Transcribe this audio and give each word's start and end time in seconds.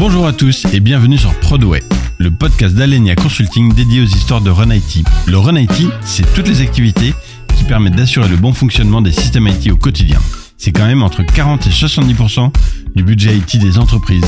Bonjour 0.00 0.26
à 0.26 0.32
tous 0.32 0.64
et 0.72 0.80
bienvenue 0.80 1.18
sur 1.18 1.38
Prodway, 1.40 1.82
le 2.16 2.30
podcast 2.30 2.74
d'Alenia 2.74 3.14
Consulting 3.16 3.74
dédié 3.74 4.00
aux 4.00 4.06
histoires 4.06 4.40
de 4.40 4.48
Run 4.48 4.70
IT. 4.74 5.04
Le 5.26 5.36
Run 5.36 5.56
IT, 5.56 5.88
c'est 6.06 6.24
toutes 6.32 6.48
les 6.48 6.62
activités 6.62 7.12
qui 7.54 7.64
permettent 7.64 7.96
d'assurer 7.96 8.26
le 8.30 8.38
bon 8.38 8.54
fonctionnement 8.54 9.02
des 9.02 9.12
systèmes 9.12 9.46
IT 9.48 9.70
au 9.70 9.76
quotidien. 9.76 10.18
C'est 10.56 10.72
quand 10.72 10.86
même 10.86 11.02
entre 11.02 11.22
40 11.22 11.66
et 11.66 11.70
70% 11.70 12.50
du 12.96 13.02
budget 13.02 13.36
IT 13.36 13.58
des 13.58 13.76
entreprises. 13.76 14.24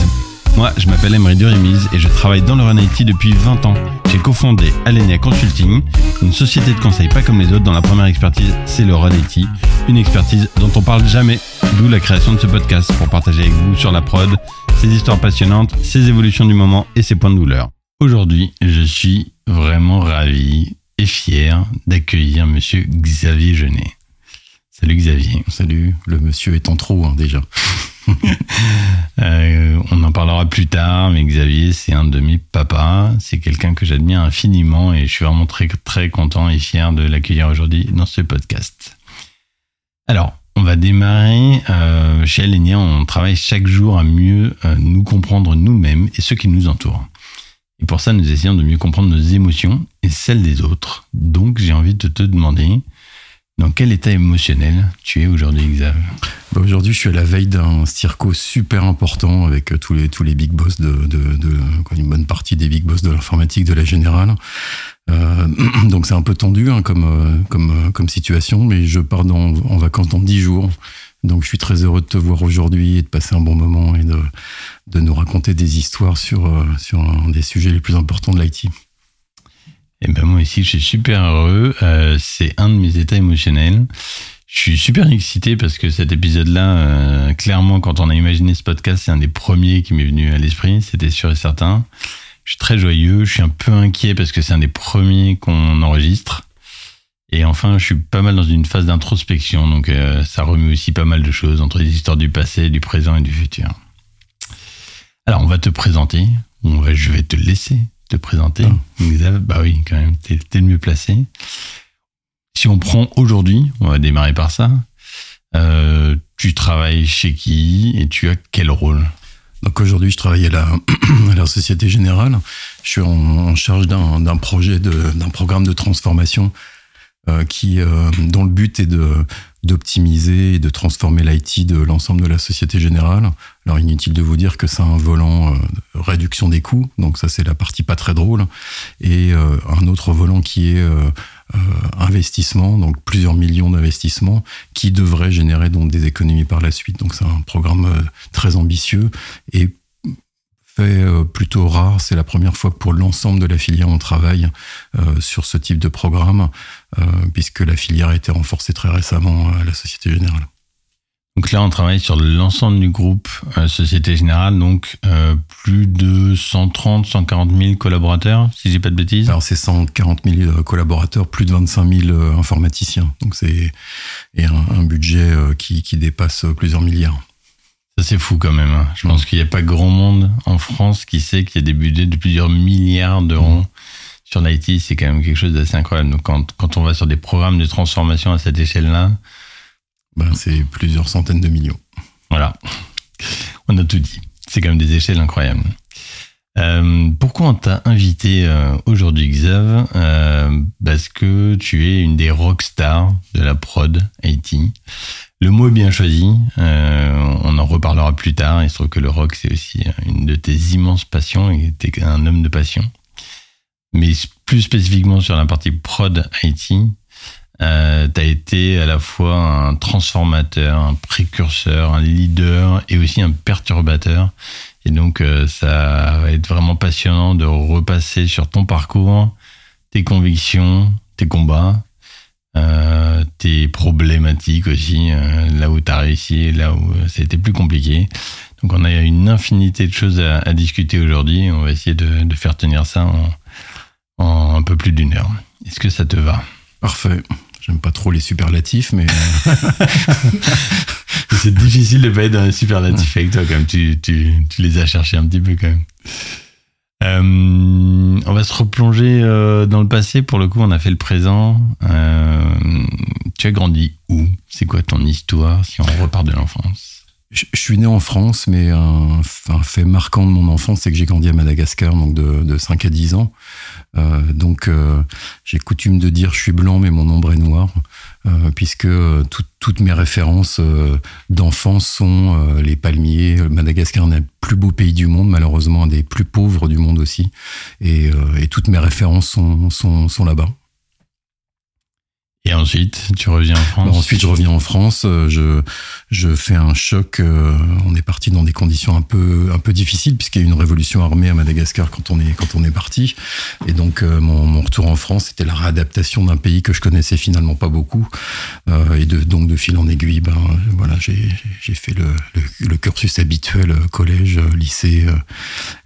Moi, 0.56 0.70
je 0.76 0.86
m'appelle 0.86 1.14
Emery 1.14 1.36
Durimise 1.36 1.88
et 1.92 1.98
je 1.98 2.08
travaille 2.08 2.42
dans 2.42 2.54
le 2.56 2.62
Run 2.62 2.78
IT 2.78 3.04
depuis 3.04 3.32
20 3.32 3.64
ans. 3.64 3.74
J'ai 4.10 4.18
cofondé 4.18 4.72
Alenia 4.84 5.18
Consulting, 5.18 5.80
une 6.20 6.32
société 6.32 6.74
de 6.74 6.80
conseil 6.80 7.08
pas 7.08 7.22
comme 7.22 7.40
les 7.40 7.52
autres 7.52 7.64
dont 7.64 7.72
la 7.72 7.80
première 7.80 8.04
expertise, 8.04 8.54
c'est 8.66 8.84
le 8.84 8.94
Run 8.94 9.10
IT, 9.10 9.46
une 9.88 9.96
expertise 9.96 10.50
dont 10.56 10.70
on 10.76 10.82
parle 10.82 11.06
jamais, 11.06 11.38
d'où 11.78 11.88
la 11.88 12.00
création 12.00 12.34
de 12.34 12.38
ce 12.38 12.46
podcast 12.46 12.93
pour 12.98 13.08
partager 13.08 13.40
avec 13.43 13.52
vous 13.52 13.76
sur 13.76 13.93
la 13.93 14.02
prod, 14.02 14.30
ses 14.76 14.88
histoires 14.88 15.18
passionnantes, 15.18 15.74
ses 15.82 16.08
évolutions 16.08 16.44
du 16.44 16.54
moment 16.54 16.86
et 16.96 17.02
ses 17.02 17.14
points 17.14 17.30
de 17.30 17.36
douleur. 17.36 17.71
Aujourd'hui, 18.00 18.52
je 18.60 18.82
suis 18.82 19.32
vraiment 19.46 20.00
ravi 20.00 20.76
et 20.98 21.07
fier 21.07 21.64
d'accueillir 21.86 22.46
monsieur 22.46 22.82
Xavier 22.82 23.54
Genet. 23.54 23.93
Salut 24.71 24.96
Xavier. 24.96 25.44
Salut, 25.48 25.96
le 26.07 26.18
monsieur 26.18 26.54
est 26.54 26.68
en 26.68 26.76
trop 26.76 27.04
hein, 27.07 27.14
déjà. 27.16 27.40
Euh, 29.20 29.80
on 29.90 30.02
en 30.02 30.10
parlera 30.10 30.46
plus 30.46 30.66
tard, 30.66 31.10
mais 31.10 31.22
Xavier, 31.22 31.72
c'est 31.72 31.93
un 31.93 32.05
de 32.05 32.19
mes 32.19 32.38
papas. 32.38 33.12
C'est 33.20 33.38
quelqu'un 33.38 33.74
que 33.74 33.84
j'admire 33.84 34.20
infiniment 34.20 34.94
et 34.94 35.06
je 35.06 35.12
suis 35.12 35.24
vraiment 35.24 35.47
très, 35.47 35.69
très 35.69 36.08
content 36.08 36.48
et 36.48 36.58
fier 36.58 36.92
de 36.92 37.02
l'accueillir 37.02 37.48
aujourd'hui 37.48 37.84
dans 37.92 38.06
ce 38.06 38.22
podcast. 38.22 38.96
Alors, 40.08 40.36
on 40.56 40.62
va 40.62 40.77
démarrer. 40.77 41.62
Euh, 41.70 42.27
chez 42.27 42.42
Alenia, 42.42 42.78
on 42.78 43.05
travaille 43.05 43.36
chaque 43.36 43.66
jour 43.66 43.98
à 43.98 44.02
mieux 44.02 44.56
euh, 44.64 44.77
nous 44.78 45.02
comprendre 45.02 45.55
nous-mêmes 45.55 46.08
et 46.16 46.20
ceux 46.20 46.36
qui 46.36 46.48
nous 46.48 46.68
entourent. 46.68 47.06
Et 47.82 47.86
pour 47.86 48.00
ça, 48.00 48.12
nous 48.12 48.30
essayons 48.30 48.55
de 48.55 48.62
mieux 48.62 48.78
comprendre 48.78 49.08
nos 49.08 49.22
émotions 49.22 49.84
et 50.02 50.08
celles 50.08 50.42
des 50.42 50.62
autres. 50.62 51.06
Donc, 51.12 51.58
j'ai 51.58 51.72
envie 51.72 51.94
de 51.94 52.08
te 52.08 52.22
demander, 52.22 52.80
dans 53.58 53.70
quel 53.70 53.92
état 53.92 54.11
émotionnel 54.11 54.91
tu 55.03 55.22
es 55.22 55.27
aujourd'hui, 55.27 55.67
Xav 55.67 55.95
bah, 56.53 56.61
Aujourd'hui, 56.61 56.92
je 56.92 56.98
suis 56.98 57.08
à 57.11 57.12
la 57.12 57.25
veille 57.25 57.47
d'un 57.47 57.86
circo 57.86 58.33
super 58.33 58.84
important 58.84 59.47
avec 59.47 59.78
tous 59.78 59.95
les, 59.95 60.08
tous 60.08 60.22
les 60.22 60.34
big 60.34 60.53
boss 60.53 60.81
de, 60.81 61.06
de, 61.06 61.20
une 61.97 62.08
bonne 62.08 62.27
partie 62.27 62.56
des 62.56 62.69
big 62.69 62.84
boss 62.84 63.03
de 63.03 63.11
l'informatique 63.11 63.64
de 63.64 63.75
la 63.75 63.84
générale. 63.84 64.34
Euh, 65.11 65.47
donc 65.89 66.06
c'est 66.06 66.14
un 66.14 66.23
peu 66.23 66.34
tendu 66.34 66.70
hein, 66.70 66.83
comme, 66.83 67.05
euh, 67.05 67.42
comme, 67.48 67.70
euh, 67.70 67.91
comme 67.91 68.08
situation, 68.08 68.64
mais 68.64 68.86
je 68.86 69.00
pars 69.00 69.25
dans, 69.25 69.55
en 69.55 69.77
vacances 69.77 70.08
dans 70.08 70.19
dix 70.19 70.41
jours. 70.41 70.70
Donc 71.25 71.42
je 71.42 71.48
suis 71.48 71.58
très 71.58 71.84
heureux 71.84 72.00
de 72.00 72.06
te 72.06 72.19
voir 72.19 72.42
aujourd'hui 72.42 72.97
et 72.97 73.03
de 73.03 73.08
passer 73.08 73.36
un 73.36 73.41
bon 73.41 73.55
moment 73.55 73.95
et 73.95 74.03
de, 74.03 74.19
de 74.89 75.00
nous 75.00 75.14
raconter 75.14 75.55
des 75.55 75.78
histoires 75.78 76.17
sur, 76.17 76.47
euh, 76.47 76.64
sur 76.78 77.00
un 77.00 77.28
des 77.28 77.42
sujets 77.42 77.70
les 77.70 77.80
plus 77.80 77.95
importants 77.95 78.33
de 78.33 78.41
l'IT. 78.41 78.67
Eh 80.05 80.11
ben 80.11 80.25
moi 80.25 80.41
aussi, 80.41 80.64
je 80.64 80.69
suis 80.69 80.81
super 80.81 81.22
heureux. 81.22 81.77
Euh, 81.83 82.17
c'est 82.19 82.55
un 82.58 82.69
de 82.69 82.75
mes 82.75 82.98
états 82.98 83.17
émotionnels. 83.17 83.86
Je 84.48 84.58
suis 84.58 84.77
super 84.77 85.11
excité 85.11 85.56
parce 85.56 85.78
que 85.78 85.91
cet 85.91 86.11
épisode-là, 86.11 86.77
euh, 86.77 87.34
clairement, 87.34 87.81
quand 87.81 88.00
on 88.00 88.11
a 88.11 88.14
imaginé 88.14 88.55
ce 88.55 88.64
podcast, 88.64 89.05
c'est 89.05 89.12
un 89.12 89.17
des 89.17 89.28
premiers 89.28 89.83
qui 89.83 89.95
m'est 89.95 90.05
venu 90.05 90.33
à 90.33 90.39
l'esprit. 90.39 90.83
C'était 90.83 91.08
sûr 91.08 91.30
et 91.30 91.36
certain. 91.36 91.84
Je 92.45 92.53
suis 92.53 92.58
très 92.58 92.78
joyeux. 92.78 93.25
Je 93.25 93.33
suis 93.33 93.42
un 93.42 93.48
peu 93.48 93.70
inquiet 93.70 94.17
parce 94.17 94.33
que 94.33 94.42
c'est 94.42 94.53
un 94.53 94.58
des 94.58 94.67
premiers 94.67 95.36
qu'on 95.36 95.83
enregistre. 95.83 96.42
Et 97.30 97.45
enfin, 97.45 97.78
je 97.78 97.84
suis 97.84 97.95
pas 97.95 98.23
mal 98.23 98.34
dans 98.34 98.42
une 98.42 98.67
phase 98.67 98.86
d'introspection, 98.86 99.67
donc 99.67 99.89
euh, 99.89 100.23
ça 100.23 100.42
remue 100.42 100.73
aussi 100.73 100.92
pas 100.92 101.06
mal 101.06 101.23
de 101.23 101.30
choses 101.30 101.62
entre 101.62 101.78
les 101.78 101.89
histoires 101.89 102.19
du 102.19 102.28
passé, 102.28 102.69
du 102.69 102.80
présent 102.80 103.17
et 103.17 103.23
du 103.23 103.33
futur. 103.33 103.69
Alors, 105.25 105.42
on 105.42 105.47
va 105.47 105.58
te 105.58 105.70
présenter. 105.70 106.27
On 106.64 106.80
va, 106.80 106.92
je 106.92 107.11
vais 107.11 107.23
te 107.23 107.36
laisser 107.36 107.78
te 108.12 108.16
présenter. 108.16 108.67
Ah. 108.67 109.39
Bah 109.40 109.58
oui, 109.62 109.80
quand 109.89 109.96
même, 109.96 110.17
t'es 110.17 110.34
es 110.34 110.58
le 110.58 110.67
mieux 110.67 110.78
placé. 110.78 111.24
Si 112.56 112.68
on 112.68 112.78
prend 112.78 113.08
aujourd'hui, 113.17 113.70
on 113.80 113.89
va 113.89 113.98
démarrer 113.98 114.34
par 114.34 114.50
ça. 114.50 114.70
Euh, 115.56 116.14
tu 116.36 116.52
travailles 116.52 117.06
chez 117.06 117.34
qui 117.34 117.95
et 117.96 118.08
tu 118.08 118.28
as 118.28 118.36
quel 118.50 118.70
rôle? 118.70 119.06
Donc 119.62 119.80
aujourd'hui, 119.80 120.11
je 120.11 120.17
travaille 120.17 120.46
à 120.46 120.50
la, 120.50 120.68
à 121.30 121.34
la, 121.34 121.46
Société 121.46 121.89
Générale. 121.89 122.39
Je 122.83 122.90
suis 122.90 123.00
en, 123.00 123.08
en 123.08 123.55
charge 123.55 123.86
d'un 123.86 124.36
projet, 124.36 124.79
d'un 124.79 125.30
programme 125.30 125.67
de 125.67 125.73
transformation 125.73 126.52
euh, 127.29 127.44
qui, 127.44 127.80
euh, 127.80 128.11
dont 128.19 128.44
le 128.44 128.50
but 128.50 128.79
est 128.81 128.87
de 128.87 129.25
d'optimiser 129.62 130.55
et 130.55 130.59
de 130.59 130.71
transformer 130.71 131.23
l'IT 131.23 131.67
de 131.67 131.77
l'ensemble 131.77 132.23
de 132.23 132.27
la 132.27 132.39
Société 132.39 132.81
Générale. 132.81 133.31
Alors 133.65 133.78
inutile 133.78 134.12
de 134.12 134.23
vous 134.23 134.37
dire 134.37 134.56
que 134.56 134.67
c'est 134.67 134.83
un 134.83 134.97
volant 134.97 135.55
euh, 135.55 135.59
réduction 135.95 136.49
des 136.49 136.61
coûts, 136.61 136.91
donc 136.99 137.17
ça 137.17 137.28
c'est 137.28 137.45
la 137.45 137.55
partie 137.55 137.84
pas 137.84 137.95
très 137.95 138.12
drôle, 138.12 138.47
et 139.00 139.33
euh, 139.33 139.56
un 139.69 139.87
autre 139.87 140.12
volant 140.12 140.41
qui 140.41 140.71
est 140.71 140.81
euh, 140.81 141.11
investissement, 141.97 142.77
donc 142.78 143.00
plusieurs 143.05 143.34
millions 143.34 143.71
d'investissements 143.71 144.43
qui 144.75 144.91
devraient 144.91 145.31
générer 145.31 145.69
donc 145.71 145.91
des 145.93 146.06
économies 146.06 146.44
par 146.44 146.61
la 146.61 146.73
suite. 146.73 146.99
Donc 146.99 147.15
c'est 147.15 147.25
un 147.25 147.43
programme 147.43 147.89
très 148.33 148.56
ambitieux 148.56 149.11
et 149.53 149.69
fait 150.75 151.05
plutôt 151.33 151.69
rare. 151.69 152.00
C'est 152.00 152.16
la 152.16 152.25
première 152.25 152.56
fois 152.56 152.71
que 152.71 152.77
pour 152.77 152.93
l'ensemble 152.93 153.41
de 153.41 153.47
la 153.47 153.59
filière, 153.59 153.88
on 153.88 153.99
travaille 153.99 154.49
euh, 154.99 155.21
sur 155.21 155.44
ce 155.44 155.56
type 155.59 155.78
de 155.78 155.88
programme, 155.88 156.49
euh, 156.99 157.05
puisque 157.33 157.60
la 157.60 157.77
filière 157.77 158.09
a 158.09 158.16
été 158.16 158.33
renforcée 158.33 158.72
très 158.72 158.88
récemment 158.88 159.50
à 159.53 159.65
la 159.65 159.75
Société 159.75 160.11
Générale. 160.11 160.47
Donc 161.34 161.50
là, 161.50 161.62
on 161.62 161.71
travaille 161.71 161.99
sur 161.99 162.15
l'ensemble 162.16 162.78
du 162.78 162.91
groupe 162.91 163.28
euh, 163.56 163.66
Société 163.66 164.16
Générale, 164.16 164.59
donc 164.59 164.99
euh, 165.06 165.34
plus 165.65 165.87
de 165.87 166.34
130, 166.34 167.06
140 167.06 167.56
000 167.56 167.77
collaborateurs, 167.77 168.50
si 168.55 168.71
j'ai 168.71 168.78
pas 168.78 168.91
de 168.91 168.97
bêtises. 168.97 169.31
Alors 169.31 169.43
c'est 169.43 169.56
140 169.56 170.21
000 170.25 170.62
collaborateurs, 170.62 171.27
plus 171.27 171.47
de 171.47 171.53
25 171.53 171.91
000 171.91 172.38
informaticiens. 172.38 173.15
Donc 173.22 173.34
c'est 173.34 173.72
et 174.34 174.44
un, 174.44 174.65
un 174.77 174.82
budget 174.82 175.32
qui, 175.56 175.82
qui 175.82 175.97
dépasse 175.97 176.44
plusieurs 176.55 176.82
milliards. 176.82 177.19
Ça, 177.99 178.05
c'est 178.05 178.19
fou 178.19 178.39
quand 178.39 178.53
même. 178.53 178.71
Hein. 178.71 178.89
Je 178.95 179.07
pense 179.07 179.25
qu'il 179.25 179.39
n'y 179.39 179.43
a 179.43 179.47
pas 179.47 179.63
grand 179.63 179.91
monde 179.91 180.31
en 180.47 180.59
France 180.59 181.05
qui 181.05 181.21
sait 181.21 181.45
qu'il 181.45 181.61
y 181.61 181.65
a 181.65 181.67
des 181.67 181.73
budgets 181.73 182.07
de 182.07 182.17
plusieurs 182.17 182.49
milliards 182.49 183.23
d'euros 183.23 183.61
mmh. 183.61 183.67
sur 184.25 184.41
l'IT. 184.41 184.81
C'est 184.81 184.97
quand 184.97 185.07
même 185.07 185.23
quelque 185.23 185.37
chose 185.37 185.53
d'assez 185.53 185.77
incroyable. 185.77 186.11
Donc, 186.11 186.23
quand, 186.23 186.53
quand, 186.53 186.77
on 186.77 186.83
va 186.83 186.95
sur 186.95 187.07
des 187.07 187.17
programmes 187.17 187.59
de 187.59 187.67
transformation 187.67 188.33
à 188.33 188.39
cette 188.39 188.59
échelle-là. 188.59 189.11
Ben, 190.17 190.35
c'est 190.35 190.65
plusieurs 190.71 191.09
centaines 191.09 191.41
de 191.41 191.49
millions. 191.49 191.79
Voilà. 192.31 192.55
On 193.69 193.77
a 193.79 193.85
tout 193.85 193.99
dit. 193.99 194.21
C'est 194.49 194.61
quand 194.61 194.69
même 194.69 194.79
des 194.79 194.95
échelles 194.95 195.21
incroyables. 195.21 195.65
Euh, 196.59 197.11
pourquoi 197.19 197.49
on 197.49 197.55
t'a 197.55 197.81
invité 197.87 198.47
euh, 198.47 198.77
aujourd'hui, 198.85 199.29
Xav? 199.29 199.89
Euh, 199.95 200.61
Parce 200.85 201.09
que 201.09 201.55
tu 201.55 201.87
es 201.87 202.01
une 202.01 202.17
des 202.17 202.31
rockstars 202.31 203.15
de 203.35 203.43
la 203.43 203.55
prod 203.55 204.03
IT. 204.23 204.55
Le 205.43 205.51
mot 205.51 205.67
est 205.67 205.73
bien 205.73 205.91
choisi. 205.91 206.33
Euh, 206.59 207.37
on 207.43 207.59
en 207.59 207.67
reparlera 207.67 208.15
plus 208.15 208.33
tard. 208.33 208.63
Il 208.63 208.71
se 208.71 208.77
trouve 208.77 208.89
que 208.89 209.01
le 209.01 209.11
rock, 209.11 209.35
c'est 209.35 209.53
aussi 209.53 209.83
une 210.07 210.25
de 210.25 210.37
tes 210.37 210.55
immenses 210.55 211.05
passions 211.05 211.51
et 211.51 211.75
tu 211.77 211.89
es 211.89 212.05
un 212.05 212.25
homme 212.27 212.45
de 212.45 212.49
passion. 212.49 212.85
Mais 213.93 214.13
plus 214.47 214.63
spécifiquement 214.63 215.19
sur 215.19 215.35
la 215.35 215.45
partie 215.45 215.73
prod 215.73 216.31
IT, 216.45 216.75
euh, 217.61 218.07
tu 218.07 218.21
as 218.21 218.25
été 218.25 218.79
à 218.79 218.87
la 218.87 219.01
fois 219.01 219.35
un 219.35 219.75
transformateur, 219.75 220.79
un 220.79 220.95
précurseur, 220.95 221.93
un 221.93 222.01
leader 222.01 222.85
et 222.89 222.97
aussi 222.99 223.21
un 223.21 223.33
perturbateur. 223.33 224.31
Et 224.85 224.93
donc, 224.93 225.21
euh, 225.21 225.49
ça 225.49 226.21
va 226.23 226.31
être 226.31 226.47
vraiment 226.47 226.77
passionnant 226.77 227.35
de 227.35 227.47
repasser 227.47 228.29
sur 228.29 228.49
ton 228.49 228.65
parcours, 228.65 229.35
tes 229.91 230.05
convictions, 230.05 230.95
tes 231.17 231.27
combats 231.27 231.83
euh, 232.57 233.25
tes 233.39 233.69
problématiques 233.69 234.67
aussi, 234.67 235.11
euh, 235.11 235.49
là 235.59 235.71
où 235.71 235.81
tu 235.81 235.91
as 235.91 235.99
réussi 235.99 236.41
et 236.41 236.53
là 236.53 236.75
où 236.75 236.93
euh, 236.93 237.09
c'était 237.09 237.38
plus 237.38 237.53
compliqué. 237.53 238.09
Donc 238.62 238.73
on 238.75 238.85
a 238.85 238.93
une 238.93 239.29
infinité 239.29 239.87
de 239.87 239.93
choses 239.93 240.21
à, 240.21 240.38
à 240.38 240.53
discuter 240.53 241.00
aujourd'hui. 241.00 241.50
On 241.50 241.62
va 241.62 241.73
essayer 241.73 241.94
de, 241.94 242.25
de, 242.25 242.35
faire 242.35 242.56
tenir 242.56 242.87
ça 242.87 243.06
en, 243.06 243.31
en 244.19 244.56
un 244.56 244.62
peu 244.62 244.76
plus 244.76 244.93
d'une 244.93 245.17
heure. 245.17 245.31
Est-ce 245.67 245.81
que 245.81 245.88
ça 245.88 246.05
te 246.05 246.17
va? 246.17 246.44
Parfait. 246.81 247.23
J'aime 247.61 247.79
pas 247.79 247.93
trop 247.93 248.11
les 248.11 248.21
superlatifs, 248.21 248.93
mais... 248.93 249.06
C'est 251.32 251.55
difficile 251.55 252.03
de 252.03 252.11
pas 252.11 252.25
être 252.25 252.32
dans 252.32 252.44
les 252.44 252.53
superlatifs 252.53 253.17
avec 253.17 253.31
toi, 253.31 253.44
comme 253.44 253.67
tu, 253.67 253.99
tu, 254.00 254.32
tu 254.49 254.62
les 254.62 254.79
as 254.79 254.87
cherchés 254.87 255.17
un 255.17 255.26
petit 255.26 255.41
peu 255.41 255.56
quand 255.61 255.69
même. 255.69 255.82
Euh, 257.02 258.20
on 258.26 258.32
va 258.32 258.44
se 258.44 258.52
replonger 258.52 259.20
euh, 259.22 259.66
dans 259.66 259.81
le 259.82 259.88
passé. 259.88 260.22
Pour 260.22 260.38
le 260.38 260.49
coup, 260.49 260.60
on 260.60 260.70
a 260.70 260.78
fait 260.78 260.90
le 260.90 260.96
présent. 260.96 261.60
Euh, 261.82 262.43
tu 263.38 263.46
as 263.46 263.52
grandi 263.52 263.96
où? 264.08 264.26
C'est 264.49 264.66
quoi 264.66 264.82
ton 264.82 265.00
histoire 265.00 265.64
si 265.64 265.81
on 265.81 266.02
repart 266.02 266.26
de 266.26 266.32
l'enfance? 266.32 267.04
Je, 267.31 267.46
suis 267.54 267.78
né 267.78 267.87
en 267.87 267.99
France, 267.99 268.46
mais 268.46 268.69
un, 268.70 269.22
fait 269.62 269.87
marquant 269.87 270.26
de 270.26 270.31
mon 270.31 270.49
enfance, 270.49 270.81
c'est 270.82 270.93
que 270.93 270.99
j'ai 270.99 271.06
grandi 271.06 271.31
à 271.31 271.32
Madagascar, 271.32 271.94
donc 271.94 272.12
de, 272.12 272.43
de 272.43 272.58
5 272.58 272.84
à 272.84 272.90
10 272.90 273.14
ans. 273.14 273.32
Donc, 274.34 274.69
j'ai 275.43 275.58
coutume 275.58 275.99
de 275.99 276.10
dire 276.10 276.34
je 276.34 276.38
suis 276.38 276.52
blanc, 276.52 276.78
mais 276.78 276.90
mon 276.90 277.08
ombre 277.08 277.32
est 277.32 277.38
noir, 277.38 277.70
euh, 278.27 278.51
puisque 278.55 278.89
toutes 279.61 279.81
mes 279.81 279.93
références 279.93 280.61
d'enfance 281.31 281.87
sont 281.87 282.57
les 282.57 282.77
palmiers. 282.77 283.37
Madagascar 283.51 284.11
est 284.13 284.21
le 284.21 284.25
plus 284.41 284.57
beau 284.57 284.73
pays 284.73 284.93
du 284.93 285.07
monde, 285.07 285.29
malheureusement 285.29 285.85
un 285.85 285.87
des 285.87 286.03
plus 286.03 286.25
pauvres 286.25 286.69
du 286.69 286.79
monde 286.79 286.99
aussi, 286.99 287.31
et, 287.81 288.11
toutes 288.51 288.69
mes 288.69 288.79
références 288.79 289.39
sont 289.71 290.25
là-bas. 290.25 290.49
Et 292.44 292.55
ensuite, 292.55 293.12
tu 293.17 293.31
reviens 293.31 293.55
en 293.55 293.62
France 293.62 293.97
Ensuite, 293.97 294.21
je 294.21 294.27
reviens 294.27 294.50
en 294.50 294.59
France. 294.59 295.03
Euh, 295.05 295.29
je, 295.29 295.62
je 296.11 296.35
fais 296.35 296.56
un 296.56 296.75
choc. 296.75 297.21
Euh, 297.21 297.56
on 297.87 297.94
est 297.94 298.03
parti 298.03 298.33
dans 298.33 298.43
des 298.43 298.53
conditions 298.53 298.97
un 298.97 299.03
peu, 299.03 299.50
un 299.55 299.61
peu 299.61 299.73
difficiles 299.73 300.17
puisqu'il 300.17 300.41
y 300.41 300.44
a 300.44 300.49
eu 300.49 300.50
une 300.50 300.59
révolution 300.59 301.05
armée 301.05 301.29
à 301.29 301.35
Madagascar 301.35 301.89
quand 301.89 302.11
on 302.11 302.19
est, 302.19 302.35
quand 302.37 302.56
on 302.56 302.65
est 302.65 302.73
parti. 302.73 303.15
Et 303.69 303.73
donc, 303.73 304.03
euh, 304.03 304.21
mon, 304.21 304.44
mon, 304.44 304.62
retour 304.62 304.89
en 304.89 304.97
France, 304.97 305.27
c'était 305.27 305.44
la 305.44 305.55
réadaptation 305.55 306.25
d'un 306.25 306.37
pays 306.37 306.62
que 306.62 306.73
je 306.73 306.81
connaissais 306.81 307.17
finalement 307.17 307.55
pas 307.55 307.69
beaucoup. 307.69 308.09
et 308.67 309.06
de, 309.06 309.19
donc, 309.19 309.47
de 309.47 309.55
fil 309.55 309.77
en 309.77 309.87
aiguille, 309.87 310.21
ben, 310.21 310.37
voilà, 310.77 310.97
j'ai, 310.99 311.29
j'ai 311.61 311.75
fait 311.75 311.95
le, 311.95 312.06
le, 312.59 312.77
cursus 312.77 313.21
habituel, 313.21 313.73
collège, 313.93 314.41
lycée 314.56 315.06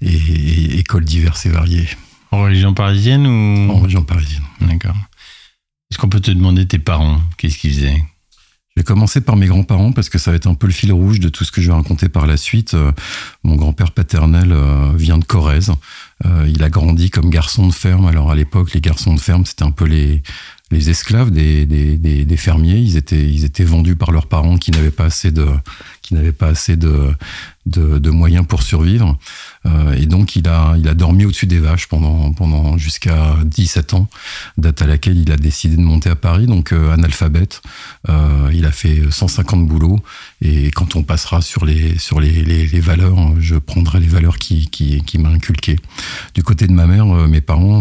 et, 0.00 0.08
et 0.08 0.78
écoles 0.78 1.04
diverses 1.04 1.44
et 1.44 1.50
variées. 1.50 1.88
En 2.30 2.42
région 2.44 2.72
parisienne 2.72 3.26
ou? 3.26 3.72
En 3.72 3.80
région 3.80 4.02
parisienne. 4.02 4.42
D'accord. 4.62 4.96
Est-ce 5.90 5.98
qu'on 5.98 6.08
peut 6.08 6.20
te 6.20 6.30
demander 6.30 6.66
tes 6.66 6.78
parents 6.78 7.20
Qu'est-ce 7.36 7.58
qu'ils 7.58 7.72
faisaient? 7.72 8.02
Je 8.76 8.82
vais 8.82 8.84
commencer 8.84 9.22
par 9.22 9.36
mes 9.36 9.46
grands-parents 9.46 9.92
parce 9.92 10.10
que 10.10 10.18
ça 10.18 10.30
va 10.30 10.36
être 10.36 10.46
un 10.46 10.54
peu 10.54 10.66
le 10.66 10.72
fil 10.72 10.92
rouge 10.92 11.18
de 11.18 11.30
tout 11.30 11.44
ce 11.44 11.52
que 11.52 11.62
je 11.62 11.68
vais 11.68 11.74
raconter 11.74 12.10
par 12.10 12.26
la 12.26 12.36
suite. 12.36 12.74
Euh, 12.74 12.92
mon 13.42 13.56
grand-père 13.56 13.92
paternel 13.92 14.52
euh, 14.52 14.92
vient 14.94 15.16
de 15.16 15.24
Corrèze. 15.24 15.72
Euh, 16.26 16.46
il 16.46 16.62
a 16.62 16.68
grandi 16.68 17.08
comme 17.08 17.30
garçon 17.30 17.66
de 17.66 17.72
ferme. 17.72 18.06
Alors 18.06 18.30
à 18.30 18.34
l'époque, 18.34 18.74
les 18.74 18.82
garçons 18.82 19.14
de 19.14 19.20
ferme, 19.20 19.46
c'était 19.46 19.62
un 19.62 19.70
peu 19.70 19.86
les, 19.86 20.20
esclaves 20.90 21.30
des, 21.30 22.36
fermiers. 22.36 22.76
Ils 22.76 22.96
étaient, 22.98 23.64
vendus 23.64 23.96
par 23.96 24.12
leurs 24.12 24.26
parents 24.26 24.58
qui 24.58 24.72
n'avaient 24.72 24.90
pas 24.90 25.06
assez 25.06 25.30
de, 25.30 25.46
de, 27.66 28.10
moyens 28.10 28.46
pour 28.46 28.62
survivre. 28.62 29.18
Euh, 29.66 29.94
et 29.94 30.06
donc, 30.06 30.36
il 30.36 30.48
a, 30.48 30.74
il 30.78 30.88
a 30.88 30.94
dormi 30.94 31.24
au-dessus 31.24 31.46
des 31.46 31.58
vaches 31.58 31.88
pendant, 31.88 32.32
pendant 32.32 32.78
jusqu'à 32.78 33.36
17 33.44 33.94
ans, 33.94 34.08
date 34.56 34.82
à 34.82 34.86
laquelle 34.86 35.18
il 35.18 35.32
a 35.32 35.36
décidé 35.36 35.76
de 35.76 35.82
monter 35.82 36.08
à 36.08 36.16
Paris, 36.16 36.46
donc 36.46 36.72
euh, 36.72 36.92
analphabète. 36.92 37.62
Euh, 38.08 38.50
il 38.54 38.64
a 38.64 38.70
fait 38.70 39.02
150 39.10 39.66
boulots. 39.66 40.00
Et 40.40 40.70
quand 40.70 40.96
on 40.96 41.02
passera 41.02 41.42
sur 41.42 41.64
les, 41.64 41.98
sur 41.98 42.20
les, 42.20 42.44
les 42.44 42.80
valeurs, 42.80 43.16
je 43.40 43.56
prendrai 43.56 44.00
les 44.00 44.06
valeurs 44.06 44.38
qui, 44.38 44.68
qui, 44.68 45.02
qui 45.02 45.18
m'a 45.18 45.30
inculqué. 45.30 45.76
Du 46.34 46.42
côté 46.42 46.66
de 46.66 46.72
ma 46.72 46.86
mère, 46.86 47.06
mes 47.06 47.40
parents, 47.40 47.80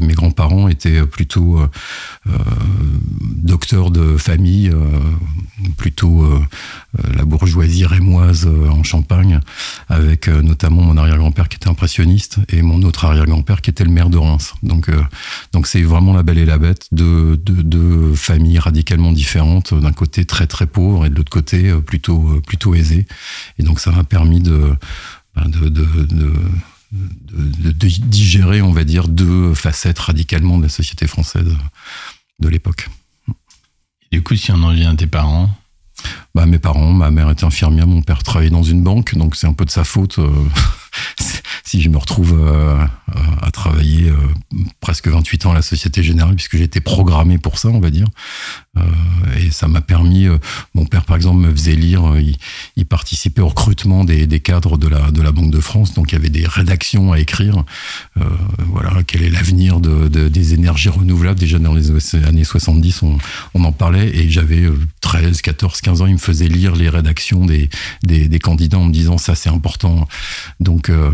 mes 0.00 0.14
grands-parents 0.14 0.68
étaient 0.68 1.04
plutôt 1.06 1.60
docteurs 3.20 3.90
de 3.90 4.16
famille, 4.16 4.72
plutôt 5.76 6.26
la 7.14 7.24
bourgeoisie 7.24 7.84
rémoise 7.84 8.46
en 8.46 8.82
Champagne, 8.82 9.11
avec 9.88 10.28
notamment 10.28 10.82
mon 10.82 10.96
arrière 10.96 11.12
arrière-grand-père 11.12 11.48
qui 11.48 11.56
était 11.56 11.68
impressionniste 11.68 12.38
et 12.48 12.62
mon 12.62 12.82
autre 12.82 13.04
arrière-grand-père 13.04 13.60
qui 13.60 13.70
était 13.70 13.84
le 13.84 13.90
maire 13.90 14.10
de 14.10 14.18
Reims. 14.18 14.54
Donc, 14.62 14.88
euh, 14.88 15.02
donc 15.52 15.66
c'est 15.66 15.82
vraiment 15.82 16.12
la 16.12 16.22
belle 16.22 16.38
et 16.38 16.46
la 16.46 16.58
bête, 16.58 16.88
deux, 16.92 17.36
de 17.36 18.12
familles 18.14 18.58
radicalement 18.58 19.12
différentes, 19.12 19.74
d'un 19.74 19.92
côté 19.92 20.24
très 20.24 20.46
très 20.46 20.66
pauvre 20.66 21.06
et 21.06 21.10
de 21.10 21.14
l'autre 21.14 21.30
côté 21.30 21.68
euh, 21.68 21.80
plutôt, 21.80 22.28
euh, 22.28 22.40
plutôt 22.40 22.74
aisé. 22.74 23.06
Et 23.58 23.62
donc 23.62 23.80
ça 23.80 23.90
m'a 23.90 24.04
permis 24.04 24.40
de, 24.40 24.74
ben, 25.36 25.48
de, 25.48 25.68
de, 25.68 25.86
de 26.04 26.32
de, 26.92 27.72
digérer, 27.72 28.60
on 28.60 28.72
va 28.72 28.84
dire, 28.84 29.08
deux 29.08 29.54
facettes 29.54 29.98
radicalement 29.98 30.58
de 30.58 30.64
la 30.64 30.68
société 30.68 31.06
française 31.06 31.56
de 32.38 32.48
l'époque. 32.50 32.86
Du 34.10 34.22
coup, 34.22 34.36
si 34.36 34.52
on 34.52 34.62
en 34.62 34.68
revient 34.68 34.84
à 34.84 34.94
tes 34.94 35.06
parents, 35.06 35.48
bah, 36.34 36.46
mes 36.46 36.58
parents, 36.58 36.92
ma 36.92 37.10
mère 37.10 37.30
était 37.30 37.44
infirmière, 37.44 37.86
mon 37.86 38.02
père 38.02 38.22
travaillait 38.22 38.50
dans 38.50 38.62
une 38.62 38.82
banque, 38.82 39.14
donc 39.14 39.36
c'est 39.36 39.46
un 39.46 39.52
peu 39.52 39.64
de 39.64 39.70
sa 39.70 39.84
faute. 39.84 40.18
si 41.64 41.80
je 41.80 41.88
me 41.88 41.96
retrouve 41.96 42.38
euh, 42.38 42.76
à 43.40 43.50
travailler 43.50 44.10
euh, 44.10 44.16
presque 44.80 45.08
28 45.08 45.46
ans 45.46 45.52
à 45.52 45.54
la 45.54 45.62
Société 45.62 46.02
Générale, 46.02 46.34
puisque 46.34 46.56
j'ai 46.56 46.64
été 46.64 46.80
programmé 46.80 47.38
pour 47.38 47.58
ça, 47.58 47.68
on 47.68 47.80
va 47.80 47.90
dire. 47.90 48.06
Euh, 48.78 48.80
et 49.36 49.50
ça 49.50 49.68
m'a 49.68 49.80
permis, 49.82 50.26
mon 50.74 50.86
père 50.86 51.04
par 51.04 51.16
exemple 51.16 51.40
me 51.40 51.50
faisait 51.52 51.74
lire, 51.74 52.14
il, 52.76 52.86
participait 52.86 53.40
au 53.40 53.48
recrutement 53.48 54.04
des, 54.04 54.40
cadres 54.40 54.76
de 54.76 54.86
la, 54.86 55.10
de 55.10 55.22
la 55.22 55.32
Banque 55.32 55.50
de 55.50 55.60
France, 55.60 55.94
donc 55.94 56.12
il 56.12 56.14
y 56.14 56.18
avait 56.18 56.28
des 56.28 56.46
rédactions 56.46 57.12
à 57.12 57.18
écrire. 57.18 57.64
voilà, 58.58 59.02
quel 59.06 59.22
est 59.22 59.30
l'avenir 59.30 59.80
de, 59.80 60.08
des 60.28 60.54
énergies 60.54 60.90
renouvelables? 60.90 61.38
Déjà 61.38 61.58
dans 61.58 61.72
les 61.72 61.90
années 62.16 62.44
70, 62.44 63.02
on, 63.02 63.18
on 63.54 63.64
en 63.64 63.72
parlait, 63.72 64.14
et 64.14 64.28
j'avais 64.28 64.64
13, 65.00 65.40
14, 65.40 65.80
15 65.80 66.02
ans, 66.02 66.06
il 66.06 66.14
me 66.14 66.18
faisait 66.18 66.48
lire 66.48 66.76
les 66.76 66.90
rédactions 66.90 67.46
des, 67.46 67.70
des, 68.02 68.28
des 68.28 68.38
candidats 68.38 68.78
en 68.78 68.84
me 68.84 68.92
disant 68.92 69.16
ça 69.16 69.34
c'est 69.34 69.50
important. 69.50 70.06
Donc 70.60 70.90
euh, 70.90 71.10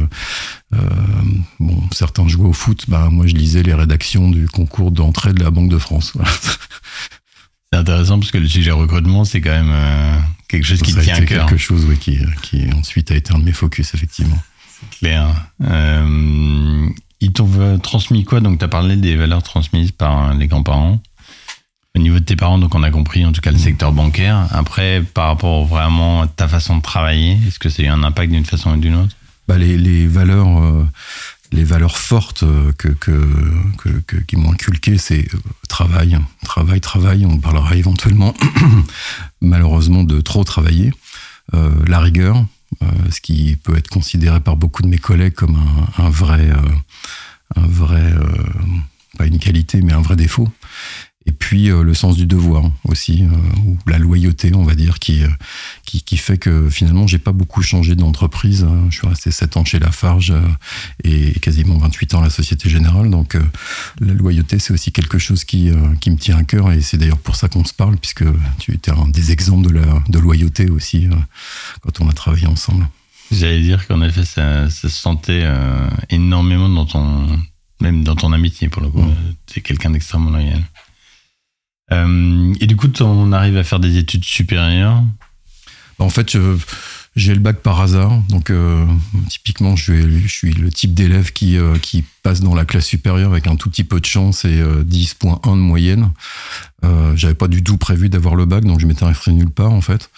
bon, 1.60 1.82
certains 1.93 2.28
jouaient 2.28 2.49
au 2.49 2.52
foot, 2.52 2.84
bah, 2.88 3.08
moi 3.10 3.26
je 3.26 3.34
lisais 3.34 3.62
les 3.62 3.75
rédactions 3.75 4.31
du 4.31 4.49
concours 4.49 4.90
d'entrée 4.90 5.32
de 5.32 5.43
la 5.43 5.50
Banque 5.50 5.70
de 5.70 5.78
France. 5.78 6.14
C'est 7.73 7.79
intéressant 7.79 8.19
parce 8.19 8.31
que 8.31 8.38
le 8.38 8.49
sujet 8.49 8.70
recrutement, 8.70 9.25
c'est 9.25 9.41
quand 9.41 9.50
même 9.50 9.70
euh, 9.70 10.19
quelque 10.49 10.67
chose 10.67 10.81
qui 10.81 10.94
tient 10.94 11.15
à 11.15 11.20
cœur. 11.20 11.47
quelque 11.47 11.59
chose 11.59 11.85
oui, 11.87 11.99
qui, 11.99 12.19
qui 12.43 12.67
ensuite 12.73 13.11
a 13.11 13.15
été 13.15 13.35
un 13.35 13.38
de 13.38 13.44
mes 13.44 13.53
focus, 13.53 13.94
effectivement. 13.94 14.38
C'est 14.81 14.99
clair. 15.00 15.29
Euh, 15.65 16.88
ils 17.20 17.32
t'ont 17.32 17.79
transmis 17.79 18.25
quoi? 18.25 18.41
Donc, 18.41 18.59
tu 18.59 18.65
as 18.65 18.69
parlé 18.69 18.97
des 18.97 19.17
valeurs 19.17 19.43
transmises 19.43 19.93
par 19.93 20.35
les 20.35 20.47
grands-parents. 20.47 21.00
Au 21.94 22.00
niveau 22.00 22.19
de 22.20 22.25
tes 22.25 22.37
parents, 22.37 22.59
donc 22.59 22.75
on 22.75 22.82
a 22.82 22.91
compris 22.91 23.25
en 23.26 23.32
tout 23.32 23.41
cas 23.41 23.50
le 23.50 23.59
secteur 23.59 23.93
bancaire. 23.93 24.47
Après, 24.50 25.03
par 25.03 25.26
rapport 25.26 25.65
vraiment 25.65 26.23
à 26.23 26.26
ta 26.29 26.47
façon 26.47 26.76
de 26.76 26.82
travailler, 26.82 27.38
est-ce 27.47 27.59
que 27.59 27.69
ça 27.69 27.82
a 27.82 27.87
eu 27.87 27.88
un 27.88 28.05
impact 28.05 28.31
d'une 28.31 28.44
façon 28.44 28.73
ou 28.73 28.76
d'une 28.76 28.94
autre? 28.94 29.17
Bah, 29.49 29.56
les, 29.59 29.79
les, 29.79 30.06
valeurs, 30.06 30.62
euh, 30.62 30.87
les 31.53 31.65
valeurs 31.65 31.97
fortes 31.97 32.43
euh, 32.43 32.73
que, 32.73 32.91
qui 34.27 34.37
m'ont 34.37 34.53
inculqué, 34.53 34.99
c'est 34.99 35.27
euh, 35.35 35.39
travail, 35.69 36.19
travail, 36.45 36.81
travail. 36.81 37.27
On 37.27 37.39
parlera 37.39 37.77
éventuellement, 37.77 38.35
malheureusement, 39.41 40.05
de 40.05 40.21
trop 40.21 40.45
travailler. 40.45 40.93
Euh, 41.55 41.71
la 41.87 42.00
rigueur, 42.00 42.45
ce 43.11 43.21
qui 43.23 43.56
peut 43.56 43.77
être 43.77 43.89
considéré 43.89 44.41
par 44.41 44.56
beaucoup 44.56 44.83
de 44.83 44.89
mes 44.89 44.99
collègues 44.99 45.33
comme 45.33 45.56
un, 45.56 46.05
un 46.05 46.11
vrai, 46.11 46.50
un 47.56 47.67
vrai, 47.67 48.12
pas 49.17 49.25
une 49.25 49.39
qualité, 49.39 49.81
mais 49.81 49.94
un 49.94 50.03
vrai 50.03 50.17
défaut. 50.17 50.49
Et 51.29 51.33
puis 51.33 51.71
euh, 51.71 51.83
le 51.83 51.93
sens 51.93 52.17
du 52.17 52.25
devoir 52.25 52.65
aussi, 52.85 53.23
euh, 53.23 53.61
ou 53.67 53.77
la 53.87 53.99
loyauté, 53.99 54.55
on 54.55 54.65
va 54.65 54.75
dire, 54.75 54.99
qui, 54.99 55.23
euh, 55.23 55.29
qui, 55.85 56.03
qui 56.03 56.17
fait 56.17 56.39
que 56.39 56.71
finalement, 56.71 57.07
j'ai 57.07 57.19
pas 57.19 57.32
beaucoup 57.32 57.61
changé 57.61 57.94
d'entreprise. 57.94 58.67
Je 58.89 58.97
suis 58.97 59.06
resté 59.06 59.31
7 59.31 59.58
ans 59.58 59.65
chez 59.67 59.79
Lafarge 59.79 60.32
et 61.05 61.32
quasiment 61.41 61.77
28 61.77 62.15
ans 62.15 62.20
à 62.20 62.25
la 62.25 62.31
Société 62.31 62.70
Générale. 62.70 63.11
Donc 63.11 63.37
la 64.01 64.15
loyauté, 64.15 64.58
c'est 64.58 64.73
aussi 64.73 64.91
quelque 64.91 65.19
chose 65.19 65.44
qui, 65.44 65.70
qui 66.01 66.11
me 66.11 66.17
tient 66.17 66.39
à 66.39 66.44
cœur. 66.44 66.73
Et 66.73 66.81
c'est 66.81 66.97
d'ailleurs 66.97 67.19
pour 67.19 67.37
ça 67.37 67.49
qu'on 67.49 67.65
se 67.65 67.75
parle, 67.75 67.99
puisque 67.99 68.25
tu 68.58 68.73
étais 68.73 68.91
un 68.91 69.08
des 69.08 69.31
exemples 69.31 69.69
de, 69.69 69.75
la, 69.75 70.03
de 70.08 70.19
loyauté 70.19 70.70
aussi 70.70 71.08
quand 71.82 72.01
on 72.01 72.08
a 72.08 72.13
travaillé 72.15 72.47
ensemble. 72.47 72.89
J'allais 73.31 73.61
dire 73.61 73.87
qu'en 73.87 74.01
effet, 74.01 74.25
ça, 74.25 74.70
se 74.70 74.89
sentait 74.89 75.47
énormément 76.08 76.70
dans 76.70 76.87
ton, 76.87 77.27
même 77.82 78.03
dans 78.03 78.17
ton 78.17 78.32
amitié 78.32 78.70
pour 78.70 78.81
le 78.81 78.89
coup. 78.89 79.05
C'est 79.47 79.61
quelqu'un 79.61 79.91
d'extrêmement 79.91 80.31
loyal. 80.31 80.63
Euh, 81.93 82.55
et 82.61 82.67
du 82.67 82.77
coup, 82.77 82.89
on 83.01 83.33
arrive 83.33 83.57
à 83.57 83.65
faire 83.65 83.81
des 83.81 83.97
études 83.97 84.25
supérieures 84.25 85.03
bah, 85.99 86.05
En 86.05 86.11
fait, 86.11 86.37
j'ai 87.17 87.35
le 87.35 87.41
bac 87.41 87.59
par 87.61 87.81
hasard. 87.81 88.23
Donc, 88.29 88.51
euh, 88.51 88.87
typiquement, 89.29 89.77
je, 89.77 90.21
je, 90.21 90.29
suis 90.29 90.53
le 90.53 90.71
type 90.71 90.95
d'élève 90.95 91.33
qui, 91.33 91.57
euh, 91.57 91.77
qui 91.79 92.05
passe 92.23 92.41
dans 92.41 92.55
la 92.55 92.65
classe 92.65 92.87
supérieure 92.87 93.31
avec 93.31 93.47
un 93.47 93.57
tout 93.57 93.71
petit 93.71 93.85
peu 93.85 94.01
de 94.01 94.07
chance 94.07 94.45
et 94.45 94.63
10.1 94.63 95.57
de 95.57 95.61
moyenne. 95.61 96.13
Euh, 96.85 97.17
j'avais 97.17 97.35
pas 97.35 97.49
du 97.49 97.65
tout 97.65 97.77
prévu 97.77 98.09
d'avoir 98.09 98.37
le 98.37 98.45
bac, 98.45 98.65
donc 98.65 98.79
je 98.79 98.87
m'étais 98.87 99.05
inscrit 99.05 99.33
nulle 99.33 99.51
part 99.51 99.73
en 99.73 99.81
fait. 99.81 100.11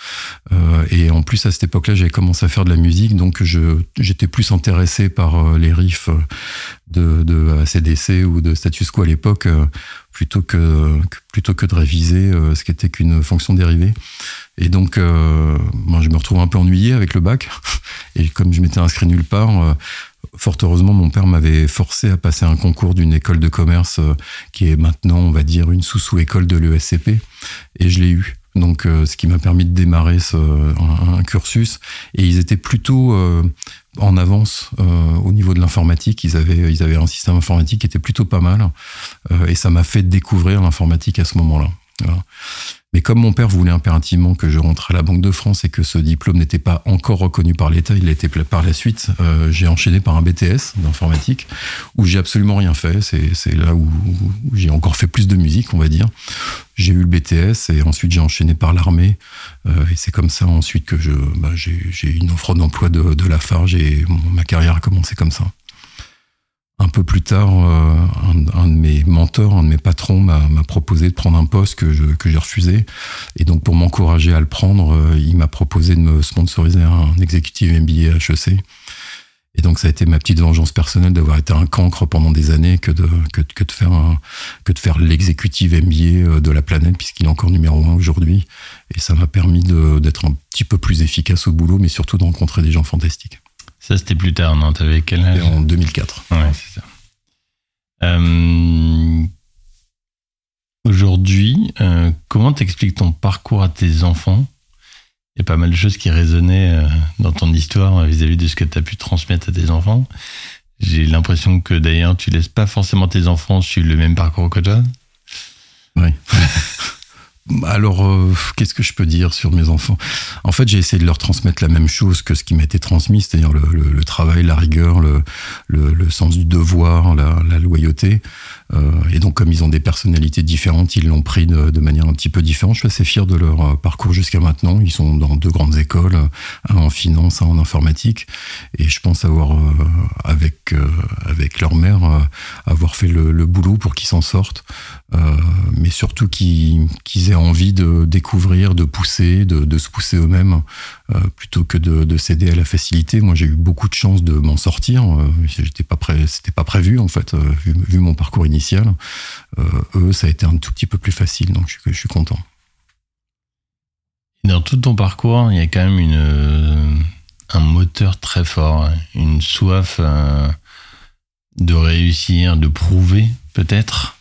Euh, 0.52 0.84
et 0.90 1.10
en 1.10 1.22
plus 1.22 1.46
à 1.46 1.50
cette 1.50 1.64
époque-là, 1.64 1.94
j'avais 1.94 2.10
commencé 2.10 2.44
à 2.44 2.50
faire 2.50 2.66
de 2.66 2.70
la 2.70 2.76
musique, 2.76 3.16
donc 3.16 3.42
j'étais 3.98 4.26
plus 4.26 4.52
intéressé 4.52 5.08
par 5.08 5.56
les 5.56 5.72
riffs 5.72 6.10
de, 6.88 7.22
de 7.22 7.62
ACDC 7.62 8.26
ou 8.26 8.42
de 8.42 8.54
Status 8.54 8.90
Quo 8.90 9.02
à 9.02 9.06
l'époque 9.06 9.48
plutôt 10.20 10.42
que, 10.42 11.00
plutôt 11.32 11.54
que 11.54 11.64
de 11.64 11.74
réviser 11.74 12.30
euh, 12.30 12.54
ce 12.54 12.62
qui 12.62 12.70
était 12.70 12.90
qu'une 12.90 13.22
fonction 13.22 13.54
dérivée. 13.54 13.94
Et 14.58 14.68
donc, 14.68 14.98
euh, 14.98 15.56
moi, 15.72 16.02
je 16.02 16.10
me 16.10 16.16
retrouve 16.18 16.40
un 16.40 16.46
peu 16.46 16.58
ennuyé 16.58 16.92
avec 16.92 17.14
le 17.14 17.22
bac. 17.22 17.48
Et 18.16 18.28
comme 18.28 18.52
je 18.52 18.60
m'étais 18.60 18.80
inscrit 18.80 19.06
nulle 19.06 19.24
part, 19.24 19.62
euh, 19.62 19.72
fort 20.36 20.58
heureusement, 20.62 20.92
mon 20.92 21.08
père 21.08 21.26
m'avait 21.26 21.66
forcé 21.66 22.10
à 22.10 22.18
passer 22.18 22.44
un 22.44 22.56
concours 22.56 22.94
d'une 22.94 23.14
école 23.14 23.38
de 23.38 23.48
commerce 23.48 23.98
qui 24.52 24.68
est 24.68 24.76
maintenant, 24.76 25.16
on 25.16 25.30
va 25.30 25.42
dire, 25.42 25.72
une 25.72 25.80
sous-sous-école 25.80 26.46
de 26.46 26.58
l'ESCP. 26.58 27.18
Et 27.78 27.88
je 27.88 28.00
l'ai 28.00 28.10
eu. 28.10 28.36
Donc 28.54 28.82
ce 28.82 29.16
qui 29.16 29.26
m'a 29.26 29.38
permis 29.38 29.64
de 29.64 29.72
démarrer 29.72 30.18
ce, 30.18 30.36
un, 30.36 31.22
cursus. 31.22 31.78
Et 32.14 32.26
ils 32.26 32.38
étaient 32.38 32.56
plutôt 32.56 33.14
en 33.98 34.16
avance 34.16 34.70
au 34.78 35.32
niveau 35.32 35.54
de 35.54 35.60
l'informatique. 35.60 36.24
Ils 36.24 36.36
avaient, 36.36 36.72
ils 36.72 36.82
avaient 36.82 36.96
un 36.96 37.06
système 37.06 37.36
informatique 37.36 37.80
qui 37.80 37.86
était 37.86 37.98
plutôt 37.98 38.24
pas 38.24 38.40
mal, 38.40 38.70
et 39.46 39.54
ça 39.54 39.70
m'a 39.70 39.84
fait 39.84 40.02
découvrir 40.02 40.60
l'informatique 40.62 41.18
à 41.18 41.24
ce 41.24 41.38
moment-là. 41.38 41.68
Voilà. 42.02 42.22
Mais 42.92 43.02
comme 43.02 43.20
mon 43.20 43.32
père 43.32 43.46
voulait 43.46 43.70
impérativement 43.70 44.34
que 44.34 44.48
je 44.48 44.58
rentre 44.58 44.90
à 44.90 44.94
la 44.94 45.02
Banque 45.02 45.20
de 45.20 45.30
France 45.30 45.64
et 45.64 45.68
que 45.68 45.84
ce 45.84 45.96
diplôme 45.96 46.38
n'était 46.38 46.58
pas 46.58 46.82
encore 46.86 47.20
reconnu 47.20 47.54
par 47.54 47.70
l'État, 47.70 47.94
il 47.94 48.08
été 48.08 48.28
par 48.28 48.64
la 48.64 48.72
suite, 48.72 49.08
euh, 49.20 49.52
j'ai 49.52 49.68
enchaîné 49.68 50.00
par 50.00 50.16
un 50.16 50.22
BTS 50.22 50.74
d'informatique 50.78 51.46
où 51.96 52.04
j'ai 52.04 52.18
absolument 52.18 52.56
rien 52.56 52.74
fait. 52.74 53.00
C'est 53.00 53.54
là 53.54 53.76
où, 53.76 53.88
j'ai 54.54 54.70
encore 54.70 54.96
fait 54.96 55.06
plus 55.06 55.28
de 55.28 55.36
musique, 55.36 55.72
on 55.72 55.78
va 55.78 55.86
dire. 55.86 56.08
J'ai 56.74 56.92
eu 56.92 57.04
le 57.04 57.06
BTS 57.06 57.70
et 57.72 57.82
ensuite 57.82 58.10
j'ai 58.10 58.20
enchaîné 58.20 58.54
par 58.54 58.72
l'armée. 58.72 59.16
Euh, 59.66 59.86
et 59.92 59.94
c'est 59.94 60.10
comme 60.10 60.30
ça 60.30 60.46
ensuite 60.48 60.86
que 60.86 60.96
bah, 61.36 61.50
j'ai 61.54 61.72
eu 62.08 62.16
une 62.20 62.32
offre 62.32 62.54
d'emploi 62.54 62.88
de, 62.88 63.14
de 63.14 63.24
la 63.28 63.38
Farge 63.38 63.76
et 63.76 64.04
ma 64.32 64.42
carrière 64.42 64.76
a 64.76 64.80
commencé 64.80 65.14
comme 65.14 65.30
ça 65.30 65.44
un 66.80 66.88
peu 66.88 67.04
plus 67.04 67.20
tard, 67.20 67.50
euh, 67.52 67.94
un, 68.54 68.66
de 68.66 68.72
mes 68.72 69.04
mentors, 69.04 69.54
un 69.54 69.62
de 69.62 69.68
mes 69.68 69.78
patrons 69.78 70.20
m'a 70.20 70.40
proposé 70.66 71.10
de 71.10 71.14
prendre 71.14 71.36
un 71.36 71.44
poste 71.44 71.74
que 71.74 71.92
j'ai 71.92 72.38
refusé. 72.38 72.86
Et 73.36 73.44
donc, 73.44 73.62
pour 73.62 73.74
m'encourager 73.74 74.32
à 74.32 74.40
le 74.40 74.46
prendre, 74.46 74.94
euh, 74.94 75.18
il 75.18 75.36
m'a 75.36 75.46
proposé 75.46 75.94
de 75.94 76.00
me 76.00 76.22
sponsoriser 76.22 76.82
un 76.82 77.14
exécutif 77.20 77.70
MBA 77.70 78.16
HEC. 78.16 78.58
Et 79.56 79.62
donc, 79.62 79.78
ça 79.78 79.88
a 79.88 79.90
été 79.90 80.06
ma 80.06 80.18
petite 80.18 80.40
vengeance 80.40 80.72
personnelle 80.72 81.12
d'avoir 81.12 81.36
été 81.36 81.52
un 81.52 81.66
cancre 81.66 82.06
pendant 82.06 82.30
des 82.30 82.50
années 82.50 82.78
que 82.78 82.92
de, 82.92 83.06
faire, 83.70 84.18
que 84.64 84.72
de 84.72 84.78
faire 84.78 84.98
l'exécutif 84.98 85.72
MBA 85.72 86.30
euh, 86.30 86.40
de 86.40 86.50
la 86.50 86.62
planète, 86.62 86.96
puisqu'il 86.96 87.26
est 87.26 87.30
encore 87.30 87.50
numéro 87.50 87.84
un 87.84 87.92
aujourd'hui. 87.92 88.46
Et 88.94 89.00
ça 89.00 89.14
m'a 89.14 89.26
permis 89.26 89.62
d'être 89.62 90.24
un 90.24 90.34
petit 90.50 90.64
peu 90.64 90.78
plus 90.78 91.02
efficace 91.02 91.46
au 91.46 91.52
boulot, 91.52 91.78
mais 91.78 91.88
surtout 91.88 92.16
de 92.16 92.24
rencontrer 92.24 92.62
des 92.62 92.72
gens 92.72 92.84
fantastiques. 92.84 93.39
Ça, 93.90 93.98
c'était 93.98 94.14
plus 94.14 94.32
tard, 94.32 94.54
non? 94.54 94.72
T'avais 94.72 95.02
quel 95.02 95.24
âge? 95.24 95.42
En 95.42 95.62
2004. 95.62 96.22
Ouais, 96.30 96.52
c'est 96.52 96.78
ça. 96.78 96.86
Euh, 98.04 99.24
aujourd'hui, 100.84 101.74
euh, 101.80 102.12
comment 102.28 102.52
t'expliques 102.52 102.94
ton 102.94 103.10
parcours 103.10 103.64
à 103.64 103.68
tes 103.68 104.04
enfants? 104.04 104.46
Il 105.34 105.40
y 105.40 105.42
a 105.42 105.44
pas 105.44 105.56
mal 105.56 105.70
de 105.70 105.74
choses 105.74 105.96
qui 105.96 106.08
résonnaient 106.08 106.76
euh, 106.76 106.88
dans 107.18 107.32
ton 107.32 107.52
histoire 107.52 108.04
vis-à-vis 108.04 108.36
de 108.36 108.46
ce 108.46 108.54
que 108.54 108.62
tu 108.62 108.78
as 108.78 108.82
pu 108.82 108.96
transmettre 108.96 109.48
à 109.48 109.52
tes 109.52 109.70
enfants. 109.70 110.06
J'ai 110.78 111.04
l'impression 111.04 111.60
que 111.60 111.74
d'ailleurs, 111.74 112.16
tu 112.16 112.30
laisses 112.30 112.46
pas 112.46 112.68
forcément 112.68 113.08
tes 113.08 113.26
enfants 113.26 113.60
suivre 113.60 113.88
le 113.88 113.96
même 113.96 114.14
parcours 114.14 114.50
que 114.50 114.60
toi. 114.60 114.84
Oui. 115.96 116.10
Alors, 117.66 118.06
euh, 118.06 118.32
qu'est-ce 118.56 118.74
que 118.74 118.82
je 118.82 118.92
peux 118.92 119.06
dire 119.06 119.34
sur 119.34 119.50
mes 119.52 119.68
enfants? 119.68 119.98
En 120.44 120.52
fait, 120.52 120.68
j'ai 120.68 120.78
essayé 120.78 121.00
de 121.00 121.06
leur 121.06 121.18
transmettre 121.18 121.62
la 121.62 121.68
même 121.68 121.88
chose 121.88 122.22
que 122.22 122.34
ce 122.34 122.44
qui 122.44 122.54
m'a 122.54 122.62
été 122.62 122.78
transmis, 122.78 123.22
c'est-à-dire 123.22 123.52
le, 123.52 124.04
travail, 124.04 124.42
la 124.42 124.54
rigueur, 124.54 125.00
le, 125.00 125.22
le, 125.68 126.10
sens 126.10 126.36
du 126.36 126.44
devoir, 126.44 127.14
la, 127.14 127.58
loyauté. 127.58 128.20
Euh, 128.72 128.92
et 129.12 129.18
donc, 129.18 129.34
comme 129.34 129.52
ils 129.52 129.64
ont 129.64 129.68
des 129.68 129.80
personnalités 129.80 130.42
différentes, 130.42 130.96
ils 130.96 131.06
l'ont 131.06 131.22
pris 131.22 131.46
de, 131.46 131.80
manière 131.80 132.06
un 132.06 132.12
petit 132.12 132.28
peu 132.28 132.42
différente. 132.42 132.74
Je 132.74 132.80
suis 132.80 132.86
assez 132.86 133.04
fier 133.04 133.26
de 133.26 133.34
leur 133.34 133.60
euh, 133.60 133.74
parcours 133.74 134.12
jusqu'à 134.12 134.40
maintenant. 134.40 134.80
Ils 134.80 134.90
sont 134.90 135.16
dans 135.16 135.36
deux 135.36 135.50
grandes 135.50 135.76
écoles, 135.76 136.16
un 136.68 136.76
en 136.76 136.90
finance, 136.90 137.42
un 137.42 137.46
en 137.46 137.58
informatique. 137.58 138.26
Et 138.78 138.88
je 138.88 139.00
pense 139.00 139.24
avoir, 139.24 139.58
avec, 140.24 140.74
avec 141.24 141.60
leur 141.60 141.74
mère, 141.74 142.28
avoir 142.66 142.96
fait 142.96 143.08
le, 143.08 143.46
boulot 143.46 143.76
pour 143.76 143.94
qu'ils 143.94 144.08
s'en 144.08 144.20
sortent. 144.20 144.64
mais 145.76 145.90
surtout 145.90 146.28
qu'ils 146.28 146.88
aient 147.28 147.34
envie 147.34 147.72
de 147.72 148.04
découvrir, 148.04 148.74
de 148.74 148.84
pousser, 148.84 149.44
de, 149.44 149.78
se 149.78 149.88
pousser 149.88 150.16
eux-mêmes, 150.16 150.50
euh, 150.52 150.60
plutôt 151.36 151.64
que 151.64 151.78
de, 151.78 152.16
céder 152.16 152.50
à 152.50 152.54
la 152.54 152.64
facilité. 152.64 153.20
Moi, 153.20 153.34
j'ai 153.34 153.46
eu 153.46 153.56
beaucoup 153.56 153.88
de 153.88 153.94
chance 153.94 154.22
de 154.22 154.32
m'en 154.32 154.56
sortir. 154.56 155.02
Euh, 155.04 155.28
j'étais 155.46 155.82
pas 155.82 155.96
prêt, 155.96 156.26
c'était 156.26 156.52
pas 156.52 156.64
prévu 156.64 156.98
en 156.98 157.08
fait, 157.08 157.34
euh, 157.34 157.52
vu, 157.64 157.98
mon 157.98 158.14
parcours 158.14 158.46
initial. 158.46 158.94
eux, 159.94 160.12
ça 160.12 160.26
a 160.26 160.30
été 160.30 160.46
un 160.46 160.56
tout 160.56 160.72
petit 160.72 160.86
peu 160.86 160.98
plus 160.98 161.12
facile, 161.12 161.52
donc 161.52 161.74
je, 161.84 161.92
suis 161.92 162.08
content. 162.08 162.38
Dans 164.44 164.60
tout 164.60 164.76
ton 164.76 164.94
parcours, 164.94 165.52
il 165.52 165.58
y 165.58 165.60
a 165.60 165.66
quand 165.66 165.84
même 165.84 165.98
une, 165.98 167.04
un 167.50 167.60
moteur 167.60 168.18
très 168.18 168.44
fort, 168.44 168.90
une 169.14 169.40
soif 169.40 170.00
de 171.56 171.74
réussir, 171.74 172.56
de 172.56 172.68
prouver 172.68 173.28
peut-être? 173.52 174.16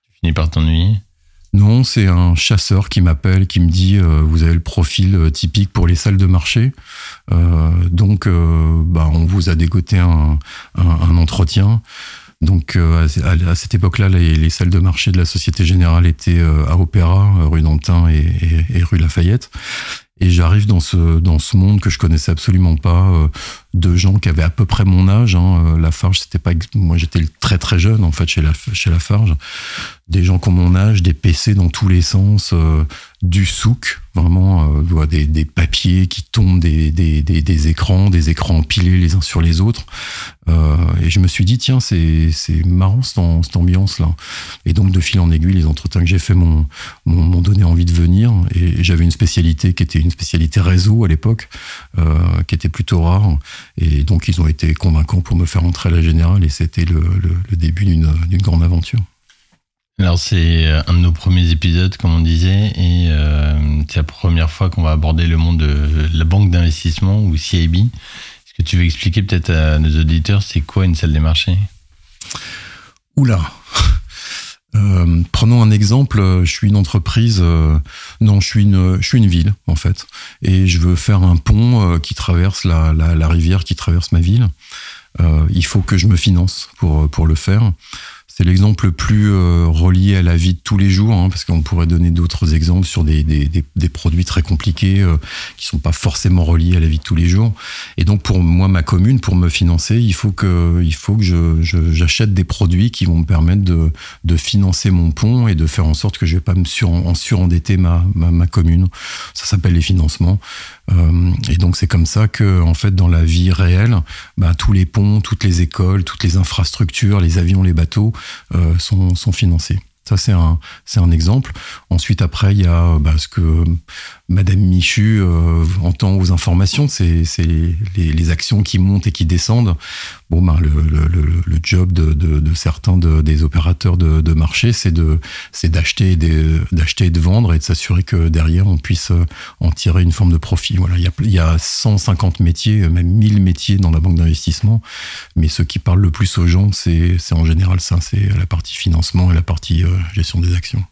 Tu 0.05 0.19
finis 0.21 0.33
par 0.33 0.51
t'ennuyer? 0.51 0.97
Non, 1.55 1.83
c'est 1.83 2.07
un 2.07 2.35
chasseur 2.35 2.89
qui 2.89 3.01
m'appelle, 3.01 3.47
qui 3.47 3.61
me 3.61 3.71
dit 3.71 3.97
euh, 3.97 4.21
vous 4.23 4.43
avez 4.43 4.53
le 4.53 4.61
profil 4.61 5.15
euh, 5.15 5.31
typique 5.31 5.73
pour 5.73 5.87
les 5.87 5.95
salles 5.95 6.19
de 6.19 6.27
marché, 6.27 6.73
euh, 7.33 7.71
donc 7.91 8.29
bah, 8.29 9.09
on 9.13 9.25
vous 9.25 9.49
a 9.49 9.55
dégoté 9.55 9.99
un, 9.99 10.39
entretien. 11.17 11.81
Donc 12.41 12.77
à, 12.77 13.55
cette 13.57 13.75
époque-là, 13.75 14.09
les, 14.09 14.51
salles 14.51 14.71
de 14.71 14.79
marché 14.79 15.11
de 15.11 15.19
la 15.19 15.25
Société 15.25 15.65
Générale 15.65 16.07
étaient 16.07 16.41
à 16.41 16.77
Opéra, 16.77 17.49
rue 17.51 17.63
d'Antin 17.63 18.09
et, 18.09 18.83
rue 18.85 18.99
Lafayette. 18.99 19.51
Et 20.21 20.31
j'arrive 20.31 20.67
dans 20.67 20.81
ce 20.81 21.19
dans 21.19 21.39
ce 21.39 21.57
monde 21.57 21.81
que 21.81 21.91
je 21.91 21.99
connaissais 21.99 22.31
absolument 22.31 22.77
pas, 22.77 23.29
de 23.75 23.95
gens 23.97 24.15
qui 24.15 24.29
avaient 24.29 24.43
à 24.43 24.51
peu 24.51 24.65
près 24.65 24.85
mon 24.85 25.09
âge. 25.09 25.35
Hein. 25.35 25.65
Euh, 25.67 25.79
Lafarge, 25.79 26.21
c'était 26.21 26.39
pas 26.39 26.53
moi, 26.75 26.97
j'étais 26.97 27.25
très 27.41 27.59
très 27.59 27.79
jeune 27.79 28.05
en 28.05 28.13
fait 28.13 28.29
chez 28.29 28.43
la 28.43 28.53
chez 28.73 28.91
Lafarge. 28.91 29.35
Des 30.09 30.25
gens 30.25 30.41
ont 30.47 30.51
mon 30.51 30.75
âge, 30.75 31.03
des 31.03 31.13
PC 31.13 31.55
dans 31.55 31.69
tous 31.69 31.89
les 31.89 32.01
sens, 32.01 32.51
euh, 32.55 32.85
du 33.23 33.45
souk, 33.45 34.01
vraiment 34.15 34.73
euh, 34.79 35.07
des, 35.07 35.27
des, 35.27 35.45
papiers 35.45 36.07
qui 36.07 36.23
tombent 36.23 36.61
des, 36.61 36.93
des, 36.93 37.23
des, 37.23 37.69
écrans, 37.69 38.11
des 38.11 38.31
écrans 38.31 38.59
empilés 38.59 38.97
les 38.97 39.15
uns 39.17 39.21
sur 39.21 39.41
les 39.41 39.61
autres. 39.61 39.87
Euh, 40.49 40.77
et 41.03 41.11
je 41.11 41.19
me 41.19 41.27
suis 41.27 41.45
dit, 41.45 41.59
tiens, 41.59 41.81
c'est 41.81 42.31
marrant 42.65 43.03
cette, 43.03 43.57
ambiance-là. 43.57 44.15
Et 44.67 44.73
donc, 44.73 44.93
de 44.93 45.01
fil 45.01 45.19
en 45.21 45.31
aiguille, 45.31 45.55
les 45.55 45.67
entretiens 45.67 46.01
que 46.01 46.07
j'ai 46.07 46.19
fait 46.19 46.35
m'ont 46.35 46.67
donné 47.07 47.65
envie 47.65 47.85
de 47.85 47.93
venir. 47.93 48.33
Et, 48.55 48.85
j'avais 48.85 49.05
une 49.05 49.11
spécialité 49.11 49.75
qui 49.75 49.83
était 49.83 49.99
une 49.99 50.11
spécialité 50.11 50.61
réseau 50.61 51.05
à 51.05 51.09
l'époque, 51.09 51.49
euh, 51.99 52.19
qui 52.47 52.55
était 52.55 52.69
plutôt 52.69 53.03
rare. 53.03 53.37
Et 53.77 54.05
donc, 54.05 54.29
ils 54.29 54.41
ont 54.41 54.47
été 54.47 54.75
convaincants 54.75 55.21
pour 55.21 55.37
me 55.37 55.47
faire 55.47 55.65
entrer 55.65 55.89
à 55.89 55.93
la 55.93 56.03
générale. 56.03 56.45
Et 56.45 56.49
c'était 56.49 56.85
le, 56.85 57.01
le, 57.01 57.37
le 57.51 57.57
début 57.57 57.85
d'une 57.85 58.43
grande 58.43 58.63
aventure. 58.63 59.01
Alors 60.01 60.19
c'est 60.19 60.67
euh, 60.67 60.81
un 60.87 60.95
de 60.95 60.99
nos 60.99 61.13
premiers 61.13 61.51
épisodes, 61.51 61.97
comme 61.97 62.13
on 62.15 62.21
disait, 62.21 62.73
et 62.77 63.09
euh, 63.11 63.83
c'est 63.89 63.97
la 63.97 64.05
première 64.05 64.49
fois 64.49 64.71
qu'on 64.71 64.83
va 64.83 64.93
aborder 64.93 65.27
le 65.27 65.37
monde 65.37 65.59
de 65.59 66.09
la 66.17 66.25
banque 66.25 66.53
d'investissement 66.53 67.21
ou 67.21 67.37
CIB. 67.37 67.75
Est-ce 67.75 68.55
que 68.57 68.63
tu 68.63 68.77
veux 68.77 68.85
expliquer 68.85 69.23
peut-être 69.23 69.51
à 69.51 69.81
nos 69.81 70.01
auditeurs 70.01 70.45
c'est 70.45 70.61
quoi 70.61 70.85
une 70.85 70.95
salle 70.95 71.13
des 71.13 71.19
marchés? 71.19 71.59
Oula 73.17 73.41
euh, 74.79 75.23
prenons 75.33 75.63
un 75.63 75.71
exemple, 75.71 76.21
je 76.45 76.51
suis 76.51 76.69
une 76.69 76.77
entreprise, 76.77 77.43
non, 78.21 78.41
je 78.41 78.47
suis 78.47 78.63
une, 78.63 79.01
je 79.01 79.07
suis 79.07 79.19
une 79.19 79.27
ville 79.27 79.55
en 79.67 79.75
fait, 79.75 80.07
et 80.43 80.67
je 80.67 80.79
veux 80.79 80.97
faire 80.97 81.23
un 81.23 81.37
pont 81.37 81.99
qui 82.01 82.15
traverse 82.15 82.65
la, 82.65 82.93
la, 82.93 83.15
la, 83.15 83.29
rivière 83.29 83.65
qui 83.65 83.75
traverse 83.75 84.13
ma 84.13 84.21
ville. 84.21 84.49
il 85.51 85.65
faut 85.65 85.81
que 85.81 85.99
je 85.99 86.07
me 86.07 86.17
finance 86.17 86.69
pour, 86.79 87.09
pour 87.11 87.27
le 87.27 87.35
faire. 87.35 87.73
C'est 88.39 88.45
l'exemple 88.45 88.87
le 88.87 88.93
plus 88.93 89.33
euh, 89.33 89.67
relié 89.67 90.15
à 90.15 90.23
la 90.23 90.37
vie 90.37 90.55
de 90.55 90.61
tous 90.63 90.79
les 90.79 90.91
jours, 90.91 91.13
hein, 91.13 91.29
parce 91.29 91.45
qu'on 91.45 91.61
pourrait 91.61 91.89
donner 91.89 92.13
d'autres 92.13 92.55
exemples 92.55 92.87
sur 92.87 93.03
des, 93.03 93.25
des, 93.25 93.51
des, 93.75 93.89
produits 93.89 94.25
très 94.25 94.43
compliqués 94.43 95.01
euh, 95.01 95.17
qui 95.57 95.67
sont 95.67 95.81
pas 95.81 95.91
forcément 95.91 96.45
reliés 96.45 96.77
à 96.77 96.79
la 96.79 96.87
vie 96.87 96.99
de 96.99 97.03
tous 97.03 97.17
les 97.17 97.27
jours. 97.27 97.53
Et 97.97 98.05
donc 98.05 98.23
pour 98.23 98.39
moi, 98.39 98.69
ma 98.69 98.85
commune, 98.85 99.19
pour 99.19 99.35
me 99.35 99.49
financer, 99.49 99.97
il 99.97 100.13
faut 100.15 100.31
que, 100.31 100.81
il 100.85 100.95
faut 100.95 101.17
que 101.17 101.25
je, 101.25 101.61
j'achète 101.63 102.33
des 102.33 102.45
produits 102.45 102.93
qui 102.93 103.07
vont 103.07 103.19
me 103.19 103.25
permettre 103.25 103.63
de, 103.63 103.91
de 104.23 104.37
financer 104.37 104.93
mon 104.93 105.11
pont 105.11 105.49
et 105.49 105.57
de 105.57 105.67
faire 105.67 105.87
en 105.87 105.95
sorte 105.95 106.17
que 106.17 106.25
je 106.25 106.37
vais 106.37 106.41
pas 106.41 106.55
me 106.55 106.65
sur, 106.65 106.91
en 106.91 107.17
surendetter 107.17 107.77
ma, 107.77 108.05
ma, 108.15 108.31
ma 108.31 108.47
commune. 108.47 108.87
Ça 109.35 109.47
s'appelle 109.47 109.75
les 109.75 109.83
financements. 109.83 110.39
Euh, 110.91 111.33
et 111.49 111.57
donc 111.57 111.77
c'est 111.77 111.87
comme 111.87 112.07
ça 112.07 112.29
que, 112.29 112.61
en 112.63 112.75
fait, 112.75 112.95
dans 112.95 113.09
la 113.09 113.25
vie 113.25 113.51
réelle, 113.51 113.97
bah, 114.37 114.55
tous 114.55 114.73
les 114.73 114.87
ponts, 114.87 115.21
toutes 115.21 115.45
les 115.45 115.61
écoles, 115.61 116.05
toutes 116.05 116.25
les 116.25 116.37
infrastructures, 116.37 117.21
les 117.21 117.39
avions, 117.39 117.63
les 117.63 117.73
bateaux 117.75 118.13
euh, 118.55 118.79
sont, 118.79 119.15
sont 119.15 119.33
financés. 119.33 119.79
Ça, 120.09 120.17
c'est 120.17 120.33
un, 120.33 120.59
c'est 120.87 121.01
un 121.01 121.11
exemple. 121.11 121.53
Ensuite, 121.91 122.23
après, 122.23 122.55
il 122.55 122.63
y 122.63 122.67
a 122.67 122.99
bah, 122.99 123.15
ce 123.19 123.29
que 123.29 123.65
Madame 124.31 124.61
Michu 124.61 125.21
euh, 125.23 125.65
entend 125.83 126.15
aux 126.17 126.33
informations, 126.33 126.87
c'est, 126.87 127.25
c'est 127.25 127.47
les, 127.47 128.13
les, 128.13 128.31
actions 128.31 128.63
qui 128.63 128.79
montent 128.79 129.07
et 129.07 129.13
qui 129.13 129.25
descendent. 129.25 129.75
Bon, 130.29 130.43
ben, 130.43 130.59
le, 130.61 130.69
le, 130.69 131.07
le 131.47 131.59
job 131.63 131.93
de, 131.93 132.13
de, 132.13 132.39
de 132.39 132.55
certains 132.55 132.99
de, 132.99 133.23
des 133.23 133.43
opérateurs 133.43 133.97
de, 133.97 134.21
de 134.21 134.35
marché, 134.35 134.75
c'est, 134.75 134.93
d'acheter, 134.93 136.13
et 136.13 137.07
et 137.07 137.11
de 137.11 137.21
vendre 137.21 137.55
et 137.55 137.59
de 137.59 137.63
s'assurer 137.63 138.03
que 138.03 138.29
derrière, 138.29 138.67
on 138.67 138.77
puisse 138.77 139.13
euh, 139.13 139.25
en 139.61 139.71
tirer 139.71 140.03
une 140.03 140.13
forme 140.13 140.33
de 140.33 140.37
profit. 140.37 140.77
Voilà, 140.77 140.99
il 140.99 141.05
y 141.05 141.09
a, 141.09 141.13
il 141.21 141.31
y 141.31 141.39
a 141.39 141.57
150 141.59 142.41
métiers, 142.41 142.87
même 142.91 143.09
1000 143.09 143.41
métiers 143.41 143.77
dans 143.79 143.91
la 143.91 144.01
banque 144.01 144.17
d'investissement. 144.17 144.83
Mais 145.37 145.49
ce 145.49 145.63
qui 145.63 145.79
parle 145.79 146.01
le 146.01 146.11
plus 146.11 146.37
aux 146.37 146.47
gens, 146.47 146.71
c'est, 146.73 147.17
c'est 147.19 147.35
en 147.35 147.47
général 147.47 147.81
ça, 147.81 147.99
c'est 148.03 148.29
la 148.37 148.45
partie 148.45 148.75
financement 148.75 149.33
et 149.33 149.35
la 149.35 149.43
partie 149.43 149.85
euh, 149.85 149.89
gestion 150.13 150.39
des 150.39 150.55
actions. 150.55 150.85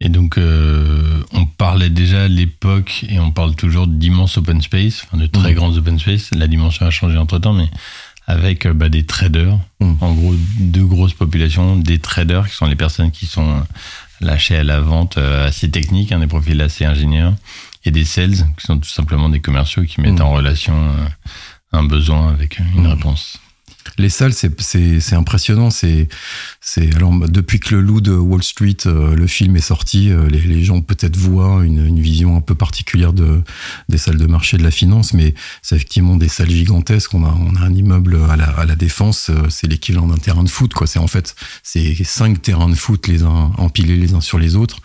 Et 0.00 0.08
donc, 0.08 0.38
euh, 0.38 1.22
on 1.32 1.44
parlait 1.44 1.90
déjà 1.90 2.24
à 2.24 2.28
l'époque, 2.28 3.04
et 3.08 3.20
on 3.20 3.30
parle 3.30 3.54
toujours 3.54 3.86
d'immenses 3.86 4.38
open 4.38 4.62
space, 4.62 5.04
enfin 5.04 5.18
de 5.18 5.26
très 5.26 5.52
mmh. 5.52 5.54
grands 5.54 5.76
open 5.76 5.98
space. 5.98 6.30
La 6.34 6.46
dimension 6.46 6.86
a 6.86 6.90
changé 6.90 7.18
entre 7.18 7.38
temps, 7.38 7.52
mais 7.52 7.68
avec 8.26 8.64
euh, 8.64 8.72
bah, 8.72 8.88
des 8.88 9.04
traders, 9.04 9.58
mmh. 9.80 9.92
en 10.00 10.14
gros, 10.14 10.34
deux 10.58 10.86
grosses 10.86 11.12
populations, 11.12 11.76
des 11.76 11.98
traders 11.98 12.48
qui 12.48 12.56
sont 12.56 12.66
les 12.66 12.76
personnes 12.76 13.10
qui 13.10 13.26
sont 13.26 13.62
lâchées 14.22 14.56
à 14.56 14.64
la 14.64 14.80
vente 14.80 15.18
euh, 15.18 15.48
assez 15.48 15.70
techniques, 15.70 16.12
hein, 16.12 16.20
des 16.20 16.26
profils 16.26 16.60
assez 16.62 16.86
ingénieurs, 16.86 17.34
et 17.84 17.90
des 17.90 18.06
sales 18.06 18.46
qui 18.56 18.66
sont 18.66 18.78
tout 18.78 18.88
simplement 18.88 19.28
des 19.28 19.40
commerciaux 19.40 19.84
qui 19.84 20.00
mettent 20.00 20.20
mmh. 20.20 20.22
en 20.22 20.32
relation 20.32 20.74
un 21.72 21.82
besoin 21.82 22.28
avec 22.28 22.58
une 22.58 22.86
réponse. 22.86 23.38
Les 24.00 24.08
salles, 24.08 24.32
c'est 24.32 25.12
impressionnant. 25.12 25.68
Alors 26.94 27.12
depuis 27.28 27.60
que 27.60 27.74
le 27.74 27.82
loup 27.82 28.00
de 28.00 28.12
Wall 28.12 28.42
Street, 28.42 28.76
euh, 28.86 29.14
le 29.14 29.26
film 29.26 29.56
est 29.56 29.60
sorti, 29.60 30.10
euh, 30.10 30.26
les, 30.28 30.64
gens 30.64 30.80
peut-être 30.80 31.18
voient 31.18 31.62
une, 31.66 32.00
vision 32.00 32.34
un 32.34 32.40
peu 32.40 32.54
particulière 32.54 33.12
de 33.12 33.42
des 33.90 33.98
salles 33.98 34.16
de 34.16 34.26
marché 34.26 34.56
de 34.56 34.62
la 34.62 34.70
finance, 34.70 35.12
mais 35.12 35.34
c'est 35.60 35.76
effectivement 35.76 36.16
des 36.16 36.28
salles 36.28 36.48
gigantesques. 36.48 37.12
On 37.12 37.24
a 37.24 37.60
un 37.60 37.74
immeuble 37.74 38.18
à 38.30 38.36
la, 38.36 38.74
défense, 38.74 39.28
euh, 39.28 39.50
c'est 39.50 39.66
l'équivalent 39.66 40.06
d'un 40.06 40.16
terrain 40.16 40.44
de 40.44 40.48
foot. 40.48 40.72
C'est 40.86 40.98
en 40.98 41.06
fait 41.06 41.34
c'est 41.62 42.02
cinq 42.04 42.40
terrains 42.40 42.70
de 42.70 42.74
foot 42.74 43.06
les 43.06 43.22
uns 43.22 43.52
empilés 43.58 43.96
les 43.96 44.14
uns 44.14 44.22
sur 44.22 44.38
les 44.38 44.56
autres. 44.56 44.78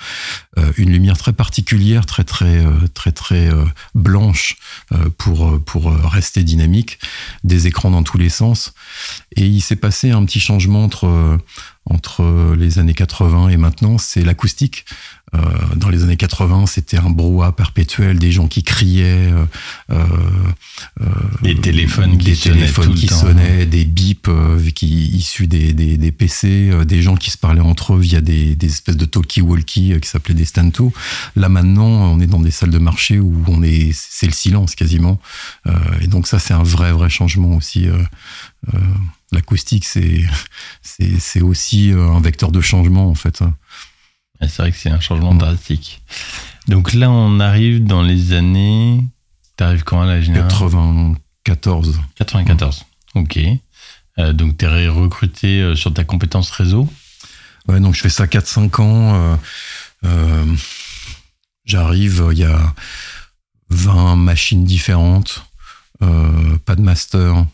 une 0.78 0.92
lumière 0.92 1.18
très 1.18 1.32
particulière, 1.32 2.06
très 2.06 2.26
très 2.26 2.66
très 2.94 3.12
très, 3.14 3.50
blanche 3.94 4.58
pour 5.18 5.64
pour 5.64 5.94
rester 5.94 6.44
dynamique. 6.44 7.00
Des 7.46 7.68
écrans 7.68 7.92
dans 7.92 8.04
tous 8.04 8.18
les 8.18 8.30
sens. 8.30 8.74
Et 9.36 9.46
il 9.46 9.62
s'est 9.62 9.76
passé 9.76 10.12
un 10.12 10.24
petit 10.26 10.40
changement 10.40 10.84
entre, 10.84 11.40
entre 11.86 12.56
les 12.58 12.80
années 12.80 12.94
80 12.94 13.50
et 13.50 13.58
maintenant, 13.58 13.98
c'est 13.98 14.24
l'acoustique. 14.24 14.86
Euh, 15.36 15.40
dans 15.76 15.90
les 15.90 16.04
années 16.04 16.18
80, 16.18 16.66
c'était 16.68 16.98
un 16.98 17.10
brouhaha 17.10 17.52
perpétuel, 17.52 18.20
des 18.20 18.32
gens 18.32 18.48
qui 18.48 18.64
criaient, 18.64 19.32
euh, 19.32 19.46
euh, 19.92 21.06
des 21.42 21.60
téléphones 21.60 22.18
qui, 22.18 22.32
des 22.32 22.38
téléphones 22.38 22.94
qui 22.94 23.08
sonnaient, 23.08 23.66
des 23.66 23.86
bips 23.86 24.30
qui 24.76 25.08
issus 25.08 25.48
des, 25.48 25.74
des, 25.74 26.12
PC, 26.12 26.72
des 26.86 27.02
gens 27.02 27.16
qui 27.16 27.32
se 27.32 27.38
parlaient 27.38 27.62
entre 27.62 27.96
eux 27.96 28.00
via 28.00 28.22
des, 28.22 28.56
des 28.56 28.68
espèces 28.68 28.98
de 28.98 29.06
talkie-walkie 29.06 30.00
qui 30.00 30.08
s'appelaient 30.08 30.36
des 30.36 30.46
stanto. 30.46 30.94
Là 31.36 31.50
maintenant, 31.50 31.88
on 31.88 32.20
est 32.20 32.28
dans 32.28 32.40
des 32.40 32.52
salles 32.52 32.72
de 32.72 32.80
marché 32.80 33.20
où 33.20 33.44
on 33.48 33.64
est, 33.64 33.92
c'est 33.94 34.28
le 34.28 34.34
silence 34.34 34.76
quasiment. 34.76 35.20
et 36.02 36.08
donc 36.08 36.28
ça, 36.28 36.40
c'est 36.40 36.54
un 36.54 36.64
vrai 36.64 36.92
vrai 36.92 37.10
changement 37.10 37.56
aussi. 37.56 37.88
L'acoustique, 39.32 39.86
c'est 39.86 40.26
c'est 40.82 41.42
aussi 41.42 41.92
un 41.92 42.20
vecteur 42.22 42.52
de 42.52 42.62
changement 42.62 43.10
en 43.10 43.16
fait. 43.16 43.44
C'est 44.42 44.58
vrai 44.58 44.72
que 44.72 44.78
c'est 44.78 44.90
un 44.90 45.00
changement 45.00 45.34
drastique. 45.34 46.02
Donc 46.68 46.94
là, 46.94 47.10
on 47.10 47.40
arrive 47.40 47.84
dans 47.84 48.02
les 48.02 48.34
années. 48.34 49.04
T'arrives 49.56 49.84
quand 49.84 50.02
à 50.02 50.06
la 50.06 50.22
génération 50.22 51.16
94. 51.44 52.02
94, 52.16 52.86
ok. 53.14 53.40
Euh, 54.18 54.34
donc 54.34 54.58
tu 54.58 54.66
es 54.66 54.88
recruté 54.88 55.62
euh, 55.62 55.76
sur 55.76 55.94
ta 55.94 56.04
compétence 56.04 56.50
réseau? 56.50 56.90
Ouais, 57.68 57.80
donc 57.80 57.96
je 57.96 58.02
fais 58.02 58.10
ça 58.10 58.26
4-5 58.26 58.82
ans. 58.82 59.38
Euh, 60.04 60.46
j'arrive, 61.66 62.28
il 62.32 62.40
y 62.40 62.44
a 62.44 62.74
20 63.70 64.16
machines 64.18 64.64
différentes, 64.64 65.44
pas 66.00 66.76
de 66.76 66.82
master, 66.82 67.46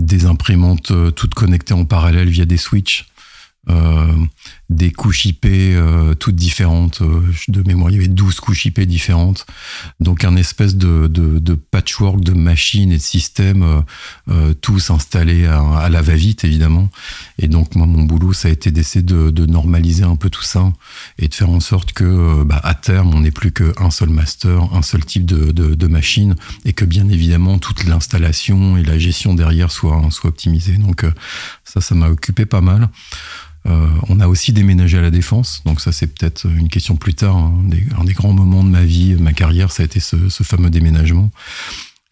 des 0.00 0.24
imprimantes 0.26 0.92
toutes 1.14 1.34
connectées 1.34 1.74
en 1.74 1.84
parallèle 1.84 2.28
via 2.28 2.46
des 2.46 2.56
switches. 2.56 3.06
Euh, 3.68 4.14
des 4.70 4.92
couches 4.92 5.26
IP 5.26 5.46
euh, 5.46 6.14
toutes 6.14 6.36
différentes. 6.36 7.02
Euh, 7.02 7.20
de 7.48 7.62
mémoire, 7.66 7.90
il 7.90 7.96
y 7.96 7.98
avait 7.98 8.08
12 8.08 8.40
couches 8.40 8.66
IP 8.66 8.80
différentes. 8.82 9.46
Donc 9.98 10.24
un 10.24 10.36
espèce 10.36 10.76
de, 10.76 11.08
patchwork 11.70 12.20
de 12.20 12.32
machines 12.32 12.92
et 12.92 12.96
de 12.96 13.02
systèmes, 13.02 13.84
tous 14.60 14.90
installés 14.90 15.46
à, 15.46 15.88
la 15.88 16.02
va-vite, 16.02 16.44
évidemment. 16.44 16.88
Et 17.38 17.48
donc 17.48 17.74
moi, 17.74 17.86
mon 17.86 18.04
boulot, 18.04 18.32
ça 18.32 18.48
a 18.48 18.50
été 18.50 18.70
d'essayer 18.70 19.02
de, 19.02 19.46
normaliser 19.46 20.04
un 20.04 20.16
peu 20.16 20.30
tout 20.30 20.42
ça 20.42 20.72
et 21.18 21.28
de 21.28 21.34
faire 21.34 21.50
en 21.50 21.60
sorte 21.60 21.92
que, 21.92 22.44
bah, 22.44 22.60
à 22.62 22.74
terme, 22.74 23.14
on 23.14 23.20
n'ait 23.20 23.30
plus 23.30 23.52
qu'un 23.52 23.90
seul 23.90 24.10
master, 24.10 24.72
un 24.72 24.82
seul 24.82 25.04
type 25.04 25.24
de, 25.24 25.50
de, 25.52 25.86
machine 25.86 26.36
et 26.64 26.72
que, 26.72 26.84
bien 26.84 27.08
évidemment, 27.08 27.58
toute 27.58 27.84
l'installation 27.84 28.76
et 28.76 28.84
la 28.84 28.98
gestion 28.98 29.34
derrière 29.34 29.72
soit, 29.72 30.00
soit 30.10 30.30
optimisée. 30.30 30.76
Donc 30.76 31.04
ça, 31.64 31.80
ça 31.80 31.94
m'a 31.94 32.08
occupé 32.08 32.46
pas 32.46 32.60
mal. 32.60 32.88
Euh, 33.66 33.86
on 34.08 34.20
a 34.20 34.28
aussi 34.28 34.52
déménagé 34.52 34.98
à 34.98 35.02
la 35.02 35.10
Défense, 35.10 35.62
donc 35.66 35.80
ça 35.80 35.92
c'est 35.92 36.06
peut-être 36.06 36.46
une 36.46 36.68
question 36.68 36.96
plus 36.96 37.14
tard. 37.14 37.36
Hein. 37.36 37.52
un 37.98 38.04
des 38.04 38.14
grands 38.14 38.32
moments 38.32 38.64
de 38.64 38.70
ma 38.70 38.82
vie, 38.82 39.14
de 39.14 39.22
ma 39.22 39.32
carrière, 39.32 39.70
ça 39.70 39.82
a 39.82 39.86
été 39.86 40.00
ce, 40.00 40.16
fameux 40.42 40.70
déménagement. 40.70 41.30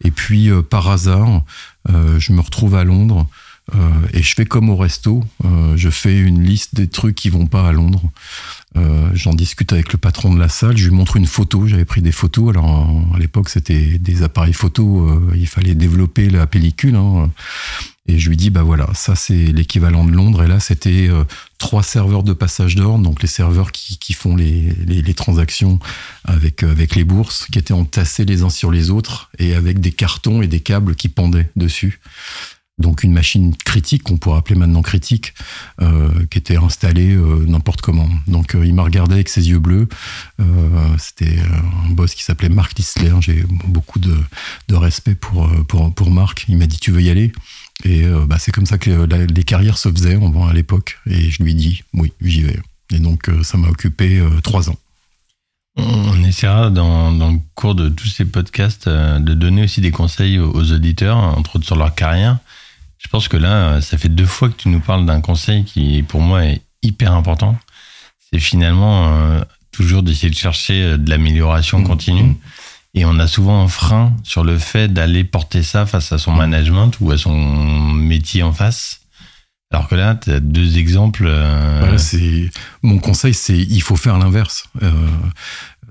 Et 0.03 0.11
puis 0.11 0.49
euh, 0.49 0.61
par 0.61 0.89
hasard, 0.89 1.43
euh, 1.89 2.19
je 2.19 2.33
me 2.33 2.41
retrouve 2.41 2.75
à 2.75 2.83
Londres 2.83 3.25
et 4.13 4.23
je 4.23 4.33
fais 4.33 4.45
comme 4.45 4.71
au 4.71 4.75
resto, 4.75 5.23
je 5.75 5.89
fais 5.91 6.17
une 6.17 6.41
liste 6.41 6.73
des 6.73 6.87
trucs 6.87 7.13
qui 7.13 7.29
vont 7.29 7.45
pas 7.45 7.67
à 7.67 7.71
Londres. 7.71 8.01
J'en 9.13 9.35
discute 9.35 9.71
avec 9.73 9.93
le 9.93 9.99
patron 9.99 10.33
de 10.33 10.39
la 10.39 10.49
salle, 10.49 10.75
je 10.75 10.89
lui 10.89 10.95
montre 10.95 11.17
une 11.17 11.27
photo, 11.27 11.67
j'avais 11.67 11.85
pris 11.85 12.01
des 12.01 12.11
photos, 12.11 12.49
alors 12.49 12.89
à 13.13 13.19
l'époque 13.19 13.47
c'était 13.47 13.99
des 13.99 14.23
appareils 14.23 14.53
photo, 14.53 15.31
il 15.35 15.45
fallait 15.45 15.75
développer 15.75 16.31
la 16.31 16.47
pellicule. 16.47 16.95
Hein. 16.95 17.29
Et 18.09 18.17
je 18.17 18.27
lui 18.27 18.37
dis, 18.37 18.49
bah 18.49 18.63
voilà, 18.63 18.89
ça 18.95 19.13
c'est 19.15 19.35
l'équivalent 19.35 20.03
de 20.03 20.11
Londres. 20.11 20.41
Et 20.41 20.47
là, 20.47 20.59
c'était 20.59 21.07
euh, 21.09 21.25
trois 21.59 21.83
serveurs 21.83 22.23
de 22.23 22.33
passage 22.33 22.73
d'ordre, 22.73 23.03
donc 23.03 23.21
les 23.21 23.27
serveurs 23.27 23.71
qui, 23.71 23.99
qui 23.99 24.13
font 24.13 24.35
les, 24.35 24.73
les, 24.87 25.13
transactions 25.13 25.77
avec, 26.23 26.63
euh, 26.63 26.71
avec 26.71 26.95
les 26.95 27.03
bourses, 27.03 27.45
qui 27.51 27.59
étaient 27.59 27.71
entassés 27.71 28.25
les 28.25 28.41
uns 28.41 28.49
sur 28.49 28.71
les 28.71 28.89
autres 28.89 29.29
et 29.37 29.53
avec 29.53 29.79
des 29.79 29.91
cartons 29.91 30.41
et 30.41 30.47
des 30.47 30.59
câbles 30.59 30.95
qui 30.95 31.07
pendaient 31.07 31.51
dessus. 31.55 31.99
Donc 32.79 33.03
une 33.03 33.13
machine 33.13 33.55
critique, 33.55 34.01
qu'on 34.01 34.17
pourrait 34.17 34.39
appeler 34.39 34.55
maintenant 34.55 34.81
critique, 34.81 35.35
euh, 35.79 36.09
qui 36.31 36.39
était 36.39 36.57
installée 36.57 37.15
n'importe 37.45 37.81
comment. 37.81 38.09
Donc 38.25 38.55
il 38.55 38.73
m'a 38.73 38.83
regardé 38.83 39.13
avec 39.13 39.29
ses 39.29 39.49
yeux 39.49 39.59
bleus. 39.59 39.87
C'était 40.97 41.37
un 41.85 41.89
boss 41.89 42.15
qui 42.15 42.23
s'appelait 42.23 42.49
Marc 42.49 42.75
Lissler. 42.79 43.11
J'ai 43.19 43.43
beaucoup 43.65 43.99
de, 43.99 44.15
de 44.69 44.75
respect 44.75 45.13
pour, 45.13 45.47
pour, 45.65 45.93
pour 45.93 46.09
Marc. 46.09 46.45
Il 46.47 46.57
m'a 46.57 46.67
dit 46.67 46.79
tu 46.79 46.91
veux 46.91 47.01
y 47.01 47.09
aller? 47.09 47.33
Et 47.83 48.03
euh, 48.03 48.25
bah, 48.25 48.37
c'est 48.39 48.51
comme 48.51 48.65
ça 48.65 48.77
que 48.77 49.07
les 49.33 49.43
carrières 49.43 49.77
se 49.77 49.89
faisaient 49.89 50.17
à 50.17 50.53
l'époque. 50.53 50.99
Et 51.05 51.29
je 51.29 51.43
lui 51.43 51.51
ai 51.51 51.55
dit, 51.55 51.83
oui, 51.93 52.13
j'y 52.21 52.41
vais. 52.41 52.59
Et 52.91 52.99
donc, 52.99 53.29
euh, 53.29 53.43
ça 53.43 53.57
m'a 53.57 53.69
occupé 53.69 54.19
euh, 54.19 54.41
trois 54.41 54.69
ans. 54.69 54.77
On 55.77 56.23
essaiera 56.25 56.69
dans, 56.69 57.13
dans, 57.13 57.31
le 57.31 57.39
cours 57.55 57.73
de 57.73 57.87
tous 57.87 58.07
ces 58.07 58.25
podcasts 58.25 58.89
de 58.89 59.33
donner 59.33 59.63
aussi 59.63 59.79
des 59.79 59.91
conseils 59.91 60.37
aux 60.37 60.73
auditeurs, 60.73 61.15
entre 61.15 61.55
autres 61.55 61.65
sur 61.65 61.77
leur 61.77 61.95
carrière. 61.95 62.37
Je 62.97 63.07
pense 63.07 63.29
que 63.29 63.37
là, 63.37 63.79
ça 63.79 63.97
fait 63.97 64.09
deux 64.09 64.25
fois 64.25 64.49
que 64.49 64.57
tu 64.57 64.67
nous 64.67 64.81
parles 64.81 65.05
d'un 65.05 65.21
conseil 65.21 65.63
qui, 65.63 66.03
pour 66.03 66.19
moi, 66.19 66.43
est 66.43 66.61
hyper 66.83 67.13
important. 67.13 67.57
C'est 68.19 68.39
finalement 68.39 69.41
toujours 69.71 70.03
d'essayer 70.03 70.29
de 70.29 70.35
chercher 70.35 70.97
de 70.97 71.09
l'amélioration 71.09 71.79
mmh. 71.79 71.83
continue. 71.85 72.35
Et 72.93 73.05
on 73.05 73.19
a 73.19 73.27
souvent 73.27 73.63
un 73.63 73.67
frein 73.67 74.15
sur 74.23 74.43
le 74.43 74.57
fait 74.57 74.91
d'aller 74.91 75.23
porter 75.23 75.61
ça 75.61 75.85
face 75.85 76.11
à 76.11 76.17
son 76.17 76.31
management 76.31 76.91
ou 77.01 77.11
à 77.11 77.17
son 77.17 77.35
métier 77.93 78.41
en 78.41 78.51
face. 78.51 79.01
Alors 79.71 79.87
que 79.87 79.95
là, 79.95 80.15
tu 80.15 80.31
as 80.31 80.39
deux 80.39 80.79
exemples. 80.79 81.27
Euh, 81.27 81.97
c'est 81.97 82.49
mon 82.81 82.97
conseil, 82.97 83.35
c'est 83.35 83.57
il 83.57 83.81
faut 83.81 83.95
faire 83.95 84.17
l'inverse. 84.17 84.65
Euh, 84.81 84.91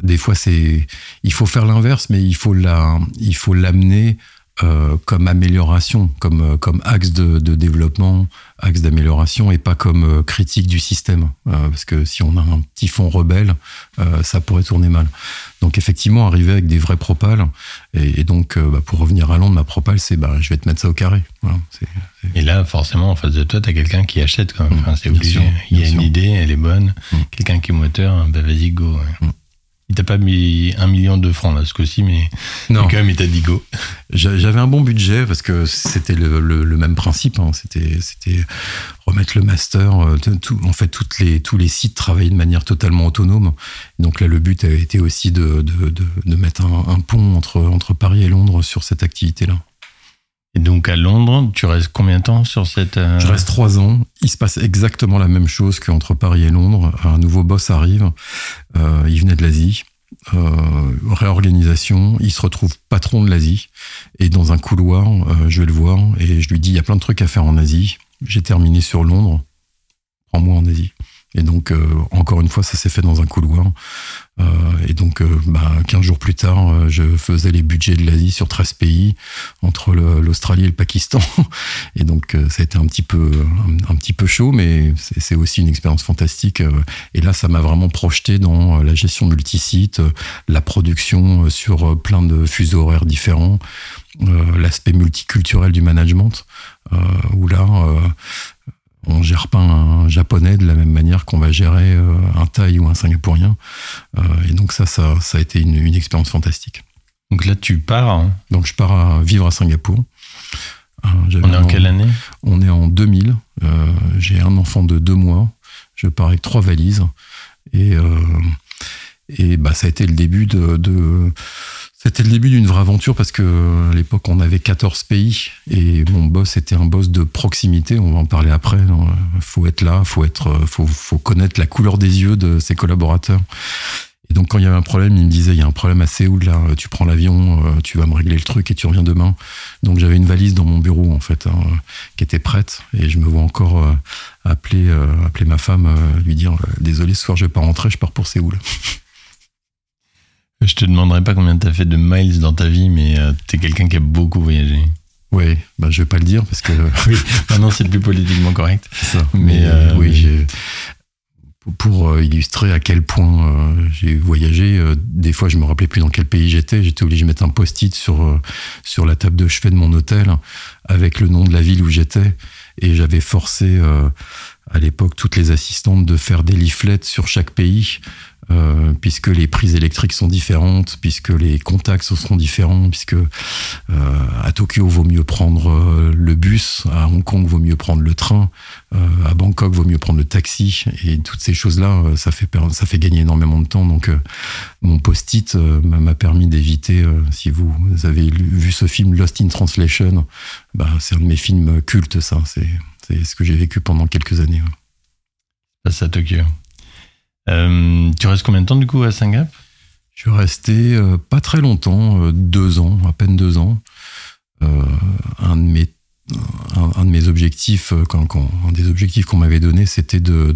des 0.03 0.17
fois, 0.17 0.35
c'est 0.35 0.87
il 1.23 1.33
faut 1.33 1.47
faire 1.47 1.65
l'inverse, 1.65 2.11
mais 2.11 2.21
il 2.21 2.35
faut 2.35 2.55
la, 2.55 2.99
il 3.21 3.37
faut 3.37 3.55
l'amener 3.55 4.19
euh, 4.65 4.97
comme 5.05 5.29
amélioration, 5.29 6.11
comme, 6.19 6.41
euh, 6.41 6.57
comme 6.57 6.83
axe 6.85 7.13
de, 7.13 7.39
de 7.39 7.55
développement, 7.55 8.27
axe 8.59 8.81
d'amélioration 8.81 9.53
et 9.53 9.59
pas 9.59 9.77
comme 9.77 10.03
euh, 10.03 10.23
critique 10.25 10.67
du 10.67 10.81
système. 10.81 11.29
parce 11.45 11.85
que 11.85 12.05
si 12.05 12.25
on 12.25 12.37
a 12.37 12.41
un 12.41 12.63
petit 12.75 12.89
fond 12.89 13.09
rebelle, 13.09 13.55
ça 14.23 14.41
pourrait 14.41 14.65
tourner 14.65 14.89
mal. 14.89 15.07
Donc 15.61 15.79
effectivement, 15.79 16.27
arriver 16.27 16.53
avec 16.53 16.67
des 16.67 16.79
vrais 16.79 16.97
propales, 16.97 17.47
et, 17.95 18.25
donc 18.25 18.59
bah, 18.59 18.81
pour 18.85 18.99
revenir 18.99 19.31
à 19.31 19.39
Londres, 19.39 19.55
ma 19.55 19.65
propale, 19.65 19.99
c'est 19.99 20.17
bah, 20.17 20.37
je 20.41 20.49
vais 20.49 20.57
te 20.57 20.69
mettre 20.69 20.81
ça 20.81 20.89
au 20.89 20.93
carré. 20.93 21.23
Voilà, 21.43 21.59
Et 22.35 22.43
là, 22.43 22.65
forcément, 22.65 23.11
en 23.13 23.17
face 23.17 23.33
de 23.33 23.45
toi, 23.45 23.61
tu 23.61 23.71
as 23.71 23.73
quelqu'un 23.73 24.05
qui 24.05 24.21
achète 24.21 24.53
quand 24.53 24.69
même. 24.69 24.81
Mmh, 24.81 24.97
c'est 25.01 25.11
obligé. 25.11 25.41
Il 25.71 25.79
y 25.79 25.85
a 25.85 25.89
une 25.89 26.03
idée, 26.03 26.29
elle 26.29 26.51
est 26.51 26.57
bonne. 26.57 26.95
Mmh. 27.13 27.17
Quelqu'un 27.31 27.59
qui 27.61 27.71
est 27.71 27.75
moteur, 27.75 28.27
bah, 28.29 28.43
vas-y, 28.43 28.71
go. 28.71 28.99
Mmh. 29.21 29.29
Il 29.91 29.95
t'a 29.95 30.05
pas 30.05 30.19
mis 30.19 30.75
un 30.77 30.87
million 30.87 31.17
de 31.17 31.33
francs 31.33 31.55
là 31.55 31.65
ce 31.65 31.73
coup-ci, 31.73 32.03
mais, 32.03 32.29
non. 32.69 32.83
quand 32.83 32.99
même 32.99 33.09
il 33.09 33.17
t'a 33.17 33.27
dit 33.27 33.41
go. 33.41 33.65
J'avais 34.13 34.61
un 34.61 34.67
bon 34.67 34.83
budget 34.83 35.25
parce 35.25 35.41
que 35.41 35.65
c'était 35.65 36.15
le, 36.15 36.77
même 36.77 36.95
principe. 36.95 37.39
Hein. 37.39 37.53
C'était 37.55 38.45
remettre 39.07 39.39
le 39.39 39.45
master. 39.45 39.99
Euh, 40.07 40.17
tout, 40.19 40.61
en 40.65 40.75
fait, 40.75 40.89
toutes 40.89 41.19
les, 41.21 41.41
tous 41.41 41.57
les 41.57 41.69
sites 41.69 41.95
travaillaient 41.95 42.31
de 42.31 42.35
manière 42.35 42.65
totalement 42.65 43.07
autonome. 43.07 43.53
Donc 43.99 44.21
là, 44.21 44.27
le 44.27 44.39
but 44.39 44.63
a 44.65 44.69
été 44.69 45.01
aussi 45.01 45.33
de, 45.33 45.63
de, 45.63 45.91
de, 46.25 46.37
mettre 46.37 46.67
un, 46.67 46.93
un, 46.93 47.01
pont 47.01 47.35
entre, 47.35 47.61
entre 47.63 47.95
Paris 47.95 48.25
et 48.25 48.29
Londres 48.29 48.63
sur 48.63 48.85
cette 48.85 49.03
activité-là. 49.03 49.59
Donc 50.59 50.89
à 50.89 50.97
Londres, 50.97 51.51
tu 51.55 51.67
restes 51.67 51.91
combien 51.93 52.19
de 52.19 52.23
temps 52.25 52.45
sur 52.45 52.67
cette... 52.67 52.97
Euh, 52.97 53.19
Je 53.19 53.27
reste 53.27 53.47
trois 53.47 53.79
ans. 53.79 54.01
Il 54.23 54.31
se 54.31 54.37
passe 54.37 54.57
exactement 54.57 55.19
la 55.19 55.29
même 55.29 55.47
chose 55.47 55.81
qu'entre 55.81 56.15
Paris 56.15 56.45
et 56.45 56.51
Londres. 56.51 56.93
Un 57.05 57.19
nouveau 57.19 57.45
boss 57.45 57.71
arrive. 57.71 58.11
Euh, 58.77 59.05
il 59.09 59.21
venait 59.21 59.37
de 59.37 59.43
l'Asie. 59.43 59.85
Euh, 60.35 60.51
réorganisation. 61.11 62.17
Il 62.21 62.33
se 62.33 62.41
retrouve 62.41 62.75
patron 62.89 63.23
de 63.23 63.31
l'Asie. 63.31 63.69
Et 64.19 64.29
dans 64.29 64.53
un 64.53 64.59
couloir, 64.59 65.07
je 65.49 65.61
vais 65.61 65.67
le 65.67 65.73
voir 65.73 65.99
et 66.19 66.41
je 66.41 66.49
lui 66.49 66.61
dis, 66.61 66.71
il 66.71 66.77
y 66.77 66.79
a 66.79 66.83
plein 66.83 66.97
de 66.97 67.01
trucs 67.01 67.23
à 67.23 67.27
faire 67.27 67.45
en 67.45 67.57
Asie. 67.57 67.99
J'ai 68.25 68.43
terminé 68.43 68.81
sur 68.81 69.05
Londres. 69.05 69.43
Prends-moi 70.33 70.57
en 70.57 70.67
Asie. 70.67 70.93
Et 71.39 71.43
donc, 71.43 71.71
euh, 71.71 71.87
encore 72.11 72.41
une 72.41 72.49
fois, 72.49 72.65
ça 72.65 72.77
s'est 72.77 72.89
fait 72.89 73.01
dans 73.01 73.23
un 73.23 73.27
couloir. 73.27 73.71
Euh, 74.41 74.45
et 74.89 74.93
donc, 74.93 75.23
euh, 75.23 75.41
bah, 75.47 75.71
15 75.87 76.03
jours 76.03 76.19
plus 76.19 76.35
tard, 76.35 76.91
je 76.91 77.17
faisais 77.17 77.53
les 77.53 77.63
budgets 77.63 77.95
de 77.95 78.05
l'Asie 78.05 78.33
sur 78.33 78.49
13 78.49 78.73
pays, 78.73 79.15
entre 79.63 79.95
l'Australie 79.95 80.65
et 80.65 80.67
le 80.67 80.73
Pakistan. 80.73 81.21
Et 81.97 82.03
donc, 82.03 82.37
ça 82.51 82.63
a 82.63 82.65
été 82.65 82.77
un 82.77 82.87
petit 82.87 83.03
peu, 83.03 83.31
un, 83.89 83.95
petit 83.95 84.13
peu 84.13 84.27
chaud, 84.27 84.51
mais 84.51 84.93
c'est 84.97 85.37
aussi 85.37 85.61
une 85.61 85.69
expérience 85.69 86.03
fantastique. 86.03 86.63
Et 87.15 87.21
là, 87.21 87.33
ça 87.33 87.47
m'a 87.47 87.61
vraiment 87.61 87.89
projeté 87.89 88.41
dans 88.41 88.83
la 88.83 88.95
gestion 88.97 89.27
multisite, 89.27 90.01
la 90.49 90.61
production 90.61 91.49
sur 91.51 92.01
plein 92.01 92.23
de 92.23 92.47
fuseaux 92.47 92.83
horaires 92.83 93.07
différents, 93.07 93.59
l'aspect 94.57 94.93
multiculturel 94.93 95.71
du 95.71 95.83
management, 95.83 96.47
où 97.35 97.49
là, 97.49 97.67
on 99.07 99.23
gère 99.23 99.49
pas 99.49 99.59
un 99.59 100.09
japonais 100.09 100.57
de 100.57 100.67
la 100.67 100.75
même 100.75 100.91
manière 100.91 101.25
qu'on 101.25 101.39
va 101.39 101.53
gérer 101.53 101.95
euh, 101.95 102.15
un 102.37 102.47
thaï 102.47 102.79
ou 102.79 102.89
un 102.89 102.95
singapourien. 102.95 103.57
Euh, 104.17 104.23
et 104.49 104.53
donc 104.53 104.73
ça, 104.73 104.87
ça, 104.87 105.15
a 105.33 105.41
été 105.41 105.61
une, 105.61 105.95
expérience 105.95 106.31
fantastique. 106.31 106.83
Donc 107.31 107.45
là, 107.45 107.55
tu 107.55 107.79
pars. 107.79 108.09
Hein. 108.09 108.33
Donc 108.51 108.67
je 108.67 108.75
pars 108.75 108.93
à 108.93 109.23
vivre 109.23 109.47
à 109.47 109.51
Singapour. 109.51 110.03
Euh, 111.05 111.09
on 111.43 111.53
est 111.53 111.57
en 111.57 111.67
quelle 111.67 111.87
année? 111.87 112.09
On 112.43 112.61
est 112.61 112.71
en 112.71 112.89
2000. 112.89 113.37
J'ai 114.19 114.41
un 114.41 114.57
enfant 114.57 114.83
de 114.83 114.99
deux 114.99 115.15
mois. 115.15 115.49
Je 115.95 116.09
pars 116.09 116.29
avec 116.29 116.43
trois 116.43 116.61
valises. 116.61 117.05
Et, 117.73 117.95
et 119.29 119.57
bah, 119.57 119.75
ça 119.75 119.87
a 119.87 119.91
été 119.91 120.07
le 120.07 120.15
début 120.15 120.47
de, 120.47 120.77
de 120.77 121.33
C'était 122.09 122.23
le 122.23 122.31
début 122.31 122.49
d'une 122.49 122.67
vraie 122.67 122.81
aventure 122.81 123.15
parce 123.15 123.33
que 123.33 123.91
à 123.91 123.95
l'époque 123.95 124.27
on 124.31 124.41
avait 124.41 124.61
14 124.61 125.03
pays 125.03 125.49
et 125.71 126.07
mon 126.11 126.25
boss 126.25 126.57
était 126.57 126.75
un 126.75 126.87
boss 126.87 127.11
de 127.11 127.23
proximité. 127.23 127.99
On 127.99 128.13
va 128.13 128.21
en 128.21 128.25
parler 128.25 128.51
après. 128.51 128.79
Il 128.79 129.43
faut 129.43 129.67
être 129.67 129.83
là, 129.83 130.01
faut 130.05 130.25
être, 130.25 130.67
faut, 130.67 130.87
faut 130.87 131.19
connaître 131.19 131.61
la 131.61 131.67
couleur 131.67 131.99
des 131.99 132.23
yeux 132.23 132.39
de 132.39 132.61
ses 132.61 132.75
collaborateurs. 132.75 133.43
Et 134.31 134.35
donc 134.35 134.49
quand 134.49 134.57
il 134.57 134.65
y 134.65 134.67
avait 134.67 134.75
un 134.75 134.81
problème, 134.81 135.19
il 135.19 135.27
me 135.27 135.31
disait 135.31 135.53
il 135.53 135.59
y 135.59 135.61
a 135.61 135.67
un 135.67 135.71
problème 135.71 136.01
à 136.01 136.07
Séoul 136.07 136.45
là, 136.45 136.59
tu 136.79 136.89
prends 136.89 137.05
l'avion, 137.05 137.63
euh, 137.67 137.81
tu 137.85 137.99
vas 137.99 138.07
me 138.07 138.15
régler 138.15 138.37
le 138.37 138.43
truc 138.43 138.71
et 138.71 138.75
tu 138.75 138.87
reviens 138.87 139.03
demain. 139.03 139.35
Donc 139.83 139.99
j'avais 139.99 140.17
une 140.17 140.25
valise 140.25 140.55
dans 140.55 140.65
mon 140.65 140.79
bureau 140.79 141.13
en 141.13 141.21
fait 141.21 141.47
hein, 141.47 141.61
qui 142.17 142.25
était 142.25 142.39
prête 142.39 142.81
et 142.97 143.11
je 143.11 143.19
me 143.19 143.27
vois 143.27 143.43
encore 143.43 143.85
euh, 143.85 143.93
appeler 144.47 144.89
euh, 144.89 145.07
appeler 145.27 145.45
ma 145.45 145.59
femme, 145.59 145.95
lui 146.25 146.35
dire 146.37 146.57
désolé 146.81 147.13
ce 147.13 147.25
soir 147.25 147.37
je 147.37 147.45
vais 147.45 147.53
pas 147.53 147.61
rentrer, 147.61 147.91
je 147.91 147.99
pars 147.99 148.13
pour 148.13 148.27
Séoul. 148.27 148.59
Je 150.65 150.75
te 150.75 150.85
demanderai 150.85 151.23
pas 151.23 151.35
combien 151.35 151.57
tu 151.57 151.67
as 151.67 151.73
fait 151.73 151.85
de 151.85 151.97
miles 151.97 152.41
dans 152.41 152.53
ta 152.53 152.69
vie, 152.69 152.91
mais 152.91 153.17
tu 153.47 153.57
es 153.57 153.59
quelqu'un 153.59 153.89
qui 153.89 153.97
a 153.97 154.01
beaucoup 154.01 154.41
voyagé. 154.41 154.81
Oui, 155.31 155.57
bah 155.79 155.89
je 155.91 156.03
vais 156.03 156.07
pas 156.07 156.19
le 156.19 156.25
dire 156.25 156.45
parce 156.45 156.63
que 156.63 156.73
oui, 157.07 157.17
maintenant 157.51 157.71
c'est 157.71 157.89
plus 157.89 158.01
politiquement 158.01 158.53
correct. 158.53 158.89
Ça. 158.93 159.27
Mais, 159.35 159.67
oui, 159.97 160.13
j'ai 160.13 160.47
pour 161.77 162.11
euh, 162.11 162.23
illustrer 162.23 162.73
à 162.73 162.81
quel 162.81 163.03
point 163.03 163.49
euh, 163.49 163.89
j'ai 163.91 164.17
voyagé. 164.17 164.79
Euh, 164.79 164.95
des 164.97 165.33
fois, 165.33 165.49
je 165.49 165.59
me 165.59 165.65
rappelais 165.65 165.87
plus 165.87 166.01
dans 166.01 166.09
quel 166.09 166.25
pays 166.25 166.49
j'étais. 166.49 166.83
J'étais 166.83 167.03
obligé 167.03 167.23
de 167.23 167.27
mettre 167.27 167.43
un 167.43 167.49
post-it 167.49 167.95
sur 167.95 168.41
sur 168.85 169.05
la 169.05 169.17
table 169.17 169.37
de 169.37 169.49
chevet 169.49 169.71
de 169.71 169.75
mon 169.75 169.93
hôtel 169.93 170.31
avec 170.85 171.21
le 171.21 171.29
nom 171.29 171.45
de 171.45 171.53
la 171.53 171.61
ville 171.61 171.83
où 171.83 171.91
j'étais. 171.91 172.35
Et 172.81 172.95
j'avais 172.95 173.21
forcé 173.21 173.81
à 174.71 174.79
l'époque 174.79 175.17
toutes 175.17 175.37
les 175.37 175.51
assistantes 175.51 176.07
de 176.07 176.17
faire 176.17 176.45
des 176.45 176.55
leaflets 176.55 177.01
sur 177.03 177.27
chaque 177.27 177.51
pays 177.51 177.99
euh, 178.51 178.95
puisque 179.01 179.29
les 179.29 179.47
prises 179.47 179.75
électriques 179.75 180.15
sont 180.15 180.27
différentes, 180.27 180.99
puisque 181.01 181.29
les 181.29 181.59
contacts 181.59 182.05
seront 182.05 182.37
différents, 182.37 182.89
puisque 182.89 183.15
euh, 183.15 183.27
à 184.43 184.53
Tokyo 184.53 184.89
vaut 184.89 185.05
mieux 185.05 185.25
prendre 185.25 185.71
euh, 185.71 186.13
le 186.17 186.35
bus, 186.35 186.85
à 186.91 187.09
Hong 187.09 187.23
Kong 187.23 187.47
vaut 187.47 187.59
mieux 187.59 187.77
prendre 187.77 188.03
le 188.03 188.15
train, 188.15 188.51
à 189.27 189.35
Bangkok 189.35 189.75
vaut 189.75 189.85
mieux 189.85 189.99
prendre 189.99 190.19
le 190.19 190.25
taxi, 190.25 190.85
et 191.05 191.19
toutes 191.19 191.41
ces 191.41 191.53
choses-là, 191.53 192.03
ça 192.17 192.31
fait 192.31 192.49
ça 192.73 192.87
fait 192.87 192.99
gagner 192.99 193.21
énormément 193.21 193.61
de 193.61 193.67
temps. 193.67 193.85
Donc 193.85 194.11
mon 194.81 194.99
post-it 194.99 195.55
m'a 195.55 196.15
permis 196.15 196.47
d'éviter, 196.47 197.05
si 197.31 197.51
vous 197.51 197.75
avez 198.05 198.31
vu 198.31 198.73
ce 198.73 198.87
film 198.87 199.15
Lost 199.15 199.41
in 199.41 199.49
Translation, 199.49 200.27
bah, 200.75 200.89
c'est 201.01 201.17
un 201.17 201.19
de 201.19 201.25
mes 201.25 201.37
films 201.37 201.83
cultes, 201.83 202.21
ça. 202.21 202.43
C'est 202.47 203.25
ce 203.25 203.35
que 203.35 203.45
j'ai 203.45 203.57
vécu 203.57 203.81
pendant 203.81 204.07
quelques 204.07 204.41
années. 204.41 204.63
Ça, 205.91 206.07
à 206.07 206.09
Tokyo. 206.09 206.45
Euh, 207.49 208.11
tu 208.19 208.27
restes 208.27 208.43
combien 208.43 208.61
de 208.61 208.67
temps 208.67 208.77
du 208.77 208.87
coup 208.87 209.03
à 209.03 209.13
Singapour? 209.13 209.53
Je 210.15 210.23
suis 210.23 210.31
resté 210.31 210.95
euh, 210.95 211.17
pas 211.17 211.41
très 211.41 211.61
longtemps, 211.61 212.21
euh, 212.23 212.33
deux 212.33 212.81
ans, 212.81 212.99
à 213.09 213.13
peine 213.13 213.37
deux 213.37 213.57
ans. 213.57 213.81
un 215.41 215.57
de 215.57 217.11
mes 217.11 217.29
objectifs, 217.29 217.93
un 217.93 218.73
des 218.73 218.89
objectifs 218.89 219.25
qu'on 219.25 219.37
m'avait 219.39 219.61
donné, 219.61 219.87
c'était 219.87 220.21
de, 220.21 220.55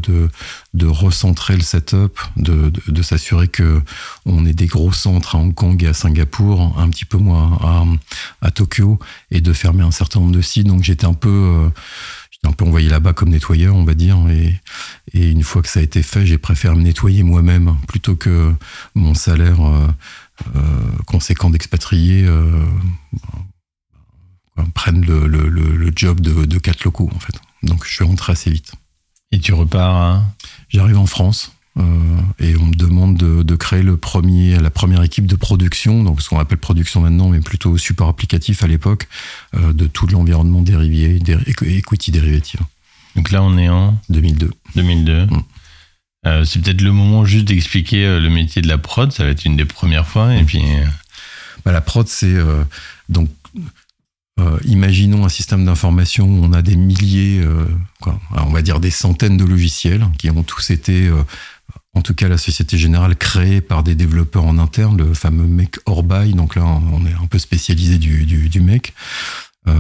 recentrer 0.85 1.55
le 1.55 1.63
setup, 1.63 2.19
de, 2.37 3.03
s'assurer 3.03 3.49
que 3.49 3.81
on 4.27 4.45
ait 4.45 4.53
des 4.53 4.67
gros 4.67 4.93
centres 4.93 5.37
à 5.37 5.39
Hong 5.39 5.55
Kong 5.55 5.83
et 5.83 5.87
à 5.87 5.95
Singapour, 5.95 6.77
un 6.79 6.89
petit 6.91 7.05
peu 7.05 7.19
moins 7.19 7.59
à 8.43 8.51
Tokyo, 8.51 8.99
et 9.31 9.41
de 9.41 9.53
fermer 9.53 9.85
un 9.85 9.93
certain 9.93 10.21
nombre 10.21 10.33
de 10.33 10.43
sites. 10.43 10.67
Donc 10.67 10.83
j'étais 10.83 11.07
un 11.07 11.15
peu 11.15 11.71
un 12.47 12.53
peu 12.53 12.65
envoyé 12.65 12.89
là-bas 12.89 13.13
comme 13.13 13.31
nettoyeur, 13.31 13.75
on 13.77 13.85
va 13.85 13.95
dire. 13.95 14.19
Et, 14.29 14.61
et, 15.13 15.31
une 15.31 15.43
fois 15.43 15.63
que 15.63 15.69
ça 15.69 15.81
a 15.81 15.83
été 15.83 16.03
fait, 16.03 16.27
j'ai 16.27 16.39
préféré 16.39 16.75
me 16.75 16.83
nettoyer 16.83 17.23
moi-même 17.23 17.77
plutôt 17.89 18.17
que 18.17 18.53
mon 18.95 19.15
salaire 19.15 19.61
euh, 19.61 19.89
euh, 20.57 20.61
conséquent 21.07 21.51
d'expatrié 21.51 22.25
euh, 22.25 22.67
prenne 24.75 25.05
le, 25.05 25.27
le, 25.27 25.49
le, 25.49 25.93
job 25.95 26.21
de, 26.21 26.45
de 26.45 26.59
quatre 26.59 26.85
locaux, 26.85 27.11
en 27.15 27.19
fait. 27.19 27.35
Donc 27.63 27.85
je 27.87 27.93
suis 27.93 28.05
rentré 28.05 28.33
assez 28.33 28.51
vite. 28.51 28.73
Et 29.31 29.39
tu 29.39 29.55
repars. 29.55 30.23
J'arrive 30.69 30.99
en 30.99 31.07
France. 31.07 31.53
Euh, 31.79 31.83
et 32.39 32.55
on 32.57 32.67
me 32.67 32.75
demande 32.75 33.17
de, 33.17 33.43
de, 33.43 33.57
créer 33.57 33.83
le 33.83 33.97
premier, 33.97 34.59
la 34.59 34.71
première 34.71 35.03
équipe 35.03 35.27
de 35.27 35.37
production, 35.37 36.05
donc 36.05 36.21
ce 36.21 36.29
qu'on 36.29 36.39
appelle 36.39 36.59
production 36.59 37.01
maintenant, 37.01 37.31
mais 37.31 37.41
plutôt 37.41 37.79
support 37.79 38.09
applicatif 38.09 38.63
à 38.63 38.67
l'époque, 38.67 39.09
euh, 39.57 39.73
de 39.73 39.87
tout 39.87 40.07
l'environnement 40.07 40.61
dérivé, 40.61 41.19
equity 41.65 42.11
dérivative. 42.11 42.61
Donc 43.17 43.31
là, 43.31 43.43
on 43.43 43.57
est 43.57 43.71
en 43.71 43.99
2002. 44.11 44.51
2002. 44.77 45.27
Mm. 45.27 45.43
Euh, 46.25 46.45
c'est 46.45 46.61
peut-être 46.61 46.83
le 46.83 46.93
moment 46.93 47.25
juste 47.25 47.47
d'expliquer 47.47 48.21
le 48.21 48.29
métier 48.29 48.61
de 48.63 48.69
la 48.69 48.79
prod. 48.79 49.11
Ça 49.11 49.25
va 49.25 49.31
être 49.31 49.45
une 49.45 49.57
des 49.57 49.65
premières 49.65 50.07
fois. 50.07 50.35
Et 50.35 50.43
mm. 50.43 50.47
puis, 50.47 50.63
bah, 51.65 51.73
la 51.73 51.81
prod, 51.81 52.07
c'est 52.07 52.37
donc 53.09 53.31
imaginons 54.65 55.25
un 55.25 55.29
système 55.29 55.65
d'information 55.65 56.27
où 56.27 56.45
on 56.45 56.53
a 56.53 56.63
des 56.63 56.75
milliers, 56.75 57.45
quoi, 58.01 58.19
on 58.33 58.51
va 58.51 58.63
dire 58.63 58.81
des 58.81 58.91
centaines 58.91 59.37
de 59.37 59.45
logiciels 59.45 60.07
qui 60.19 60.31
ont 60.31 60.43
tous 60.43 60.71
été 60.71 61.11
en 61.95 62.01
tout 62.01 62.15
cas 62.15 62.29
la 62.29 62.39
Société 62.39 62.79
Générale 62.79 63.17
créée 63.17 63.61
par 63.61 63.83
des 63.83 63.95
développeurs 63.95 64.45
en 64.45 64.59
interne, 64.59 64.97
le 64.97 65.15
fameux 65.15 65.47
Make 65.47 65.79
or 65.87 66.03
Buy, 66.03 66.33
donc 66.33 66.57
là 66.57 66.65
on 66.65 67.05
est 67.07 67.13
un 67.13 67.27
peu 67.27 67.39
spécialisé 67.39 67.99
du, 67.99 68.25
du, 68.25 68.61
Make, 68.61 68.95
euh, 69.69 69.75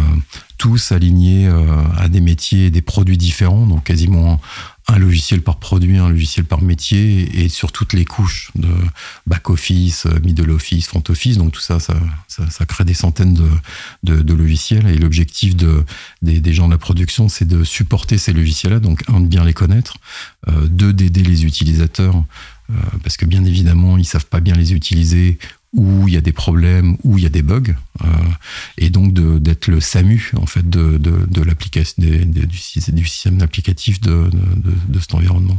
tous 0.58 0.92
alignés 0.92 1.48
euh, 1.48 1.64
à 1.98 2.08
des 2.08 2.20
métiers 2.20 2.66
et 2.66 2.70
des 2.70 2.82
produits 2.82 3.16
différents, 3.16 3.66
donc 3.66 3.84
quasiment 3.84 4.40
un 4.88 4.98
logiciel 4.98 5.42
par 5.42 5.58
produit, 5.58 5.98
un 5.98 6.10
logiciel 6.10 6.44
par 6.44 6.62
métier, 6.62 7.42
et 7.42 7.48
sur 7.48 7.72
toutes 7.72 7.92
les 7.92 8.04
couches 8.04 8.50
de 8.54 8.68
back-office, 9.26 10.06
middle 10.24 10.50
office, 10.50 10.86
front 10.86 11.02
office. 11.08 11.38
Donc 11.38 11.52
tout 11.52 11.60
ça, 11.60 11.78
ça, 11.80 11.94
crée 12.66 12.84
des 12.84 12.94
centaines 12.94 13.38
de, 14.02 14.32
logiciels. 14.34 14.86
Et 14.88 14.98
l'objectif 14.98 15.56
de, 15.56 15.84
des, 16.20 16.52
gens 16.52 16.66
de 16.66 16.72
la 16.72 16.78
production, 16.78 17.28
c'est 17.28 17.46
de 17.46 17.64
supporter 17.64 18.18
ces 18.18 18.32
logiciels-là. 18.32 18.80
Donc 18.80 19.02
un, 19.08 19.20
de 19.20 19.26
bien 19.26 19.44
les 19.44 19.54
connaître, 19.54 19.98
euh, 20.48 20.66
deux, 20.66 20.92
d'aider 20.92 21.22
les 21.22 21.44
utilisateurs, 21.44 22.24
euh, 22.70 22.74
parce 23.02 23.16
que 23.16 23.26
bien 23.26 23.44
évidemment, 23.44 23.98
ils 23.98 24.04
savent 24.04 24.26
pas 24.26 24.40
bien 24.40 24.54
les 24.54 24.72
utiliser 24.72 25.38
où 25.72 26.06
il 26.06 26.14
y 26.14 26.16
a 26.16 26.20
des 26.20 26.32
problèmes, 26.32 26.96
où 27.02 27.18
il 27.18 27.24
y 27.24 27.26
a 27.26 27.30
des 27.30 27.42
bugs, 27.42 27.74
euh, 28.02 28.06
et 28.76 28.90
donc 28.90 29.14
d'être 29.14 29.68
le 29.68 29.80
SAMU 29.80 30.32
en 30.36 30.46
fait 30.46 30.68
de, 30.68 30.98
de, 30.98 31.26
de 31.26 31.42
l'application 31.42 32.02
du, 32.02 32.58
système 32.58 33.40
applicatif 33.40 34.00
de, 34.00 34.30
de, 34.88 35.00
cet 35.00 35.14
environnement. 35.14 35.58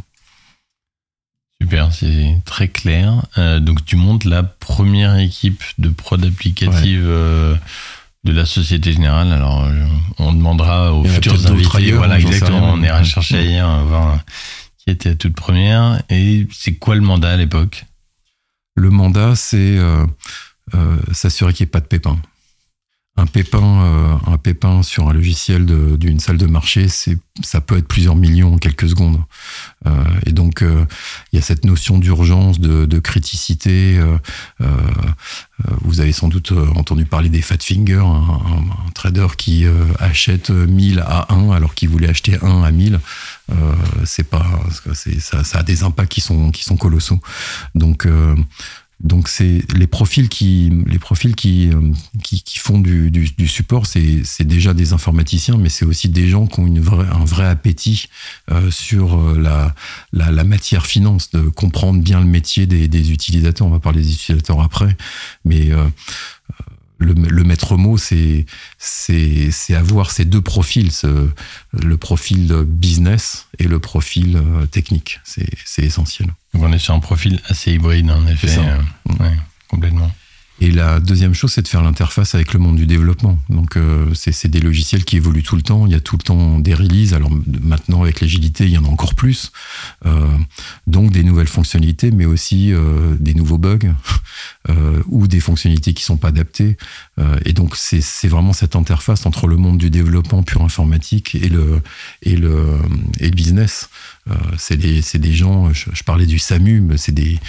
Super, 1.61 1.93
c'est 1.93 2.37
très 2.45 2.67
clair. 2.67 3.25
Euh, 3.37 3.59
donc 3.59 3.85
tu 3.85 3.95
montes 3.95 4.25
la 4.25 4.43
première 4.43 5.17
équipe 5.17 5.63
de 5.77 5.89
prod 5.89 6.23
applicative 6.23 7.05
euh, 7.05 7.55
de 8.23 8.33
la 8.33 8.45
Société 8.45 8.91
Générale. 8.91 9.31
Alors 9.31 9.67
on 10.19 10.33
demandera 10.33 10.93
aux 10.93 11.05
futurs 11.05 11.47
invités. 11.47 11.93
voilà, 11.93 12.19
exactement. 12.19 12.73
On 12.73 12.83
ira 12.83 13.03
chercher 13.03 13.37
ailleurs, 13.37 13.83
voir 13.85 14.19
qui 14.77 14.91
était 14.91 15.09
la 15.09 15.15
toute 15.15 15.35
première. 15.35 16.03
Et 16.09 16.45
c'est 16.51 16.75
quoi 16.75 16.95
le 16.95 17.01
mandat 17.01 17.31
à 17.31 17.37
l'époque? 17.37 17.85
Le 18.75 18.89
mandat, 18.89 19.35
c'est 19.35 19.77
euh, 19.77 20.05
euh, 20.73 20.97
s'assurer 21.11 21.53
qu'il 21.53 21.65
n'y 21.65 21.69
ait 21.69 21.71
pas 21.71 21.79
de 21.79 21.85
pépin. 21.85 22.19
Un 23.15 23.27
pépin, 23.27 23.83
euh, 23.83 24.15
un 24.25 24.37
pépin 24.37 24.81
sur 24.81 25.07
un 25.07 25.13
logiciel 25.13 25.67
d'une 25.97 26.19
salle 26.19 26.37
de 26.37 26.47
marché, 26.47 26.87
ça 26.87 27.61
peut 27.61 27.77
être 27.77 27.87
plusieurs 27.87 28.15
millions 28.15 28.55
en 28.55 28.57
quelques 28.57 28.89
secondes. 28.89 29.21
et 30.25 30.31
donc 30.31 30.63
il 30.63 31.35
y 31.35 31.37
a 31.37 31.43
cette 31.43 31.63
notion 31.63 31.99
d'urgence, 31.99 32.59
de, 32.59 32.99
criticité. 32.99 34.01
vous 35.81 35.99
avez 35.99 36.11
sans 36.11 36.27
doute 36.27 36.53
entendu 36.75 37.05
parler 37.05 37.29
des 37.29 37.43
fat 37.43 37.61
fingers, 37.61 37.97
un, 38.03 38.91
trader 38.95 39.27
qui 39.37 39.67
achète 39.99 40.49
1000 40.49 41.03
à 41.05 41.31
1 41.31 41.51
alors 41.51 41.75
qu'il 41.75 41.89
voulait 41.89 42.09
acheter 42.09 42.39
1 42.41 42.63
à 42.63 42.71
1000. 42.71 42.99
Euh, 43.51 43.55
c'est 44.05 44.23
pas, 44.23 44.45
ça, 45.19 45.43
ça, 45.43 45.59
a 45.59 45.63
des 45.63 45.83
impacts 45.83 46.11
qui 46.11 46.21
sont 46.21 46.51
qui 46.51 46.63
sont 46.63 46.77
colossaux. 46.77 47.19
Donc 47.75 48.05
euh, 48.05 48.35
donc 49.01 49.27
c'est 49.27 49.63
les 49.75 49.87
profils 49.87 50.29
qui 50.29 50.71
les 50.87 50.99
profils 50.99 51.35
qui 51.35 51.69
euh, 51.69 51.91
qui, 52.23 52.57
font 52.57 52.79
du, 52.79 53.11
du, 53.11 53.47
support, 53.47 53.85
c'est 53.85 54.47
déjà 54.47 54.73
des 54.73 54.93
informaticiens, 54.93 55.57
mais 55.57 55.67
c'est 55.67 55.83
aussi 55.83 56.07
des 56.07 56.29
gens 56.29 56.47
qui 56.47 56.61
ont 56.61 56.67
une 56.67 56.79
vraie, 56.79 57.07
un 57.11 57.25
vrai 57.25 57.45
appétit 57.47 58.05
sur 58.69 59.33
la, 59.33 59.75
la, 60.13 60.43
matière 60.45 60.85
finance, 60.85 61.31
de 61.31 61.41
comprendre 61.49 62.01
bien 62.01 62.21
le 62.21 62.25
métier 62.25 62.65
des, 62.65 63.11
utilisateurs. 63.11 63.67
On 63.67 63.71
va 63.71 63.79
parler 63.79 64.01
des 64.01 64.13
utilisateurs 64.13 64.61
après, 64.61 64.95
mais 65.43 65.71
le, 67.03 67.43
maître 67.43 67.77
mot, 67.77 67.97
c'est 67.97 68.45
c'est 68.77 69.75
avoir 69.75 70.11
ces 70.11 70.25
deux 70.25 70.41
profils, 70.41 70.91
le 71.71 71.97
profil 71.97 72.63
business 72.65 73.47
et 73.59 73.65
le 73.65 73.79
profil 73.79 74.37
euh, 74.37 74.65
technique. 74.65 75.19
C'est 75.23 75.83
essentiel. 75.83 76.33
on 76.53 76.71
est 76.71 76.79
sur 76.79 76.93
un 76.93 76.99
profil 76.99 77.39
assez 77.47 77.73
hybride, 77.73 78.09
en 78.11 78.25
effet. 78.27 78.57
Euh, 78.57 79.29
complètement. 79.67 80.11
Et 80.61 80.71
la 80.71 80.99
deuxième 80.99 81.33
chose, 81.33 81.51
c'est 81.51 81.63
de 81.63 81.67
faire 81.67 81.81
l'interface 81.81 82.35
avec 82.35 82.53
le 82.53 82.59
monde 82.59 82.75
du 82.75 82.85
développement. 82.85 83.39
Donc, 83.49 83.75
euh, 83.75 84.13
c'est 84.13 84.47
des 84.47 84.59
logiciels 84.59 85.03
qui 85.03 85.17
évoluent 85.17 85.43
tout 85.43 85.55
le 85.55 85.63
temps. 85.63 85.87
Il 85.87 85.91
y 85.91 85.95
a 85.95 85.99
tout 85.99 86.15
le 86.15 86.21
temps 86.21 86.59
des 86.59 86.75
releases. 86.75 87.13
Alors 87.13 87.31
maintenant, 87.61 88.03
avec 88.03 88.21
l'agilité, 88.21 88.65
il 88.65 88.71
y 88.71 88.77
en 88.77 88.85
a 88.85 88.87
encore 88.87 89.15
plus. 89.15 89.51
Euh, 90.05 90.27
donc, 90.85 91.11
des 91.11 91.23
nouvelles 91.23 91.47
fonctionnalités, 91.47 92.11
mais 92.11 92.25
aussi 92.25 92.71
euh, 92.71 93.15
des 93.19 93.33
nouveaux 93.33 93.57
bugs 93.57 93.93
ou 95.07 95.27
des 95.27 95.39
fonctionnalités 95.39 95.93
qui 95.93 96.03
sont 96.03 96.17
pas 96.17 96.29
adaptées. 96.29 96.77
et 97.45 97.53
donc, 97.53 97.75
c'est 97.75 98.27
vraiment 98.27 98.53
cette 98.53 98.75
interface 98.75 99.25
entre 99.25 99.47
le 99.47 99.57
monde 99.57 99.77
du 99.77 99.89
développement 99.89 100.43
pur 100.43 100.61
informatique 100.61 101.35
et 101.35 101.49
le 101.49 101.81
et 102.21 102.35
le 102.35 102.79
et 103.19 103.25
le 103.25 103.35
business. 103.35 103.89
c'est 104.57 104.77
des 104.77 105.33
gens. 105.33 105.73
Je, 105.73 105.89
je, 105.93 106.03
parlais 106.03 106.25
du 106.25 106.39
SAMU, 106.39 106.81
mais 106.81 106.97
c'est 106.97 107.11
des 107.11 107.39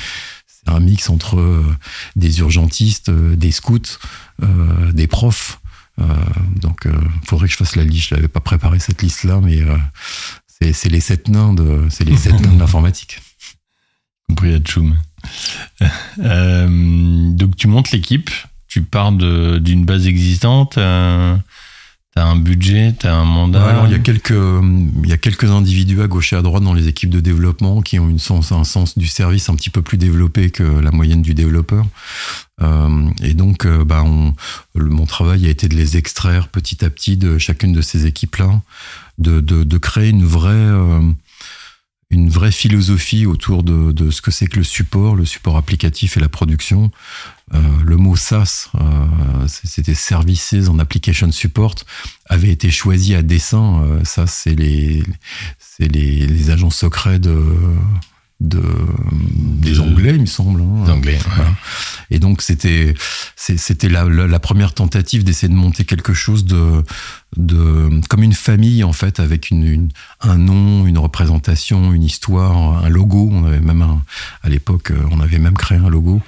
un 0.66 0.81
mix 0.81 1.11
entre 1.11 1.38
euh, 1.38 1.77
des 2.16 2.40
urgentistes, 2.40 3.09
euh, 3.09 3.37
des 3.37 3.53
scouts, 3.53 3.98
euh, 4.42 4.92
des 4.92 5.07
profs. 5.07 5.61
donc, 6.57 6.87
il 6.87 7.29
faudrait 7.29 7.46
que 7.46 7.53
je 7.53 7.57
fasse 7.57 7.77
la 7.77 7.85
liste. 7.85 8.09
Je 8.09 8.14
n'avais 8.16 8.29
pas 8.29 8.40
préparé 8.40 8.81
cette 8.81 9.03
liste-là, 9.03 9.40
mais 9.40 9.62
c'est 10.72 10.88
les 10.88 11.00
sept 11.00 11.29
nains 11.29 11.55
de, 11.55 11.87
c'est 11.88 12.05
les 12.05 12.16
sept 12.16 12.40
nains 12.40 12.53
de 12.53 12.59
l'informatique. 12.59 13.20
Compris 14.29 14.59
Tchoum. 14.59 14.98
donc, 17.37 17.57
tu 17.57 17.68
montes 17.68 17.92
l'équipe. 17.92 18.31
Tu 18.66 18.83
pars 18.83 19.12
d'une 19.12 19.85
base 19.85 20.09
existante. 20.09 20.79
T'as 22.16 22.27
un 22.27 22.37
budget, 22.37 22.94
t'as 22.96 23.12
un 23.12 23.24
mandat. 23.24 23.66
alors 23.66 23.87
il 23.87 23.92
y 23.92 23.96
a 23.96 23.98
quelques, 23.98 24.31
il 24.31 25.09
y 25.09 25.12
a 25.12 25.16
quelques 25.16 25.50
individus 25.50 26.00
à 26.00 26.07
gauche 26.07 26.33
et 26.33 26.37
à 26.37 26.42
droite 26.42 26.62
dans 26.62 26.72
les 26.72 26.87
équipes 26.87 27.11
de 27.11 27.18
développement 27.18 27.83
qui 27.83 27.98
ont 27.98 28.09
une 28.09 28.20
sens, 28.20 28.53
un 28.53 28.62
sens 28.62 28.96
du 28.96 29.09
service 29.09 29.48
un 29.48 29.57
petit 29.57 29.70
peu 29.70 29.83
plus 29.83 29.98
développé 29.98 30.50
que 30.50 30.62
la 30.62 30.92
moyenne 30.92 31.22
du 31.22 31.35
développeur. 31.35 31.85
Euh, 32.62 33.11
et 33.22 33.35
donc, 33.35 33.66
euh, 33.66 33.85
bah, 33.85 34.05
on, 34.05 34.33
mon 34.77 35.07
travail 35.07 35.46
a 35.46 35.50
été 35.50 35.68
de 35.68 35.74
les 35.74 35.96
extraire 35.96 36.48
petit 36.48 36.85
à 36.85 36.90
petit 36.90 37.16
de 37.16 37.38
chacune 37.38 37.72
de 37.72 37.83
ces 37.83 38.07
équipes-là, 38.07 38.62
de, 39.18 39.40
de, 39.40 39.64
de, 39.64 39.79
créer 39.79 40.11
une 40.11 40.24
vraie, 40.24 40.53
euh, 40.53 41.00
une 42.14 42.31
vraie 42.31 42.53
philosophie 42.53 43.27
autour 43.27 43.64
de, 43.64 43.92
de 43.92 44.11
ce 44.11 44.22
que 44.22 44.31
c'est 44.31 44.46
que 44.46 44.57
le 44.57 44.64
support, 44.64 45.16
le 45.16 45.24
support 45.24 45.57
applicatif 45.57 46.16
et 46.16 46.20
la 46.20 46.29
production, 46.29 46.90
euh, 47.53 47.59
le 47.85 47.96
mot 47.96 48.16
SaaS, 48.16 48.70
euh, 48.77 49.46
c'était 49.46 49.94
Services 49.94 50.55
en 50.68 50.79
Application 50.79 51.31
Support, 51.33 51.74
avait 52.27 52.50
été 52.50 52.70
choisi 52.70 53.14
à 53.14 53.22
dessein. 53.22 53.83
Euh, 53.83 54.05
ça, 54.05 54.27
c'est 54.27 54.55
les, 54.55 55.03
les, 55.81 56.27
les 56.27 56.50
agents 56.50 56.70
secrets 56.70 57.18
de, 57.18 57.37
de, 58.40 58.62
des 59.12 59.81
Anglais, 59.81 60.12
il 60.14 60.23
me 60.23 60.27
semble. 60.27 60.61
Hein. 60.61 60.90
Anglais. 60.90 61.18
Et 62.11 62.18
donc 62.18 62.42
c'était 62.42 62.94
c'était 63.37 63.88
la, 63.88 64.05
la, 64.05 64.38
première 64.38 64.75
tentative 64.75 65.25
d'essayer 65.25 65.49
de 65.49 65.59
monter 65.59 65.85
quelque 65.85 66.12
chose 66.12 66.44
de 66.44 66.83
de 67.37 68.01
comme 68.09 68.23
une 68.23 68.35
famille 68.35 68.85
en 68.85 68.92
fait 68.92 69.20
avec 69.20 69.51
une, 69.51 69.88
un 70.20 70.37
nom, 70.37 70.87
une 70.87 70.99
représentation, 70.99 71.92
une 71.92 72.03
histoire, 72.03 72.85
un 72.85 72.88
logo. 72.88 73.31
On 73.33 73.44
avait 73.44 73.61
même 73.61 73.85
à 74.42 74.49
l'époque 74.49 74.92
on 75.11 75.20
avait 75.20 75.38
même 75.38 75.55
créé 75.55 75.79
un 75.79 75.88
logo 75.88 76.20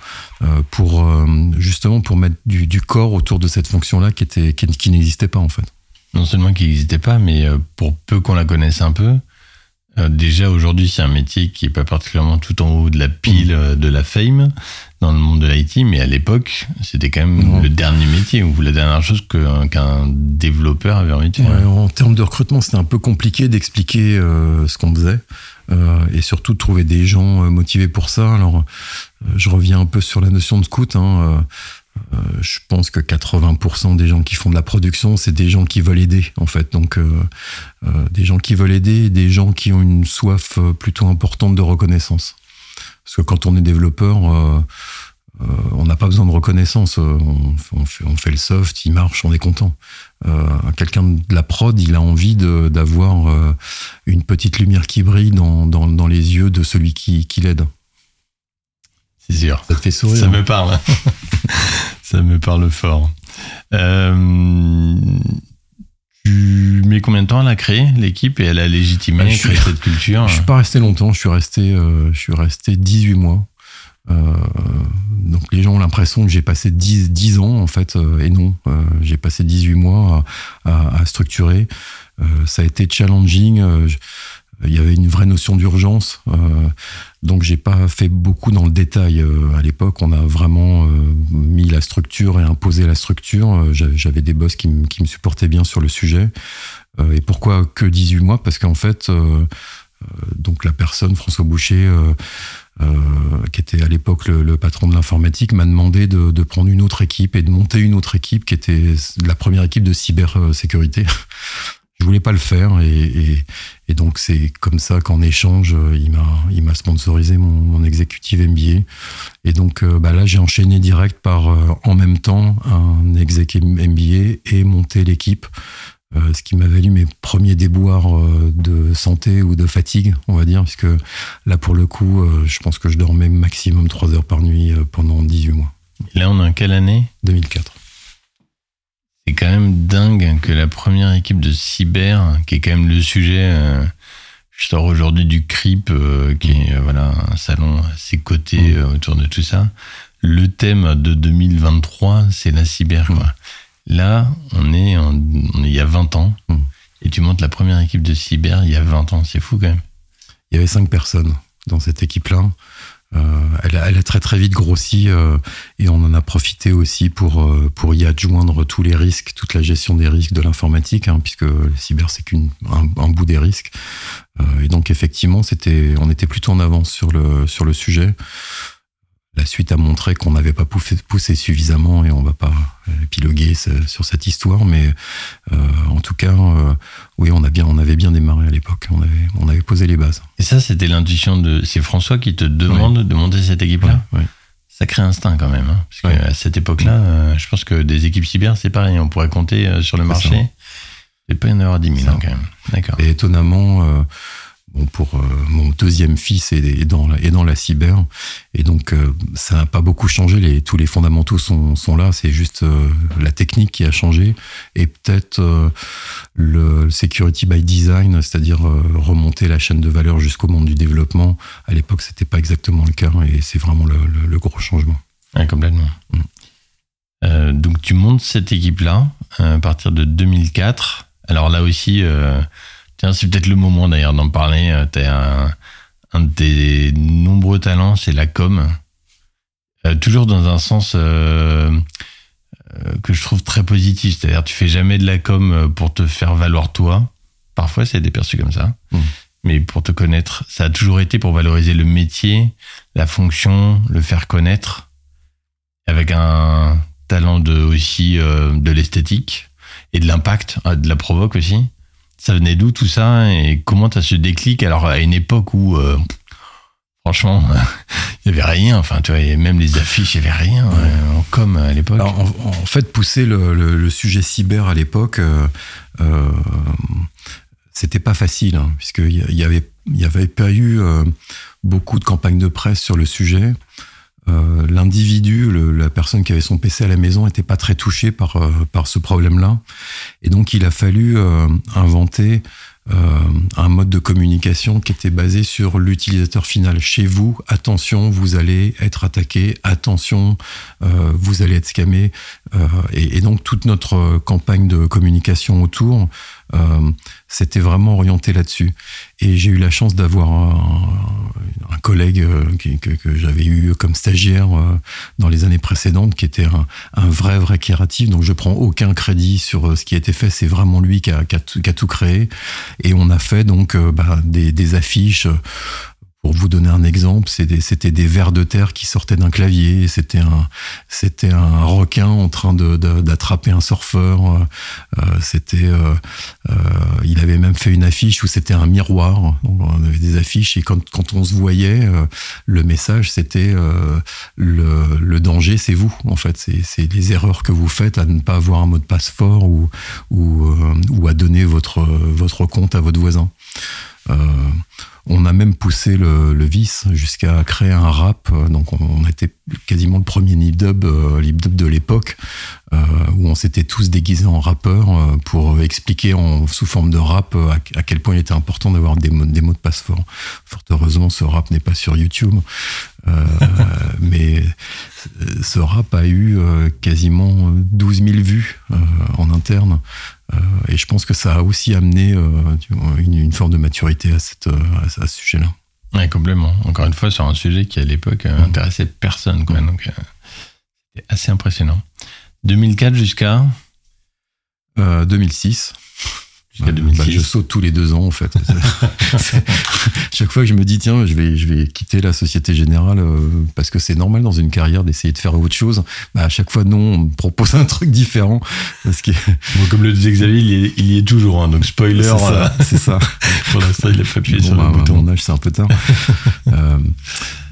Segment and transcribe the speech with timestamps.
[0.42, 1.26] euh, pour euh,
[1.58, 4.90] justement pour mettre du, du, corps autour de cette fonction là qui était qui, qui
[4.90, 5.72] n'existait pas en fait.
[6.14, 9.18] Non seulement qui n'existait pas, mais euh, pour peu qu'on la connaisse un peu,
[9.98, 13.08] euh, déjà aujourd'hui, c'est un métier qui est pas particulièrement tout en haut de la
[13.08, 13.58] pile mmh.
[13.58, 14.52] euh, de la fame
[15.00, 17.62] dans le monde de l'IT, mais à l'époque, c'était quand même mmh.
[17.62, 21.70] le dernier métier ou la dernière chose qu'un développeur avait envie de faire.
[21.70, 25.20] en termes de recrutement, c'était un peu compliqué d'expliquer euh, ce qu'on faisait.
[26.12, 28.34] et surtout de trouver des gens motivés pour ça.
[28.34, 28.64] Alors,
[29.34, 30.96] je reviens un peu sur la notion de scout.
[30.96, 31.40] Hein, euh,
[32.40, 35.80] je pense que 80% des gens qui font de la production, c'est des gens qui
[35.80, 36.72] veulent aider, en fait.
[36.72, 37.22] Donc, euh,
[37.86, 41.62] euh, des gens qui veulent aider, des gens qui ont une soif plutôt importante de
[41.62, 42.36] reconnaissance.
[43.04, 46.98] Parce que quand on est développeur, on n'a pas besoin de reconnaissance.
[46.98, 47.54] On,
[48.16, 49.74] fait, le soft, il marche, on est content.
[50.76, 53.54] Quelqu'un de la prod, il a envie d'avoir
[54.06, 57.64] une petite lumière qui brille dans, les yeux de celui qui, qui l'aide.
[59.28, 59.62] C'est sûr.
[59.68, 60.18] Ça te fait sourire.
[60.18, 60.78] Ça me parle.
[62.08, 63.10] Ça me parle fort.
[63.74, 64.94] Euh,
[66.24, 69.56] tu mets combien de temps à la créer, l'équipe, et elle a légitimé bah, créer
[69.56, 73.14] cette culture Je suis pas resté longtemps, je suis resté, euh, je suis resté 18
[73.14, 73.44] mois.
[74.08, 74.36] Euh,
[75.10, 78.54] donc les gens ont l'impression que j'ai passé 10, 10 ans en fait, et non,
[79.00, 80.24] j'ai passé 18 mois
[80.64, 81.66] à, à structurer.
[82.46, 83.64] ça a été challenging.
[84.64, 86.22] il y avait une vraie notion d'urgence.
[87.26, 89.20] Donc j'ai pas fait beaucoup dans le détail.
[89.20, 90.90] Euh, à l'époque, on a vraiment euh,
[91.32, 93.52] mis la structure et imposé la structure.
[93.52, 96.30] Euh, j'avais des boss qui, me supportaient bien sur le sujet.
[97.12, 98.42] et pourquoi que 18 mois?
[98.42, 99.10] Parce qu'en fait,
[100.36, 101.90] donc la personne, François Boucher,
[103.52, 107.36] qui était à l'époque le, patron de l'informatique, m'a demandé de, prendre une autre équipe
[107.36, 108.94] et de monter une autre équipe qui était
[109.26, 111.04] la première équipe de cybersécurité
[112.00, 113.44] je voulais pas le faire et,
[113.94, 118.82] donc c'est comme ça qu'en échange il m'a il m'a sponsorisé mon, mon exécutif MBA
[119.44, 123.62] et donc euh, bah là j'ai enchaîné direct par euh, en même temps un exécutif
[123.62, 125.46] MBA et monter l'équipe
[126.14, 128.08] euh, ce qui m'a valu mes premiers déboires
[128.52, 130.86] de santé ou de fatigue on va dire puisque
[131.46, 135.22] là pour le coup je pense que je dormais maximum 3 heures par nuit pendant
[135.22, 135.72] 18 mois.
[136.14, 137.06] là on est en quelle année?
[137.24, 137.72] 2004.
[139.26, 143.00] C'est quand même dingue que la première équipe de cyber, qui est quand même le
[143.02, 143.84] sujet, euh,
[144.52, 148.94] je sors aujourd'hui du CRIP, euh, qui est euh, voilà un salon assez coté mm.
[148.94, 149.68] autour de tout ça.
[150.20, 153.10] Le thème de 2023, c'est la cyber.
[153.10, 153.32] Mm.
[153.88, 155.20] Là, on est, en,
[155.58, 156.56] il y a 20 ans, mm.
[157.02, 159.24] et tu montes la première équipe de cyber il y a 20 ans.
[159.24, 159.80] C'est fou quand même.
[160.50, 161.34] Il y avait cinq personnes
[161.66, 162.48] dans cette équipe-là.
[163.14, 163.20] Euh,
[163.62, 165.38] elle, a, très très vite grossi euh,
[165.78, 169.54] et on en a profité aussi pour, euh, pour y adjoindre tous les risques, toute
[169.54, 173.38] la gestion des risques de l'informatique, hein, puisque le cyber c'est qu'un un, bout des
[173.38, 173.70] risques.
[174.60, 178.14] et donc effectivement, c'était, on était plutôt en avance sur le, sur le sujet
[179.36, 182.52] la suite a montré qu'on n'avait pas poussé, suffisamment et on va pas
[183.02, 184.92] épiloguer sur cette histoire, mais
[185.52, 185.56] euh,
[185.90, 186.74] en tout cas, euh,
[187.18, 188.86] oui, on a bien, on avait bien démarré à l'époque.
[188.90, 190.22] On avait, on avait posé les bases.
[190.38, 191.62] Et ça, c'était l'intuition de.
[191.64, 194.02] C'est François qui te demande de monter cette équipe-là.
[194.12, 194.22] Oui.
[194.68, 195.68] sacré instinct quand même.
[195.70, 198.98] Hein, parce qu'à cette époque-là, euh, je pense que des équipes cyber, c'est pareil.
[198.98, 200.48] On pourrait compter euh, sur le marché.
[201.28, 202.12] C'est pas y en avoir 10 000 Ça.
[202.12, 202.46] hein, quand même.
[202.72, 202.94] D'accord.
[203.00, 204.02] Et étonnamment, euh,
[204.76, 205.18] bon, pour euh,
[205.48, 208.04] mon deuxième fils est, dans est dans la cyber,
[208.54, 210.38] et donc euh, ça n'a pas beaucoup changé.
[210.38, 212.12] Les, tous les fondamentaux sont, sont là.
[212.12, 212.88] C'est juste euh,
[213.20, 214.34] la technique qui a changé,
[214.74, 215.72] et peut-être
[216.34, 221.36] le security by design, c'est-à-dire remonter la chaîne de valeur jusqu'au monde du développement.
[221.66, 224.96] À l'époque, c'était pas exactement le cas, et c'est vraiment le, le- le gros changement.
[225.34, 225.88] Ouais, complètement.
[226.12, 226.20] Mm.
[227.24, 229.08] Euh, donc tu montes cette équipe-là
[229.38, 231.08] à partir de 2004.
[231.28, 232.40] Alors là aussi, euh,
[232.96, 234.70] tiens, c'est peut-être le moment d'ailleurs d'en parler.
[234.70, 235.54] Euh, T'as un,
[236.12, 238.68] un de tes nombreux talents, c'est la com.
[239.86, 241.70] Euh, toujours dans un sens euh,
[242.74, 244.18] euh, que je trouve très positif.
[244.18, 247.10] C'est-à-dire, tu fais jamais de la com pour te faire valoir toi.
[247.54, 248.74] Parfois, c'est des perçus comme ça.
[248.92, 248.98] Mm.
[249.44, 252.52] Mais pour te connaître, ça a toujours été pour valoriser le métier,
[252.94, 254.90] la fonction, le faire connaître
[255.86, 259.48] avec un talent de aussi euh, de l'esthétique
[259.92, 261.64] et de l'impact, de la provoque aussi.
[262.18, 265.76] Ça venait d'où tout ça et comment t'as ce déclic alors à une époque où
[265.76, 265.96] euh,
[267.02, 267.42] franchement
[268.24, 270.66] il y avait rien, enfin tu vois, et même les affiches il y avait rien
[270.66, 272.00] euh, en com à l'époque.
[272.00, 275.46] En, en fait, pousser le, le- le sujet cyber à l'époque, euh,
[276.00, 276.28] euh,
[277.72, 281.04] c'était pas facile, hein, puisqu'il y, y avait, il y avait pas eu euh,
[281.62, 283.52] beaucoup de campagnes de presse sur le sujet.
[284.28, 288.10] Euh, L'individu, la personne qui avait son PC à la maison, était pas très touché
[288.10, 289.58] par, euh, par ce problème-là.
[290.22, 292.42] Et donc, il a fallu euh, inventer
[292.92, 292.94] euh,
[293.56, 296.78] un mode de communication qui était basé sur l'utilisateur final.
[296.80, 300.36] Chez vous, attention, vous allez être attaqué, attention,
[300.80, 302.12] vous allez être scammé.
[302.92, 306.08] Et, et donc toute notre campagne de communication autour,
[307.28, 308.72] c'était vraiment orienté là-dessus.
[309.20, 314.78] Et j'ai eu la chance d'avoir un, collègue euh, que, j'avais eu comme stagiaire euh,
[315.18, 318.10] dans les années précédentes, qui était un, vrai, vrai créatif.
[318.10, 320.30] Donc je prends aucun crédit sur euh, ce qui a été fait.
[320.30, 322.28] C'est vraiment lui qui a, tout- créé.
[322.82, 325.28] Et on a fait donc euh, bah, des affiches.
[326.26, 329.86] Pour vous donner un exemple, c'était des vers de terre qui sortaient d'un clavier.
[329.86, 334.32] C'était un, requin en train d'attraper un surfeur.
[334.32, 334.38] euh,
[334.98, 335.94] euh, c'était, euh,
[337.04, 339.36] il avait même fait une affiche où c'était un miroir.
[339.44, 341.88] On avait des affiches et quand, on se voyait,
[342.44, 343.54] le message c'était
[344.34, 345.94] le, danger, c'est vous.
[346.06, 348.84] En fait, c'est les erreurs que vous faites à ne pas avoir un mot de
[348.84, 349.48] passe fort
[350.10, 353.30] ou à donner votre votre compte à votre voisin.
[354.10, 354.16] Euh,
[355.08, 358.30] on a même poussé le, le vice jusqu'à créer un rap.
[358.48, 359.30] Donc, on, on était
[359.66, 362.16] quasiment le premier lip dub, euh, lip dub de l'époque,
[362.72, 362.76] euh,
[363.16, 367.36] où on s'était tous déguisés en rappeurs euh, pour expliquer en, sous forme de rap
[367.36, 370.04] à, à quel point il était important d'avoir des mots, des mots de passe forts.
[370.44, 372.34] Fort heureusement, ce rap n'est pas sur YouTube.
[374.00, 374.44] Mais
[375.40, 376.40] ce rap a eu
[376.80, 378.60] quasiment 12 000 vues
[379.16, 379.78] en interne.
[380.34, 382.56] Euh, et je pense que ça a aussi amené euh,
[382.98, 385.52] une, une forme de maturité à, cette, euh, à ce- sujet-là.
[385.94, 386.54] Ouais, complètement.
[386.64, 388.44] Encore une fois, sur un sujet qui à l'époque euh, Mm.
[388.44, 389.44] intéressait personne.
[389.46, 389.60] Quoi.
[389.60, 389.92] Donc, euh,
[390.94, 391.80] c'était assez impressionnant.
[392.44, 393.44] 2004 jusqu'à
[394.78, 395.72] Euh, 2006.
[396.56, 396.98] Jusqu'à Bah, 2006.
[396.98, 398.34] bah, je saute tous les deux ans en fait.
[400.12, 402.98] Chaque fois que je me dis tiens je vais je vais quitter la Société Générale
[402.98, 405.82] euh, parce que c'est normal dans une carrière d'essayer de faire autre chose.
[406.14, 408.40] Bah, à chaque fois non on me propose un truc différent
[408.84, 411.42] parce que Bon, comme le disait Xavier, il y est, il y est toujours.
[411.42, 411.48] hein.
[411.48, 412.98] donc, spoiler, c'est ça, c'est ça.
[413.52, 415.02] pour l'instant, il a pas appuyé Bon, sur bah, le bouton.
[415.02, 415.68] mon âge c'est un peu tard.
[416.48, 416.78] Euh,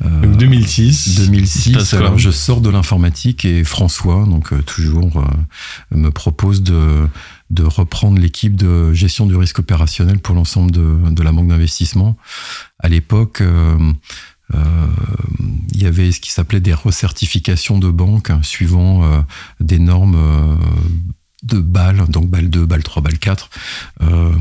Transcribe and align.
euh, 0.04 0.20
Donc, 0.22 0.36
2006. 0.38 1.06
il 1.06 1.12
se 1.12 1.20
2006, 1.26 1.72
passe 1.72 1.90
quoi 1.90 1.98
alors 2.00 2.18
je 2.18 2.30
sors 2.30 2.60
de 2.60 2.70
l'informatique 2.70 3.44
et 3.44 3.64
François, 3.64 4.24
donc 4.28 4.52
toujours, 4.66 5.24
me 5.90 6.10
propose 6.10 6.62
de, 6.62 7.06
de 7.54 7.62
reprendre 7.64 8.18
l'équipe 8.18 8.56
de 8.56 8.92
gestion 8.92 9.26
du 9.26 9.36
risque 9.36 9.58
opérationnel 9.60 10.18
pour 10.18 10.34
l'ensemble 10.34 10.70
de, 10.72 10.98
de 11.10 11.22
la 11.22 11.32
banque 11.32 11.48
d'investissement. 11.48 12.16
À 12.80 12.88
l'époque, 12.88 13.40
euh, 13.40 13.78
euh, 14.54 14.58
il 15.72 15.82
y 15.82 15.86
avait 15.86 16.12
ce 16.12 16.20
qui 16.20 16.30
s'appelait 16.30 16.60
des 16.60 16.74
recertifications 16.74 17.78
de 17.78 17.90
banques 17.90 18.30
hein, 18.30 18.40
suivant 18.42 19.04
euh, 19.04 19.20
des 19.60 19.78
normes 19.78 20.58
de 21.42 21.60
BAL, 21.60 22.06
donc 22.08 22.28
BAL 22.28 22.50
2, 22.50 22.66
BAL 22.66 22.82
3, 22.82 23.02
BAL 23.02 23.18
4. 23.18 23.50
euh, 24.02 24.32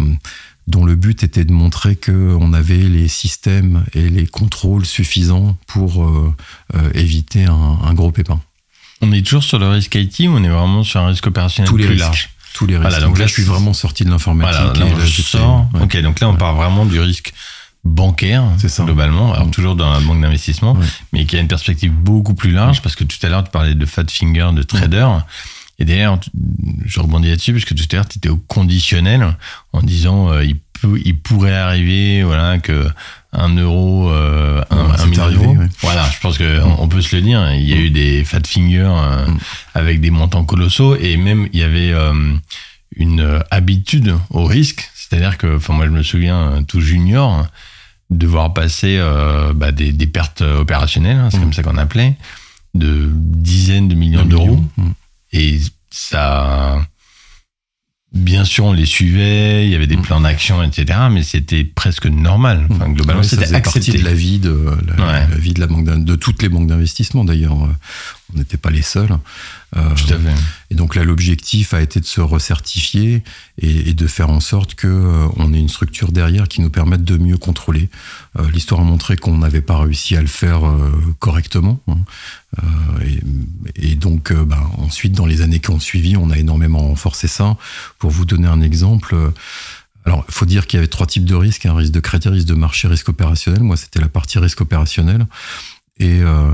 dont 0.66 0.86
le 0.86 0.95
but 0.95 1.24
était 1.24 1.43
de 1.43 1.51
montrer 1.51 1.97
qu'on 1.97 2.53
avait 2.53 2.78
les 2.78 3.09
systèmes 3.09 3.84
et 3.93 4.07
les 4.09 4.26
contrôles 4.26 4.86
suffisants 4.86 5.57
pour 5.68 6.05
euh, 6.05 6.34
euh, 6.76 6.89
éviter 6.93 7.43
un, 7.43 7.51
un 7.84 7.93
gros 7.93 8.11
pépin. 8.14 8.39
On 9.01 9.11
est 9.11 9.22
toujours 9.24 9.43
sur 9.43 9.59
le 9.59 9.68
risque 9.68 9.93
IT 9.95 10.22
ou 10.22 10.32
on 10.32 10.41
est 10.41 10.47
vraiment 10.47 10.84
sur 10.84 11.01
un 11.01 11.07
risque 11.07 11.28
opérationnel 11.28 11.70
Tous 11.70 11.76
les 11.76 11.84
plus 11.84 11.93
risques. 11.95 12.05
large? 12.05 12.30
Tous 12.54 12.66
les 12.68 12.76
risques. 12.78 12.82
Voilà, 12.89 12.99
donc, 12.99 13.10
donc 13.10 13.18
là, 13.20 13.24
là, 13.24 13.28
je 13.28 13.34
suis 13.34 13.43
vraiment 13.43 13.74
sorti 13.74 14.04
de 14.06 14.10
l'informatique. 14.10 14.60
Voilà, 14.62 14.74
là, 14.91 14.97
là, 14.97 15.06
sort. 15.08 15.68
ouais. 15.74 15.82
Ok, 15.82 15.97
donc 16.01 16.20
là, 16.20 16.30
on 16.30 16.36
part 16.36 16.56
vraiment 16.56 16.86
du 16.86 16.99
risque 16.99 17.34
bancaire, 17.84 18.43
ça. 18.66 18.84
globalement, 18.86 19.34
alors 19.34 19.47
Mm. 19.47 19.51
toujours 19.51 19.76
dans 19.76 19.91
la 19.91 19.99
banque 19.99 20.22
d'investissement, 20.22 20.74
Ouais. 20.74 20.86
mais 21.12 21.26
qui 21.26 21.36
a 21.36 21.39
une 21.41 21.47
perspective 21.49 21.91
beaucoup 21.91 22.34
plus 22.34 22.51
large, 22.51 22.82
parce 22.82 22.95
que 22.95 23.04
tout 23.04 23.18
à 23.24 23.30
l'heure, 23.30 23.43
tu 23.43 23.51
parlais 23.51 23.76
de 23.76 23.86
fat 23.86 24.06
finger, 24.10 24.49
de 24.54 24.64
trader. 24.64 25.08
Et 25.80 25.86
d'ailleurs, 25.86 26.20
je 26.86 26.99
rebondis 27.01 27.30
là-dessus, 27.30 27.51
parce 27.51 27.66
que 27.66 27.74
tout 27.74 27.84
à 27.91 27.95
l'heure, 27.95 28.08
tu 28.08 28.20
étais 28.20 28.30
au 28.30 28.38
conditionnel, 28.38 29.36
en 29.74 29.82
disant, 29.82 30.30
euh, 30.32 30.45
il, 30.45 30.58
peut, 30.60 30.99
il 31.04 31.18
pourrait 31.20 31.56
arriver, 31.58 32.24
voilà, 32.24 32.58
que 32.60 32.88
un 33.34 33.56
euro, 33.56 34.10
euh, 34.12 34.64
un, 34.70 34.92
un 35.02 35.06
million 35.08 35.30
d'euros. 35.32 35.58
Voilà, 35.82 36.08
je 36.14 36.20
pense 36.20 36.38
que 36.38 36.62
on, 36.62 36.84
on 36.84 36.88
peut 36.88 37.02
se 37.02 37.16
le 37.16 37.22
dire. 37.22 37.52
Il 37.54 37.68
y 37.68 37.74
a 37.74 37.78
eu 37.78 37.90
des 37.90 38.24
fat 38.24 38.40
fingers 38.46 38.80
euh, 38.90 39.26
Mm. 39.28 39.38
avec 39.74 40.02
des 40.02 40.12
montants 40.12 40.44
colossaux, 40.46 40.96
et 40.96 41.18
même 41.18 41.48
il 41.54 41.60
y 41.60 41.64
avait 41.64 41.92
euh, 41.92 42.14
une 42.96 43.22
euh, 43.22 43.40
habitude 43.52 44.16
au 44.30 44.46
risque. 44.46 44.90
C'est-à-dire 44.96 45.38
que, 45.38 45.58
enfin, 45.58 45.74
moi, 45.74 45.86
je 45.86 45.92
me 45.92 46.04
souviens, 46.04 46.64
tout 46.68 46.82
junior, 46.82 47.46
de 48.10 48.28
voir 48.28 48.54
passer 48.54 49.00
bah, 49.56 49.72
des, 49.72 49.92
des 49.92 50.08
pertes 50.08 50.42
opérationnelles, 50.42 51.18
hein, 51.18 51.30
c'est 51.32 51.38
Mm. 51.38 51.42
comme 51.42 51.54
ça 51.54 51.64
qu'on 51.64 51.78
appelait, 51.78 52.16
de 52.76 53.10
dizaines 53.14 53.88
de 53.88 53.96
millions 53.96 54.26
d'euros. 54.26 54.64
Et 55.32 55.60
ça, 55.92 56.80
bien 58.14 58.45
sûr, 58.45 58.66
on 58.66 58.74
les 58.74 58.86
suivait, 58.86 59.66
il 59.66 59.72
y 59.72 59.76
avait 59.76 59.88
des 59.88 59.97
plans 59.97 60.22
d'action, 60.22 60.61
etc. 60.64 60.99
Mais 61.11 61.24
c'était 61.24 61.64
presque 61.64 62.05
normal. 62.05 62.68
Enfin, 62.70 62.89
globalement, 62.89 63.22
Ouais, 63.22 63.28
ça 63.28 63.38
c'était 63.38 63.55
accepté. 63.55 63.97
de 63.97 64.03
la 64.03 64.14
vie 64.14 64.39
de 64.39 64.66
la, 64.88 65.05
Ouais. 65.05 65.28
la 65.30 65.38
vie 65.38 65.53
de 65.53 65.59
la 65.59 65.68
banque 65.68 65.86
d'in- 65.86 65.97
de 65.97 66.16
toutes 66.16 66.41
les 66.43 66.49
banques 66.49 66.68
d'investissement 66.68 67.26
d'ailleurs. 67.26 67.57
On 68.34 68.38
n'était 68.38 68.58
pas 68.58 68.70
les 68.72 68.82
seuls. 68.82 69.18
Euh, 69.76 69.90
Tout 69.96 70.14
à 70.14 70.18
fait. 70.18 70.36
Et 70.72 70.76
donc 70.76 70.96
là, 70.96 71.04
l'objectif 71.04 71.74
a 71.74 71.82
été 71.82 72.00
de 72.00 72.06
se 72.06 72.22
recertifier 72.22 73.24
et, 73.60 73.90
et 73.90 73.94
de 73.94 74.08
faire 74.08 74.30
en 74.30 74.40
sorte 74.40 74.76
que 74.76 74.88
euh, 74.88 75.28
on 75.36 75.54
ait 75.54 75.60
une 75.60 75.70
structure 75.70 76.12
derrière 76.12 76.48
qui 76.48 76.62
nous 76.62 76.70
permette 76.70 77.04
de 77.04 77.18
mieux 77.18 77.38
contrôler. 77.38 77.90
Euh, 78.40 78.50
L'histoire 78.52 78.82
a 78.82 78.84
montré 78.84 79.18
qu'on 79.18 79.38
n'avait 79.38 79.62
pas 79.62 79.78
réussi 79.80 80.16
à 80.16 80.22
le 80.22 80.28
faire 80.28 80.66
euh, 80.66 80.92
correctement. 81.20 81.80
hein. 81.88 81.98
Euh, 82.60 83.06
et, 83.76 83.92
et 83.92 83.96
donc, 83.96 84.32
euh, 84.32 84.46
ben, 84.46 84.62
ensuite, 84.78 85.14
dans 85.14 85.26
les 85.26 85.42
années 85.42 85.60
qui 85.60 85.72
ont 85.72 85.80
suivi, 85.80 86.16
on 86.18 86.30
a 86.32 86.38
énormément 86.38 86.88
renforcé 86.88 87.28
ça. 87.28 87.58
Pour 88.00 88.10
vous 88.12 88.26
donner 88.26 88.48
un 88.48 88.62
exemple. 88.62 89.16
alors, 90.06 90.24
il 90.28 90.34
faut 90.34 90.46
dire 90.46 90.66
qu'il 90.68 90.78
y 90.78 90.80
avait 90.80 90.88
trois 90.88 91.08
types 91.08 91.26
de 91.26 91.36
risques 91.36 91.66
un 91.66 91.76
risque 91.76 91.92
de 91.94 92.00
crédit, 92.00 92.30
risque 92.30 92.48
de 92.48 92.56
marché, 92.56 92.88
risque 92.88 93.10
opérationnel. 93.10 93.62
Moi, 93.64 93.78
c'était 93.78 94.00
la 94.00 94.10
partie 94.10 94.40
risque 94.40 94.62
opérationnel. 94.62 95.26
Et 96.00 96.22
euh, 96.22 96.52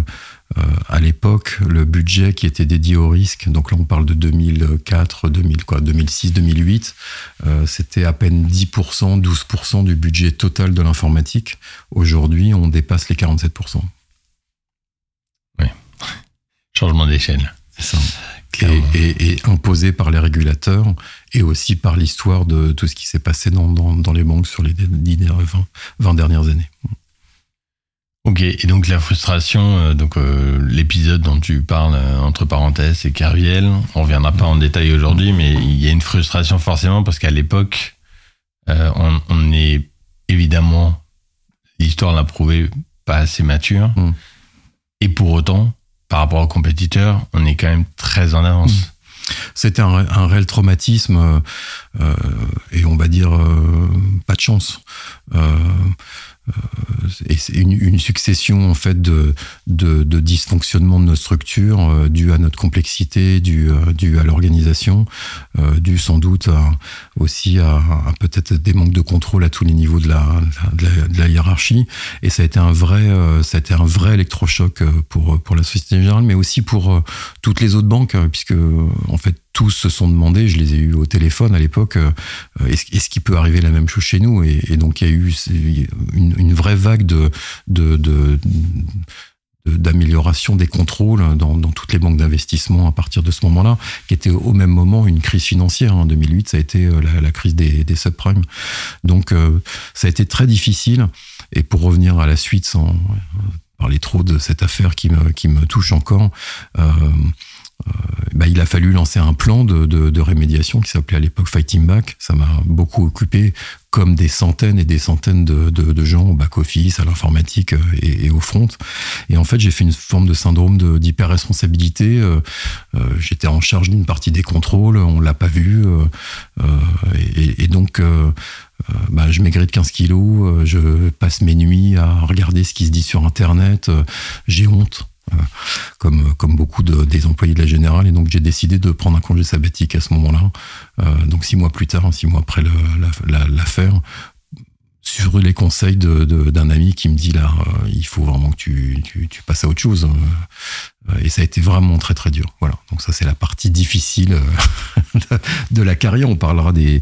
euh, 0.58 0.62
à 0.88 1.00
l'époque, 1.00 1.60
le 1.68 1.86
budget 1.86 2.34
qui 2.34 2.48
était 2.48 2.66
dédié 2.66 2.96
au 2.96 3.08
risque, 3.10 3.48
donc 3.50 3.72
là 3.72 3.78
on 3.80 3.86
parle 3.86 4.06
de 4.06 4.16
2004, 4.16 5.30
2000, 5.30 5.64
quoi, 5.66 5.80
2006, 5.80 6.34
2008, 6.34 6.96
euh, 7.46 7.66
c'était 7.68 8.04
à 8.06 8.14
peine 8.14 8.48
10%, 8.48 9.22
12% 9.22 9.84
du 9.84 9.96
budget 9.96 10.32
total 10.32 10.74
de 10.74 10.82
l'informatique. 10.82 11.58
Aujourd'hui, 11.92 12.54
on 12.56 12.68
dépasse 12.68 13.10
les 13.10 13.16
47%. 13.16 13.82
Changement 16.78 17.06
d'échelle. 17.06 17.54
C'est 17.78 17.96
ça. 17.96 17.98
Et, 18.62 18.82
et- 18.96 19.32
et 19.34 19.40
imposé 19.46 19.92
par 19.92 20.12
les 20.12 20.20
régulateurs 20.20 20.86
et 21.34 21.42
aussi 21.44 21.76
par 21.76 21.96
l'histoire 21.96 22.46
de 22.46 22.72
tout 22.72 22.88
ce 22.88 22.96
qui 22.96 23.08
s'est 23.08 23.20
passé 23.20 23.52
dans, 23.52 23.70
dans- 23.72 23.96
dans 23.96 24.12
les 24.14 24.24
banques 24.24 24.48
sur 24.48 24.64
les 24.64 24.74
10, 24.74 25.18
20, 25.28 25.66
20 26.00 26.14
dernières 26.14 26.48
années. 26.48 26.70
Ok, 28.26 28.42
et 28.42 28.68
donc 28.68 28.88
la 28.88 29.00
frustration, 29.00 29.78
euh, 29.78 29.94
donc 29.94 30.18
euh, 30.18 30.60
l'épisode 30.70 31.22
dont 31.22 31.40
tu 31.40 31.64
parles 31.64 31.96
euh, 31.96 32.20
entre 32.20 32.44
parenthèses, 32.44 33.00
c'est 33.00 33.12
Kerviel. 33.12 33.66
On 33.96 34.04
reviendra 34.04 34.34
pas 34.34 34.46
en 34.46 34.58
détail 34.58 34.92
aujourd'hui, 34.92 35.32
mais 35.32 35.54
il 35.54 35.80
y 35.80 35.88
a 35.88 35.92
une 35.92 36.02
frustration 36.02 36.60
forcément 36.60 37.02
parce 37.02 37.18
qu'à 37.18 37.32
l'époque, 37.32 37.98
euh, 38.68 38.92
on, 38.96 39.22
on 39.30 39.54
est 39.54 39.90
évidemment, 40.28 41.02
l'histoire 41.80 42.14
l'a 42.14 42.26
prouvé, 42.26 42.70
pas 43.06 43.18
assez 43.18 43.42
mature. 43.42 43.88
Mm. 43.96 44.12
Et 45.02 45.10
pour 45.10 45.32
autant, 45.32 45.74
par 46.10 46.20
rapport 46.20 46.42
aux 46.42 46.48
compétiteurs, 46.48 47.26
on 47.32 47.46
est 47.46 47.56
quand 47.56 47.68
même 47.70 47.86
très 47.96 48.34
en 48.36 48.44
avance. 48.44 48.92
C'était 49.56 49.82
un, 49.82 49.94
un 49.94 50.28
réel 50.28 50.46
traumatisme 50.46 51.42
euh, 52.00 52.16
et 52.72 52.84
on 52.86 52.98
va 52.98 53.08
dire 53.08 53.30
pas 54.26 54.34
de 54.34 54.40
chance. 54.40 54.82
Euh, 56.50 56.80
et 57.28 57.60
une, 57.60 58.00
succession 58.00 58.70
en 58.70 58.74
fait 58.74 59.02
de, 59.02 59.34
de, 59.68 60.04
de 60.04 60.20
dysfonctionnements 60.20 61.00
de 61.00 61.06
notre 61.06 61.22
structure 61.22 61.80
euh, 61.80 62.08
dû 62.08 62.32
à 62.32 62.38
notre 62.38 62.58
complexité, 62.58 63.40
dû, 63.42 63.70
euh, 63.70 64.20
à 64.20 64.24
l'organisation, 64.24 65.06
euh, 65.58 65.80
dû 65.80 65.98
sans 65.98 66.20
doute 66.20 66.50
aussi 67.20 67.60
à, 67.60 67.82
peut-être 68.20 68.54
des 68.54 68.74
manques 68.74 68.94
de 68.94 69.02
contrôle 69.02 69.44
à 69.44 69.50
tous 69.50 69.66
les 69.66 69.74
niveaux 69.74 70.00
de 70.00 70.08
la, 70.08 70.26
de 70.74 70.86
la, 70.86 71.08
de 71.08 71.18
la 71.18 71.28
hiérarchie. 71.28 71.88
Et 72.22 72.30
ça 72.30 72.44
a 72.44 72.46
été 72.46 72.60
un 72.60 72.72
vrai, 72.72 73.02
euh, 73.02 73.44
ça 73.44 73.58
a 73.58 73.60
été 73.60 73.74
un 73.74 73.86
vrai 73.86 74.14
électrochoc 74.14 74.84
pour 75.10 75.42
pour 75.42 75.56
la 75.56 75.64
Société 75.64 75.98
Générale, 75.98 76.24
mais 76.24 76.34
aussi 76.34 76.62
pour 76.62 77.04
toutes 77.42 77.62
les 77.62 77.76
autres 77.76 77.88
banques, 77.88 78.16
euh, 78.16 78.28
puisque 78.28 78.54
en 79.08 79.18
fait 79.18 79.36
tous 79.54 79.72
se 79.72 79.90
sont 79.90 80.08
demandé, 80.08 80.48
je 80.48 80.58
les 80.58 80.76
ai 80.76 80.78
eu 80.78 80.94
au 80.94 81.06
téléphone 81.06 81.56
à 81.56 81.60
l'époque, 81.60 81.98
euh, 81.98 82.12
est-ce 82.68 82.86
est-ce 82.96 83.10
qu'il 83.10 83.22
peut 83.22 83.38
arriver 83.38 83.62
la 83.62 83.72
même 83.72 83.88
chose 83.88 84.04
chez 84.04 84.20
nous 84.20 84.44
et, 84.44 84.78
donc 84.78 85.02
il 85.02 85.08
y 85.08 85.12
a 85.12 85.14
eu 85.14 85.34
une, 86.14 86.54
vraie 86.54 86.76
vague 86.76 87.06
de 87.06 87.32
de- 87.68 88.40
d'amélioration 89.66 90.56
des 90.56 90.68
contrôles 90.68 91.38
dans, 91.38 91.60
toutes 91.72 91.94
les 91.94 92.00
banques 92.00 92.18
d'investissement 92.18 92.88
à 92.88 92.92
partir 92.92 93.24
de 93.24 93.32
ce 93.32 93.46
moment-là, 93.46 93.78
qui 94.08 94.14
était 94.14 94.30
au 94.30 94.54
même 94.54 94.72
moment 94.72 95.06
une 95.06 95.20
crise 95.20 95.44
financière. 95.44 95.96
En 95.96 96.06
2008, 96.06 96.50
ça 96.50 96.58
a 96.58 96.60
été 96.60 96.86
euh, 96.86 97.02
la, 97.22 97.32
crise 97.32 97.56
des, 97.56 97.96
subprimes. 97.96 98.42
Donc, 99.04 99.32
euh, 99.32 99.60
ça 99.94 100.08
a 100.08 100.10
été 100.10 100.26
très 100.26 100.48
difficile. 100.48 101.08
Et 101.52 101.64
pour 101.64 101.82
revenir 101.82 102.20
à 102.20 102.28
la 102.28 102.36
suite, 102.36 102.66
sans 102.66 102.90
euh, 102.90 102.94
parler 103.80 104.00
trop 104.00 104.24
de 104.24 104.38
cette 104.38 104.62
affaire 104.62 104.94
qui 104.94 105.10
me, 105.10 105.66
touche 105.66 105.94
encore, 105.94 106.30
euh, 106.78 106.92
euh, 107.02 107.10
bah, 108.36 108.48
il 108.48 108.60
a 108.62 108.66
fallu 108.66 108.92
lancer 108.92 109.20
un 109.20 109.34
plan 109.34 109.64
de, 109.66 109.86
de, 109.86 110.10
de 110.10 110.22
rémédiation 110.22 110.82
qui 110.82 110.90
s'appelait 110.90 111.18
à 111.18 111.20
l'époque 111.20 111.50
Fighting 111.50 111.86
Back. 111.86 112.16
Ça 112.20 112.34
m'a 112.36 112.48
beaucoup 112.66 113.06
occupé, 113.06 113.54
comme 113.90 114.16
des 114.16 114.28
centaines 114.28 114.80
et 114.80 114.86
des 114.86 115.00
centaines 115.00 115.46
de, 115.46 115.70
de, 115.70 116.06
gens 116.06 116.30
au 116.30 116.34
back-office, 116.36 117.00
à 117.00 117.06
l'informatique 117.06 117.74
euh, 117.74 117.80
et, 118.02 118.28
et 118.28 118.30
au 118.30 118.40
front. 118.40 118.68
Et 119.30 119.38
en 119.38 119.44
fait, 119.44 119.60
j'ai 119.60 119.72
fait 119.72 119.84
une 119.84 119.92
forme 119.92 120.28
de 120.28 120.34
syndrome 120.34 120.78
d'hyper-responsabilité. 121.00 122.20
Euh, 122.20 122.40
euh, 122.96 123.00
J'étais 123.20 123.48
en 123.48 123.62
charge 123.62 123.90
d'une 123.90 124.06
partie 124.06 124.32
des 124.32 124.44
contrôles, 124.44 124.98
on 124.98 125.20
l'a 125.20 125.34
pas 125.34 125.48
vu. 125.48 125.86
euh, 125.86 126.06
euh, 126.62 126.66
et, 127.36 127.64
et 127.64 127.68
donc, 127.68 128.00
euh, 128.00 128.32
euh, 128.90 128.94
bah, 129.10 129.30
je 129.32 129.42
maigris 129.42 129.66
de 129.66 129.72
15 129.72 129.92
kilos, 129.92 130.62
euh, 130.62 130.66
je 130.66 131.10
passe 131.10 131.42
mes 131.42 131.56
nuits 131.56 131.98
à 131.98 132.22
regarder 132.22 132.64
ce 132.64 132.74
qui 132.74 132.86
se 132.86 132.92
dit 132.92 133.04
sur 133.04 133.26
Internet, 133.26 133.90
euh, 133.90 134.04
j'ai 134.48 134.68
honte. 134.68 135.10
Euh, 136.06 136.34
comme, 136.38 136.56
beaucoup 136.56 136.82
de, 136.82 137.04
des 137.04 137.26
employés 137.26 137.54
de 137.54 137.60
la 137.60 137.68
Générale, 137.68 138.08
et 138.08 138.12
donc 138.12 138.30
j'ai 138.30 138.40
décidé 138.40 138.80
de 138.80 138.92
prendre 138.92 139.18
un 139.18 139.22
congé 139.22 139.44
sabbatique 139.44 139.96
à 139.96 140.00
ce 140.00 140.14
moment-là. 140.14 140.52
Euh, 141.02 141.26
donc 141.26 141.46
six 141.46 141.56
mois 141.56 141.70
plus 141.70 141.88
tard, 141.88 142.14
six 142.14 142.26
mois 142.26 142.40
après 142.40 142.64
l'affaire, 143.28 144.00
sur 145.02 145.40
les 145.40 145.54
conseils 145.54 145.98
d'un 145.98 146.70
ami 146.70 146.94
qui 146.94 147.10
me 147.10 147.16
dit 147.16 147.32
là, 147.32 147.52
euh, 147.60 147.90
il 147.90 148.06
faut 148.06 148.24
vraiment 148.24 148.52
que 148.52 148.56
tu, 148.56 149.04
passes 149.46 149.64
à 149.64 149.68
autre 149.68 149.82
chose. 149.82 150.08
Et 151.22 151.30
ça 151.30 151.42
a 151.42 151.44
été 151.44 151.60
vraiment 151.60 151.98
très 151.98 152.14
très 152.14 152.30
dur. 152.30 152.46
Voilà. 152.60 152.76
Donc 152.92 153.02
ça 153.02 153.12
c'est 153.12 153.26
la 153.26 153.34
partie 153.34 153.72
difficile 153.72 154.40
de, 155.72 155.82
la 155.82 155.96
carrière. 155.96 156.30
On 156.30 156.36
parlera 156.36 156.72
des, 156.72 157.02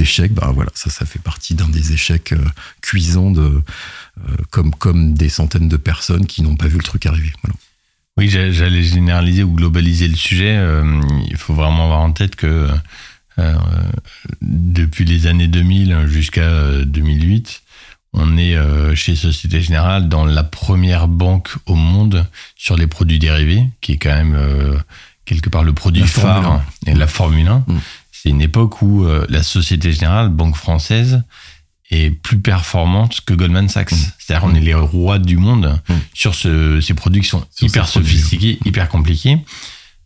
échecs. 0.00 0.32
Bah 0.32 0.50
voilà, 0.54 0.70
ça 0.74 0.90
ça 0.90 1.04
fait 1.04 1.18
partie 1.20 1.54
d'un 1.54 1.68
des 1.68 1.92
échecs 1.92 2.34
cuisants 2.80 3.30
de 3.30 3.62
comme 4.50 4.74
comme 4.74 5.14
des 5.14 5.28
centaines 5.28 5.68
de 5.68 5.76
personnes 5.76 6.26
qui 6.26 6.42
n'ont 6.42 6.56
pas 6.56 6.66
vu 6.68 6.76
le 6.76 6.82
truc 6.82 7.06
arriver. 7.06 7.32
Voilà. 7.42 7.56
Oui, 8.18 8.28
j'a- 8.28 8.50
j'allais 8.52 8.82
généraliser 8.82 9.42
ou 9.42 9.52
globaliser 9.54 10.06
le 10.08 10.16
sujet. 10.16 10.54
Euh, 10.56 11.00
il 11.30 11.36
faut 11.36 11.54
vraiment 11.54 11.84
avoir 11.84 12.00
en 12.00 12.12
tête 12.12 12.36
que 12.36 12.68
euh, 13.38 13.54
depuis 14.40 15.04
les 15.04 15.26
années 15.26 15.48
2000 15.48 16.06
jusqu'à 16.06 16.42
euh, 16.42 16.84
2008, 16.84 17.62
on 18.12 18.36
est 18.36 18.54
euh, 18.54 18.94
chez 18.94 19.16
Société 19.16 19.60
Générale 19.62 20.08
dans 20.08 20.26
la 20.26 20.42
première 20.44 21.08
banque 21.08 21.54
au 21.66 21.74
monde 21.74 22.26
sur 22.56 22.76
les 22.76 22.86
produits 22.86 23.18
dérivés, 23.18 23.64
qui 23.80 23.92
est 23.92 23.96
quand 23.98 24.14
même 24.14 24.34
euh, 24.34 24.76
quelque 25.24 25.48
part 25.48 25.64
le 25.64 25.72
produit 25.72 26.02
La 26.02 26.08
phare 26.08 26.62
et 26.86 26.94
la 26.94 27.06
Formule 27.06 27.48
1. 27.48 27.64
Mm. 27.66 27.80
C'est 28.10 28.28
une 28.28 28.42
époque 28.42 28.82
où 28.82 29.04
euh, 29.04 29.24
la 29.30 29.42
Société 29.42 29.92
Générale, 29.92 30.28
banque 30.28 30.56
française, 30.56 31.22
est 31.94 32.10
plus 32.10 32.38
performante 32.38 33.20
que 33.26 33.34
Goldman 33.34 33.68
Sachs. 33.68 33.92
Mm. 33.92 33.96
C'est-à-dire 34.18 34.48
on 34.48 34.54
est 34.54 34.60
les 34.60 34.74
rois 34.74 35.18
du 35.18 35.36
monde 35.36 35.80
Mm. 35.88 35.94
sur 36.14 36.34
ce- 36.34 36.80
ces 36.80 36.94
produits 36.94 37.22
qui 37.22 37.28
sont 37.28 37.44
Sur 37.54 37.66
hyper 37.68 37.84
produits. 37.86 38.10
sophistiqués, 38.16 38.58
hyper 38.64 38.88
compliqués. 38.88 39.38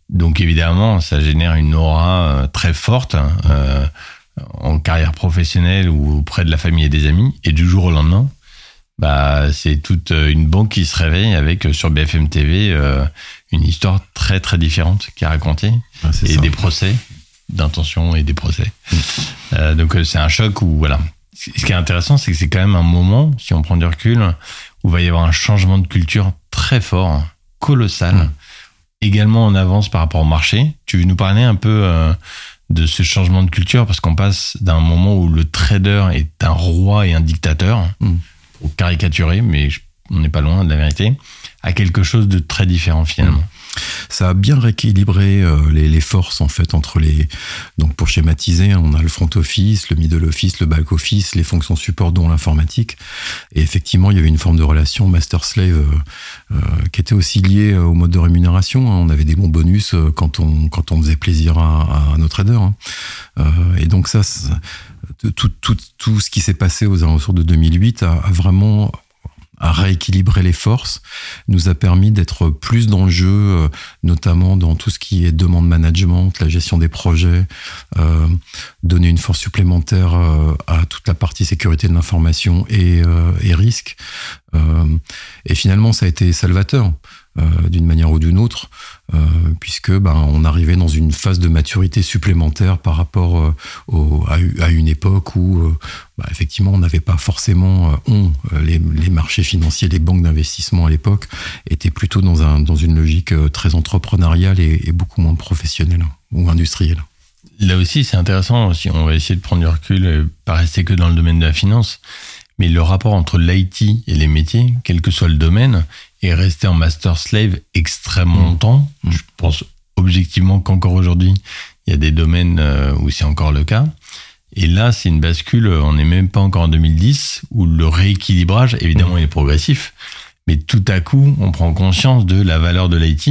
Donc 0.09 0.39
évidemment, 0.39 1.01
ça 1.01 1.19
génère 1.19 1.55
une 1.55 1.75
aura 1.75 2.21
euh, 2.43 2.47
très 2.47 2.73
forte 2.73 3.15
euh, 3.49 3.85
en 4.53 4.79
carrière 4.79 5.11
professionnelle 5.11 5.89
ou 5.89 6.19
auprès 6.19 6.45
de 6.45 6.51
la 6.51 6.57
famille 6.57 6.85
et 6.85 6.89
des 6.89 7.07
amis. 7.07 7.33
Et 7.43 7.51
du 7.51 7.67
jour 7.67 7.85
au 7.85 7.91
lendemain, 7.91 8.29
bah, 8.99 9.51
c'est 9.51 9.77
toute 9.77 10.11
euh, 10.11 10.29
une 10.31 10.47
banque 10.47 10.69
qui 10.69 10.85
se 10.85 10.95
réveille 10.95 11.35
avec 11.35 11.67
sur 11.73 11.89
BFM 11.91 12.29
TV 12.29 12.71
euh, 12.71 13.03
une 13.51 13.63
histoire 13.63 13.99
très 14.13 14.39
très 14.39 14.57
différente 14.57 15.07
qui 15.15 15.23
est 15.23 15.27
racontée 15.27 15.73
Ah, 16.03 16.09
et 16.23 16.33
ça. 16.35 16.41
des 16.41 16.49
procès 16.51 16.95
d'intention 17.49 18.15
et 18.15 18.23
des 18.23 18.33
procès. 18.33 18.71
Euh, 19.53 19.75
donc 19.75 19.97
c'est 20.03 20.17
un 20.17 20.27
choc 20.29 20.61
où 20.61 20.77
voilà. 20.77 20.99
Ce 21.39 21.65
qui 21.65 21.71
est 21.71 21.75
intéressant, 21.75 22.17
c'est 22.17 22.31
que 22.31 22.37
c'est 22.37 22.49
quand 22.49 22.59
même 22.59 22.75
un 22.75 22.81
moment, 22.83 23.31
si 23.39 23.53
on 23.53 23.61
prend 23.61 23.77
du 23.77 23.85
recul, 23.85 24.19
où 24.83 24.89
il 24.89 24.91
va 24.91 25.01
y 25.01 25.07
avoir 25.07 25.23
un 25.23 25.31
changement 25.31 25.77
de 25.77 25.87
culture 25.87 26.31
très 26.51 26.81
fort, 26.81 27.23
colossal, 27.59 28.15
Mm. 28.15 28.29
également 29.01 29.45
en 29.45 29.53
avance 29.55 29.89
par 29.89 30.01
rapport 30.01 30.21
au 30.21 30.25
marché. 30.25 30.73
Tu 30.87 30.97
veux 30.97 31.03
nous 31.03 31.15
parler 31.15 31.43
un 31.43 31.55
peu 31.55 31.81
euh, 31.83 32.13
de 32.71 32.85
ce 32.87 33.03
changement 33.03 33.43
de 33.43 33.49
culture? 33.51 33.85
Parce 33.85 33.99
qu'on 33.99 34.15
passe 34.15 34.57
d'un 34.61 34.79
moment 34.79 35.15
où 35.15 35.29
le 35.29 35.45
trader 35.45 36.07
est 36.13 36.43
un 36.43 36.49
roi 36.49 37.05
et 37.07 37.13
un 37.13 37.21
dictateur, 37.21 37.87
Mm. 37.99 38.15
ou 38.61 38.69
caricaturé, 38.69 39.41
mais 39.41 39.69
on 40.09 40.19
n'est 40.19 40.29
pas 40.29 40.41
loin 40.41 40.63
de 40.63 40.69
la 40.69 40.77
vérité, 40.77 41.13
à 41.61 41.73
quelque 41.73 42.01
chose 42.03 42.27
de 42.27 42.39
très 42.39 42.65
différent 42.65 43.05
finalement. 43.05 43.43
Ça 44.09 44.29
a 44.29 44.33
bien 44.33 44.59
rééquilibré 44.59 45.41
euh, 45.41 45.71
les, 45.71 46.01
forces 46.01 46.41
en 46.41 46.47
fait 46.47 46.73
entre 46.73 46.99
les 46.99 47.27
donc 47.77 47.95
pour 47.95 48.07
schématiser 48.07 48.75
on 48.75 48.93
a 48.93 49.01
le 49.01 49.07
front 49.07 49.29
office 49.35 49.89
le 49.89 49.95
middle 49.95 50.23
office 50.25 50.59
le 50.59 50.67
back 50.67 50.91
office 50.91 51.35
les 51.35 51.43
fonctions 51.43 51.75
support 51.75 52.11
dont 52.11 52.29
l'informatique 52.29 52.97
et 53.53 53.61
effectivement 53.61 54.11
il 54.11 54.17
y 54.17 54.19
avait 54.19 54.29
une 54.29 54.37
forme 54.37 54.57
de 54.57 54.63
relation 54.63 55.07
master 55.07 55.43
slave 55.43 55.69
euh, 55.69 55.85
euh, 56.51 56.59
qui 56.91 57.01
était 57.01 57.15
aussi 57.15 57.41
liée 57.41 57.75
au 57.75 57.93
mode 57.93 58.11
de 58.11 58.19
rémunération 58.19 58.91
hein. 58.91 58.95
on 58.95 59.09
avait 59.09 59.25
des 59.25 59.35
bons 59.35 59.49
bonus 59.49 59.95
quand 60.15 60.39
on 60.39 60.69
quand 60.69 60.91
on 60.91 61.01
faisait 61.01 61.15
plaisir 61.15 61.57
à, 61.57 62.13
à 62.13 62.17
nos 62.17 62.27
traders 62.27 62.61
hein. 62.61 62.75
et 63.77 63.87
donc 63.87 64.07
ça 64.07 64.21
tout, 65.35 65.49
tout, 65.49 65.77
tout 65.97 66.19
ce 66.19 66.29
qui 66.29 66.41
s'est 66.41 66.53
passé 66.53 66.85
aux 66.85 67.03
alentours 67.03 67.33
de 67.33 67.43
2008 67.43 68.03
a, 68.03 68.13
a 68.13 68.31
vraiment 68.31 68.91
à 69.59 69.71
rééquilibrer 69.71 70.43
les 70.43 70.53
forces, 70.53 71.01
nous 71.47 71.69
a 71.69 71.75
permis 71.75 72.11
d'être 72.11 72.49
plus 72.49 72.87
dans 72.87 73.05
le 73.05 73.11
jeu, 73.11 73.27
euh, 73.27 73.69
notamment 74.03 74.57
dans 74.57 74.75
tout 74.75 74.89
ce 74.89 74.99
qui 74.99 75.25
est 75.25 75.31
demande 75.31 75.67
management, 75.67 76.39
la 76.39 76.47
gestion 76.47 76.77
des 76.77 76.89
projets, 76.89 77.45
euh, 77.97 78.27
donner 78.83 79.09
une 79.09 79.17
force 79.17 79.39
supplémentaire 79.39 80.13
euh, 80.13 80.55
à 80.67 80.85
toute 80.85 81.07
la 81.07 81.13
partie 81.13 81.45
sécurité 81.45 81.87
de 81.87 81.93
l'information 81.93 82.65
et, 82.69 83.01
euh, 83.03 83.31
et 83.41 83.53
risque. 83.53 83.95
et 85.45 85.53
finalement, 85.53 85.93
ça 85.93 86.07
a 86.07 86.09
été 86.09 86.33
salvateur. 86.33 86.91
Euh, 87.39 87.69
d'une 87.69 87.85
manière 87.85 88.09
ou 88.11 88.17
d'une 88.17 88.39
autre, 88.39 88.71
euh, 89.13 89.19
puisque 89.59 89.91
ben, 89.91 90.15
on 90.15 90.43
arrivait 90.43 90.75
dans 90.75 90.87
une 90.87 91.11
phase 91.11 91.39
de 91.39 91.47
maturité 91.47 92.01
supplémentaire 92.01 92.77
par 92.77 92.97
rapport 92.97 93.37
euh, 93.39 94.19
à, 94.59 94.69
une 94.69 94.87
époque 94.87 95.35
où 95.35 95.73
ben, 96.17 96.25
effectivement 96.29 96.71
on 96.73 96.77
n'avait 96.77 96.99
pas 96.99 97.17
forcément 97.17 97.97
on 98.07 98.31
les, 98.61 98.79
marchés 99.09 99.43
financiers, 99.43 99.87
les 99.87 99.99
banques 99.99 100.23
d'investissement 100.23 100.87
à 100.87 100.89
l'époque 100.89 101.27
étaient 101.69 101.91
plutôt 101.91 102.21
dans, 102.21 102.41
un, 102.41 102.59
dans 102.59 102.75
une 102.75 102.95
logique 102.95 103.33
très 103.51 103.75
entrepreneuriale 103.75 104.59
et, 104.59 104.81
et 104.85 104.91
beaucoup 104.91 105.21
moins 105.21 105.35
professionnelle 105.35 106.05
ou 106.31 106.49
industrielle. 106.49 107.01
Là 107.59 107.77
aussi, 107.77 108.03
c'est 108.03 108.17
intéressant. 108.17 108.73
Si 108.73 108.89
on 108.91 109.05
va 109.05 109.15
essayer 109.15 109.35
de 109.35 109.41
prendre 109.41 109.61
du 109.61 109.67
recul, 109.67 110.05
et 110.05 110.23
pas 110.45 110.55
rester 110.55 110.83
que 110.83 110.93
dans 110.93 111.09
le 111.09 111.15
domaine 111.15 111.39
de 111.39 111.45
la 111.45 111.53
finance, 111.53 112.01
mais 112.57 112.69
le 112.69 112.81
rapport 112.81 113.13
entre 113.13 113.37
l'IT 113.37 113.81
et 114.07 114.15
les 114.15 114.27
métiers, 114.27 114.73
quel 114.83 115.01
que 115.01 115.11
soit 115.11 115.27
le 115.27 115.35
domaine, 115.35 115.85
est 116.21 116.33
resté 116.33 116.67
en 116.67 116.73
master 116.73 117.17
slave 117.17 117.59
extrêmement 117.73 118.39
mmh. 118.39 118.45
longtemps. 118.45 118.91
Mmh. 119.03 119.11
Je 119.11 119.19
pense 119.37 119.63
objectivement 119.95 120.59
qu'encore 120.59 120.93
aujourd'hui, 120.93 121.33
il 121.85 121.91
y 121.91 121.93
a 121.93 121.97
des 121.97 122.11
domaines 122.11 122.59
euh, 122.59 122.93
où 122.95 123.09
c'est 123.09 123.23
encore 123.23 123.51
le 123.51 123.63
cas. 123.63 123.85
Et 124.55 124.65
là, 124.65 124.91
c'est 124.91 125.09
une 125.09 125.19
bascule, 125.19 125.67
on 125.67 125.93
n'est 125.93 126.03
même 126.03 126.29
pas 126.29 126.39
encore 126.39 126.63
en 126.63 126.67
2010, 126.67 127.41
où 127.51 127.65
le 127.65 127.87
rééquilibrage, 127.87 128.77
évidemment, 128.79 129.15
mmh. 129.15 129.19
il 129.19 129.23
est 129.23 129.27
progressif, 129.27 129.93
mais 130.47 130.57
tout 130.57 130.83
à 130.87 130.99
coup, 131.01 131.35
on 131.39 131.51
prend 131.51 131.73
conscience 131.73 132.25
de 132.25 132.41
la 132.41 132.57
valeur 132.57 132.89
de 132.89 132.97
l'IT 132.97 133.29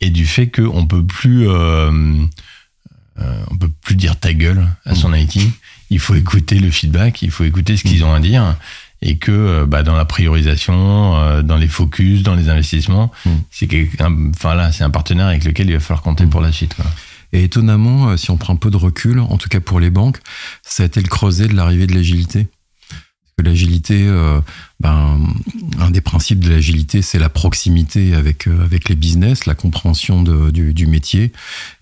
et 0.00 0.10
du 0.10 0.24
fait 0.26 0.48
qu'on 0.48 0.86
peut 0.86 1.04
plus, 1.04 1.48
euh, 1.48 1.90
euh, 3.18 3.44
on 3.50 3.56
peut 3.56 3.70
plus 3.82 3.96
dire 3.96 4.18
ta 4.18 4.32
gueule 4.32 4.66
à 4.84 4.94
son 4.94 5.12
IT. 5.12 5.38
Il 5.90 5.98
faut 5.98 6.14
écouter 6.14 6.58
le 6.58 6.70
feedback, 6.70 7.22
il 7.22 7.30
faut 7.30 7.44
écouter 7.44 7.76
ce 7.76 7.82
qu'ils 7.82 8.04
ont 8.04 8.12
à 8.12 8.20
dire 8.20 8.56
et 9.02 9.16
que 9.16 9.32
euh, 9.32 9.66
bah, 9.66 9.82
dans 9.82 9.96
la 9.96 10.04
priorisation, 10.04 11.16
euh, 11.16 11.42
dans 11.42 11.56
les 11.56 11.68
focus, 11.68 12.22
dans 12.22 12.34
les 12.34 12.48
investissements, 12.48 13.10
mm. 13.24 13.30
c'est 13.50 13.68
enfin 14.34 14.54
là, 14.54 14.72
c'est 14.72 14.84
un 14.84 14.90
partenaire 14.90 15.26
avec 15.26 15.44
lequel 15.44 15.68
il 15.68 15.72
va 15.72 15.80
falloir 15.80 16.02
compter 16.02 16.26
mm. 16.26 16.30
pour 16.30 16.40
la 16.40 16.52
suite. 16.52 16.74
Quoi. 16.74 16.84
Et 17.32 17.44
étonnamment, 17.44 18.10
euh, 18.10 18.16
si 18.16 18.30
on 18.30 18.36
prend 18.36 18.52
un 18.52 18.56
peu 18.56 18.70
de 18.70 18.76
recul, 18.76 19.20
en 19.20 19.38
tout 19.38 19.48
cas 19.48 19.60
pour 19.60 19.80
les 19.80 19.90
banques, 19.90 20.18
ça 20.62 20.82
a 20.82 20.86
été 20.86 21.00
le 21.00 21.08
creuset 21.08 21.48
de 21.48 21.54
l'arrivée 21.54 21.86
de 21.86 21.94
l'agilité 21.94 22.48
l'agilité, 23.42 24.06
euh, 24.06 24.40
ben, 24.80 25.20
un 25.78 25.90
des 25.90 26.00
principes 26.00 26.40
de 26.40 26.48
l'agilité, 26.48 27.02
c'est 27.02 27.18
la 27.18 27.28
proximité 27.28 28.14
avec 28.14 28.48
euh, 28.48 28.64
avec 28.64 28.88
les 28.88 28.94
business, 28.94 29.44
la 29.44 29.54
compréhension 29.54 30.22
de, 30.22 30.50
du, 30.50 30.72
du, 30.72 30.86
métier 30.86 31.32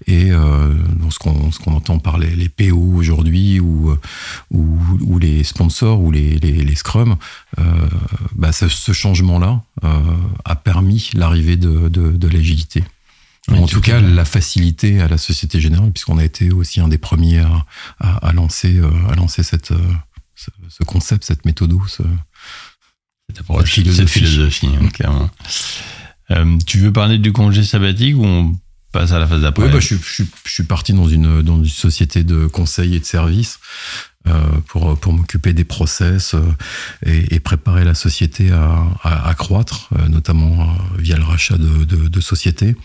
et 0.08 0.32
euh, 0.32 0.74
ce 1.08 1.18
qu'on 1.20 1.52
ce 1.52 1.60
qu'on 1.60 1.74
entend 1.74 2.00
par 2.00 2.18
les, 2.18 2.34
les 2.34 2.48
PO 2.48 2.76
aujourd'hui 2.76 3.60
ou, 3.60 3.96
ou, 4.50 4.78
ou 5.00 5.18
les 5.20 5.44
sponsors 5.44 6.00
ou 6.00 6.10
les 6.10 6.38
les, 6.38 6.52
les 6.52 6.74
Scrum, 6.74 7.16
euh, 7.58 7.62
ben, 8.34 8.50
ce, 8.50 8.68
ce 8.68 8.92
changement-là 8.92 9.62
euh, 9.84 10.00
a 10.44 10.56
permis 10.56 11.10
l'arrivée 11.14 11.56
de, 11.56 11.88
de, 11.88 12.10
de 12.10 12.28
l'agilité. 12.28 12.82
en 13.48 13.66
tout 13.66 13.80
cas, 13.80 14.00
la 14.00 14.24
facilité 14.24 15.00
à 15.00 15.06
la 15.06 15.18
Société 15.18 15.60
Générale, 15.60 15.92
puisqu'on 15.92 16.18
a 16.18 16.24
été 16.24 16.50
aussi 16.50 16.80
un 16.80 16.88
des 16.88 16.98
premiers 16.98 17.38
à, 17.38 17.64
à, 18.00 18.28
à 18.28 18.32
lancer, 18.32 18.80
à 19.08 19.14
lancer 19.14 19.42
cette, 19.42 19.72
ce, 20.34 20.50
ce 20.68 20.82
concept, 20.84 21.24
cette 21.24 21.44
méthode, 21.44 21.72
ce, 21.88 22.02
cette 23.28 23.40
approche, 23.40 23.70
philosophie, 23.70 24.08
cette 24.08 24.08
philosophie 24.08 24.68
hein, 24.68 24.88
clairement. 24.88 25.30
Euh, 26.30 26.58
tu 26.66 26.78
veux 26.78 26.92
parler 26.92 27.18
du 27.18 27.32
congé 27.32 27.62
sabbatique 27.62 28.16
ou 28.16 28.24
on 28.24 28.58
passe 28.92 29.12
à 29.12 29.18
la 29.18 29.26
phase 29.26 29.42
d'après 29.42 29.64
Oui, 29.64 29.70
bah, 29.72 29.80
je, 29.80 29.94
je, 29.96 30.22
je, 30.44 30.50
suis 30.50 30.64
parti 30.64 30.92
dans 30.92 31.08
une, 31.08 31.42
dans 31.42 31.58
une 31.58 31.68
société 31.68 32.24
de 32.24 32.46
conseil 32.46 32.96
et 32.96 33.00
de 33.00 33.04
services 33.04 33.58
euh, 34.26 34.32
pour, 34.66 34.98
pour 34.98 35.12
m'occuper 35.12 35.52
des 35.52 35.64
process 35.64 36.34
euh, 36.34 36.42
et, 37.04 37.34
et, 37.34 37.40
préparer 37.40 37.84
la 37.84 37.94
société 37.94 38.50
à, 38.50 38.84
à, 39.02 39.28
à 39.28 39.34
croître, 39.34 39.90
notamment 40.08 40.76
via 40.98 41.16
le 41.16 41.24
rachat 41.24 41.56
de, 41.56 41.84
de, 41.84 42.08
de 42.08 42.20
sociétés. 42.20 42.76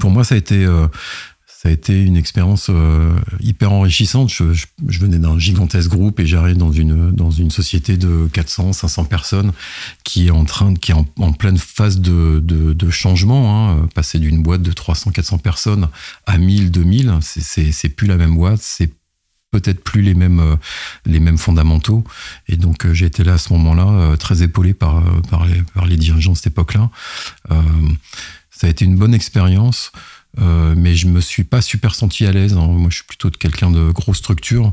Pour 0.00 0.10
moi, 0.10 0.24
ça 0.24 0.34
a 0.34 0.38
été 0.38 0.66
a 1.68 1.70
été 1.70 2.02
une 2.02 2.16
expérience 2.16 2.68
euh, 2.70 3.14
hyper 3.40 3.72
enrichissante. 3.72 4.30
Je, 4.30 4.66
venais 4.98 5.18
d'un 5.18 5.38
gigantesque 5.38 5.90
groupe 5.90 6.18
et 6.18 6.26
j'arrive 6.26 6.56
dans 6.56 6.72
une 6.72 7.12
dans 7.12 7.30
une 7.30 7.50
société 7.50 7.96
de 7.96 8.28
400, 8.32 8.72
500 8.72 9.04
personnes 9.04 9.52
qui 10.02 10.28
est 10.28 10.30
en 10.30 10.44
train, 10.44 10.74
qui 10.74 10.92
est 10.92 10.94
en, 10.94 11.32
pleine 11.32 11.58
phase 11.58 12.00
de, 12.00 12.40
de, 12.40 12.90
changement. 12.90 13.70
Hein. 13.70 13.88
Passer 13.94 14.18
d'une 14.18 14.42
boîte 14.42 14.62
de 14.62 14.72
300, 14.72 15.12
400 15.12 15.38
personnes 15.38 15.88
à 16.26 16.38
1000, 16.38 16.70
2000, 16.70 17.18
c'est 17.22 17.88
plus 17.90 18.06
la 18.06 18.16
même 18.16 18.34
boîte, 18.34 18.60
c'est 18.62 18.90
peut-être 19.50 19.82
plus 19.82 20.02
les 20.02 20.14
mêmes 20.14 20.40
euh, 20.40 20.56
les 21.06 21.20
mêmes 21.20 21.38
fondamentaux 21.38 22.04
et 22.48 22.56
donc 22.56 22.84
euh, 22.84 22.92
j'ai 22.92 23.06
été 23.06 23.24
là 23.24 23.34
à 23.34 23.38
ce 23.38 23.52
moment-là 23.54 24.16
très 24.16 24.42
épaulé 24.42 24.74
par 24.74 25.02
par 25.30 25.46
les 25.46 25.62
par 25.74 25.86
les 25.86 25.96
dirigeants 25.96 26.32
de 26.32 26.36
cette 26.36 26.48
époque-là. 26.48 26.90
ça 28.50 28.66
a 28.66 28.70
été 28.70 28.84
une 28.84 28.96
bonne 28.96 29.14
expérience. 29.14 29.92
Euh, 30.40 30.74
mais 30.76 30.94
je 30.94 31.06
me 31.06 31.20
suis 31.20 31.44
pas 31.44 31.60
super 31.60 31.94
senti 31.94 32.26
à 32.26 32.32
l'aise. 32.32 32.54
Hein. 32.54 32.66
Moi, 32.66 32.90
je 32.90 32.96
suis 32.96 33.04
plutôt 33.04 33.30
quelqu'un 33.30 33.70
de 33.70 33.90
grosse 33.90 34.18
structure. 34.18 34.72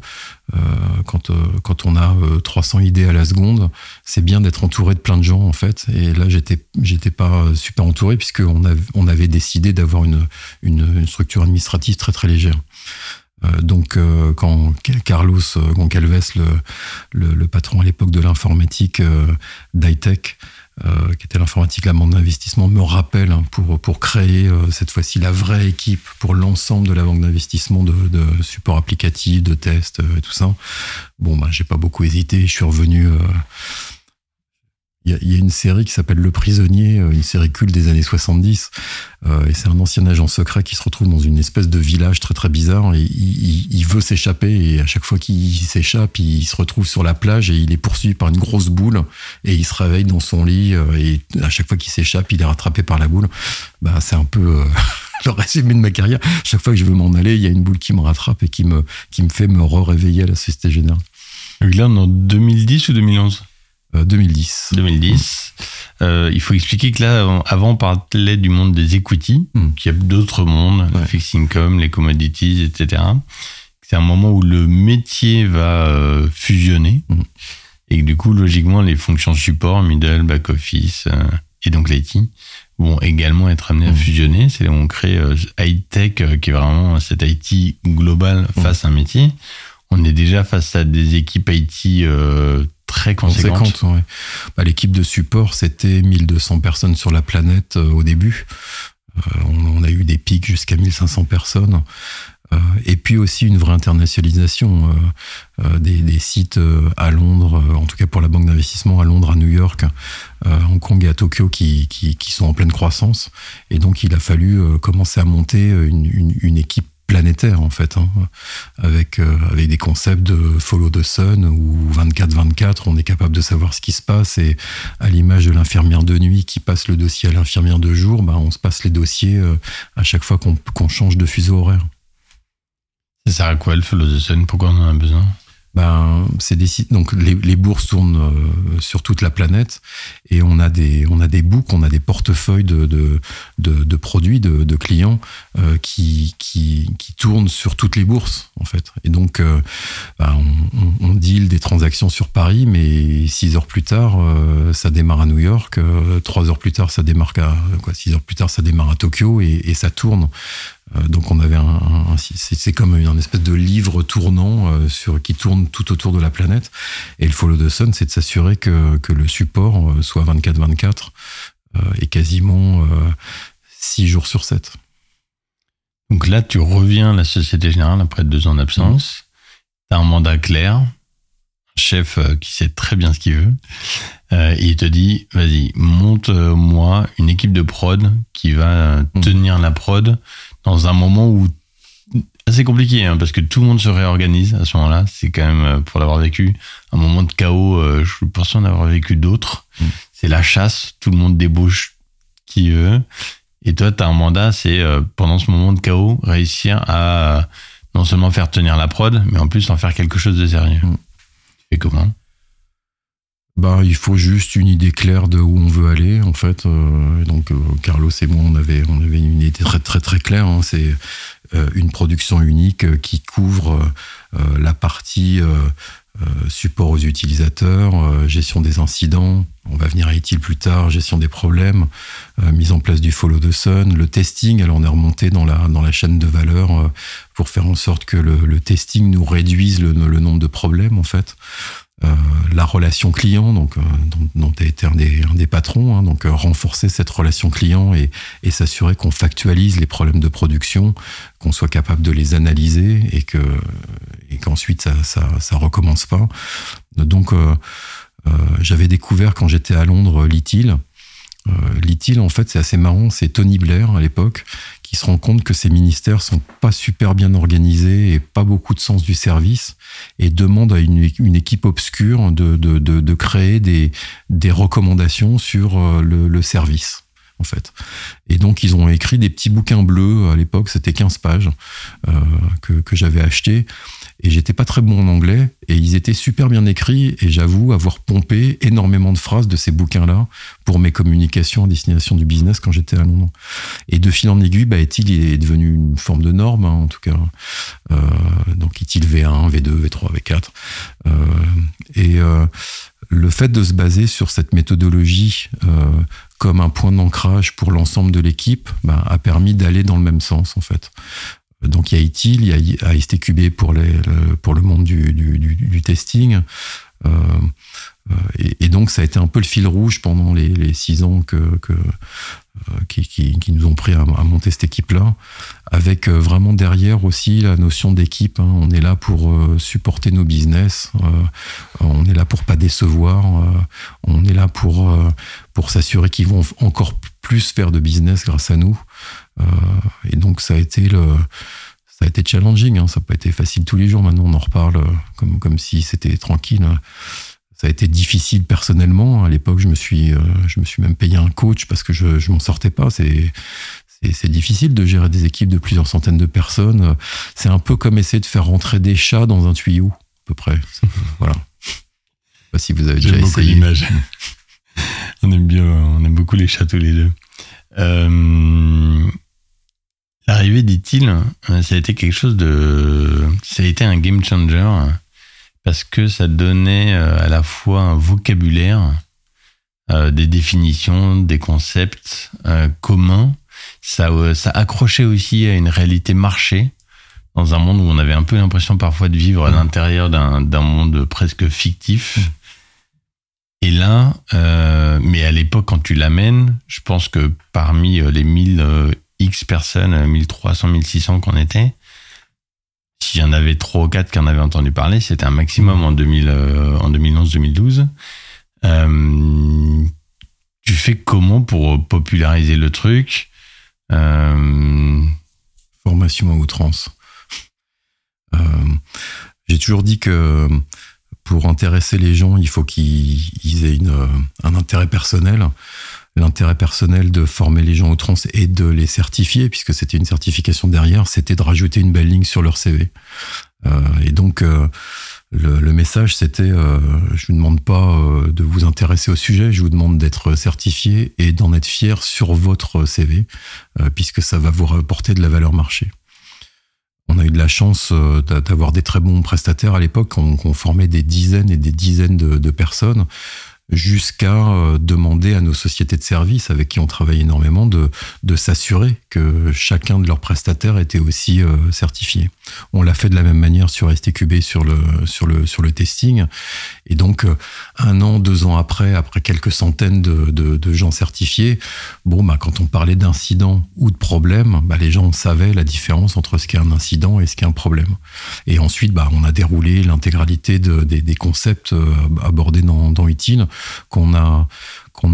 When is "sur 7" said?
174.28-174.72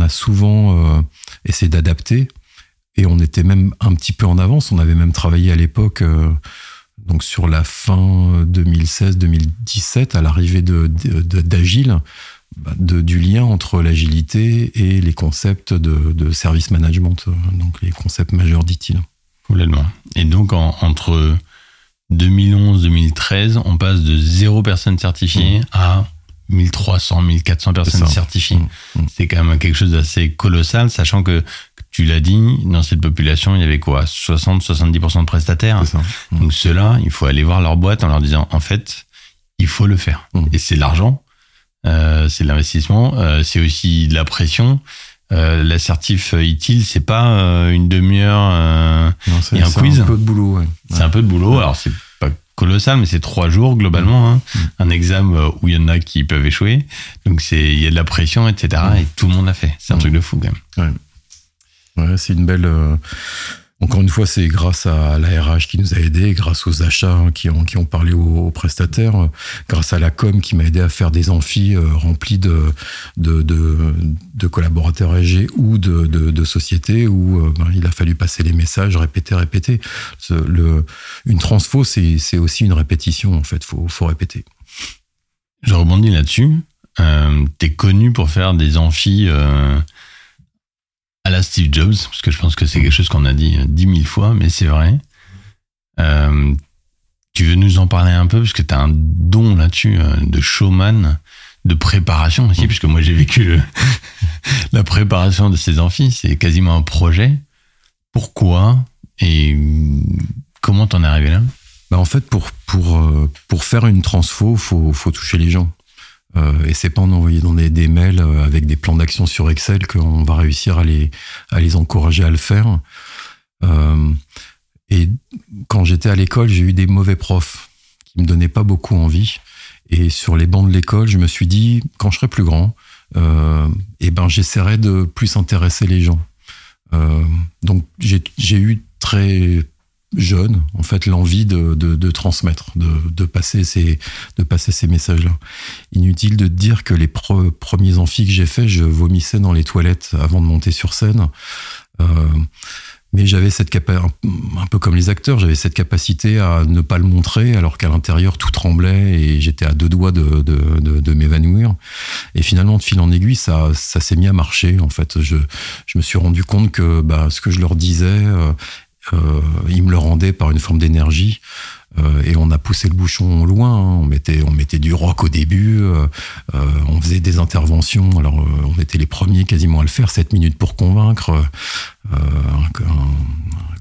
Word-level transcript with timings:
a 0.02 0.10
souvent 0.10 0.98
euh, 0.98 1.02
essayé 1.46 1.70
d'adapter. 1.70 2.28
Et 2.98 3.06
on 3.06 3.20
était 3.20 3.44
même 3.44 3.74
un 3.80 3.94
petit 3.96 4.14
peu 4.14 4.26
en 4.26 4.38
avance. 4.38 4.72
On 4.72 4.80
avait 4.80 4.96
même 4.96 5.14
travaillé 5.14 5.52
à 5.52 5.56
l'époque, 5.56 6.02
euh, 6.02 6.30
donc 7.06 7.24
sur 7.24 7.48
la 7.48 7.64
fin 7.64 8.44
2016-2017, 8.46 10.16
à 10.16 10.22
l'arrivée 10.22 10.62
d'Agile, 10.62 11.88
de, 11.88 12.00
bah, 12.58 12.74
du 13.02 13.20
lien 13.20 13.44
entre 13.44 13.82
l'agilité 13.82 14.72
et 14.76 15.02
les 15.02 15.14
concepts 15.14 15.74
de, 15.74 16.14
de, 16.14 16.32
service 16.32 16.72
management, 16.72 17.26
donc 17.54 17.82
les 17.82 17.92
concepts 17.92 18.34
majeurs, 18.34 18.64
dit-il. 18.64 19.00
Complètement. 19.48 19.86
Et 20.16 20.24
donc, 20.26 20.54
entre 20.54 21.38
2011-2013, 22.12 23.62
on 23.66 23.78
passe 23.78 24.02
de 24.02 24.18
zéro 24.18 24.62
personne 24.62 25.00
certifiée 25.00 25.60
mmh. 25.60 25.66
à 25.72 26.08
1300, 26.50 27.22
1400 27.22 27.74
personnes 27.74 28.08
certifiées. 28.08 28.58
Mmh, 28.58 29.02
mmh. 29.02 29.06
C'est 29.14 29.28
quand 29.28 29.44
même 29.44 29.58
quelque 29.60 29.76
chose 29.76 29.92
d'assez 29.92 30.32
colossal, 30.32 30.90
sachant 30.90 31.24
que, 31.24 31.44
tu 31.92 32.06
l'as 32.06 32.20
dit, 32.20 32.40
dans 32.66 32.84
cette 32.84 33.02
population, 33.02 33.56
il 33.56 33.62
y 33.62 33.64
avait 33.64 33.80
quoi? 33.80 34.06
60, 34.06 34.64
70% 34.64 35.22
de 35.22 35.26
prestataires. 35.26 35.84
Donc 36.32 36.54
ceux-là, 36.54 36.98
il 37.04 37.12
faut 37.12 37.26
aller 37.26 37.44
voir 37.44 37.62
leur 37.62 37.78
boîte 37.78 38.04
en 38.04 38.08
leur 38.08 38.22
disant, 38.22 38.48
en 38.52 38.60
fait, 38.60 39.06
il 39.60 39.68
faut 39.68 39.88
le 39.88 39.98
faire. 39.98 40.30
Et 40.54 40.58
c'est 40.58 40.76
l'argent, 40.76 41.24
euh, 41.86 42.30
c'est 42.30 42.44
l'investissement, 42.44 43.14
euh, 43.18 43.44
c'est 43.44 43.60
aussi 43.60 44.08
de 44.08 44.14
la 44.14 44.26
pression. 44.26 44.80
Euh, 45.32 45.64
L'assertif 45.64 46.34
ITIL, 46.38 46.84
c'est 46.84 47.06
pas 47.06 47.28
euh, 47.28 47.72
une 47.72 47.88
demi-heure 47.88 48.50
euh, 48.52 49.12
et 49.54 49.62
un 49.62 49.72
quiz. 49.72 49.96
C'est 49.96 50.02
un 50.02 50.06
peu 50.06 50.18
de 50.18 50.24
boulot. 50.24 50.58
Ouais. 50.58 50.68
C'est 50.90 51.04
un 51.04 51.10
peu 51.10 51.22
de 51.22 51.28
boulot. 51.28 51.58
Alors 51.58 51.76
c'est 51.76 51.92
colossal, 52.62 53.00
mais 53.00 53.08
c'est 53.08 53.20
trois 53.20 53.50
jours 53.50 53.76
globalement. 53.76 54.32
Hein. 54.32 54.42
Mm. 54.54 54.60
Un 54.80 54.90
examen 54.90 55.36
euh, 55.36 55.50
où 55.62 55.68
il 55.68 55.74
y 55.74 55.78
en 55.78 55.88
a 55.88 55.98
qui 55.98 56.24
peuvent 56.24 56.46
échouer. 56.46 56.86
Donc 57.26 57.42
c'est 57.42 57.74
il 57.74 57.80
y 57.80 57.88
a 57.88 57.90
de 57.90 57.96
la 57.96 58.04
pression, 58.04 58.48
etc. 58.48 58.84
Mm. 58.92 58.98
Et 58.98 59.08
tout 59.16 59.28
le 59.28 59.34
monde 59.34 59.48
l'a 59.48 59.56
fait. 59.56 59.74
C'est 59.80 59.94
un 59.94 59.96
mm. 59.96 60.00
truc 60.00 60.14
de 60.14 60.22
fou 60.22 60.38
quand 60.38 60.86
même. 60.86 60.96
C'est 62.18 62.34
une 62.34 62.46
belle. 62.46 62.66
Euh, 62.66 62.96
encore 63.84 64.02
une 64.02 64.10
fois, 64.10 64.28
c'est 64.28 64.48
grâce 64.48 64.86
à 64.86 65.18
la 65.18 65.42
RH 65.42 65.68
qui 65.68 65.80
nous 65.80 65.96
a 65.96 65.98
aidés, 65.98 66.34
grâce 66.34 66.68
aux 66.68 66.84
achats 66.84 67.14
hein, 67.14 67.32
qui, 67.32 67.50
ont, 67.50 67.86
parlé 67.86 68.14
aux, 68.14 68.52
prestataires, 68.52 69.28
grâce 69.68 69.92
à 69.92 69.98
la 69.98 70.12
com 70.12 70.40
qui 70.40 70.56
m'a 70.56 70.66
aidé 70.66 70.82
à 70.82 70.88
faire 70.88 71.10
des 71.10 71.32
amphis 71.32 71.76
euh, 71.76 71.92
remplis 71.96 72.38
de, 72.38 72.72
collaborateurs 74.52 75.14
âgés 75.14 75.48
ou 75.56 75.80
de, 75.80 76.44
sociétés 76.44 77.08
où 77.08 77.44
euh, 77.44 77.54
ben, 77.58 77.72
il 77.74 77.88
a 77.88 77.92
fallu 77.92 78.14
passer 78.14 78.44
les 78.44 78.54
messages, 78.54 78.96
répéter, 78.98 79.34
répéter. 79.34 79.82
Une 80.30 81.40
transfo, 81.40 81.84
c'est 81.84 82.38
aussi 82.38 82.66
une 82.66 82.74
répétition, 82.74 83.34
en 83.34 83.44
fait, 83.44 83.64
faut, 83.64 83.88
faut 83.88 84.06
répéter. 84.06 84.46
Je 85.64 85.74
rebondis 85.74 86.12
là-dessus. 86.12 86.52
Euh, 87.00 87.46
T'es 87.58 87.72
connu 87.72 88.12
pour 88.12 88.30
faire 88.30 88.54
des 88.54 88.78
amphis 88.78 89.28
euh, 89.30 89.80
à 91.24 91.30
la 91.30 91.44
Steve 91.44 91.70
Jobs, 91.72 91.96
parce 92.06 92.22
que 92.22 92.32
je 92.32 92.40
pense 92.40 92.56
que 92.56 92.66
c'est 92.66 92.82
quelque 92.82 92.92
chose 92.92 93.10
qu'on 93.10 93.26
a 93.26 93.34
dit 93.34 93.58
dix 93.68 93.86
mille 93.86 94.08
fois, 94.08 94.34
mais 94.34 94.50
c'est 94.50 94.66
vrai. 94.66 94.98
Euh, 96.00 96.56
tu 97.34 97.46
veux 97.46 97.56
nous 97.56 97.80
en 97.80 97.88
parler 97.88 98.12
un 98.12 98.28
peu, 98.28 98.40
parce 98.40 98.54
que 98.54 98.62
tu 98.62 98.74
as 98.74 98.80
un 98.80 98.90
don 98.92 99.56
là-dessus 99.56 100.00
euh, 100.00 100.16
de 100.22 100.42
showman, 100.42 101.20
de 101.66 101.74
préparation 101.76 102.50
aussi, 102.50 102.68
puisque 102.68 102.86
moi 102.86 103.02
j'ai 103.02 103.14
vécu 103.14 103.60
la 104.72 104.84
préparation 104.84 105.50
de 105.50 105.56
ces 105.56 105.80
amphis, 105.80 106.12
c'est 106.12 106.36
quasiment 106.38 106.76
un 106.76 106.82
projet. 106.82 107.38
Pourquoi 108.12 108.84
et 109.20 109.56
comment 110.62 110.88
t'en 110.88 111.04
es 111.04 111.08
arrivé 111.08 111.30
là? 111.30 111.42
Bah 111.92 112.00
en 112.00 112.06
fait, 112.06 112.22
pour, 112.22 112.52
pour, 112.66 112.98
euh, 112.98 113.30
pour 113.48 113.64
faire 113.64 113.86
une 113.86 114.02
transfo, 114.02 114.56
faut, 114.56 114.94
faut 114.94 115.12
toucher 115.12 115.38
les 115.38 115.50
gens. 115.50 115.72
Euh, 116.38 116.64
et 116.66 116.74
c'est 116.74 116.90
pas 116.90 117.02
en 117.02 117.12
envoyant 117.12 117.54
des, 117.54 117.70
des, 117.70 117.88
mails 117.88 118.22
euh, 118.22 118.44
avec 118.44 118.66
des 118.66 118.76
plans 118.76 118.96
d'action 118.96 119.26
sur 119.26 119.50
Excel 119.50 119.86
qu'on 119.86 120.24
va 120.24 120.36
réussir 120.36 120.78
à 120.78 120.84
les, 120.84 121.12
à 121.50 121.60
les 121.60 121.76
encourager 121.76 122.24
à 122.24 122.30
le 122.30 122.38
faire. 122.38 122.80
Euh, 123.64 124.14
et 124.90 125.10
quand 125.68 125.84
j'étais 125.84 126.10
à 126.10 126.16
l'école, 126.16 126.48
j'ai 126.48 126.64
eu 126.64 126.74
des 126.74 126.88
mauvais 126.88 127.16
profs 127.16 127.70
qui 128.06 128.22
me 128.22 128.26
donnaient 128.26 128.48
pas 128.48 128.64
beaucoup 128.64 128.96
envie. 128.96 129.38
Et 129.90 130.10
sur 130.10 130.38
les 130.38 130.48
bancs 130.48 130.68
de 130.68 130.74
l'école, 130.74 131.08
je 131.08 131.18
me 131.18 131.28
suis 131.28 131.48
dit, 131.48 131.82
quand 131.98 132.12
je 132.12 132.18
serai 132.18 132.28
plus 132.30 132.46
grand, 132.46 132.76
euh, 133.18 133.68
eh 134.00 134.10
ben 134.10 134.30
j'essaierai 134.30 134.78
de 134.78 135.04
plus 135.04 135.36
intéresser 135.36 135.86
les 135.88 136.02
gens. 136.02 136.20
Donc 137.64 137.86
j'ai 137.98 138.58
eu 138.58 138.84
très 139.00 139.64
jeune, 140.16 140.64
en 140.74 140.84
fait, 140.84 141.06
l'envie 141.06 141.46
de, 141.46 141.74
de, 141.74 141.96
de, 141.96 142.12
transmettre, 142.12 142.72
de, 142.76 142.90
de, 143.10 143.26
passer 143.26 143.64
ces, 143.64 144.00
de 144.38 144.44
passer 144.44 144.72
ces 144.72 144.88
messages-là. 144.88 145.38
Inutile 145.94 146.38
de 146.38 146.48
dire 146.48 146.84
que 146.84 146.94
les 146.94 147.08
premiers 147.08 147.98
amphis 147.98 148.26
que 148.26 148.32
j'ai 148.32 148.46
faits, 148.46 148.68
je 148.68 148.84
vomissais 148.84 149.40
dans 149.40 149.54
les 149.54 149.64
toilettes 149.64 150.12
avant 150.20 150.42
de 150.42 150.46
monter 150.46 150.72
sur 150.72 150.94
scène. 150.94 151.28
Euh, 152.02 152.06
mais 153.14 153.26
j'avais 153.26 153.50
cette 153.50 153.70
capacité, 153.70 154.10
un 154.58 154.68
peu 154.68 154.80
comme 154.80 154.96
les 154.96 155.10
acteurs, 155.10 155.38
j'avais 155.38 155.56
cette 155.56 155.74
capacité 155.74 156.40
à 156.40 156.64
ne 156.66 156.80
pas 156.80 156.98
le 156.98 157.04
montrer, 157.04 157.56
alors 157.58 157.78
qu'à 157.78 157.90
l'intérieur 157.90 158.38
tout 158.38 158.52
tremblait 158.52 159.20
et 159.20 159.42
j'étais 159.42 159.66
à 159.66 159.74
deux 159.74 159.90
doigts 159.90 160.14
de, 160.14 160.42
de, 160.42 160.80
de, 160.80 161.00
de 161.02 161.14
m'évanouir. 161.14 161.76
Et 162.36 162.42
finalement, 162.42 162.78
de 162.78 162.84
fil 162.84 163.00
en 163.02 163.12
aiguille, 163.12 163.36
ça, 163.36 163.72
ça 163.74 164.00
s'est 164.00 164.16
mis 164.16 164.28
à 164.28 164.34
marcher. 164.34 164.80
En 164.80 164.88
fait, 164.90 165.22
je, 165.22 165.36
je 165.88 165.98
me 165.98 166.02
suis 166.02 166.18
rendu 166.18 166.46
compte 166.46 166.72
que 166.72 167.02
bah, 167.02 167.28
ce 167.30 167.42
que 167.42 167.52
je 167.52 167.60
leur 167.60 167.76
disais 167.76 168.06
euh, 168.06 168.54
il 169.70 169.84
me 169.84 169.92
le 169.92 169.98
rendait 169.98 170.34
par 170.34 170.52
une 170.52 170.60
forme 170.60 170.80
d'énergie. 170.80 171.42
Euh, 172.00 172.24
et 172.24 172.38
on 172.38 172.52
a 172.52 172.58
poussé 172.58 172.88
le 172.88 172.94
bouchon 172.94 173.46
loin. 173.46 173.76
Hein. 173.76 174.00
On 174.02 174.06
mettait, 174.06 174.42
on 174.46 174.52
mettait 174.52 174.80
du 174.80 174.94
rock 174.94 175.24
au 175.24 175.30
début. 175.30 175.82
Euh, 175.82 176.08
euh 176.54 176.66
on 176.88 177.02
faisait 177.02 177.20
des 177.20 177.40
interventions. 177.40 178.10
Alors, 178.18 178.40
euh, 178.40 178.74
on 178.76 178.80
était 178.80 178.98
les 178.98 179.06
premiers 179.06 179.44
quasiment 179.44 179.80
à 179.80 179.84
le 179.84 179.90
faire. 179.90 180.10
7 180.10 180.34
minutes 180.34 180.58
pour 180.58 180.76
convaincre. 180.76 181.32
Euh, 181.32 182.16
un, 182.16 182.84
un, 182.86 183.08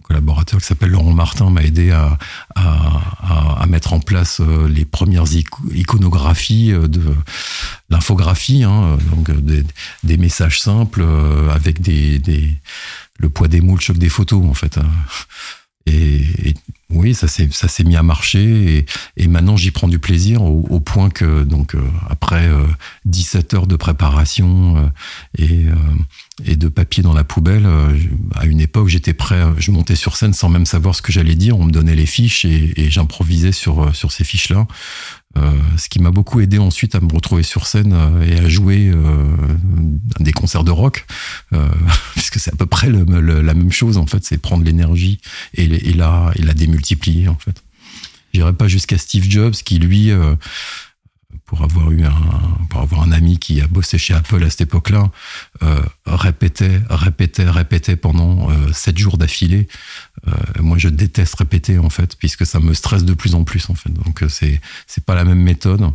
collaborateur 0.02 0.58
qui 0.58 0.66
s'appelle 0.66 0.90
Laurent 0.90 1.12
Martin 1.12 1.50
m'a 1.50 1.62
aidé 1.62 1.92
à, 1.92 2.18
à, 2.56 3.60
à, 3.60 3.66
mettre 3.66 3.92
en 3.92 4.00
place 4.00 4.40
les 4.40 4.84
premières 4.84 5.26
iconographies 5.72 6.72
de 6.72 7.00
l'infographie, 7.90 8.64
hein, 8.64 8.98
donc 9.14 9.30
des, 9.30 9.62
des, 10.02 10.16
messages 10.16 10.60
simples 10.60 11.04
avec 11.54 11.80
des, 11.80 12.18
des 12.18 12.56
le 13.20 13.28
poids 13.28 13.48
des 13.48 13.60
moules, 13.60 13.78
le 13.78 13.84
choc 13.84 13.98
des 13.98 14.08
photos, 14.08 14.44
en 14.46 14.54
fait. 14.54 14.78
Hein. 14.78 14.88
Et, 15.86 16.54
oui, 16.90 17.14
ça 17.14 17.28
s'est 17.28 17.84
mis 17.84 17.96
à 17.96 18.02
marcher 18.02 18.84
et, 19.16 19.28
maintenant 19.28 19.56
j'y 19.56 19.70
prends 19.70 19.86
du 19.86 20.00
plaisir 20.00 20.42
au, 20.42 20.80
point 20.80 21.08
que 21.08 21.44
donc 21.44 21.76
euh, 21.76 21.82
après 22.08 22.48
euh, 22.48 22.66
17 23.04 23.54
heures 23.54 23.66
de 23.68 23.76
préparation 23.76 24.76
euh, 24.76 24.88
et 25.38 25.66
euh, 25.66 26.56
de 26.56 26.68
papier 26.68 27.04
dans 27.04 27.12
la 27.12 27.22
poubelle, 27.22 27.64
euh, 27.64 27.96
à 28.34 28.46
une 28.46 28.60
époque 28.60 28.88
j'étais 28.88 29.14
prêt, 29.14 29.40
je 29.58 29.70
montais 29.70 29.94
sur 29.94 30.16
scène 30.16 30.32
sans 30.32 30.48
même 30.48 30.66
savoir 30.66 30.96
ce 30.96 31.02
que 31.02 31.12
j'allais 31.12 31.36
dire, 31.36 31.58
on 31.58 31.64
me 31.64 31.70
donnait 31.70 31.94
les 31.94 32.06
fiches 32.06 32.44
et, 32.44 32.90
j'improvisais 32.90 33.52
sur 33.52 33.94
sur 33.94 34.10
ces 34.10 34.24
fiches 34.24 34.50
là. 34.50 34.66
Euh, 35.36 35.52
ce 35.76 35.88
qui 35.88 36.00
m'a 36.00 36.10
beaucoup 36.10 36.40
aidé 36.40 36.58
ensuite 36.58 36.96
à 36.96 37.00
me 37.00 37.12
retrouver 37.12 37.44
sur 37.44 37.66
scène 37.68 37.92
euh, 37.92 38.26
et 38.26 38.38
à 38.40 38.48
jouer 38.48 38.90
euh, 38.92 39.36
des 40.18 40.32
concerts 40.32 40.64
de 40.64 40.72
rock, 40.72 41.06
puisque 42.14 42.40
c'est 42.40 42.52
à 42.52 42.56
peu 42.56 42.66
près 42.66 42.88
le, 42.88 43.04
le, 43.04 43.40
la 43.40 43.54
même 43.54 43.70
chose 43.70 43.96
en 43.96 44.06
fait, 44.06 44.24
c'est 44.24 44.38
prendre 44.38 44.64
l'énergie 44.64 45.20
et, 45.54 45.66
la, 45.94 46.32
et 46.34 46.42
la 46.42 46.52
démultiplier 46.52 47.28
en 47.28 47.36
fait. 47.36 47.62
J'irai 48.34 48.52
pas 48.52 48.68
jusqu'à 48.68 48.98
Steve 48.98 49.28
Jobs 49.28 49.54
qui 49.54 49.78
lui 49.78 50.12
pour 51.50 51.62
avoir 51.62 51.90
eu 51.90 52.04
un, 52.04 52.14
pour 52.68 52.80
avoir 52.80 53.02
un 53.02 53.10
ami 53.10 53.40
qui 53.40 53.60
a 53.60 53.66
bossé 53.66 53.98
chez 53.98 54.14
Apple 54.14 54.40
à 54.44 54.50
cette 54.50 54.60
époque-là, 54.60 55.10
euh, 55.64 55.82
répétait, 56.06 56.80
répétait, 56.88 57.50
répétait 57.50 57.96
pendant 57.96 58.52
euh, 58.52 58.72
sept 58.72 58.96
jours 58.96 59.18
d'affilée. 59.18 59.66
Euh, 60.28 60.30
moi, 60.60 60.78
je 60.78 60.88
déteste 60.88 61.34
répéter 61.34 61.80
en 61.80 61.90
fait, 61.90 62.14
puisque 62.14 62.46
ça 62.46 62.60
me 62.60 62.72
stresse 62.72 63.04
de 63.04 63.14
plus 63.14 63.34
en 63.34 63.42
plus 63.42 63.68
en 63.68 63.74
fait. 63.74 63.92
Donc 63.92 64.22
c'est 64.28 64.60
c'est 64.86 65.04
pas 65.04 65.16
la 65.16 65.24
même 65.24 65.42
méthode, 65.42 65.90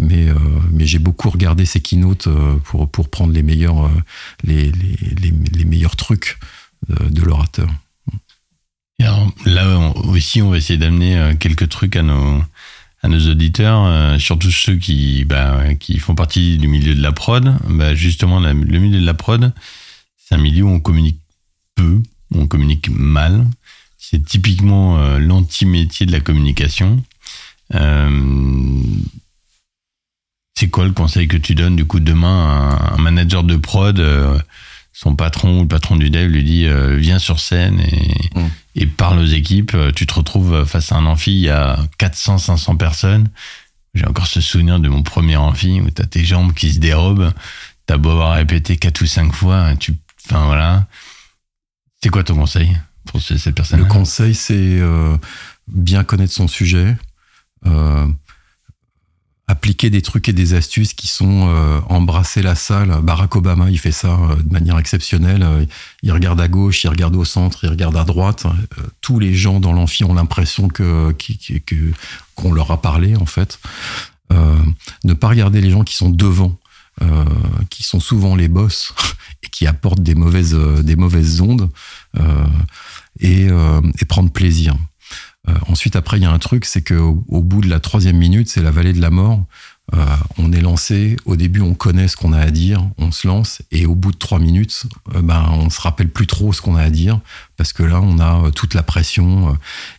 mais 0.00 0.26
mais 0.72 0.86
j'ai 0.86 0.98
beaucoup 0.98 1.30
regardé 1.30 1.66
ces 1.66 1.80
keynotes 1.80 2.28
pour 2.64 2.90
pour 2.90 3.08
prendre 3.08 3.32
les 3.32 3.44
meilleurs 3.44 3.88
les, 4.42 4.72
les, 4.72 5.64
meilleurs 5.64 5.94
trucs 5.94 6.36
de, 6.88 7.22
l'orateur. 7.22 7.68
Là 9.44 9.92
aussi, 10.04 10.42
on 10.42 10.50
va 10.50 10.56
essayer 10.56 10.78
d'amener 10.78 11.36
quelques 11.38 11.68
trucs 11.68 11.94
à 11.94 12.02
nos 12.02 12.42
à 13.06 13.08
nos 13.08 13.30
auditeurs, 13.30 13.84
euh, 13.86 14.18
surtout 14.18 14.50
ceux 14.50 14.76
qui, 14.76 15.24
bah, 15.24 15.74
qui 15.78 15.98
font 15.98 16.16
partie 16.16 16.58
du 16.58 16.66
milieu 16.66 16.92
de 16.92 17.00
la 17.00 17.12
prod. 17.12 17.56
Bah, 17.68 17.94
justement, 17.94 18.40
le 18.40 18.52
milieu 18.52 19.00
de 19.00 19.06
la 19.06 19.14
prod, 19.14 19.52
c'est 20.16 20.34
un 20.34 20.38
milieu 20.38 20.64
où 20.64 20.70
on 20.70 20.80
communique 20.80 21.20
peu, 21.76 22.02
où 22.32 22.40
on 22.40 22.48
communique 22.48 22.88
mal. 22.90 23.46
C'est 23.96 24.24
typiquement 24.24 24.98
euh, 24.98 25.18
l'anti-métier 25.20 26.04
de 26.04 26.12
la 26.12 26.18
communication. 26.18 27.02
Euh, 27.74 28.80
c'est 30.54 30.68
quoi 30.68 30.84
le 30.84 30.92
conseil 30.92 31.28
que 31.28 31.36
tu 31.36 31.54
donnes 31.54 31.76
du 31.76 31.84
coup 31.84 32.00
demain 32.00 32.70
un, 32.70 32.94
un 32.94 32.98
manager 32.98 33.44
de 33.44 33.56
prod 33.56 33.98
euh, 33.98 34.38
son 34.92 35.14
patron 35.14 35.58
ou 35.58 35.62
le 35.62 35.68
patron 35.68 35.96
du 35.96 36.08
dev 36.08 36.28
lui 36.28 36.42
dit 36.42 36.66
viens 36.96 37.18
sur 37.18 37.38
scène 37.38 37.80
et, 37.80 38.38
mmh. 38.38 38.48
Et, 38.76 38.86
parle 38.86 39.18
aux 39.18 39.26
équipes. 39.26 39.76
Tu 39.94 40.06
te 40.06 40.14
retrouves 40.14 40.64
face 40.64 40.92
à 40.92 40.96
un 40.96 41.06
amphi, 41.06 41.32
il 41.32 41.40
y 41.40 41.50
a 41.50 41.78
400, 41.98 42.38
500 42.38 42.76
personnes. 42.76 43.28
J'ai 43.94 44.06
encore 44.06 44.26
ce 44.26 44.40
souvenir 44.40 44.78
de 44.78 44.88
mon 44.88 45.02
premier 45.02 45.36
amphi 45.36 45.80
où 45.80 45.90
tu 45.90 46.02
as 46.02 46.06
tes 46.06 46.24
jambes 46.24 46.52
qui 46.52 46.72
se 46.72 46.78
dérobent. 46.78 47.32
Tu 47.86 47.94
as 47.94 47.96
beau 47.96 48.10
avoir 48.10 48.34
répété 48.34 48.76
4 48.76 49.00
ou 49.00 49.06
5 49.06 49.32
fois. 49.32 49.74
Tu, 49.76 49.94
enfin 50.26 50.44
voilà. 50.44 50.86
C'est 52.02 52.10
quoi 52.10 52.22
ton 52.22 52.34
conseil 52.34 52.76
pour 53.06 53.22
cette 53.22 53.54
personne 53.54 53.78
Le 53.78 53.86
conseil, 53.86 54.34
c'est 54.34 54.54
euh, 54.54 55.16
bien 55.66 56.04
connaître 56.04 56.32
son 56.32 56.46
sujet. 56.46 56.96
Euh, 57.64 58.06
appliquer 59.48 59.90
des 59.90 60.02
trucs 60.02 60.28
et 60.28 60.32
des 60.32 60.54
astuces 60.54 60.92
qui 60.92 61.06
sont 61.06 61.48
euh, 61.48 61.80
embrasser 61.88 62.42
la 62.42 62.56
salle. 62.56 63.00
Barack 63.02 63.36
Obama, 63.36 63.70
il 63.70 63.78
fait 63.78 63.92
ça 63.92 64.08
euh, 64.08 64.36
de 64.42 64.52
manière 64.52 64.78
exceptionnelle. 64.78 65.42
Euh, 65.44 65.64
il 66.02 66.10
regarde 66.10 66.40
à 66.40 66.48
gauche, 66.48 66.82
il 66.82 66.88
regarde 66.88 67.14
au 67.14 67.24
centre, 67.24 67.60
il 67.62 67.70
regarde 67.70 67.96
à 67.96 68.04
droite. 68.04 68.46
Tous 69.00 69.20
les 69.20 69.34
gens 69.34 69.60
dans 69.60 69.72
l'amphi 69.72 70.04
ont 70.04 70.14
l'impression 70.14 70.68
que 70.68 71.14
qu'on 72.34 72.52
leur 72.52 72.70
a 72.70 72.82
parlé 72.82 73.16
en 73.16 73.26
fait. 73.26 73.58
Ne 75.04 75.14
pas 75.14 75.28
regarder 75.28 75.60
les 75.60 75.70
gens 75.70 75.84
qui 75.84 75.96
sont 75.96 76.10
devant, 76.10 76.58
qui 77.70 77.82
sont 77.82 78.00
souvent 78.00 78.34
les 78.34 78.48
boss 78.48 78.92
et 79.42 79.48
qui 79.48 79.66
apportent 79.66 80.02
des 80.02 80.14
mauvaises 80.14 80.54
des 80.54 80.96
mauvaises 80.96 81.40
ondes 81.40 81.70
et 83.20 83.48
prendre 84.08 84.30
plaisir. 84.30 84.76
Euh, 85.48 85.52
ensuite, 85.68 85.96
après, 85.96 86.18
il 86.18 86.22
y 86.22 86.26
a 86.26 86.30
un 86.30 86.38
truc, 86.38 86.64
c'est 86.64 86.82
qu'au 86.82 87.24
au 87.28 87.42
bout 87.42 87.60
de 87.60 87.68
la 87.68 87.80
troisième 87.80 88.16
minute, 88.16 88.48
c'est 88.48 88.62
la 88.62 88.70
vallée 88.70 88.92
de 88.92 89.00
la 89.00 89.10
mort. 89.10 89.44
Euh, 89.94 90.04
on 90.38 90.52
est 90.52 90.60
lancé. 90.60 91.16
Au 91.26 91.36
début, 91.36 91.60
on 91.60 91.74
connaît 91.74 92.08
ce 92.08 92.16
qu'on 92.16 92.32
a 92.32 92.40
à 92.40 92.50
dire, 92.50 92.84
on 92.98 93.12
se 93.12 93.28
lance, 93.28 93.62
et 93.70 93.86
au 93.86 93.94
bout 93.94 94.10
de 94.10 94.16
trois 94.16 94.40
minutes, 94.40 94.86
euh, 95.14 95.22
ben, 95.22 95.46
on 95.52 95.70
se 95.70 95.80
rappelle 95.80 96.08
plus 96.08 96.26
trop 96.26 96.52
ce 96.52 96.60
qu'on 96.60 96.74
a 96.74 96.82
à 96.82 96.90
dire 96.90 97.20
parce 97.56 97.72
que 97.72 97.82
là, 97.82 98.00
on 98.02 98.18
a 98.18 98.46
euh, 98.46 98.50
toute 98.50 98.74
la 98.74 98.82
pression. 98.82 99.50
Euh, 99.50 99.52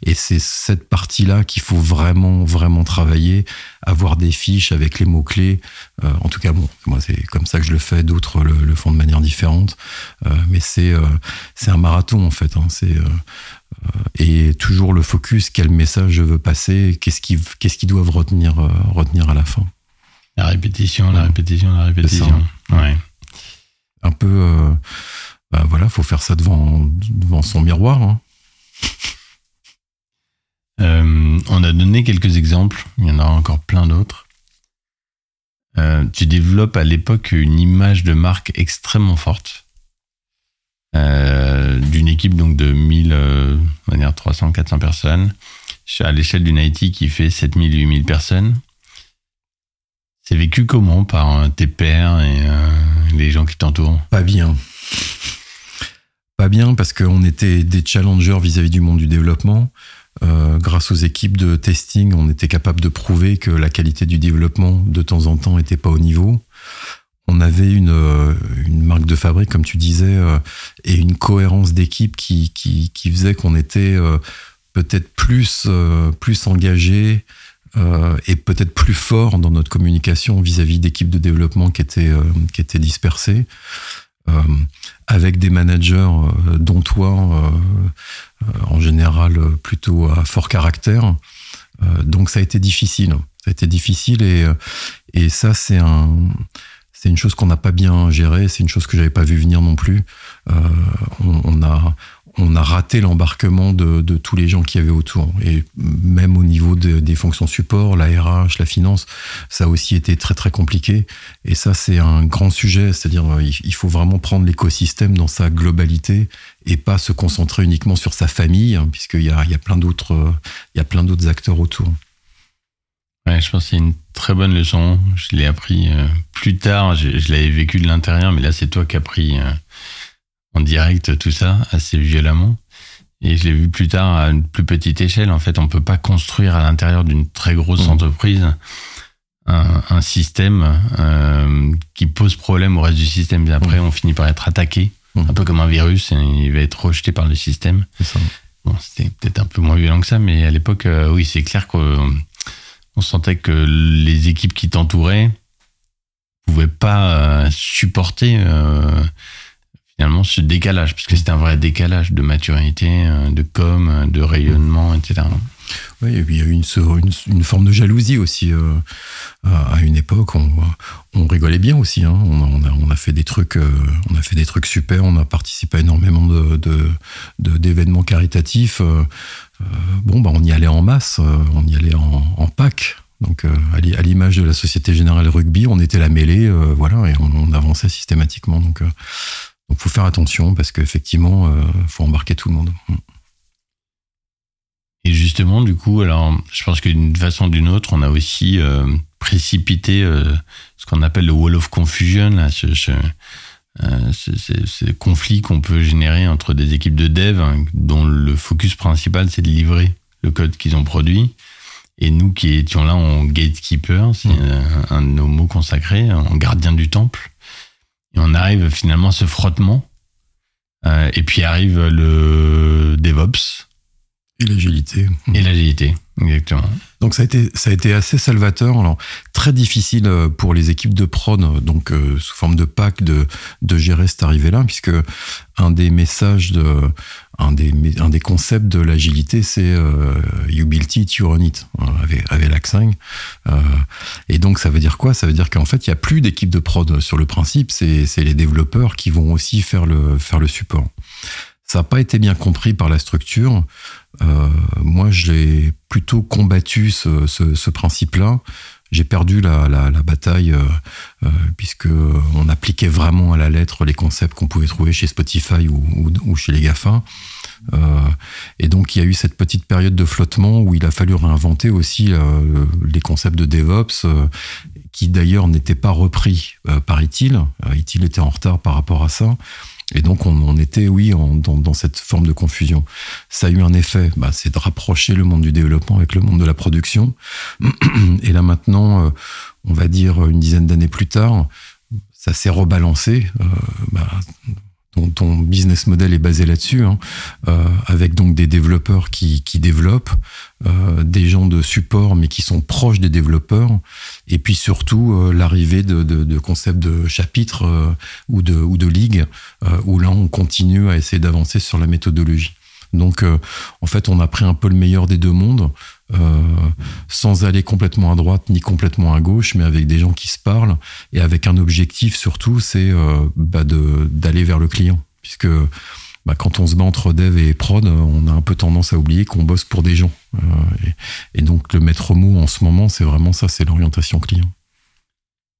et 0.03 0.13
c'est 0.13 0.39
cette 0.39 0.87
partie-là 0.87 1.43
qu'il 1.43 1.61
faut 1.61 1.77
vraiment, 1.77 2.43
vraiment 2.43 2.83
travailler, 2.83 3.45
avoir 3.81 4.15
des 4.15 4.31
fiches 4.31 4.71
avec 4.71 4.99
les 4.99 5.05
mots 5.05 5.23
clés. 5.23 5.59
Euh, 6.03 6.11
en 6.21 6.29
tout 6.29 6.39
cas, 6.39 6.51
bon, 6.51 6.69
moi, 6.85 6.99
c'est 7.01 7.21
comme 7.23 7.45
ça 7.45 7.59
que 7.59 7.65
je 7.65 7.71
le 7.71 7.79
fais. 7.79 8.03
D'autres 8.03 8.43
le, 8.43 8.75
font 8.75 8.91
de 8.91 8.97
manière 8.97 9.21
différente, 9.21 9.75
mais 10.49 10.59
c'est 10.59 10.93
c'est 11.55 11.71
un 11.71 11.77
marathon 11.77 12.23
en 12.25 12.29
fait. 12.29 12.55
Hein, 12.57 12.67
c'est 12.69 12.95
et 14.19 14.53
toujours 14.55 14.93
le 14.93 15.01
focus, 15.01 15.49
quel 15.49 15.69
message 15.69 16.11
je 16.11 16.23
veux 16.23 16.39
passer, 16.39 16.97
qu'est-ce 16.99 17.21
qu'ils 17.21 17.89
doivent 17.89 18.09
retenir 18.09 18.55
retenir 18.93 19.29
à 19.29 19.33
la 19.33 19.45
fin. 19.45 19.65
La 20.37 20.45
répétition, 20.45 21.11
la 21.11 21.23
répétition, 21.23 21.75
la 21.75 21.85
répétition. 21.85 22.43
Ouais. 22.69 22.95
Un 24.03 24.11
peu, 24.11 24.27
euh, 24.27 24.71
bah 25.51 25.65
voilà, 25.67 25.89
faut 25.89 26.03
faire 26.03 26.21
ça 26.21 26.35
devant, 26.35 26.87
devant 27.09 27.41
son 27.41 27.61
miroir. 27.61 28.01
Hein. 28.01 28.21
Euh, 30.79 31.39
on 31.49 31.63
a 31.63 31.73
donné 31.73 32.03
quelques 32.03 32.37
exemples, 32.37 32.85
il 32.99 33.05
y 33.05 33.11
en 33.11 33.17
aura 33.17 33.31
encore 33.31 33.59
plein 33.59 33.87
d'autres. 33.87 34.27
Euh, 35.79 36.05
tu 36.13 36.27
développes 36.27 36.77
à 36.77 36.83
l'époque 36.83 37.31
une 37.31 37.59
image 37.59 38.03
de 38.03 38.13
marque 38.13 38.51
extrêmement 38.55 39.15
forte. 39.15 39.65
Euh, 40.95 41.79
d'une 41.79 42.07
équipe 42.07 42.35
donc 42.35 42.55
de 42.55 42.71
1000, 42.71 43.11
euh, 43.11 43.57
on 43.87 43.91
va 43.91 43.97
dire 43.97 44.13
300, 44.13 44.51
400 44.51 44.79
personnes, 44.79 45.33
à 45.99 46.11
l'échelle 46.11 46.43
d'une 46.43 46.57
IT 46.57 46.91
qui 46.91 47.09
fait 47.09 47.29
7000, 47.29 47.73
8000 47.73 48.03
personnes. 48.03 48.55
C'est 50.23 50.35
vécu 50.35 50.65
comment 50.65 51.05
par 51.05 51.39
euh, 51.39 51.47
tes 51.49 51.67
pairs 51.67 52.19
et 52.19 52.47
euh, 52.47 52.69
les 53.15 53.31
gens 53.31 53.45
qui 53.45 53.57
t'entourent? 53.57 53.99
Pas 54.09 54.23
bien. 54.23 54.55
Pas 56.37 56.49
bien 56.49 56.75
parce 56.75 56.93
qu'on 56.93 57.23
était 57.23 57.63
des 57.63 57.83
challengers 57.85 58.39
vis-à-vis 58.41 58.69
-vis 58.69 58.71
du 58.71 58.81
monde 58.81 58.97
du 58.97 59.07
développement. 59.07 59.71
Grâce 60.19 60.89
aux 60.89 60.95
équipes 60.95 61.37
de 61.37 61.55
testing, 61.55 62.15
on 62.15 62.27
était 62.27 62.47
capable 62.47 62.81
de 62.81 62.89
prouver 62.89 63.37
que 63.37 63.51
la 63.51 63.69
qualité 63.69 64.07
du 64.07 64.17
développement 64.17 64.83
de 64.87 65.03
temps 65.03 65.27
en 65.27 65.37
temps 65.37 65.57
n'était 65.57 65.77
pas 65.77 65.91
au 65.91 65.99
niveau. 65.99 66.43
On 67.27 67.41
avait 67.41 67.71
une, 67.71 67.89
euh, 67.89 68.33
une 68.65 68.83
marque 68.83 69.05
de 69.05 69.15
fabrique, 69.15 69.49
comme 69.49 69.65
tu 69.65 69.77
disais, 69.77 70.05
euh, 70.15 70.39
et 70.85 70.95
une 70.95 71.17
cohérence 71.17 71.73
d'équipe 71.73 72.15
qui, 72.15 72.51
qui, 72.51 72.89
qui, 72.93 73.11
faisait 73.11 73.35
qu'on 73.35 73.55
était 73.55 73.95
euh, 73.95 74.17
peut-être 74.71 75.13
plus, 75.13 75.67
plus 76.19 76.47
engagé, 76.47 77.25
et 78.25 78.35
peut-être 78.35 78.73
plus 78.73 78.95
fort 78.95 79.37
dans 79.37 79.51
notre 79.51 79.69
communication 79.69 80.41
vis-à-vis 80.41 80.79
d'équipes 80.79 81.11
de 81.11 81.19
développement 81.19 81.69
qui 81.69 81.83
étaient, 81.83 82.11
qui 82.51 82.61
étaient 82.61 82.79
dispersées, 82.79 83.45
avec 85.05 85.37
des 85.37 85.51
managers, 85.51 86.09
dont 86.55 86.81
toi, 86.81 87.53
en 88.67 88.79
général 88.79 89.57
plutôt 89.61 90.09
à 90.09 90.25
fort 90.25 90.49
caractère. 90.49 91.15
donc 92.03 92.31
ça 92.31 92.39
a 92.39 92.41
été 92.41 92.57
difficile. 92.57 93.15
Ça 93.43 93.49
a 93.49 93.51
été 93.51 93.67
difficile 93.67 94.23
et, 94.23 94.47
et 95.13 95.29
ça, 95.29 95.53
c'est 95.53 95.77
un 95.77 96.09
c'est 96.99 97.09
une 97.09 97.17
chose 97.17 97.35
qu'on 97.35 97.45
n'a 97.45 97.57
pas 97.57 97.71
bien 97.71 98.09
gérée, 98.09 98.47
c'est 98.47 98.63
une 98.63 98.69
chose 98.69 98.87
que 98.87 98.97
j'avais 98.97 99.11
pas 99.11 99.23
vu 99.23 99.37
venir 99.37 99.61
non 99.61 99.75
plus. 99.75 100.03
Euh, 100.49 100.53
on, 101.23 101.61
a 101.61 101.95
on 102.39 102.55
a 102.55 102.63
raté 102.63 103.01
l'embarquement 103.01 103.71
de, 103.71 104.01
tous 104.17 104.35
les 104.35 104.47
gens 104.47 104.63
qui 104.63 104.79
avaient 104.79 104.89
autour. 104.89 105.31
Et 105.45 105.63
même 105.77 106.37
au 106.37 106.43
niveau 106.43 106.75
de, 106.75 106.99
des 106.99 107.13
fonctions 107.13 107.45
support, 107.45 107.97
la 107.97 108.05
RH, 108.05 108.57
la 108.57 108.65
finance, 108.65 109.05
ça 109.47 109.65
a 109.65 109.67
aussi 109.67 109.95
été 109.95 110.17
très 110.17 110.33
très 110.33 110.49
compliqué. 110.49 111.05
Et 111.45 111.53
ça, 111.53 111.75
c'est 111.75 111.99
un 111.99 112.25
grand 112.25 112.49
sujet. 112.49 112.93
C'est-à-dire, 112.93 113.25
il 113.41 113.73
faut 113.75 113.87
vraiment 113.87 114.17
prendre 114.17 114.47
l'écosystème 114.47 115.15
dans 115.15 115.27
sa 115.27 115.51
globalité 115.51 116.29
et 116.65 116.77
pas 116.77 116.97
se 116.97 117.11
concentrer 117.11 117.63
uniquement 117.63 117.95
sur 117.95 118.15
sa 118.15 118.27
famille, 118.27 118.75
hein, 118.75 118.89
puisqu'il 118.91 119.21
il 119.21 119.51
y 119.51 119.53
a 119.53 119.57
plein 119.59 119.77
d'autres 119.77 121.27
acteurs 121.27 121.59
autour. 121.59 121.93
Ouais, 123.27 123.41
je 123.41 123.49
pense 123.49 123.65
que 123.65 123.69
c'est 123.71 123.77
une 123.77 123.93
très 124.13 124.33
bonne 124.33 124.53
leçon. 124.53 124.97
Je 125.15 125.35
l'ai 125.35 125.45
appris 125.45 125.89
euh, 125.89 126.07
plus 126.31 126.57
tard. 126.57 126.95
Je, 126.95 127.17
je 127.19 127.31
l'avais 127.33 127.49
vécu 127.49 127.79
de 127.79 127.87
l'intérieur, 127.87 128.31
mais 128.31 128.41
là, 128.41 128.53
c'est 128.53 128.67
toi 128.67 128.85
qui 128.85 128.95
as 128.95 129.01
pris 129.01 129.37
euh, 129.37 129.51
en 130.53 130.61
direct 130.61 131.17
tout 131.19 131.31
ça 131.31 131.57
assez 131.71 131.97
violemment. 131.97 132.55
Et 133.21 133.35
je 133.35 133.43
l'ai 133.45 133.51
vu 133.51 133.69
plus 133.69 133.89
tard 133.89 134.15
à 134.15 134.29
une 134.29 134.47
plus 134.47 134.63
petite 134.63 135.01
échelle. 135.01 135.29
En 135.29 135.39
fait, 135.39 135.59
on 135.59 135.67
peut 135.67 135.81
pas 135.81 135.97
construire 135.97 136.55
à 136.55 136.63
l'intérieur 136.63 137.03
d'une 137.03 137.27
très 137.29 137.53
grosse 137.53 137.87
mmh. 137.87 137.91
entreprise 137.91 138.47
un, 139.45 139.83
un 139.89 140.01
système 140.01 140.79
euh, 140.97 141.73
qui 141.95 142.05
pose 142.05 142.35
problème 142.35 142.77
au 142.77 142.81
reste 142.81 142.97
du 142.97 143.05
système. 143.05 143.45
Et 143.47 143.51
après, 143.51 143.79
mmh. 143.79 143.85
on 143.85 143.91
finit 143.91 144.13
par 144.13 144.27
être 144.27 144.47
attaqué, 144.47 144.91
mmh. 145.15 145.21
un 145.29 145.33
peu 145.33 145.43
comme 145.43 145.59
un 145.59 145.67
virus, 145.67 146.13
et 146.13 146.15
il 146.15 146.53
va 146.53 146.59
être 146.59 146.85
rejeté 146.85 147.11
par 147.11 147.27
le 147.27 147.35
système. 147.35 147.85
bon, 148.63 148.75
c'était 148.79 149.09
peut-être 149.09 149.39
un 149.39 149.45
peu 149.45 149.59
moins 149.59 149.75
violent 149.75 149.99
que 149.99 150.07
ça, 150.07 150.19
mais 150.19 150.45
à 150.45 150.51
l'époque, 150.51 150.87
oui, 151.09 151.25
c'est 151.25 151.43
clair 151.43 151.67
qu'on 151.67 152.15
on 152.97 153.01
sentait 153.01 153.37
que 153.37 153.51
les 153.51 154.27
équipes 154.27 154.53
qui 154.53 154.69
t'entouraient 154.69 155.31
pouvaient 156.45 156.67
pas 156.67 157.49
supporter 157.51 158.39
finalement 159.95 160.23
ce 160.23 160.41
décalage, 160.41 160.95
puisque 160.95 161.15
c'était 161.15 161.31
un 161.31 161.37
vrai 161.37 161.57
décalage 161.57 162.11
de 162.11 162.21
maturité, 162.21 163.07
de 163.31 163.43
com, 163.43 164.09
de 164.11 164.21
rayonnement, 164.21 164.93
etc. 164.93 165.23
Oui, 166.01 166.11
il 166.27 166.35
y 166.35 166.41
a 166.41 166.43
eu 166.43 166.51
une, 166.51 166.63
forme 167.43 167.65
de 167.65 167.71
jalousie 167.71 168.17
aussi 168.17 168.53
euh, 168.53 168.75
à 169.43 169.79
une 169.81 169.95
époque. 169.95 170.35
On, 170.35 171.27
rigolait 171.27 171.57
bien 171.57 171.75
aussi. 171.75 172.03
Hein. 172.05 172.13
On, 172.13 172.89
a, 172.91 172.95
fait 172.95 173.11
des 173.11 173.23
trucs, 173.23 173.57
euh, 173.57 173.67
on 174.09 174.15
a 174.15 174.21
fait 174.21 174.35
des 174.35 174.45
trucs 174.45 174.67
super. 174.67 175.03
On 175.03 175.17
a 175.17 175.25
participé 175.25 175.77
à 175.77 175.79
énormément 175.79 176.27
d'événements 177.39 178.03
caritatifs. 178.03 178.81
Euh, 179.61 179.65
bon, 180.03 180.21
bah, 180.21 180.31
on 180.33 180.43
y 180.43 180.51
allait 180.51 180.67
en 180.67 180.81
masse. 180.81 181.19
on 181.19 181.65
y 181.67 181.75
allait 181.75 181.95
en, 181.95 182.23
en 182.37 182.47
pack. 182.47 182.97
Donc, 183.19 183.45
à 183.73 183.79
l'image 183.79 184.37
de 184.37 184.43
la 184.43 184.53
Société 184.53 184.93
Générale 184.93 185.27
Rugby, 185.27 185.65
on 185.65 185.79
était 185.79 185.97
la 185.97 186.07
mêlée, 186.07 186.47
voilà, 186.51 187.09
et 187.09 187.15
on, 187.19 187.51
avançait 187.51 187.89
systématiquement. 187.89 188.59
Donc, 188.59 188.83
donc, 188.83 189.79
faut 189.79 189.89
faire 189.89 190.05
attention 190.05 190.53
parce 190.53 190.71
qu'effectivement, 190.71 191.51
il 191.51 191.87
faut 191.87 192.03
embarquer 192.03 192.35
tout 192.35 192.49
le 192.49 192.53
monde. 192.55 192.69
Et 195.07 195.13
justement, 195.13 195.61
du 195.61 195.73
coup, 195.73 196.01
alors, 196.01 196.37
je 196.51 196.65
pense 196.65 196.81
qu'une 196.81 197.15
façon 197.15 197.45
ou 197.45 197.49
d'une 197.49 197.69
autre, 197.69 197.93
on 197.93 198.01
a 198.01 198.09
aussi 198.09 198.59
euh, 198.59 198.85
précipité 199.19 200.03
euh, 200.03 200.35
ce 200.75 200.85
qu'on 200.85 201.01
appelle 201.01 201.25
le 201.25 201.31
wall 201.31 201.55
of 201.55 201.69
confusion, 201.69 202.29
là, 202.31 202.49
euh, 203.83 204.93
conflit 204.99 205.41
qu'on 205.41 205.61
peut 205.61 205.81
générer 205.81 206.27
entre 206.27 206.53
des 206.53 206.73
équipes 206.73 206.95
de 206.95 207.07
dev 207.07 207.39
hein, 207.39 207.65
dont 207.73 208.05
le 208.05 208.35
focus 208.35 208.75
principal, 208.75 209.29
c'est 209.29 209.41
de 209.41 209.49
livrer 209.49 209.93
le 210.21 210.31
code 210.31 210.57
qu'ils 210.57 210.75
ont 210.75 210.83
produit. 210.83 211.35
Et 211.99 212.11
nous 212.11 212.31
qui 212.31 212.53
étions 212.53 212.83
là 212.83 212.95
en 212.95 213.23
gatekeeper, 213.25 214.11
c'est 214.13 214.29
mmh. 214.29 214.85
un 214.91 215.01
de 215.01 215.07
nos 215.07 215.27
mots 215.27 215.47
consacrés, 215.47 216.11
en 216.11 216.35
gardien 216.35 216.71
du 216.71 216.89
temple. 216.89 217.31
Et 218.13 218.19
on 218.19 218.35
arrive 218.35 218.69
finalement 218.69 219.07
à 219.07 219.11
ce 219.11 219.25
frottement. 219.25 219.83
et 220.85 221.23
puis 221.23 221.43
arrive 221.43 221.87
le 221.87 222.95
DevOps, 222.99 223.66
et 224.39 224.45
l'agilité. 224.45 225.07
Et 225.33 225.41
l'agilité, 225.41 225.95
exactement. 226.21 226.69
Donc 227.01 227.13
ça 227.13 227.23
a 227.23 227.25
été 227.25 227.49
ça 227.53 227.69
a 227.69 227.73
été 227.73 227.93
assez 227.93 228.17
salvateur. 228.17 228.79
Alors 228.79 228.97
très 229.33 229.53
difficile 229.53 230.07
euh, 230.07 230.29
pour 230.29 230.53
les 230.53 230.69
équipes 230.69 230.93
de 230.93 231.05
prod, 231.05 231.63
donc 231.63 231.91
euh, 231.91 232.17
sous 232.19 232.35
forme 232.35 232.55
de 232.55 232.65
pack, 232.65 233.03
de 233.03 233.27
de 233.61 233.77
gérer 233.77 234.07
cette 234.07 234.23
arrivée-là, 234.23 234.63
puisque 234.63 234.91
un 235.57 235.71
des 235.71 235.89
messages 235.89 236.51
de 236.51 236.81
un 237.39 237.51
des 237.51 237.73
un 237.99 238.09
des 238.09 238.19
concepts 238.19 238.67
de 238.67 238.79
l'agilité, 238.79 239.41
c'est 239.41 239.61
euh, 239.63 240.13
you 240.49 240.65
build 240.65 240.95
it, 240.95 241.15
you 241.15 241.29
run 241.29 241.41
it 241.41 241.67
avec 242.03 242.31
avec 242.31 242.49
l'Ac5. 242.49 242.93
et 244.29 244.37
donc 244.39 244.59
ça 244.59 244.69
veut 244.69 244.79
dire 244.79 244.97
quoi? 244.97 245.13
Ça 245.13 245.27
veut 245.27 245.33
dire 245.33 245.49
qu'en 245.49 245.65
fait 245.65 245.87
il 245.87 245.89
y 245.89 245.93
a 245.93 245.95
plus 245.95 246.21
d'équipes 246.21 246.51
de 246.51 246.59
prod 246.59 246.99
sur 246.99 247.17
le 247.17 247.25
principe. 247.25 247.71
C'est 247.71 248.05
c'est 248.05 248.23
les 248.23 248.33
développeurs 248.33 248.95
qui 248.95 249.09
vont 249.09 249.33
aussi 249.33 249.61
faire 249.61 249.87
le 249.87 250.17
faire 250.19 250.39
le 250.39 250.47
support. 250.47 250.87
Ça 251.67 251.79
n'a 251.79 251.83
pas 251.83 251.99
été 251.99 252.17
bien 252.17 252.33
compris 252.33 252.73
par 252.73 252.87
la 252.87 252.97
structure. 252.97 253.65
Euh, 254.21 254.49
moi, 254.77 255.11
j'ai 255.11 255.73
plutôt 255.89 256.21
combattu 256.21 256.91
ce, 256.91 257.27
ce, 257.27 257.55
ce 257.55 257.69
principe-là. 257.69 258.39
J'ai 258.91 259.03
perdu 259.03 259.41
la, 259.41 259.67
la, 259.67 259.91
la 259.91 260.01
bataille 260.01 260.53
euh, 260.53 260.63
euh, 261.23 261.29
puisque 261.57 261.89
on 262.35 262.47
appliquait 262.47 262.87
vraiment 262.87 263.33
à 263.33 263.37
la 263.37 263.49
lettre 263.49 263.83
les 263.83 263.93
concepts 263.93 264.33
qu'on 264.33 264.47
pouvait 264.47 264.67
trouver 264.67 264.93
chez 264.93 265.07
Spotify 265.07 265.67
ou, 265.67 265.83
ou, 266.23 266.35
chez 266.37 266.53
les 266.53 266.61
GAFA. 266.61 267.03
Euh, 267.73 267.77
et 268.59 268.69
donc 268.69 268.95
il 268.95 268.99
y 268.99 269.01
a 269.01 269.05
eu 269.05 269.13
cette 269.13 269.35
petite 269.35 269.65
période 269.65 269.95
de 269.95 270.05
flottement 270.05 270.61
où 270.61 270.73
il 270.73 270.85
a 270.85 270.91
fallu 270.91 271.15
réinventer 271.15 271.69
aussi 271.69 272.13
euh, 272.13 272.65
les 272.85 273.01
concepts 273.01 273.37
de 273.37 273.45
DevOps, 273.45 274.05
euh, 274.05 274.27
qui 274.93 275.09
d'ailleurs 275.09 275.49
n'étaient 275.49 275.75
pas 275.75 275.91
repris 275.91 276.53
par 276.85 277.01
ITIL. 277.01 277.41
ITIL 277.75 278.05
était 278.05 278.21
en 278.21 278.29
retard 278.29 278.59
par 278.59 278.73
rapport 278.73 279.03
à 279.03 279.09
ça. 279.09 279.37
Et 279.95 280.01
donc, 280.01 280.25
on, 280.25 280.57
était, 280.57 280.89
oui, 280.89 281.13
dans, 281.15 281.73
cette 281.73 281.97
forme 281.97 282.27
de 282.27 282.33
confusion. 282.33 282.83
Ça 283.29 283.47
a 283.47 283.49
eu 283.49 283.61
un 283.61 283.73
effet, 283.73 284.11
bah, 284.17 284.31
c'est 284.33 284.53
de 284.53 284.59
rapprocher 284.59 285.13
le 285.13 285.23
monde 285.23 285.41
du 285.41 285.53
développement 285.53 285.97
avec 285.97 286.13
le 286.13 286.19
monde 286.19 286.39
de 286.39 286.45
la 286.45 286.53
production. 286.53 287.13
Et 288.21 288.33
là, 288.33 288.41
maintenant, 288.41 289.05
euh, 289.05 289.09
on 289.63 289.73
va 289.73 289.87
dire 289.87 290.25
une 290.25 290.41
dizaine 290.41 290.67
d'années 290.67 290.89
plus 290.89 291.07
tard, 291.07 291.47
ça 292.11 292.33
s'est 292.33 292.49
rebalancé. 292.49 293.27
Euh, 293.39 293.45
bah, 293.93 294.09
ton, 295.13 295.37
business 295.37 295.87
model 295.87 296.13
est 296.13 296.19
basé 296.19 296.45
là-dessus, 296.45 296.83
hein, 296.83 296.97
euh, 297.47 297.63
avec 297.85 298.15
donc 298.15 298.35
des 298.35 298.47
développeurs 298.47 299.09
qui, 299.09 299.41
développent, 299.55 300.11
euh, 300.65 301.03
des 301.03 301.27
gens 301.27 301.45
de 301.45 301.61
support 301.61 302.15
mais 302.15 302.27
qui 302.27 302.41
sont 302.41 302.61
proches 302.61 302.99
des 302.99 303.09
développeurs, 303.09 303.79
et 304.27 304.37
puis 304.37 304.55
surtout 304.55 305.13
euh, 305.13 305.33
l'arrivée 305.33 305.83
de, 305.83 306.37
concepts 306.39 306.79
de 306.79 307.07
chapitres 307.07 307.95
ou 308.29 308.41
de 308.41 308.87
ligues 308.87 309.25
où 309.85 309.99
là 309.99 310.09
on 310.09 310.27
continue 310.27 310.89
à 310.89 310.97
essayer 310.97 311.19
d'avancer 311.19 311.59
sur 311.59 311.77
la 311.77 311.87
méthodologie. 311.87 312.53
Donc 312.93 313.23
en 313.81 313.87
fait 313.87 314.07
on 314.07 314.19
a 314.19 314.27
pris 314.27 314.45
un 314.45 314.53
peu 314.53 314.69
le 314.69 314.75
meilleur 314.75 315.07
des 315.07 315.17
deux 315.17 315.31
mondes. 315.31 315.71
Euh, 316.13 316.69
sans 317.09 317.43
aller 317.43 317.63
complètement 317.63 318.13
à 318.13 318.15
droite 318.15 318.49
ni 318.49 318.61
complètement 318.61 319.13
à 319.13 319.19
gauche, 319.19 319.55
mais 319.55 319.65
avec 319.65 319.87
des 319.87 319.99
gens 319.99 320.13
qui 320.13 320.29
se 320.29 320.39
parlent 320.39 320.77
et 321.11 321.19
avec 321.19 321.47
un 321.47 321.57
objectif 321.57 322.15
surtout, 322.15 322.61
c'est 322.61 322.91
euh, 322.91 323.27
bah 323.35 323.65
d'aller 323.65 324.45
vers 324.45 324.57
le 324.57 324.69
client, 324.69 325.01
puisque 325.21 325.47
bah, 326.25 326.33
quand 326.35 326.61
on 326.61 326.67
se 326.67 326.75
bat 326.75 326.85
entre 326.85 327.11
dev 327.11 327.37
et 327.37 327.53
prod, 327.53 327.85
on 327.85 328.27
a 328.27 328.31
un 328.31 328.41
peu 328.41 328.55
tendance 328.55 328.93
à 328.93 328.97
oublier 328.97 329.25
qu'on 329.25 329.43
bosse 329.43 329.65
pour 329.65 329.83
des 329.83 329.97
gens. 329.97 330.11
Euh, 330.35 330.39
et, 331.33 331.41
donc 331.41 331.73
le 331.73 331.81
maître 331.81 332.13
mot 332.15 332.39
en 332.39 332.47
ce 332.47 332.63
moment, 332.63 332.87
c'est 332.87 333.03
vraiment 333.03 333.33
ça, 333.33 333.49
c'est 333.49 333.65
l'orientation 333.65 334.19
client. 334.19 334.49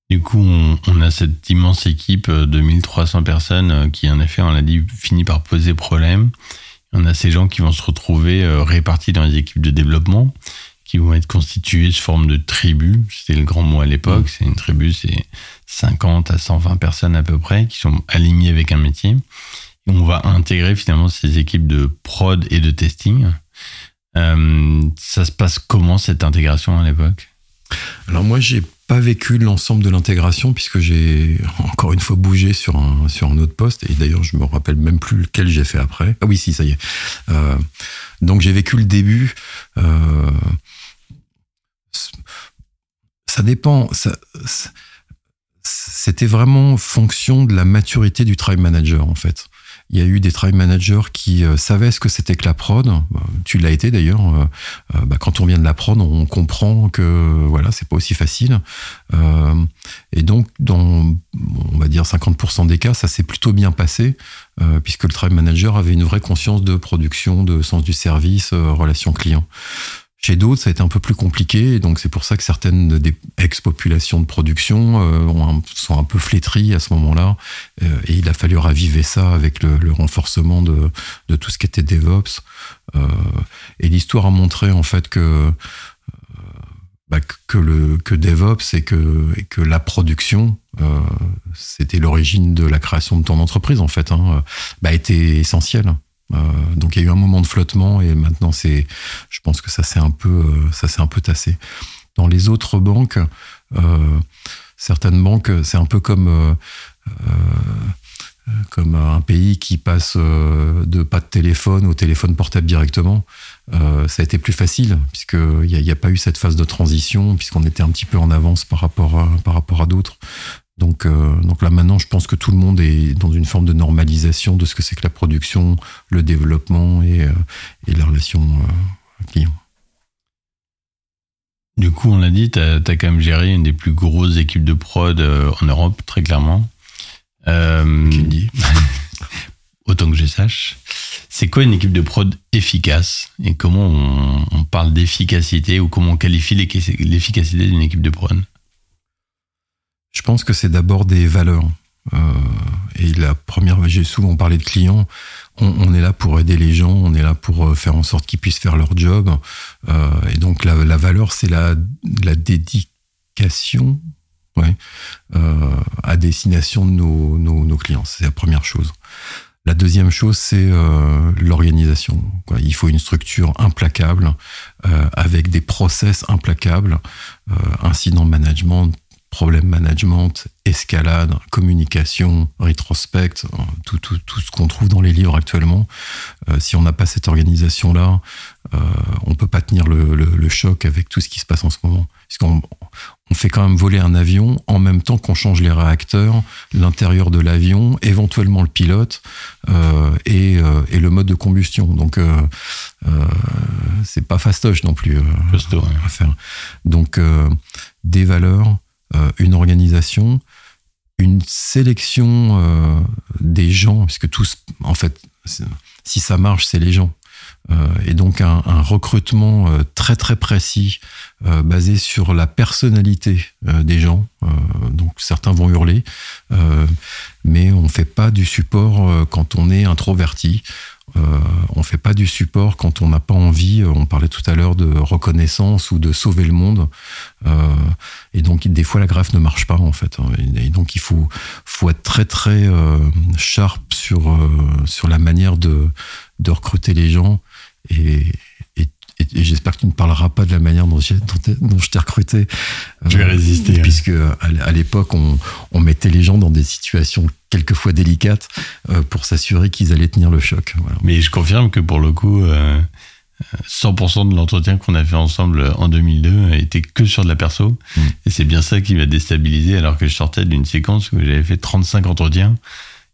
Du 0.09 0.21
coup, 0.21 0.39
on, 0.39 1.01
a 1.01 1.11
cette 1.11 1.49
immense 1.49 1.85
équipe 1.85 2.31
de 2.31 2.61
1300 2.61 3.23
personnes 3.23 3.91
qui, 3.91 4.09
en 4.09 4.21
effet, 4.21 4.41
on 4.41 4.51
l'a 4.51 4.61
dit, 4.61 4.81
finit 4.87 5.25
par 5.25 5.43
poser 5.43 5.73
problème. 5.73 6.31
On 6.93 7.05
a 7.05 7.13
ces 7.13 7.31
gens 7.31 7.47
qui 7.47 7.61
vont 7.61 7.71
se 7.71 7.81
retrouver 7.81 8.43
euh, 8.43 8.63
répartis 8.63 9.13
dans 9.13 9.23
les 9.23 9.37
équipes 9.37 9.61
de 9.61 9.71
développement, 9.71 10.33
qui 10.85 10.97
vont 10.97 11.13
être 11.13 11.27
constitués 11.27 11.91
sous 11.91 12.01
forme 12.01 12.27
de 12.27 12.37
tribus. 12.37 12.97
C'était 13.09 13.37
le 13.37 13.45
grand 13.45 13.63
mot 13.63 13.81
à 13.81 13.85
l'époque. 13.85 14.25
Mm. 14.25 14.29
C'est 14.29 14.45
une 14.45 14.55
tribu, 14.55 14.93
c'est 14.93 15.25
50 15.65 16.31
à 16.31 16.37
120 16.37 16.77
personnes 16.77 17.15
à 17.15 17.23
peu 17.23 17.37
près, 17.37 17.67
qui 17.67 17.77
sont 17.77 18.01
alignées 18.07 18.49
avec 18.49 18.71
un 18.71 18.77
métier. 18.77 19.11
Et 19.11 19.91
on 19.91 20.05
va 20.05 20.21
intégrer 20.25 20.75
finalement 20.75 21.09
ces 21.09 21.39
équipes 21.39 21.67
de 21.67 21.89
prod 22.03 22.45
et 22.51 22.59
de 22.59 22.71
testing. 22.71 23.27
Euh, 24.15 24.81
ça 24.97 25.25
se 25.25 25.31
passe 25.31 25.59
comment 25.59 25.97
cette 25.97 26.23
intégration 26.23 26.79
à 26.79 26.83
l'époque? 26.83 27.29
Alors 28.07 28.23
moi, 28.23 28.39
j'ai 28.39 28.63
pas 28.87 28.99
vécu 29.01 29.37
l'ensemble 29.37 29.83
de 29.83 29.89
l'intégration 29.89 30.53
puisque 30.53 30.79
j'ai 30.79 31.37
encore 31.59 31.91
une 31.91 31.99
fois 31.99 32.15
bougé 32.15 32.53
sur 32.53 32.77
un, 32.77 33.09
sur 33.09 33.29
un 33.29 33.37
autre 33.37 33.55
poste 33.55 33.83
et 33.89 33.93
d'ailleurs 33.93 34.23
je 34.23 34.37
me 34.37 34.45
rappelle 34.45 34.77
même 34.77 34.97
plus 34.97 35.17
lequel 35.17 35.49
j'ai 35.49 35.65
fait 35.65 35.77
après. 35.77 36.15
Ah 36.21 36.25
oui, 36.25 36.37
si, 36.37 36.53
ça 36.53 36.63
y 36.63 36.71
est. 36.71 36.77
Euh, 37.29 37.57
donc 38.21 38.39
j'ai 38.41 38.53
vécu 38.53 38.77
le 38.77 38.85
début. 38.85 39.35
Euh, 39.77 40.31
ça 43.29 43.43
dépend. 43.43 43.91
Ça, 43.91 44.17
c'était 45.63 46.25
vraiment 46.25 46.77
fonction 46.77 47.43
de 47.43 47.53
la 47.53 47.65
maturité 47.65 48.23
du 48.23 48.37
tribe 48.37 48.59
manager 48.59 49.07
en 49.07 49.15
fait. 49.15 49.47
Il 49.89 49.97
y 49.97 50.01
a 50.01 50.05
eu 50.05 50.19
des 50.19 50.33
tribe 50.33 50.55
managers 50.55 51.03
qui 51.13 51.45
euh, 51.45 51.55
savaient 51.55 51.91
ce 51.91 51.99
que 52.01 52.09
c'était 52.09 52.35
que 52.35 52.45
la 52.45 52.53
prod. 52.53 52.91
Tu 53.45 53.57
l'as 53.57 53.71
été 53.71 53.89
d'ailleurs. 53.89 54.21
Euh, 54.21 54.45
euh, 54.95 55.05
bah, 55.05 55.17
quand 55.17 55.39
on 55.39 55.45
vient 55.45 55.57
de 55.57 55.63
la 55.63 55.73
prod, 55.73 55.99
on 55.99 56.25
comprend 56.25 56.89
que 56.89 57.45
voilà, 57.47 57.71
c'est 57.71 57.87
pas 57.87 57.95
aussi 57.95 58.13
facile. 58.13 58.59
et 60.11 60.23
donc, 60.23 60.47
dans 60.59 61.15
on 61.73 61.77
va 61.77 61.87
dire 61.87 62.03
50% 62.03 62.67
des 62.67 62.77
cas, 62.77 62.93
ça 62.93 63.07
s'est 63.07 63.23
plutôt 63.23 63.53
bien 63.53 63.71
passé 63.71 64.17
puisque 64.83 65.03
le 65.03 65.09
tribe 65.09 65.33
manager 65.33 65.77
avait 65.77 65.93
une 65.93 66.03
vraie 66.03 66.19
conscience 66.19 66.63
de 66.63 66.75
production, 66.75 67.43
de 67.43 67.61
sens 67.61 67.83
du 67.83 67.93
service, 67.93 68.53
relation 68.53 69.13
client. 69.13 69.45
Chez 70.19 70.35
d'autres, 70.35 70.63
ça 70.63 70.69
a 70.69 70.71
été 70.71 70.81
un 70.81 70.87
peu 70.87 70.99
plus 70.99 71.13
compliqué, 71.13 71.79
donc 71.79 71.99
c'est 71.99 72.09
pour 72.09 72.23
ça 72.23 72.37
que 72.37 72.43
certaines 72.43 72.97
des 72.97 73.13
ex-populations 73.37 74.19
de 74.19 74.25
production 74.25 74.99
euh, 74.99 75.61
sont 75.75 75.97
un 75.97 76.03
peu 76.03 76.17
flétries 76.17 76.73
à 76.73 76.79
ce 76.79 76.91
moment-là, 76.95 77.37
euh, 77.83 78.01
et 78.05 78.13
il 78.13 78.27
a 78.27 78.33
fallu 78.33 78.57
raviver 78.57 79.03
ça 79.03 79.31
avec 79.31 79.61
le, 79.61 79.91
renforcement 79.91 80.63
de, 80.63 80.89
tout 81.35 81.51
ce 81.51 81.59
qui 81.59 81.67
était 81.67 81.83
DevOps. 81.83 82.41
Euh, 82.95 83.07
et 83.79 83.89
l'histoire 83.89 84.25
a 84.25 84.31
montré 84.31 84.71
en 84.71 84.83
fait 84.83 85.07
que 85.07 85.51
bah, 87.09 87.19
que 87.45 87.57
le 87.57 87.97
que 87.97 88.15
DevOps 88.15 88.73
et 88.73 88.81
que 88.81 89.61
la 89.61 89.79
production, 89.79 90.57
c'était 91.53 91.99
l'origine 91.99 92.53
de 92.53 92.65
la 92.65 92.79
création 92.79 93.17
de 93.17 93.23
ton 93.23 93.39
entreprise 93.39 93.81
en 93.81 93.87
fait, 93.87 94.11
hein, 94.11 94.43
bah, 94.81 94.93
était 94.93 95.37
essentielle. 95.37 95.93
Euh, 96.33 96.75
donc 96.75 96.95
il 96.95 97.01
y 97.01 97.05
a 97.05 97.07
eu 97.07 97.11
un 97.11 97.15
moment 97.15 97.41
de 97.41 97.47
flottement 97.47 98.01
et 98.01 98.13
maintenant 98.15 98.51
c'est, 98.51 98.85
je 99.29 99.39
pense 99.41 99.61
que 99.61 99.71
ça 99.71 99.83
s'est 99.83 99.99
un 99.99 100.11
peu, 100.11 100.29
euh, 100.29 100.71
ça 100.71 100.87
s'est 100.87 101.01
un 101.01 101.07
peu 101.07 101.21
tassé. 101.21 101.57
Dans 102.15 102.27
les 102.27 102.49
autres 102.49 102.79
banques, 102.79 103.19
euh, 103.75 104.19
certaines 104.75 105.23
banques, 105.23 105.51
c'est 105.63 105.77
un 105.77 105.85
peu 105.85 105.99
comme 105.99 106.57
comme 108.69 108.95
un 108.95 109.21
pays 109.21 109.59
qui 109.59 109.77
passe 109.77 110.17
de 110.17 111.03
pas 111.03 111.19
de 111.19 111.25
téléphone 111.25 111.85
au 111.85 111.93
téléphone 111.93 112.35
portable 112.35 112.65
directement. 112.65 113.23
ça 113.71 114.21
a 114.21 114.23
été 114.23 114.37
plus 114.37 114.53
facile 114.53 114.99
puisqu'il 115.11 115.81
n'y 115.81 115.91
a, 115.91 115.95
pas 115.95 116.09
eu 116.09 116.17
cette 116.17 116.37
phase 116.37 116.55
de 116.55 116.63
transition 116.63 117.35
puisqu'on 117.35 117.63
était 117.63 117.83
un 117.83 117.89
petit 117.89 118.05
peu 118.05 118.17
en 118.17 118.31
avance 118.31 118.65
par 118.65 118.79
rapport 118.79 119.27
par 119.43 119.53
rapport 119.53 119.81
à 119.81 119.85
d'autres. 119.85 120.17
Donc, 120.77 121.07
donc 121.07 121.61
là 121.63 121.69
maintenant, 121.71 121.97
je 121.97 122.07
pense 122.07 122.27
que 122.27 122.35
tout 122.35 122.51
le 122.51 122.57
monde 122.57 122.79
est 122.79 123.13
dans 123.15 123.31
une 123.31 123.45
forme 123.45 123.65
de 123.65 123.73
normalisation 123.73 124.55
de 124.55 124.65
ce 124.65 124.75
que 124.75 124.83
c'est 124.83 124.95
que 124.95 125.03
la 125.03 125.09
production, 125.09 125.75
le 126.09 126.21
développement 126.21 127.01
et, 127.01 127.27
et 127.87 127.93
la 127.93 128.05
relation 128.05 128.59
client. 129.31 129.53
Du 131.77 131.91
coup, 131.91 132.11
on 132.11 132.17
l'a 132.17 132.31
dit, 132.31 132.49
tu 132.49 132.59
as, 132.59 132.79
quand 132.79 133.03
même 133.03 133.21
géré 133.21 133.53
une 133.53 133.61
des 133.61 133.73
plus 133.73 133.93
grosses 133.93 134.37
équipes 134.37 134.63
de 134.63 134.73
prod 134.73 135.19
euh, 135.19 135.51
en 135.61 135.65
Europe, 135.67 136.01
très 136.07 136.23
clairement. 136.23 136.67
Euh, 137.47 138.09
dit? 138.09 138.49
Autant 139.85 140.09
que 140.09 140.17
je 140.17 140.25
sache. 140.25 140.77
C'est 141.29 141.49
quoi 141.49 141.63
une 141.63 141.73
équipe 141.73 141.93
de 141.93 142.01
prod 142.01 142.35
efficace? 142.51 143.29
Et 143.43 143.53
comment 143.53 143.87
on, 144.51 144.63
parle 144.63 144.91
d'efficacité 144.91 145.79
ou 145.79 145.87
comment 145.87 146.13
on 146.13 146.17
qualifie 146.17 146.55
l'efficacité 146.55 147.67
d'une 147.67 147.81
équipe 147.81 148.01
de 148.01 148.09
prod? 148.09 148.41
Je 150.17 150.23
pense 150.23 150.43
que 150.43 150.51
c'est 150.51 150.69
d'abord 150.69 151.05
des 151.05 151.27
valeurs. 151.27 151.69
Euh, 152.11 152.17
et 152.95 153.13
la 153.13 153.35
première, 153.35 153.87
j'ai 153.87 154.03
souvent 154.03 154.35
parlé 154.35 154.57
de 154.57 154.63
clients 154.63 155.05
on, 155.59 155.93
est 155.93 156.01
là 156.01 156.13
pour 156.13 156.39
aider 156.39 156.55
les 156.55 156.73
gens, 156.73 156.91
on 156.91 157.15
est 157.15 157.21
là 157.21 157.33
pour 157.33 157.67
euh, 157.67 157.75
faire 157.75 157.95
en 157.95 158.03
sorte 158.03 158.27
qu'ils 158.27 158.39
puissent 158.39 158.59
faire 158.59 158.77
leur 158.77 158.95
job. 158.95 159.29
Euh, 159.89 160.11
et 160.31 160.37
donc 160.37 160.65
la, 160.65 160.75
valeur, 160.97 161.33
c'est 161.33 161.49
la, 161.49 161.75
dédication 162.35 163.99
à 166.03 166.17
destination 166.17 166.85
de 166.85 166.91
nos, 166.91 167.37
nos, 167.37 167.77
clients. 167.77 168.05
C'est 168.05 168.23
la 168.23 168.31
première 168.31 168.65
chose. 168.65 168.93
La 169.65 169.75
deuxième 169.75 170.09
chose, 170.09 170.37
c'est 170.37 170.69
l'organisation. 171.39 172.23
Il 172.59 172.73
faut 172.73 172.87
une 172.87 172.99
structure 172.99 173.53
implacable, 173.59 174.33
avec 175.13 175.49
des 175.49 175.61
process 175.61 176.25
implacables, 176.29 176.99
incident 177.81 178.25
management, 178.25 178.93
problème 179.29 179.65
management, 179.65 180.47
escalade, 180.65 181.33
communication, 181.51 182.49
rétrospect, 182.59 183.45
tout, 183.85 183.99
tout, 183.99 184.17
tout 184.25 184.39
ce 184.39 184.51
qu'on 184.51 184.67
trouve 184.67 184.87
dans 184.87 185.01
les 185.01 185.11
livres 185.11 185.35
actuellement. 185.35 185.87
Euh, 186.49 186.59
si 186.59 186.75
on 186.75 186.81
n'a 186.81 186.93
pas 186.93 187.05
cette 187.05 187.27
organisation-là, 187.27 188.21
euh, 188.73 188.77
on 189.25 189.35
peut 189.35 189.47
pas 189.47 189.61
tenir 189.61 189.85
le, 189.85 190.15
le, 190.15 190.49
choc 190.49 190.85
avec 190.85 191.09
tout 191.09 191.21
ce 191.21 191.29
qui 191.29 191.39
se 191.39 191.45
passe 191.45 191.63
en 191.63 191.69
ce 191.69 191.77
moment. 191.83 192.07
Puisqu'on 192.27 192.61
on 193.29 193.33
fait 193.33 193.49
quand 193.49 193.67
même 193.67 193.77
voler 193.77 193.99
un 193.99 194.15
avion 194.15 194.57
en 194.67 194.79
même 194.79 195.01
temps 195.01 195.17
qu'on 195.17 195.35
change 195.35 195.61
les 195.61 195.71
réacteurs, 195.71 196.41
l'intérieur 196.73 197.29
de 197.29 197.39
l'avion, 197.39 197.97
éventuellement 198.01 198.61
le 198.61 198.67
pilote 198.67 199.21
euh, 199.69 200.15
et, 200.25 200.53
et, 200.89 200.99
le 200.99 201.09
mode 201.09 201.27
de 201.27 201.35
combustion. 201.35 201.85
Donc 201.87 202.19
c'est 204.03 204.25
pas 204.25 204.37
fastoche 204.37 204.83
non 204.83 204.93
plus 204.93 205.17
à 205.17 206.09
faire. 206.09 206.33
Donc 206.85 207.19
des 208.03 208.25
valeurs, 208.25 208.77
une 209.39 209.53
organisation, 209.53 210.39
une 211.19 211.41
sélection 211.45 212.59
euh, 212.59 212.99
des 213.39 213.71
gens, 213.71 214.05
puisque 214.05 214.29
tous, 214.29 214.57
en 214.83 214.93
fait, 214.93 215.19
si 216.03 216.19
ça 216.19 216.37
marche, 216.37 216.65
c'est 216.65 216.79
les 216.79 216.91
gens. 216.91 217.11
Euh, 217.69 217.87
et 218.05 218.13
donc 218.13 218.39
un, 218.41 218.61
recrutement 218.81 219.67
très 219.93 220.15
très 220.15 220.35
précis 220.35 220.99
basé 221.41 221.97
sur 221.97 222.33
la 222.33 222.47
personnalité 222.47 223.45
des 223.61 223.99
gens. 223.99 224.25
donc 224.91 225.11
certains 225.17 225.51
vont 225.51 225.69
hurler, 225.69 226.03
mais 227.43 227.71
on 227.71 227.89
fait 227.89 228.05
pas 228.05 228.31
du 228.31 228.45
support 228.45 229.27
quand 229.29 229.55
on 229.55 229.69
est 229.69 229.83
introverti. 229.83 230.63
Euh, 231.15 231.39
on 231.75 231.83
fait 231.83 231.97
pas 231.97 232.13
du 232.13 232.27
support 232.27 232.75
quand 232.75 233.01
on 233.01 233.07
n'a 233.07 233.19
pas 233.19 233.33
envie. 233.33 233.83
On 233.85 234.05
parlait 234.05 234.27
tout 234.27 234.41
à 234.45 234.55
l'heure 234.55 234.75
de 234.75 234.97
reconnaissance 234.97 235.91
ou 235.91 235.99
de 235.99 236.11
sauver 236.11 236.43
le 236.43 236.51
monde. 236.51 236.89
Euh, 237.45 237.75
et 238.33 238.41
donc, 238.41 238.67
des 238.67 238.83
fois, 238.83 238.99
la 238.99 239.07
greffe 239.07 239.33
ne 239.33 239.39
marche 239.39 239.67
pas, 239.67 239.77
en 239.77 239.91
fait. 239.91 240.17
Et 240.55 240.69
donc, 240.69 240.95
il 240.95 240.99
faut, 240.99 241.29
faut 241.65 241.89
être 241.89 242.03
très, 242.03 242.25
très 242.25 242.67
euh, 242.67 242.99
sharp 243.37 243.93
sur, 243.93 244.29
euh, 244.29 244.49
sur 244.85 245.07
la 245.07 245.17
manière 245.17 245.57
de, 245.57 245.89
de 246.39 246.51
recruter 246.51 246.93
les 246.93 247.09
gens. 247.09 247.39
Et, 247.89 248.25
et, 249.19 249.43
j'espère 249.43 249.73
que 249.73 249.81
tu 249.81 249.85
ne 249.87 249.91
parleras 249.91 250.29
pas 250.29 250.45
de 250.45 250.51
la 250.51 250.59
manière 250.59 250.85
dont, 250.85 250.99
je 250.99 251.15
t'ai 251.89 251.99
recruté. 251.99 252.47
Je 253.05 253.17
vais 253.17 253.23
euh, 253.23 253.27
résister. 253.27 253.81
Puisque 253.81 254.11
à 254.39 254.71
l'époque, 254.71 255.13
on, 255.13 255.79
mettait 255.79 256.09
les 256.09 256.21
gens 256.21 256.37
dans 256.37 256.49
des 256.49 256.63
situations 256.63 257.27
quelquefois 257.49 257.93
délicates 257.93 258.49
euh, 258.89 259.01
pour 259.03 259.25
s'assurer 259.25 259.69
qu'ils 259.69 259.93
allaient 259.93 260.07
tenir 260.07 260.29
le 260.29 260.39
choc. 260.39 260.75
Mais 261.01 261.21
je 261.21 261.31
confirme 261.31 261.69
que 261.69 261.79
pour 261.79 261.99
le 261.99 262.11
coup, 262.11 262.43
100% 262.43 262.45
euh, 264.27 264.29
de 264.29 264.35
l'entretien 264.35 264.77
qu'on 264.77 264.95
a 264.95 265.05
fait 265.05 265.15
ensemble 265.15 265.73
en 265.77 265.87
2002 265.87 266.53
était 266.53 266.81
que 266.81 267.05
sur 267.05 267.23
de 267.23 267.29
la 267.29 267.35
perso. 267.35 267.77
Mm. 267.95 268.01
Et 268.25 268.29
c'est 268.29 268.45
bien 268.45 268.61
ça 268.61 268.81
qui 268.81 268.95
m'a 268.95 269.05
déstabilisé 269.05 269.77
alors 269.77 269.97
que 269.97 270.07
je 270.07 270.13
sortais 270.13 270.45
d'une 270.45 270.65
séquence 270.65 271.11
où 271.11 271.19
j'avais 271.19 271.43
fait 271.43 271.57
35 271.57 272.05
entretiens. 272.05 272.55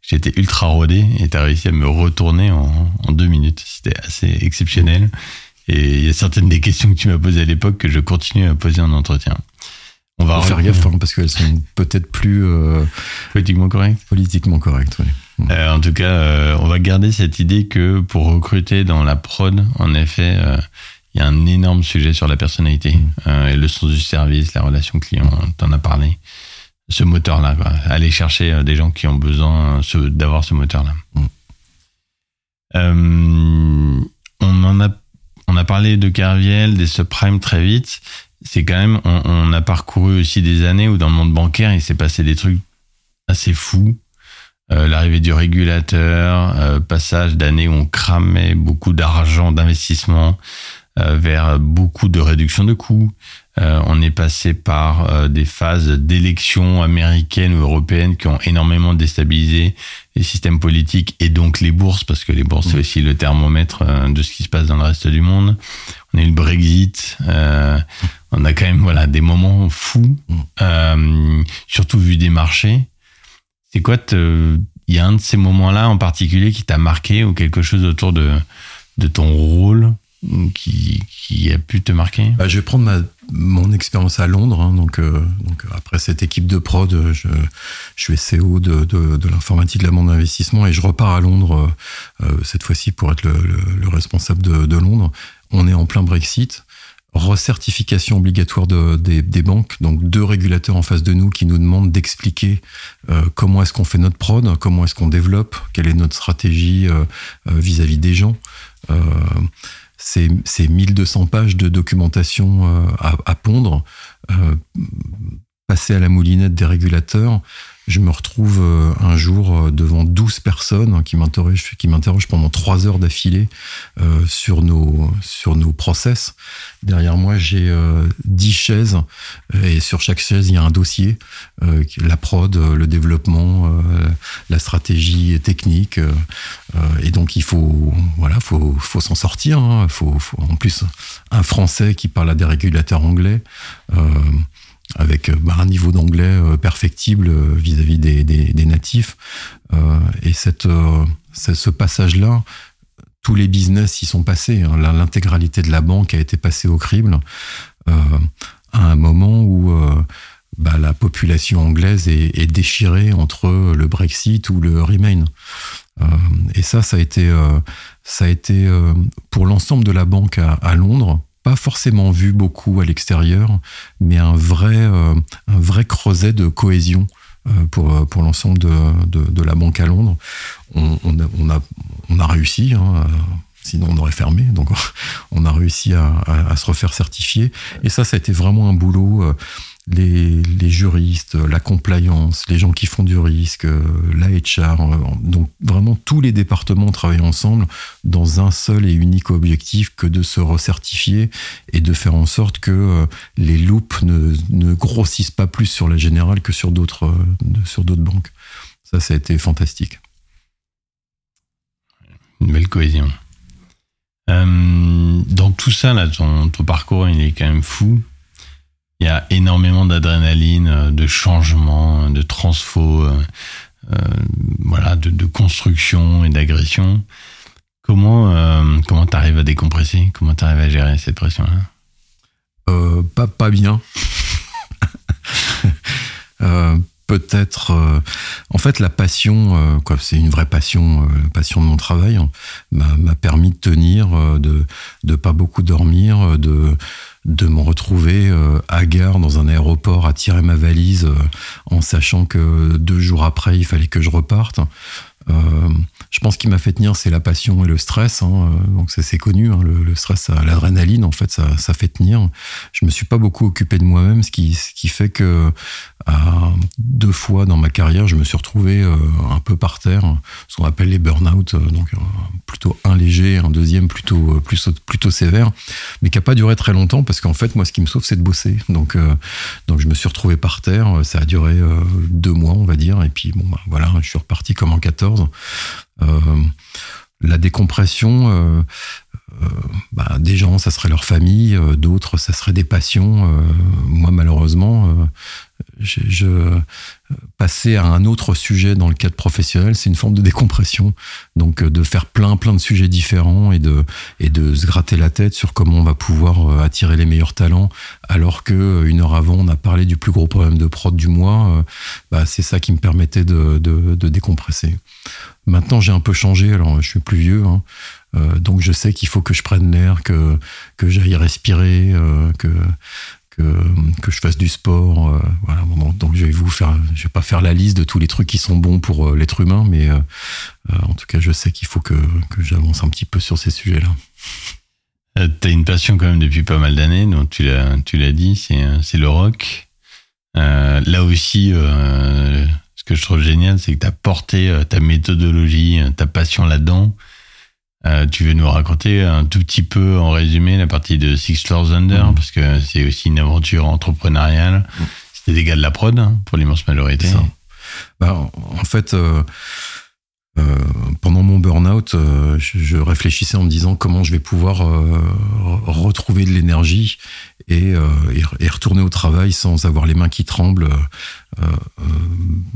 J'étais 0.02 0.34
ultra 0.36 0.68
rodé 0.68 1.06
et 1.20 1.30
tu 1.30 1.38
as 1.38 1.44
réussi 1.44 1.70
à 1.70 1.72
me 1.72 1.88
retourner 1.88 2.52
en, 2.52 2.92
en 3.08 3.12
deux 3.14 3.28
minutes. 3.28 3.64
C'était 3.66 3.98
assez 4.06 4.38
exceptionnel. 4.42 5.10
Et 5.68 6.00
il 6.00 6.06
y 6.06 6.10
a 6.10 6.14
certaines 6.14 6.50
des 6.50 6.60
questions 6.60 6.90
que 6.90 7.00
tu 7.00 7.08
m'as 7.08 7.18
posées 7.18 7.42
à 7.42 7.46
l'époque 7.46 7.78
que 7.78 7.90
je 7.90 8.00
continue 8.00 8.48
à 8.48 8.56
poser 8.56 8.82
en 8.82 8.92
entretien. 8.92 9.36
On 10.20 10.26
va 10.26 10.42
faire 10.42 10.62
gaffe 10.62 10.86
hein, 10.86 10.98
parce 11.00 11.14
qu'elles 11.14 11.30
sont 11.30 11.62
peut-être 11.76 12.12
plus 12.12 12.46
euh, 12.46 12.86
politiquement 13.34 13.68
correctes. 13.68 14.06
Politiquement 14.08 14.60
correctes, 14.60 14.98
oui. 15.00 15.06
Euh, 15.50 15.74
en 15.74 15.80
tout 15.80 15.92
cas, 15.92 16.04
euh, 16.04 16.58
on 16.60 16.68
va 16.68 16.78
garder 16.80 17.12
cette 17.12 17.40
idée 17.40 17.68
que 17.68 18.00
pour 18.00 18.28
recruter 18.28 18.84
dans 18.84 19.04
la 19.04 19.16
prod, 19.16 19.66
en 19.80 19.94
effet, 19.96 20.38
il 21.14 21.20
y 21.20 21.22
a 21.22 21.28
un 21.28 21.46
énorme 21.46 21.84
sujet 21.84 22.14
sur 22.14 22.28
la 22.28 22.38
personnalité 22.38 22.96
mm. 23.26 23.48
et 23.50 23.56
le 23.56 23.68
sens 23.68 23.90
du 23.90 24.00
service, 24.00 24.54
la 24.54 24.62
relation 24.62 25.00
client. 25.00 25.30
T'en 25.58 25.72
as 25.72 25.80
parlé. 25.80 26.20
Ce 26.90 27.04
moteur-là, 27.04 27.56
aller 27.86 28.12
chercher 28.12 28.64
des 28.64 28.76
gens 28.76 28.92
qui 28.92 29.08
ont 29.08 29.16
besoin 29.16 29.82
d'avoir 29.96 30.44
ce 30.44 30.54
moteur-là. 30.54 30.94
Mm. 32.76 34.04
on 34.42 34.64
en 34.64 34.80
a 34.80 34.90
on 35.48 35.58
a 35.58 35.64
parlé 35.64 35.98
de 35.98 36.10
Carviel, 36.10 36.76
des 36.76 36.88
subprimes 36.88 37.40
très 37.40 37.64
vite. 37.64 38.02
C'est 38.46 38.66
quand 38.66 38.78
même, 38.78 39.00
on, 39.06 39.54
a 39.54 39.62
parcouru 39.62 40.20
aussi 40.20 40.42
des 40.42 40.66
années 40.66 40.90
où 40.90 40.98
dans 40.98 41.08
le 41.08 41.16
monde 41.16 41.34
bancaire, 41.34 41.74
il 41.74 41.82
s'est 41.82 41.96
passé 41.96 42.24
des 42.24 42.36
trucs 42.36 42.60
assez 43.28 43.54
fous. 43.54 43.98
Euh, 44.72 44.88
l'arrivée 44.88 45.20
du 45.20 45.34
régulateur, 45.34 46.60
euh, 46.60 46.80
passage 46.80 47.36
d'années 47.36 47.68
où 47.68 47.74
on 47.74 47.86
cramait 47.86 48.56
beaucoup 48.56 48.94
d'argent 48.94 49.52
d'investissement 49.52 50.38
euh, 51.00 51.18
vers 51.18 51.60
beaucoup 51.60 52.08
de 52.08 52.20
réduction 52.20 52.64
de 52.64 52.74
coûts. 52.74 53.12
On 53.58 54.02
est 54.02 54.12
passé 54.12 54.54
par 54.54 55.30
des 55.30 55.46
phases 55.46 55.90
d'élections 55.90 56.82
américaines 56.82 57.54
ou 57.54 57.62
européennes 57.62 58.18
qui 58.18 58.28
ont 58.28 58.40
énormément 58.42 58.94
déstabilisé 58.96 59.76
les 60.16 60.24
systèmes 60.24 60.60
politiques 60.60 61.16
et 61.20 61.30
donc 61.30 61.60
les 61.60 61.72
bourses, 61.72 62.04
parce 62.04 62.24
que 62.24 62.32
les 62.32 62.44
bourses, 62.44 62.68
c'est 62.68 62.78
mmh. 62.78 62.80
aussi 62.80 63.02
le 63.02 63.16
thermomètre 63.16 63.82
euh, 63.82 64.10
de 64.10 64.22
ce 64.22 64.32
qui 64.32 64.44
se 64.44 64.50
passe 64.50 64.68
dans 64.68 64.78
le 64.78 64.84
reste 64.84 65.08
du 65.08 65.22
monde. 65.22 65.58
On 66.14 66.20
a 66.20 66.22
eu 66.22 66.28
le 66.28 66.32
Brexit. 66.32 67.18
Euh, 67.28 67.80
on 68.32 68.46
a 68.46 68.54
quand 68.54 68.66
même 68.66 68.82
voilà, 68.82 69.08
des 69.08 69.22
moments 69.22 69.70
fous, 69.70 70.18
mmh. 70.28 70.36
euh, 70.62 71.44
surtout 71.68 72.00
vu 72.00 72.18
des 72.18 72.30
marchés. 72.30 72.88
C'est 73.72 73.82
quoi 73.82 73.98
Il 74.12 74.60
y 74.88 75.00
a 75.00 75.06
un 75.06 75.14
de 75.14 75.22
ces 75.22 75.38
moments-là 75.38 75.90
en 75.90 75.98
particulier 75.98 76.52
qui 76.52 76.64
t'a 76.64 76.78
marqué 76.78 77.24
ou 77.24 77.34
quelque 77.34 77.64
chose 77.64 77.84
autour 77.84 78.14
de, 78.14 78.32
de 79.00 79.08
ton 79.08 79.34
rôle 79.34 79.94
qui, 80.54 81.02
qui 81.10 81.52
a 81.52 81.58
pu 81.58 81.82
te 81.82 81.92
marquer? 81.92 82.34
Bah, 82.38 82.48
Je 82.48 82.58
vais 82.58 82.62
prendre 82.62 82.86
ma, 82.86 83.00
mon 83.32 83.72
expérience 83.72 84.20
à 84.20 84.28
Londres. 84.28 84.62
Hein, 84.62 84.74
donc, 84.74 85.00
euh, 85.00 85.26
donc, 85.44 85.64
après 85.76 86.00
cette 86.00 86.24
équipe 86.24 86.48
de 86.48 86.58
prod, 86.58 87.12
je, 87.12 87.28
je 87.96 88.04
suis 88.04 88.16
CEO 88.16 88.60
de, 88.60 88.86
de, 88.86 89.18
de 89.18 89.28
l'informatique 89.28 89.82
de 89.82 89.88
la 89.88 89.92
banque 89.92 90.08
d'investissement 90.08 90.68
et 90.68 90.74
je 90.74 90.82
repars 90.82 91.12
à 91.12 91.22
Londres 91.22 91.72
euh, 92.22 92.28
cette 92.44 92.64
fois-ci 92.64 92.92
pour 92.92 93.12
être 93.12 93.24
le, 93.24 93.34
le, 93.34 93.88
responsable 93.88 94.42
de, 94.42 94.66
de, 94.66 94.78
Londres. 94.78 95.12
On 95.52 95.68
est 95.68 95.74
en 95.74 95.86
plein 95.86 96.04
Brexit. 96.04 96.66
Recertification 97.14 98.18
obligatoire 98.18 98.66
de, 98.66 98.96
des, 98.96 99.22
des, 99.22 99.44
banques, 99.44 99.76
donc 99.82 100.04
deux 100.04 100.24
régulateurs 100.24 100.76
en 100.76 100.82
face 100.82 101.04
de 101.04 101.14
nous 101.14 101.30
qui 101.30 101.46
nous 101.46 101.60
demandent 101.60 101.92
d'expliquer 101.92 102.60
euh, 103.10 103.22
comment 103.36 103.62
est-ce 103.62 103.72
qu'on 103.72 103.84
fait 103.84 104.00
notre 104.00 104.18
prod, 104.18 104.58
comment 104.58 104.84
est-ce 104.84 104.96
qu'on 104.96 105.10
développe, 105.10 105.56
quelle 105.74 105.88
est 105.88 105.94
notre 105.94 106.16
stratégie 106.16 106.88
vis-à-vis 107.46 107.98
-vis 107.98 108.00
des 108.00 108.16
gens 108.16 108.36
c'est 110.04 110.68
1200 110.68 111.28
pages 111.28 111.56
de 111.56 111.70
documentation 111.70 112.66
euh, 112.66 112.88
à, 113.26 113.36
pondre. 113.36 113.84
Euh, 114.32 114.56
passer 115.68 115.96
à 115.96 116.00
la 116.00 116.10
moulinette 116.10 116.54
des 116.54 116.66
régulateurs, 116.66 117.42
je 117.88 118.00
me 118.00 118.10
retrouve 118.10 118.60
euh, 118.62 118.94
un 119.02 119.18
jour 119.18 119.58
euh, 119.58 119.72
devant 119.72 120.04
12 120.04 120.40
personnes 120.40 121.04
qui 121.04 121.18
m'interrogent, 121.18 121.76
qui 121.78 121.88
m'interrogent 121.88 122.28
pendant 122.28 122.50
3 122.50 122.88
heures 122.88 123.00
d'affilée 123.00 123.50
euh, 124.00 124.26
sur, 124.26 124.62
nos, 124.62 125.12
sur 125.22 125.56
nos 125.56 125.74
process. 125.74 126.36
Derrière 126.82 127.18
moi, 127.18 127.38
j'ai 127.38 127.70
euh, 127.70 128.08
10 128.24 128.54
chaises 128.54 128.98
et 129.64 129.80
sur 129.80 130.02
chaque 130.02 130.20
chaise, 130.20 130.50
il 130.50 130.56
y 130.56 130.58
a 130.58 130.64
un 130.64 130.72
dossier. 130.72 131.18
La 131.98 132.18
prod, 132.18 132.56
le 132.56 132.88
développement, 132.88 133.72
la 134.50 134.60
stratégie 134.60 135.40
technique. 135.40 136.00
et 137.02 137.12
donc, 137.12 137.36
il 137.36 137.44
faut, 137.44 137.94
voilà, 138.18 138.40
faut, 138.40 138.76
faut 138.80 139.02
s'en 139.02 139.16
sortir. 139.16 139.60
Hein. 139.60 139.88
Faut, 139.90 140.18
faut, 140.20 140.38
en 140.42 140.56
plus, 140.56 140.84
un 141.32 141.44
Français 141.44 141.96
qui 141.96 142.08
parle 142.08 142.30
à 142.30 142.36
des 142.36 142.46
régulateurs 142.46 143.04
anglais 143.04 143.42
avec 144.96 145.30
euh, 145.30 145.36
bah, 145.40 145.56
un 145.60 145.66
niveau 145.66 145.92
d'anglais 145.92 146.24
euh, 146.24 146.58
perfectible 146.58 147.30
euh, 147.30 147.54
vis-à-vis 147.56 148.00
des, 148.00 148.24
des, 148.24 148.54
des, 148.54 148.66
natifs. 148.66 149.18
Euh, 149.74 150.00
et 150.22 150.34
cette, 150.34 150.66
euh, 150.66 151.06
ce 151.34 151.70
passage-là, 151.70 152.44
tous 153.22 153.36
les 153.36 153.48
business 153.48 154.02
y 154.02 154.06
sont 154.06 154.24
passés. 154.24 154.64
Hein. 154.64 154.78
L'intégralité 154.78 155.62
de 155.62 155.72
la 155.72 155.82
banque 155.82 156.14
a 156.14 156.20
été 156.20 156.38
passée 156.38 156.68
au 156.68 156.78
crible 156.78 157.20
euh, 157.90 157.94
à 158.72 158.92
un 158.92 158.96
moment 158.96 159.44
où 159.44 159.72
bah, 160.58 160.78
la 160.80 160.94
population 160.94 161.62
anglaise 161.62 162.08
est, 162.08 162.38
est, 162.38 162.48
déchirée 162.48 163.14
entre 163.14 163.74
le 163.76 163.88
Brexit 163.88 164.50
ou 164.50 164.60
le 164.60 164.82
Remain. 164.82 165.26
et 166.56 166.64
ça, 166.64 166.82
ça 166.82 166.98
a 166.98 167.00
été, 167.00 167.32
ça 168.04 168.26
a 168.26 168.28
été 168.30 168.68
pour 169.30 169.46
l'ensemble 169.46 169.84
de 169.84 169.92
la 169.92 170.06
banque 170.06 170.40
à, 170.40 170.54
à 170.54 170.74
Londres 170.74 171.24
pas 171.44 171.56
forcément 171.56 172.12
vu 172.12 172.34
beaucoup 172.34 172.82
à 172.82 172.86
l'extérieur, 172.86 173.60
mais 174.00 174.18
un 174.18 174.36
vrai, 174.36 174.76
euh, 174.76 175.14
un 175.48 175.60
vrai 175.60 175.86
creuset 175.86 176.34
de 176.34 176.48
cohésion 176.48 177.08
euh, 177.48 177.68
pour, 177.70 178.08
pour 178.08 178.24
l'ensemble 178.24 178.58
de, 178.58 178.72
de, 179.06 179.30
de, 179.30 179.44
la 179.44 179.54
banque 179.54 179.80
à 179.80 179.86
Londres. 179.86 180.18
On, 180.74 180.98
on, 181.04 181.20
a, 181.20 181.24
on, 181.40 181.50
a, 181.50 181.60
on 182.10 182.20
a 182.20 182.28
réussi, 182.28 182.74
hein, 182.74 183.06
sinon 183.62 183.88
on 183.90 183.98
aurait 183.98 184.14
fermé, 184.14 184.44
donc 184.44 184.70
on 185.32 185.46
a 185.46 185.52
réussi 185.52 185.94
à, 185.94 186.08
à, 186.26 186.52
à, 186.52 186.56
se 186.56 186.66
refaire 186.66 186.94
certifier. 186.94 187.52
Et 187.84 187.90
ça, 187.90 188.06
ça 188.06 188.16
a 188.16 188.20
été 188.20 188.32
vraiment 188.32 188.70
un 188.70 188.74
boulot. 188.74 189.36
Euh, 189.90 190.42
les, 190.60 190.70
juristes, 190.70 191.36
la 191.36 191.60
compliance, 191.60 192.44
les 192.48 192.58
gens 192.58 192.72
qui 192.72 192.86
font 192.86 193.04
du 193.04 193.18
risque, 193.18 193.68
la 194.16 194.30
HR, 194.30 194.78
donc 195.22 195.52
vraiment 195.62 195.96
tous 195.96 196.22
les 196.22 196.32
départements 196.32 196.92
travaillent 196.92 197.20
ensemble 197.20 197.68
dans 198.04 198.40
un 198.40 198.50
seul 198.50 198.86
et 198.86 198.94
unique 198.94 199.30
objectif 199.30 199.94
que 199.96 200.08
de 200.08 200.24
se 200.24 200.40
recertifier 200.40 201.30
et 201.74 201.82
de 201.82 201.94
faire 201.94 202.16
en 202.16 202.26
sorte 202.26 202.60
que 202.60 203.06
les 203.38 203.58
loupes 203.58 204.02
ne, 204.04 204.74
grossissent 204.74 205.32
pas 205.32 205.48
plus 205.48 205.66
sur 205.66 205.90
la 205.90 205.98
générale 205.98 206.42
que 206.42 206.54
sur 206.54 206.72
d'autres 206.72 207.14
sur 207.66 207.84
d'autres 207.84 208.02
banques. 208.02 208.32
Ça, 208.84 209.00
ça 209.00 209.14
a 209.14 209.18
été 209.18 209.38
fantastique. 209.38 210.00
Une 212.40 212.54
belle 212.54 212.70
cohésion. 212.70 213.12
Euh, 214.30 215.22
dans 215.28 215.52
tout 215.52 215.72
ça, 215.72 215.94
là, 215.94 216.08
ton 216.08 216.50
parcours, 216.66 217.10
il 217.10 217.22
est 217.22 217.32
quand 217.34 217.46
même 217.46 217.64
fou 217.64 218.02
il 219.00 219.08
y 219.08 219.10
a 219.10 219.26
énormément 219.30 219.86
d'adrénaline, 219.86 220.68
euh, 220.68 220.92
de 220.92 221.08
changement, 221.08 222.10
de 222.10 222.22
transfo, 222.22 223.04
euh, 223.04 223.22
euh, 223.92 223.98
voilà, 224.60 224.96
de, 224.96 225.10
de, 225.10 225.26
construction 225.26 226.24
et 226.24 226.30
d'agression. 226.30 227.04
Comment 227.82 228.34
euh, 228.34 228.80
comment 228.88 229.06
t'arrives 229.06 229.38
à 229.38 229.44
décompresser? 229.44 230.10
Comment 230.14 230.36
t'arrives 230.36 230.62
à 230.62 230.70
gérer 230.70 230.98
cette 230.98 231.16
pression-là? 231.16 231.52
Euh, 232.70 233.04
Pas 233.16 233.28
pas 233.28 233.50
bien. 233.50 233.82
Peut-être, 237.06 238.02
en 238.50 238.58
fait, 238.58 238.80
la 238.80 238.90
passion, 238.90 239.80
quoi, 239.86 239.98
c'est 240.00 240.16
une 240.18 240.30
vraie 240.30 240.48
passion, 240.48 241.08
la 241.24 241.30
passion 241.30 241.62
de 241.62 241.68
mon 241.68 241.78
travail, 241.78 242.16
hein, 242.16 242.32
m'a 242.72 243.14
permis 243.14 243.52
de 243.52 243.58
tenir, 243.58 244.08
de 244.40 244.66
de 245.04 245.16
pas 245.16 245.34
beaucoup 245.34 245.62
dormir, 245.62 246.40
de 246.40 246.76
de 247.26 247.48
me 247.48 247.62
retrouver 247.62 248.30
euh, 248.30 248.60
à 248.68 248.86
gare 248.86 249.20
dans 249.20 249.40
un 249.40 249.48
aéroport 249.48 250.06
à 250.06 250.14
tirer 250.14 250.42
ma 250.42 250.56
valise 250.56 251.06
euh, 251.06 251.16
en 251.66 251.82
sachant 251.82 252.26
que 252.26 252.76
deux 252.78 253.00
jours 253.00 253.24
après 253.24 253.58
il 253.58 253.66
fallait 253.66 253.88
que 253.88 254.02
je 254.02 254.10
reparte. 254.10 254.60
Euh, 256.14 256.20
je 256.20 256.20
pense 256.20 256.38
qu'il 256.38 256.50
m'a 256.50 256.58
fait 256.58 256.74
tenir, 256.74 256.96
c'est 256.96 257.10
la 257.10 257.20
passion 257.20 257.64
et 257.66 257.68
le 257.68 257.78
stress. 257.78 258.22
Hein, 258.22 258.52
donc 258.68 258.92
ça 258.92 259.02
c'est 259.02 259.18
connu, 259.18 259.52
hein, 259.52 259.60
le, 259.64 259.84
le, 259.84 259.96
stress, 259.96 260.30
l'adrénaline 260.30 261.04
en 261.04 261.12
fait, 261.12 261.32
ça, 261.32 261.58
ça 261.58 261.74
fait 261.74 261.88
tenir. 261.88 262.30
Je 262.72 262.86
me 262.86 262.92
suis 262.92 263.06
pas 263.06 263.18
beaucoup 263.18 263.46
occupé 263.46 263.78
de 263.78 263.84
moi-même, 263.84 264.24
ce 264.24 264.32
qui, 264.32 264.54
ce 264.54 264.74
qui 264.74 264.88
fait 264.88 265.10
que 265.10 265.52
à 266.06 266.52
deux 266.78 267.12
fois 267.12 267.46
dans 267.46 267.58
ma 267.58 267.70
carrière, 267.70 268.08
je 268.08 268.16
me 268.16 268.24
suis 268.24 268.38
retrouvé 268.38 268.82
euh, 268.82 268.96
un 269.30 269.40
peu 269.40 269.56
par 269.58 269.80
terre, 269.80 270.18
ce 270.48 270.58
qu'on 270.58 270.66
appelle 270.66 270.90
les 270.90 271.00
burn-out, 271.00 271.54
euh, 271.54 271.60
donc 271.60 271.94
euh, 271.94 271.98
plutôt 272.46 272.78
un 272.84 272.96
léger, 272.96 273.38
un 273.38 273.50
deuxième 273.50 273.88
plutôt 273.88 274.42
plus, 274.42 274.70
plutôt 274.86 275.12
sévère, 275.12 275.52
mais 276.02 276.10
qui 276.10 276.18
a 276.18 276.22
pas 276.22 276.36
duré 276.36 276.56
très 276.56 276.74
longtemps 276.74 277.04
parce 277.04 277.22
qu'en 277.22 277.34
fait, 277.34 277.56
moi, 277.56 277.66
ce 277.66 277.72
qui 277.72 277.82
me 277.82 277.86
sauve, 277.86 278.04
c'est 278.04 278.16
de 278.16 278.22
bosser. 278.22 278.58
Donc, 278.70 278.96
euh, 278.96 279.16
donc 279.68 279.80
je 279.80 279.88
me 279.88 279.94
suis 279.94 280.08
retrouvé 280.08 280.38
par 280.38 280.62
terre. 280.62 281.02
Ça 281.04 281.20
a 281.20 281.26
duré 281.26 281.54
euh, 281.54 281.80
deux 282.10 282.34
mois, 282.34 282.54
on 282.54 282.66
va 282.66 282.76
dire, 282.76 283.04
et 283.04 283.10
puis 283.10 283.32
bon, 283.36 283.46
bah, 283.48 283.60
voilà, 283.68 283.92
je 284.02 284.08
suis 284.08 284.20
reparti 284.20 284.54
comme 284.54 284.74
en 284.74 284.80
14. 284.80 285.28
Euh, 286.04 286.44
la 287.22 287.38
décompression, 287.38 288.30
euh, 288.30 288.62
euh, 289.42 289.48
bah, 289.94 290.18
des 290.20 290.36
gens, 290.36 290.58
ça 290.58 290.72
serait 290.72 290.90
leur 290.90 291.06
famille, 291.06 291.58
d'autres, 291.78 292.18
ça 292.18 292.34
serait 292.34 292.52
des 292.52 292.66
passions. 292.66 293.42
moi, 293.88 294.12
malheureusement, 294.12 295.08
je 295.80 296.60
passer 297.38 297.76
à 297.76 297.86
un 297.86 298.06
autre 298.06 298.36
sujet 298.36 298.76
dans 298.76 298.90
le 298.90 298.96
cadre 298.96 299.16
professionnel, 299.16 299.76
c'est 299.76 299.90
une 299.90 299.96
forme 299.96 300.14
de 300.14 300.22
décompression. 300.22 300.94
Donc 301.36 301.64
de 301.64 301.84
faire 301.84 302.06
plein 302.06 302.38
plein 302.38 302.54
de 302.54 302.60
sujets 302.60 302.88
différents 302.88 303.52
et 303.52 303.60
de 303.60 303.84
et 304.20 304.30
de 304.30 304.56
se 304.56 304.66
gratter 304.66 304.98
la 304.98 305.10
tête 305.10 305.34
sur 305.34 305.54
comment 305.54 305.80
on 305.80 305.84
va 305.84 305.96
pouvoir 305.96 306.62
attirer 306.62 306.98
les 306.98 307.06
meilleurs 307.06 307.34
talents, 307.34 307.70
alors 308.10 308.44
que 308.44 308.86
une 308.86 309.02
heure 309.02 309.16
avant 309.16 309.36
on 309.36 309.48
a 309.48 309.56
parlé 309.56 309.86
du 309.86 309.98
plus 309.98 310.12
gros 310.12 310.28
problème 310.28 310.58
de 310.58 310.68
prod 310.68 310.96
du 310.96 311.08
mois. 311.08 311.64
Bah, 312.12 312.26
c'est 312.26 312.42
ça 312.42 312.60
qui 312.60 312.72
me 312.72 312.78
permettait 312.78 313.26
de, 313.26 313.58
de, 313.58 313.96
de 313.96 314.10
décompresser. 314.10 314.78
Maintenant 315.46 315.82
j'ai 315.82 315.92
un 315.92 316.00
peu 316.00 316.14
changé, 316.14 316.54
alors 316.54 316.82
je 316.82 316.88
suis 316.88 317.00
plus 317.00 317.18
vieux. 317.18 317.44
Hein. 317.46 317.62
Euh, 318.16 318.38
donc 318.40 318.62
je 318.62 318.72
sais 318.72 318.94
qu'il 318.94 319.08
faut 319.08 319.22
que 319.22 319.34
je 319.34 319.42
prenne 319.42 319.72
l'air, 319.72 320.04
que, 320.04 320.38
que 320.78 320.88
j'aille 320.88 321.16
respirer, 321.16 321.92
euh, 321.94 322.32
que, 322.38 322.48
que, 323.36 324.12
je 324.12 324.20
fasse 324.20 324.38
du 324.38 324.48
sport. 324.48 325.10
Euh, 325.10 325.20
voilà, 325.44 325.64
donc 325.96 326.16
je 326.16 326.26
vais 326.26 326.32
vous 326.32 326.50
faire, 326.50 326.78
je 326.94 327.04
vais 327.04 327.10
pas 327.10 327.22
faire 327.22 327.42
la 327.42 327.54
liste 327.54 327.78
de 327.78 327.84
tous 327.84 328.00
les 328.00 328.08
trucs 328.08 328.28
qui 328.28 328.38
sont 328.38 328.56
bons 328.56 328.80
pour 328.80 329.10
euh, 329.10 329.16
l'être 329.16 329.42
humain, 329.42 329.66
mais 329.68 329.90
euh, 329.90 330.00
en 330.84 330.94
tout 330.94 331.06
cas, 331.08 331.20
je 331.20 331.32
sais 331.32 331.52
qu'il 331.52 331.68
faut 331.68 331.80
que, 331.80 331.96
j'avance 332.40 332.84
un 332.84 332.90
petit 332.90 333.06
peu 333.06 333.20
sur 333.20 333.38
ces 333.38 333.52
sujets-là. 333.52 333.90
Tu 335.16 335.48
as 335.48 335.52
une 335.52 335.66
passion 335.66 335.98
quand 335.98 336.08
même 336.08 336.20
depuis 336.20 336.44
pas 336.44 336.58
mal 336.58 336.76
d'années, 336.76 337.06
donc 337.06 337.30
tu 337.30 337.44
l'as, 337.44 337.78
tu 337.86 337.98
l'as 337.98 338.12
dit, 338.12 338.36
c'est, 338.36 338.98
le 338.98 339.08
rock. 339.08 339.70
là 340.34 341.04
aussi, 341.04 341.54
ce 341.54 342.84
que 342.84 342.96
je 342.96 343.02
trouve 343.04 343.22
génial, 343.22 343.60
c'est 343.60 343.76
que 343.76 343.80
tu 343.80 343.86
as 343.86 343.92
porté 343.92 344.52
ta 344.68 344.80
méthodologie, 344.80 345.80
ta 345.96 346.08
passion 346.08 346.46
là-dedans. 346.46 346.96
Euh, 347.86 348.06
tu 348.06 348.24
veux 348.24 348.34
nous 348.34 348.50
raconter 348.50 349.02
un 349.02 349.26
tout 349.26 349.40
petit 349.40 349.64
peu 349.64 349.98
en 350.00 350.12
résumé 350.12 350.58
la 350.58 350.68
partie 350.68 350.98
de 350.98 351.16
Six 351.16 351.44
Floors 351.44 351.74
Under 351.74 352.12
mmh. 352.12 352.16
parce 352.16 352.32
que 352.32 352.60
c'est 352.62 352.86
aussi 352.86 353.10
une 353.10 353.20
aventure 353.20 353.66
entrepreneuriale. 353.66 354.68
Mmh. 354.80 354.84
C'était 355.14 355.34
des 355.34 355.44
gars 355.44 355.56
de 355.56 355.62
la 355.62 355.72
prod 355.72 355.98
hein, 356.00 356.20
pour 356.26 356.38
l'immense 356.38 356.66
majorité. 356.66 357.08
Bah, 358.00 358.30
en 358.52 358.64
fait, 358.64 358.94
euh, 358.94 359.24
euh, 360.38 360.58
pendant 361.02 361.24
mon 361.24 361.40
burn-out, 361.40 361.96
je, 362.38 362.60
je, 362.60 362.78
réfléchissais 362.78 363.36
en 363.36 363.44
me 363.44 363.50
disant 363.50 363.76
comment 363.76 364.04
je 364.04 364.12
vais 364.12 364.20
pouvoir 364.20 364.60
retrouver 365.66 366.26
de 366.26 366.32
l'énergie 366.32 366.98
et, 367.48 367.74
et, 367.74 368.24
et, 368.40 368.48
retourner 368.48 368.82
au 368.82 368.90
travail 368.90 369.32
sans 369.32 369.66
avoir 369.66 369.86
les 369.86 369.94
mains 369.94 370.10
qui 370.10 370.26
tremblent, 370.26 370.70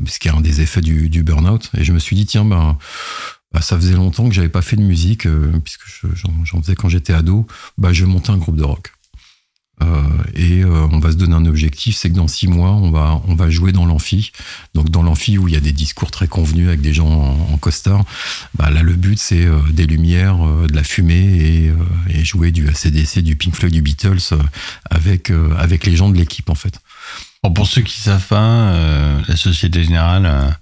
ce 0.05 0.19
qui 0.19 0.27
est 0.27 0.31
un 0.31 0.41
des 0.41 0.61
effets 0.61 0.81
du, 0.81 1.09
du 1.09 1.23
burn-out. 1.23 1.69
Et 1.77 1.83
je 1.83 1.93
me 1.93 1.99
suis 1.99 2.15
dit 2.15 2.25
tiens 2.25 2.45
ben 2.45 2.73
bah, 2.73 2.77
ça 3.61 3.75
faisait 3.77 3.95
longtemps 3.95 4.27
que 4.27 4.35
j'avais 4.35 4.49
pas 4.49 4.61
fait 4.61 4.75
de 4.75 4.81
musique, 4.81 5.25
euh, 5.25 5.51
puisque 5.63 5.83
j'en 6.43 6.61
faisais 6.61 6.75
quand 6.75 6.89
j'étais 6.89 7.13
ado. 7.13 7.47
Bah, 7.77 7.93
je 7.93 8.05
monter 8.05 8.31
un 8.31 8.37
groupe 8.37 8.57
de 8.57 8.63
rock. 8.63 8.91
Euh, 9.83 10.01
et 10.33 10.63
euh, 10.63 10.87
on 10.91 10.99
va 10.99 11.11
se 11.11 11.17
donner 11.17 11.35
un 11.35 11.45
objectif, 11.45 11.95
c'est 11.95 12.09
que 12.09 12.15
dans 12.15 12.27
six 12.27 12.47
mois, 12.47 12.71
on 12.71 12.89
va, 12.89 13.21
on 13.27 13.35
va 13.35 13.49
jouer 13.49 13.71
dans 13.71 13.85
l'amphi. 13.85 14.31
Donc 14.73 14.89
dans 14.89 15.03
l'amphi 15.03 15.37
où 15.37 15.47
il 15.47 15.53
y 15.53 15.57
a 15.57 15.59
des 15.59 15.71
discours 15.71 16.09
très 16.09 16.27
convenus 16.27 16.67
avec 16.67 16.81
des 16.81 16.93
gens 16.93 17.07
en, 17.07 17.57
costard, 17.57 18.03
bah, 18.55 18.69
là 18.69 18.81
le 18.81 18.93
but 18.93 19.19
c'est 19.19 19.45
euh, 19.45 19.59
des 19.71 19.85
lumières, 19.85 20.45
euh, 20.45 20.67
de 20.67 20.75
la 20.75 20.83
fumée 20.83 21.15
et, 21.15 21.69
euh, 21.69 21.75
et, 22.09 22.23
jouer 22.25 22.51
du 22.51 22.67
ACDC, 22.67 23.19
du 23.19 23.35
Pink 23.35 23.55
Floyd, 23.55 23.73
du 23.73 23.81
Beatles 23.81 24.35
avec, 24.89 25.31
avec 25.57 25.85
les 25.85 25.95
gens 25.95 26.09
de 26.09 26.17
l'équipe 26.17 26.49
en 26.49 26.55
fait. 26.55 26.79
Bon, 27.43 27.51
pour 27.51 27.67
ceux 27.67 27.81
qui 27.81 27.99
savent 27.99 28.27
pas, 28.27 28.73
la 29.27 29.35
Société 29.35 29.83
Générale 29.83 30.57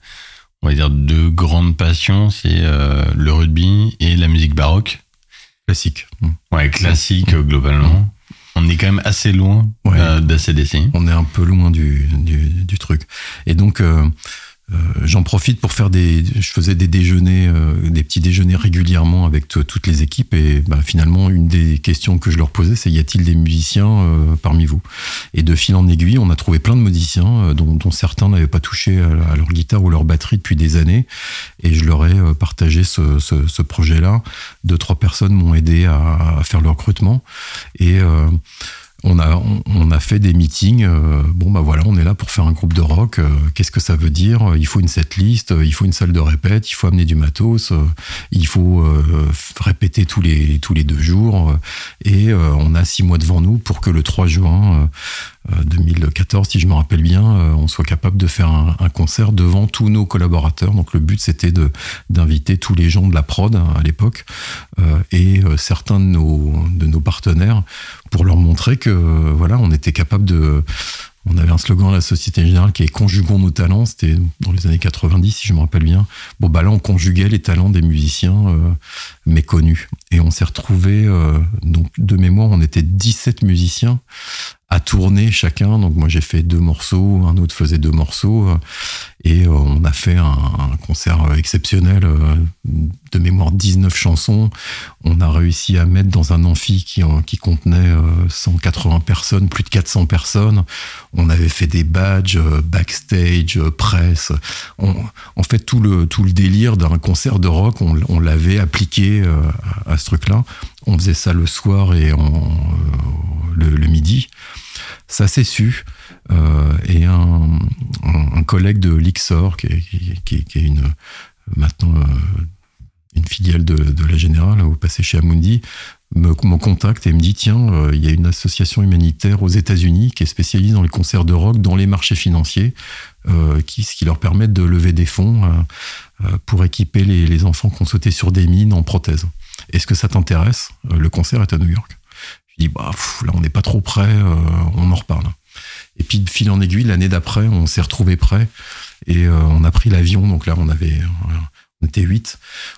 on 0.61 0.67
va 0.67 0.73
dire 0.73 0.89
deux 0.89 1.29
grandes 1.29 1.77
passions, 1.77 2.29
c'est 2.29 2.47
euh, 2.61 3.03
le 3.15 3.31
rugby 3.33 3.95
et 3.99 4.15
la 4.15 4.27
musique 4.27 4.55
baroque. 4.55 4.99
Classique. 5.67 6.07
Ouais, 6.51 6.69
classique 6.69 7.33
mmh. 7.33 7.41
globalement. 7.41 8.09
On 8.55 8.69
est 8.69 8.77
quand 8.77 8.85
même 8.87 9.01
assez 9.03 9.31
loin 9.31 9.67
Ouais. 9.83 9.99
euh, 9.99 10.19
d'ACDC. 10.21 10.89
On 10.93 11.07
est 11.07 11.11
un 11.11 11.23
peu 11.23 11.43
loin 11.43 11.71
du, 11.71 12.07
du, 12.13 12.49
du 12.49 12.77
truc. 12.77 13.01
Et 13.45 13.53
donc, 13.53 13.81
euh, 14.71 14.77
j'en 15.03 15.21
profite 15.21 15.61
pour 15.61 15.71
faire 15.71 15.91
des. 15.91 16.23
Je 16.25 16.51
faisais 16.51 16.73
des 16.73 16.87
déjeuners, 16.87 17.47
euh, 17.47 17.89
des 17.89 18.03
petits 18.03 18.19
déjeuners 18.19 18.55
régulièrement 18.55 19.25
avec 19.25 19.47
toutes 19.47 19.85
les 19.85 20.01
équipes. 20.01 20.33
Et 20.33 20.61
bah, 20.61 20.79
finalement, 20.83 21.29
une 21.29 21.47
des 21.47 21.77
questions 21.77 22.17
que 22.17 22.31
je 22.31 22.37
leur 22.37 22.49
posais, 22.49 22.75
c'est 22.75 22.89
y 22.89 22.97
a-t-il 22.97 23.23
des 23.23 23.35
musiciens 23.35 23.87
euh, 23.87 24.35
parmi 24.41 24.65
vous? 24.65 24.81
Et 25.35 25.43
de 25.43 25.53
fil 25.55 25.75
en 25.75 25.87
aiguille, 25.87 26.17
on 26.17 26.31
a 26.31 26.35
trouvé 26.35 26.57
plein 26.57 26.75
de 26.75 26.81
musiciens, 26.81 27.43
euh, 27.43 27.53
dont, 27.53 27.75
dont 27.75 27.91
certains 27.91 28.29
n'avaient 28.29 28.47
pas 28.47 28.59
touché 28.59 28.99
à, 28.99 29.33
à 29.33 29.35
leur 29.35 29.49
guitare 29.49 29.83
ou 29.83 29.91
leur 29.91 30.03
batterie 30.03 30.37
depuis 30.37 30.55
des 30.55 30.77
années. 30.77 31.05
Et 31.61 31.73
je 31.73 31.85
leur 31.85 32.05
ai 32.07 32.17
euh, 32.17 32.33
partagé 32.33 32.83
ce, 32.83 33.19
ce, 33.19 33.47
ce 33.47 33.61
projet-là. 33.61 34.23
Deux, 34.63 34.79
trois 34.79 34.97
personnes 34.97 35.33
m'ont 35.33 35.53
aidé 35.53 35.85
à, 35.85 36.37
à 36.39 36.43
faire 36.43 36.61
le 36.61 36.69
recrutement. 36.69 37.23
Et. 37.79 37.99
Euh, 39.03 39.09
on 39.09 39.19
a, 39.19 39.41
on, 39.67 39.91
a 39.91 39.99
fait 39.99 40.19
des 40.19 40.33
meetings. 40.33 40.83
euh, 40.83 41.21
bon, 41.33 41.51
bah 41.51 41.61
voilà, 41.61 41.83
on 41.85 41.95
est 41.97 42.03
là 42.03 42.15
pour 42.15 42.31
faire 42.31 42.45
un 42.45 42.51
groupe 42.53 42.73
de 42.73 42.81
rock. 42.81 43.19
euh, 43.19 43.29
Qu'est-ce 43.53 43.71
que 43.71 43.79
ça 43.79 43.95
veut 43.95 44.09
dire? 44.09 44.55
Il 44.57 44.65
faut 44.65 44.79
une 44.79 44.87
setlist, 44.87 45.51
euh, 45.51 45.65
il 45.65 45.73
faut 45.73 45.85
une 45.85 45.93
salle 45.93 46.11
de 46.11 46.19
répète, 46.19 46.69
il 46.69 46.73
faut 46.73 46.87
amener 46.87 47.05
du 47.05 47.15
matos, 47.15 47.71
euh, 47.71 47.83
il 48.31 48.47
faut 48.47 48.81
euh, 48.81 49.29
répéter 49.59 50.05
tous 50.05 50.21
les, 50.21 50.59
tous 50.59 50.73
les 50.73 50.83
deux 50.83 50.99
jours. 51.01 51.49
euh, 51.51 51.57
et 52.03 52.29
euh, 52.31 52.51
on 52.57 52.73
a 52.75 52.85
six 52.85 53.03
mois 53.03 53.17
devant 53.17 53.41
nous 53.41 53.57
pour 53.57 53.81
que 53.81 53.89
le 53.89 54.03
3 54.03 54.27
juin 54.27 54.73
euh, 54.73 54.85
euh, 54.85 54.87
2014, 55.65 56.47
si 56.49 56.59
je 56.59 56.67
me 56.67 56.73
rappelle 56.73 57.01
bien, 57.01 57.23
euh, 57.23 57.53
on 57.53 57.67
soit 57.67 57.85
capable 57.85 58.17
de 58.17 58.27
faire 58.27 58.49
un, 58.49 58.89
concert 58.89 59.31
devant 59.31 59.67
tous 59.67 59.89
nos 59.89 60.05
collaborateurs. 60.05 60.73
Donc 60.73 60.93
le 60.93 60.99
but, 60.99 61.19
c'était 61.19 61.51
d'inviter 62.09 62.57
tous 62.57 62.75
les 62.75 62.89
gens 62.89 63.07
de 63.07 63.13
la 63.13 63.23
prod 63.23 63.55
hein, 63.55 63.67
à 63.77 63.83
l'époque 63.83 64.25
euh, 64.79 64.99
et 65.11 65.43
euh, 65.43 65.57
certains 65.57 65.99
de 65.99 66.05
nos, 66.05 66.99
partenaires 66.99 67.63
pour 68.09 68.25
leur 68.25 68.37
montrer 68.37 68.77
que 68.77 68.89
euh, 68.89 69.33
voilà, 69.35 69.57
on 69.59 69.71
était 69.71 69.91
capable 69.91 70.25
de. 70.25 70.63
On 71.27 71.37
avait 71.37 71.51
un 71.51 71.57
slogan 71.57 71.89
à 71.89 71.93
la 71.93 72.01
Société 72.01 72.45
Générale 72.45 72.71
qui 72.71 72.83
est 72.83 72.87
Conjuguons 72.87 73.39
nos 73.39 73.49
talents. 73.49 73.85
C'était 73.85 74.15
dans 74.41 74.51
les 74.51 74.67
années 74.67 74.77
90, 74.77 75.31
si 75.31 75.47
je 75.47 75.53
me 75.53 75.59
rappelle 75.59 75.83
bien. 75.83 76.05
Bon, 76.39 76.49
bah 76.49 76.61
là, 76.61 76.69
on 76.69 76.77
conjuguait 76.77 77.29
les 77.29 77.41
talents 77.41 77.69
des 77.69 77.81
musiciens 77.81 78.47
euh, 78.47 78.71
méconnus. 79.25 79.87
Et 80.11 80.19
on 80.19 80.31
s'est 80.31 80.45
retrouvés, 80.45 81.05
euh, 81.05 81.39
donc 81.63 81.87
de 81.97 82.15
mémoire, 82.17 82.49
on 82.51 82.61
était 82.61 82.81
17 82.83 83.43
musiciens 83.43 83.99
à 84.69 84.79
tourner 84.79 85.31
chacun. 85.31 85.79
Donc 85.79 85.95
moi, 85.95 86.09
j'ai 86.09 86.21
fait 86.21 86.41
deux 86.43 86.59
morceaux, 86.59 87.23
un 87.25 87.37
autre 87.37 87.53
faisait 87.55 87.77
deux 87.77 87.91
morceaux. 87.91 88.49
euh, 88.49 88.57
Et 89.23 89.45
euh, 89.45 89.51
on 89.51 89.83
a 89.83 89.91
fait 89.91 90.17
un, 90.17 90.35
concert 90.85 91.33
exceptionnel, 91.37 92.03
euh, 92.03 92.35
de 93.11 93.19
mémoire 93.19 93.51
19 93.51 93.95
chansons. 93.95 94.49
On 95.03 95.21
a 95.21 95.29
réussi 95.31 95.77
à 95.77 95.85
mettre 95.85 96.09
dans 96.09 96.33
un 96.33 96.43
amphi 96.45 96.83
qui, 96.83 97.01
qui 97.25 97.37
contenait 97.37 97.77
euh, 97.77 98.01
180 98.29 98.99
personnes, 99.01 99.49
plus 99.49 99.63
de 99.63 99.69
400 99.69 100.07
personnes. 100.07 100.63
On 101.13 101.29
avait 101.29 101.49
fait 101.49 101.67
des 101.67 101.83
badges, 101.83 102.39
backstage, 102.63 103.59
presse. 103.77 104.31
En 104.79 105.43
fait, 105.43 105.59
tout 105.59 105.79
le, 105.79 106.07
tout 106.07 106.23
le 106.23 106.31
délire 106.31 106.75
d'un 106.75 106.97
concert 106.97 107.39
de 107.39 107.47
rock, 107.47 107.81
on 107.81 108.19
l'avait 108.19 108.59
appliqué 108.59 109.14
euh, 109.21 109.41
à, 109.85 109.97
ce 109.97 110.05
truc-là. 110.05 110.43
On 110.85 110.97
faisait 110.97 111.13
ça 111.13 111.33
le 111.33 111.45
soir 111.45 111.93
et 111.93 112.11
euh, 112.11 112.15
le, 113.55 113.87
midi. 113.87 114.29
Ça 115.07 115.27
s'est 115.27 115.43
su. 115.43 115.85
Euh, 116.31 116.77
et 116.87 117.05
un, 117.05 117.59
collègue 118.45 118.79
de 118.79 118.93
l'Ixor, 118.93 119.57
qui 119.57 119.67
est, 119.67 120.73
maintenant 121.55 121.93
une 123.15 123.25
filiale 123.25 123.63
de, 123.65 124.05
la 124.05 124.17
Générale, 124.17 124.61
au 124.61 124.75
passé 124.75 125.01
chez 125.01 125.17
Amundi, 125.17 125.61
me, 126.13 126.33
contacte 126.33 127.07
et 127.07 127.13
me 127.13 127.19
dit 127.19 127.33
tiens, 127.33 127.89
il 127.91 128.03
y 128.03 128.07
a 128.07 128.11
une 128.11 128.27
association 128.27 128.83
humanitaire 128.83 129.41
aux 129.41 129.47
États-Unis 129.47 130.11
qui 130.11 130.23
est 130.23 130.27
spécialisée 130.27 130.73
dans 130.73 130.83
les 130.83 130.89
concerts 130.89 131.25
de 131.25 131.33
rock 131.33 131.59
dans 131.59 131.75
les 131.75 131.87
marchés 131.87 132.15
financiers, 132.15 132.75
qui, 133.65 133.83
ce 133.83 133.95
qui 133.95 134.05
leur 134.05 134.19
permet 134.19 134.47
de 134.47 134.61
lever 134.61 134.93
des 134.93 135.07
fonds 135.07 135.43
euh, 135.43 135.49
pour 136.45 136.63
équiper 136.63 137.03
les, 137.03 137.45
enfants 137.45 137.69
qui 137.69 137.81
ont 137.81 137.85
sauté 137.85 138.11
sur 138.11 138.31
des 138.31 138.47
mines 138.47 138.73
en 138.73 138.83
prothèse. 138.83 139.25
Est-ce 139.73 139.87
que 139.87 139.95
ça 139.95 140.07
t'intéresse 140.07 140.69
Euh, 140.91 140.97
Le 140.97 141.09
concert 141.09 141.41
est 141.41 141.53
à 141.53 141.57
New 141.57 141.67
York? 141.67 141.97
Je 142.47 142.63
dis 142.63 142.69
bah 142.69 142.91
là 143.25 143.31
on 143.33 143.41
n'est 143.41 143.49
pas 143.49 143.61
trop 143.61 143.81
prêt, 143.81 144.07
euh, 144.07 144.35
on 144.75 144.91
en 144.91 144.95
reparle. 144.95 145.25
Et 145.97 146.03
puis 146.03 146.19
de 146.19 146.29
fil 146.29 146.49
en 146.51 146.61
aiguille, 146.61 146.83
l'année 146.83 147.09
d'après, 147.09 147.47
on 147.47 147.67
s'est 147.67 147.81
retrouvé 147.81 148.17
prêt 148.17 148.47
et 149.07 149.25
euh, 149.25 149.39
on 149.41 149.63
a 149.63 149.71
pris 149.71 149.89
l'avion. 149.89 150.27
Donc 150.27 150.45
là, 150.45 150.55
on 150.57 150.69
avait, 150.69 150.99
euh, 150.99 151.37
on 151.81 151.87
était 151.87 152.01
huit. 152.01 152.37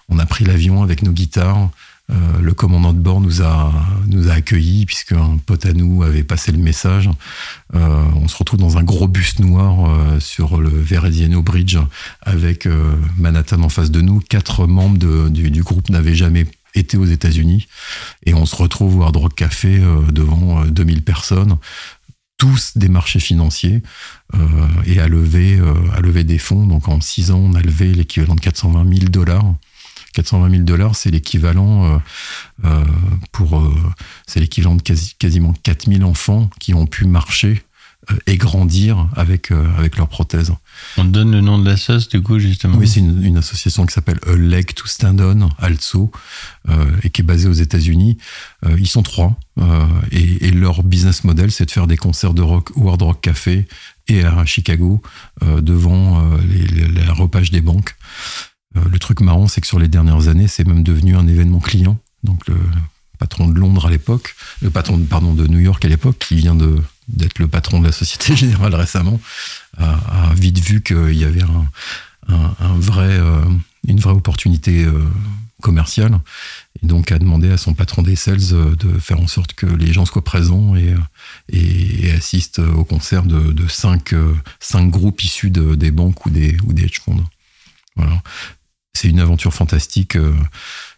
On 0.09 0.19
a 0.19 0.25
pris 0.25 0.45
l'avion 0.45 0.83
avec 0.83 1.01
nos 1.01 1.11
guitares. 1.11 1.69
Euh, 2.09 2.39
le 2.39 2.53
commandant 2.53 2.93
de 2.93 2.99
bord 2.99 3.19
nous 3.19 3.41
a 3.41 3.73
nous 4.07 4.29
a 4.29 4.33
accueillis 4.33 4.85
puisque 4.85 5.11
un 5.11 5.37
pote 5.45 5.65
à 5.65 5.73
nous 5.73 6.03
avait 6.03 6.23
passé 6.23 6.51
le 6.53 6.57
message. 6.57 7.09
Euh, 7.75 8.05
on 8.15 8.27
se 8.29 8.37
retrouve 8.37 8.59
dans 8.59 8.77
un 8.77 8.83
gros 8.83 9.09
bus 9.09 9.39
noir 9.39 9.89
euh, 9.89 10.19
sur 10.21 10.61
le 10.61 10.69
Verraziano 10.69 11.41
Bridge 11.41 11.77
avec 12.21 12.67
Manhattan 13.17 13.61
en 13.61 13.69
face 13.69 13.91
de 13.91 14.01
nous. 14.01 14.19
Quatre 14.19 14.67
membres 14.67 15.29
du, 15.29 15.61
groupe 15.61 15.89
n'avaient 15.89 16.15
jamais 16.15 16.45
été 16.75 16.95
aux 16.95 17.05
États-Unis 17.05 17.67
et 18.25 18.33
on 18.33 18.45
se 18.45 18.55
retrouve 18.55 18.99
au 18.99 19.03
Hard 19.03 19.17
Rock 19.17 19.35
Café 19.35 19.81
devant 20.11 20.63
euh, 20.63 20.67
2000 20.67 21.03
personnes, 21.03 21.57
tous 22.37 22.77
des 22.77 22.87
marchés 22.87 23.19
financiers 23.19 23.81
et 24.85 24.99
à 24.99 25.07
lever 25.07 25.59
à 25.95 26.01
lever 26.01 26.23
des 26.23 26.37
fonds. 26.37 26.67
Donc 26.67 26.87
en 26.87 27.01
six 27.01 27.31
ans, 27.31 27.39
on 27.39 27.53
a 27.55 27.61
levé 27.61 27.93
l'équivalent 27.93 28.35
de 28.35 28.41
420 28.41 28.87
000 28.87 29.09
dollars. 29.09 29.55
420 30.17 30.49
000 30.49 30.63
dollars, 30.63 30.95
c'est 30.95 31.11
l'équivalent 31.11 31.85
euh, 31.85 31.97
euh, 32.65 32.83
pour 33.31 33.59
euh, 33.59 33.71
c'est 34.25 34.39
l'équivalent 34.39 34.75
de 34.75 34.81
quasi- 34.81 35.13
quasiment 35.19 35.53
4000 35.63 36.03
enfants 36.03 36.49
qui 36.59 36.73
ont 36.73 36.87
pu 36.87 37.05
marcher 37.05 37.63
et 38.25 38.37
grandir 38.37 39.09
avec 39.17 39.51
euh, 39.51 39.67
avec 39.77 39.97
leurs 39.97 40.07
prothèses. 40.07 40.53
On 40.97 41.03
donne 41.03 41.31
le 41.31 41.41
nom 41.41 41.59
de 41.59 41.69
la 41.69 41.75
sauce, 41.75 42.07
du 42.07 42.21
coup, 42.21 42.39
justement? 42.39 42.77
Oui, 42.77 42.87
c'est 42.87 43.01
une, 43.01 43.21
une 43.21 43.37
association 43.37 43.85
qui 43.85 43.93
s'appelle 43.93 44.19
A 44.25 44.33
Leg 44.35 44.73
to 44.73 44.85
Stand 44.87 45.19
On, 45.19 45.49
ALSO, 45.59 46.09
euh, 46.69 46.85
et 47.03 47.09
qui 47.09 47.21
est 47.21 47.25
basée 47.25 47.49
aux 47.49 47.53
États-Unis. 47.67 48.17
Euh, 48.65 48.77
ils 48.79 48.87
sont 48.87 49.03
trois, 49.03 49.37
et, 50.11 50.47
et 50.47 50.51
leur 50.51 50.83
business 50.83 51.23
model, 51.25 51.51
c'est 51.51 51.65
de 51.65 51.71
faire 51.71 51.85
des 51.87 51.97
concerts 51.97 52.33
de 52.33 52.41
rock 52.43 52.69
au 52.77 52.87
Hard 52.89 53.01
Rock 53.01 53.19
Café 53.21 53.67
et 54.07 54.23
à 54.23 54.45
Chicago 54.45 55.01
devant 55.71 56.23
les, 56.49 56.65
les- 56.67 56.87
la 57.05 57.13
repage 57.13 57.51
des 57.51 57.61
banques. 57.61 57.95
Euh, 58.77 58.89
le 58.89 58.99
truc 58.99 59.21
marrant, 59.21 59.47
c'est 59.47 59.61
que 59.61 59.67
sur 59.67 59.79
les 59.79 59.87
dernières 59.87 60.27
années, 60.27 60.47
c'est 60.47 60.65
même 60.67 60.83
devenu 60.83 61.15
un 61.15 61.27
événement 61.27 61.59
client. 61.59 61.97
Donc 62.23 62.47
le 62.47 62.55
patron 63.19 63.47
de 63.47 63.59
Londres 63.59 63.87
à 63.87 63.89
l'époque, 63.89 64.35
le 64.61 64.69
patron 64.69 64.99
pardon 64.99 65.33
de 65.33 65.47
New 65.47 65.59
York 65.59 65.83
à 65.83 65.87
l'époque, 65.87 66.17
qui 66.19 66.35
vient 66.35 66.55
de 66.55 66.81
d'être 67.07 67.39
le 67.39 67.47
patron 67.47 67.79
de 67.79 67.85
la 67.85 67.93
Société 67.93 68.35
Générale 68.35 68.75
récemment, 68.85 69.19
a, 69.77 70.33
vite 70.35 70.59
vu 70.59 70.83
qu'il 70.83 71.13
y 71.13 71.23
avait 71.23 71.41
un, 72.27 72.77
vrai, 72.77 73.07
euh, 73.07 73.45
une 73.87 74.01
vraie 74.01 74.11
opportunité 74.11 74.83
euh, 74.83 75.05
commerciale 75.61 76.19
et 76.81 76.87
donc 76.87 77.11
a 77.11 77.19
demandé 77.19 77.49
à 77.49 77.57
son 77.57 77.73
patron 77.73 78.01
des 78.01 78.15
sales 78.15 78.39
euh, 78.53 78.75
de 78.75 78.99
faire 78.99 79.19
en 79.19 79.27
sorte 79.27 79.53
que 79.53 79.65
les 79.65 79.93
gens 79.93 80.05
soient 80.05 80.23
présents 80.23 80.75
et, 80.75 80.93
euh, 80.93 82.17
assistent 82.17 82.59
au 82.59 82.83
concert 82.83 83.23
de, 83.23 83.67
cinq, 83.67 84.13
euh, 84.13 84.33
cinq 84.59 84.89
groupes 84.89 85.23
issus 85.23 85.49
de, 85.49 85.75
des 85.75 85.91
banques 85.91 86.25
ou 86.25 86.29
des, 86.29 86.57
ou 86.65 86.73
des 86.73 86.83
hedge 86.83 86.99
funds. 86.99 87.23
Voilà. 87.95 88.21
C'est 88.97 89.09
une 89.09 89.19
aventure 89.19 89.53
fantastique, 89.53 90.15
euh, 90.15 90.33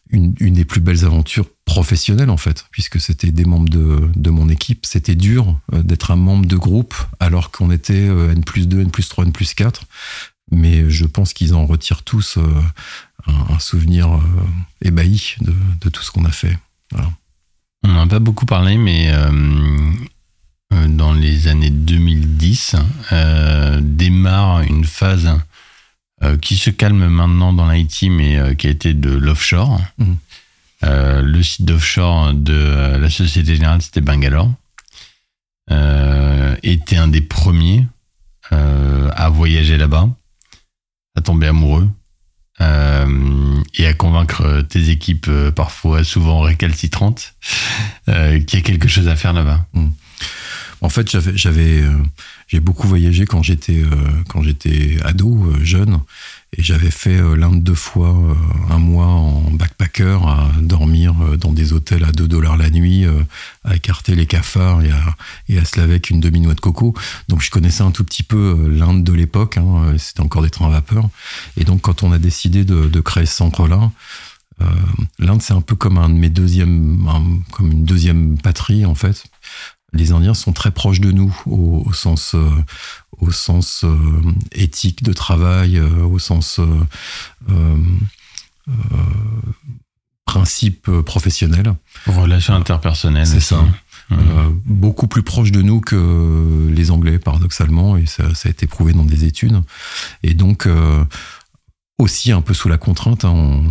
une, 0.09 0.31
des 0.33 0.63
plus 0.63 0.79
belles 0.79 1.03
aventures 1.03 1.49
professionnelles 1.65 2.29
en 2.29 2.37
fait, 2.37 2.65
puisque 2.71 3.01
c'était 3.01 3.31
des 3.31 3.43
membres 3.43 3.67
de, 3.67 4.29
mon 4.29 4.47
équipe. 4.47 4.85
C'était 4.85 5.15
dur 5.15 5.59
euh, 5.73 5.83
d'être 5.83 6.11
un 6.11 6.15
membre 6.15 6.45
de 6.45 6.55
groupe 6.55 6.95
alors 7.19 7.51
qu'on 7.51 7.71
était 7.71 8.07
euh, 8.07 8.31
N 8.31 8.45
plus 8.45 8.69
2, 8.69 8.79
N 8.79 8.89
plus 8.89 9.09
3, 9.09 9.25
N 9.25 9.33
plus 9.33 9.53
4 9.53 9.83
mais 10.51 10.89
je 10.89 11.05
pense 11.05 11.33
qu'ils 11.33 11.53
en 11.53 11.67
retirent 11.67 12.01
tous 12.01 12.39
un, 13.27 13.59
souvenir 13.59 14.19
ébahi 14.81 15.35
de, 15.41 15.89
tout 15.89 16.01
ce 16.01 16.09
qu'on 16.09 16.25
a 16.25 16.31
fait. 16.31 16.57
On 17.83 17.87
n'en 17.87 17.99
a 17.99 18.07
pas 18.07 18.17
beaucoup 18.17 18.47
parlé, 18.47 18.75
mais 18.79 19.13
dans 20.71 21.13
les 21.13 21.47
années 21.47 21.69
2010, 21.69 22.75
euh, 23.11 23.79
démarre 23.81 24.61
une 24.61 24.85
phase 24.85 25.29
qui 26.41 26.55
se 26.55 26.69
calme 26.69 27.07
maintenant 27.07 27.53
dans 27.53 27.69
l'IT, 27.69 28.03
mais 28.09 28.37
euh, 28.37 28.53
qui 28.53 28.67
a 28.67 28.69
été 28.69 28.93
de 28.93 29.11
l'offshore. 29.11 29.79
Mhm. 29.97 30.17
Euh, 30.85 31.21
le 31.21 31.43
site 31.43 31.65
d'offshore 31.65 32.33
de 32.33 32.53
euh, 32.53 32.97
la 32.97 33.09
Société 33.09 33.55
Générale, 33.55 33.81
c'était 33.81 34.01
Bangalore. 34.01 34.51
Euh, 35.71 36.55
était 36.63 36.95
un 36.95 37.07
des 37.07 37.21
premiers 37.21 37.85
euh, 38.51 39.09
à 39.15 39.29
voyager 39.29 39.77
là-bas, 39.77 40.09
à 41.15 41.21
tomber 41.21 41.47
amoureux 41.47 41.87
euh, 42.61 43.61
et 43.75 43.85
à 43.85 43.93
convaincre 43.93 44.61
tes 44.67 44.89
équipes 44.89 45.27
euh, 45.29 45.51
parfois 45.51 46.03
souvent 46.03 46.39
récalcitrantes 46.41 47.35
euh, 48.07 48.39
qu'il 48.39 48.59
y 48.59 48.61
a 48.61 48.65
quelque 48.65 48.87
chose 48.87 49.07
à 49.07 49.15
faire 49.15 49.33
là-bas. 49.33 49.65
En 50.81 50.89
fait, 50.89 51.09
j'avais, 51.35 51.81
euh, 51.81 51.97
j'ai 52.49 52.59
beaucoup 52.59 52.87
voyagé 52.87 53.25
quand 53.25 53.41
j'étais, 53.41 53.81
euh, 53.81 53.95
quand 54.27 54.41
j'étais 54.41 54.97
ado, 55.03 55.45
euh, 55.45 55.63
jeune, 55.63 56.01
et 56.57 56.61
j'avais 56.61 56.91
fait 56.91 57.21
l'un 57.37 57.51
de 57.51 57.59
deux 57.59 57.75
fois 57.75 58.17
un 58.71 58.79
mois 58.79 59.05
en 59.05 59.51
backpacker 59.51 60.17
à 60.25 60.49
dormir 60.59 61.13
dans 61.37 61.53
des 61.53 61.73
hôtels 61.73 62.03
à 62.03 62.11
2 62.11 62.27
dollars 62.27 62.57
la 62.57 62.71
nuit, 62.71 63.05
à 63.63 63.75
écarter 63.75 64.15
les 64.15 64.25
cafards 64.25 64.81
et 64.81 64.89
à, 64.89 65.15
et 65.47 65.59
à 65.59 65.65
se 65.65 65.79
laver 65.79 65.91
avec 65.91 66.09
une 66.09 66.19
demi-noix 66.19 66.55
de 66.55 66.59
coco. 66.59 66.95
Donc 67.27 67.43
je 67.43 67.51
connaissais 67.51 67.83
un 67.83 67.91
tout 67.91 68.03
petit 68.03 68.23
peu 68.23 68.67
l'Inde 68.67 69.03
de 69.03 69.13
l'époque, 69.13 69.57
hein, 69.57 69.93
c'était 69.99 70.21
encore 70.21 70.41
des 70.41 70.49
trains 70.49 70.69
à 70.69 70.71
vapeur. 70.71 71.07
Et 71.55 71.65
donc 71.65 71.81
quand 71.81 72.01
on 72.01 72.11
a 72.11 72.17
décidé 72.17 72.65
de, 72.65 72.87
de 72.87 72.99
créer 72.99 73.27
ce 73.27 73.35
centre-là, 73.35 73.91
euh, 74.61 74.65
L'Inde, 75.19 75.41
c'est 75.41 75.53
un 75.53 75.61
peu 75.61 75.75
comme 75.75 75.97
un 75.97 76.09
de 76.09 76.15
mes 76.15 76.29
deuxièmes, 76.29 77.07
comme 77.51 77.71
une 77.71 77.83
deuxième 77.83 78.37
patrie 78.37 78.85
en 78.85 78.95
fait. 78.95 79.25
Les 79.93 80.11
Indiens 80.11 80.33
sont 80.33 80.53
très 80.53 80.71
proches 80.71 80.99
de 80.99 81.11
nous 81.11 81.35
au, 81.45 81.91
sens, 81.93 82.35
au 83.17 83.31
sens 83.31 83.83
euh, 83.83 83.87
euh, 83.87 84.31
éthique 84.51 85.03
de 85.03 85.13
travail, 85.13 85.79
au 85.79 86.19
sens 86.19 86.59
principe 90.25 90.89
professionnel. 91.01 91.73
Relations 92.05 92.53
interpersonnelles. 92.53 93.27
C'est 93.27 93.39
ça. 93.39 93.65
Mmh. 94.11 94.15
beaucoup 94.65 95.07
plus 95.07 95.21
proche 95.21 95.51
de 95.51 95.61
nous 95.61 95.81
que 95.81 96.67
les 96.71 96.89
Anglais, 96.89 97.19
paradoxalement, 97.19 97.95
et 97.95 98.07
ça, 98.07 98.33
ça, 98.33 98.49
a 98.49 98.51
été 98.51 98.65
prouvé 98.65 98.93
dans 98.93 99.05
des 99.05 99.25
études. 99.25 99.61
Et 100.23 100.33
donc, 100.33 100.67
aussi 101.99 102.31
un 102.31 102.41
peu 102.41 102.53
sous 102.55 102.69
la 102.69 102.77
contrainte. 102.77 103.25
Hein. 103.25 103.61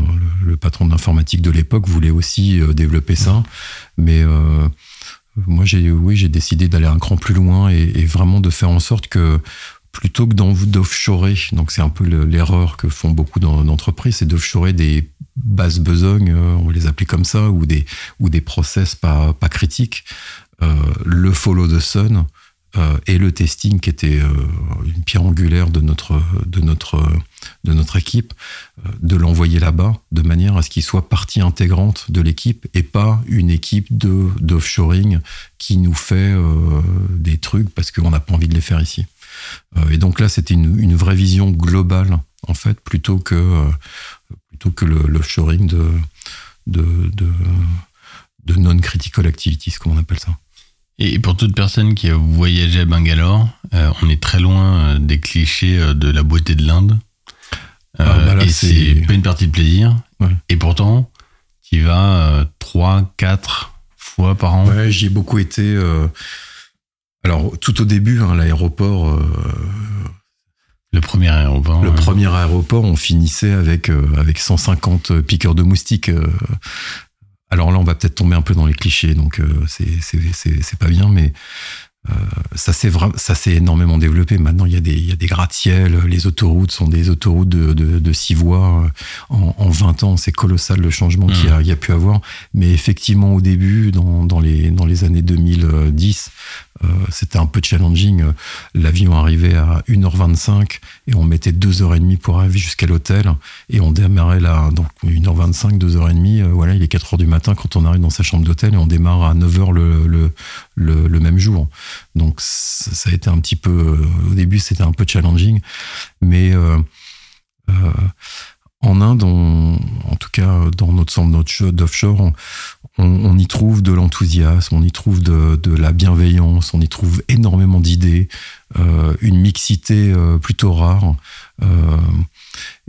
le, 0.45 0.57
patron 0.57 0.86
d'informatique 0.86 1.43
de 1.43 1.51
l'époque 1.51 1.89
voulait 1.89 2.11
aussi 2.11 2.61
euh, 2.61 2.74
développer 2.74 3.16
ça, 3.16 3.43
mais 3.97 4.23
euh, 4.23 4.69
moi 5.47 5.65
j'ai 5.65 5.90
oui 5.90 6.16
j'ai 6.16 6.28
décidé 6.28 6.69
d'aller 6.69 6.86
un 6.86 6.98
cran 6.98 7.16
plus 7.16 7.35
loin 7.35 7.69
et, 7.69 8.05
vraiment 8.05 8.40
de 8.40 8.51
faire 8.51 8.70
en 8.70 8.81
sorte 8.81 9.09
que 9.09 9.39
plutôt 9.93 10.27
que 10.27 10.35
d'offshorer, 10.35 11.35
donc 11.52 11.73
c'est 11.73 11.81
un 11.81 11.89
peu 11.89 12.05
l'erreur 12.05 12.77
que 12.77 12.89
font 12.89 13.10
beaucoup 13.10 13.40
d'entreprises, 13.40 14.16
c'est 14.16 14.28
d'offshorer 14.28 14.73
des 14.73 15.10
bases 15.36 15.81
besognes, 15.81 16.32
euh, 16.32 16.56
on 16.62 16.70
les 16.70 16.86
appeler 16.86 17.06
comme 17.06 17.24
ça, 17.24 17.51
ou 17.51 17.66
des 17.66 17.85
ou 18.20 18.28
des 18.28 18.40
process 18.40 18.94
pas 18.94 19.32
pas 19.32 19.48
critiques. 19.48 20.05
le 21.05 21.32
follow 21.32 21.66
the 21.69 21.81
sun, 21.81 22.27
euh, 22.77 22.99
et 23.07 23.16
le 23.16 23.32
testing 23.32 23.81
qui 23.81 23.89
était 23.89 24.20
euh, 24.20 24.28
une 24.85 25.03
pierre 25.03 25.23
angulaire 25.23 25.70
de 25.70 25.81
notre 25.81 26.20
de 26.45 26.61
notre 26.61 27.03
de 27.65 27.73
notre 27.73 27.97
équipe 27.97 28.35
euh, 28.85 28.90
de 29.01 29.16
l'envoyer 29.16 29.59
là-bas 29.59 29.97
de 30.12 30.20
manière 30.20 30.57
à 30.57 30.62
ce 30.62 30.69
qu'il 30.69 30.82
soit 30.82 31.09
partie 31.09 31.40
intégrante 31.40 32.11
de 32.11 32.20
l'équipe 32.20 32.66
et 32.74 32.82
pas 32.82 33.23
une 33.27 33.49
équipe 33.49 33.86
de 33.97 34.28
d'offshoring 34.40 35.20
qui 35.57 35.78
nous 35.78 35.95
fait 35.95 36.36
des 37.11 37.39
trucs 37.39 37.70
parce 37.70 37.90
qu'on 37.90 38.11
n'a 38.11 38.20
pas 38.20 38.35
envie 38.35 38.49
de 38.49 38.55
les 38.55 38.61
faire 38.61 38.81
ici 38.81 39.07
et 39.90 39.97
donc 39.97 40.20
là 40.20 40.28
c'était 40.28 40.55
une, 40.55 40.78
une, 40.78 40.95
vraie 40.95 41.15
vision 41.15 41.51
globale 41.51 42.19
en 42.47 42.55
fait 42.55 42.78
plutôt 42.81 43.19
que 43.19 43.66
plutôt 44.49 44.70
que 44.70 44.85
l'offshoring 44.85 45.66
de 45.66 45.90
de, 46.66 47.11
de 47.15 47.27
de 48.49 48.55
non-critical 48.55 49.27
activities, 49.27 49.73
comme 49.73 49.93
on 49.93 49.99
appelle 49.99 50.19
ça. 50.19 50.36
Et 50.98 51.18
pour 51.20 51.36
toute 51.36 51.54
personne 51.54 51.94
qui 51.94 52.10
a 52.10 52.16
voyagé 52.16 52.80
à 52.80 52.84
Bangalore, 52.84 53.48
euh, 53.72 53.90
on 54.02 54.08
est 54.08 54.20
très 54.20 54.40
loin 54.40 54.78
euh, 54.78 54.98
des 54.98 55.20
clichés 55.20 55.78
euh, 55.78 55.94
de 55.94 56.10
la 56.10 56.24
beauté 56.24 56.56
de 56.56 56.66
l'Inde. 56.66 56.98
Ah, 58.00 58.18
bah 58.26 58.44
et 58.44 58.48
c'est 58.48 58.94
pas 59.06 59.12
une 59.12 59.22
partie 59.22 59.46
de 59.46 59.52
plaisir. 59.52 59.96
Et 60.48 60.56
pourtant, 60.56 61.10
tu 61.62 61.80
vas 61.80 62.46
trois, 62.60 63.12
quatre 63.16 63.72
fois 63.96 64.36
par 64.36 64.54
an. 64.54 64.66
Ouais, 64.66 64.90
j'y 64.92 65.06
ai 65.06 65.08
beaucoup 65.08 65.38
été. 65.38 65.76
alors, 67.24 67.58
tout 67.58 67.80
au 67.80 67.84
début, 67.84 68.20
hein, 68.20 68.36
l'aéroport. 68.36 69.18
le 70.92 71.00
premier 71.00 71.28
aéroport. 71.28 71.82
Le 71.82 71.92
premier 71.92 72.32
aéroport, 72.32 72.84
on 72.84 72.94
finissait 72.94 73.50
avec, 73.50 73.90
avec 74.16 74.38
150 74.38 75.20
piqueurs 75.22 75.56
de 75.56 75.64
moustiques 75.64 76.12
alors 77.50 77.72
là, 77.72 77.78
on 77.78 77.84
va 77.84 77.94
peut-être 77.94 78.16
tomber 78.16 78.36
un 78.36 78.42
peu 78.42 78.54
dans 78.54 78.66
les 78.66 78.74
clichés, 78.74 79.14
donc 79.14 79.40
euh, 79.40 79.64
c'est 79.66 80.78
pas 80.78 80.88
bien, 80.88 81.08
mais 81.08 81.32
euh, 82.08 82.12
ça 82.54 82.72
s'est 82.72 82.90
ça 83.16 83.34
s'est 83.34 83.54
énormément 83.54 83.98
développé. 83.98 84.38
Maintenant, 84.38 84.66
il 84.66 84.72
y 84.72 84.76
a 84.76 84.80
des 84.80 84.94
il 84.94 85.08
y 85.08 85.12
a 85.12 85.16
des 85.16 85.26
gratte-ciels, 85.26 85.98
les 86.06 86.26
autoroutes 86.26 86.70
sont 86.70 86.88
des 86.88 87.10
autoroutes 87.10 87.48
de, 87.48 87.72
de, 87.72 87.98
de 87.98 88.12
six 88.12 88.34
voies. 88.34 88.90
En, 89.28 89.54
en 89.58 89.68
20 89.68 90.02
ans, 90.04 90.16
c'est 90.16 90.32
colossal 90.32 90.80
le 90.80 90.90
changement 90.90 91.26
qu'il 91.26 91.46
y, 91.46 91.48
a, 91.48 91.58
mmh. 91.58 91.64
y 91.64 91.72
a 91.72 91.76
pu 91.76 91.92
avoir. 91.92 92.20
Mais 92.54 92.70
effectivement, 92.70 93.34
au 93.34 93.40
début, 93.40 93.90
dans, 93.90 94.24
dans 94.24 94.40
les 94.40 94.70
dans 94.70 94.86
les 94.86 95.04
années 95.04 95.22
2010, 95.22 96.30
euh, 96.84 96.86
c'était 97.10 97.38
un 97.38 97.46
peu 97.46 97.60
challenging. 97.62 98.24
L'avion 98.74 99.14
arrivait 99.14 99.54
à 99.54 99.82
1h25 99.88 100.78
et 101.08 101.14
on 101.14 101.24
mettait 101.24 101.50
2h30 101.50 102.18
pour 102.18 102.38
arriver 102.38 102.58
jusqu'à 102.58 102.86
l'hôtel 102.86 103.32
et 103.68 103.80
on 103.80 103.90
démarrait 103.90 104.40
là, 104.40 104.70
donc 104.70 104.86
1h25, 105.04 105.78
2h30, 105.78 106.42
euh, 106.42 106.48
voilà, 106.48 106.74
il 106.74 106.82
est 106.82 106.92
4h 106.92 107.16
du 107.18 107.26
matin 107.26 107.54
quand 107.54 107.76
on 107.76 107.84
arrive 107.84 108.00
dans 108.00 108.10
sa 108.10 108.22
chambre 108.22 108.44
d'hôtel 108.44 108.74
et 108.74 108.76
on 108.76 108.86
démarre 108.86 109.24
à 109.24 109.34
9h 109.34 109.72
le, 109.72 110.06
le, 110.06 110.30
le, 110.78 111.20
même 111.20 111.38
jour. 111.38 111.68
Donc 112.14 112.36
ça, 112.38 113.10
a 113.10 113.12
été 113.12 113.28
un 113.28 113.38
petit 113.38 113.56
peu, 113.56 113.70
euh, 113.70 114.30
au 114.30 114.34
début 114.34 114.59
c'était 114.59 114.82
un 114.82 114.92
peu 114.92 115.05
challenging, 115.06 115.60
mais 116.20 116.55
en 118.80 119.00
Inde, 119.00 119.24
en 119.24 120.16
tout 120.18 120.30
cas 120.32 120.60
dans 120.76 120.92
notre 120.92 121.12
centre 121.12 121.70
d'offshore, 121.70 122.32
on, 122.98 123.38
y 123.38 123.46
trouve 123.46 123.82
de 123.82 123.92
l'enthousiasme, 123.92 124.74
on 124.76 124.82
y 124.82 124.90
trouve 124.90 125.22
de, 125.22 125.74
la 125.76 125.92
bienveillance, 125.92 126.74
on 126.74 126.80
y 126.80 126.88
trouve 126.88 127.22
énormément 127.28 127.80
d'idées, 127.80 128.28
euh, 128.78 129.14
une 129.20 129.38
mixité 129.38 130.12
euh, 130.12 130.38
plutôt 130.38 130.72
rare. 130.72 131.14
Euh, 131.62 131.96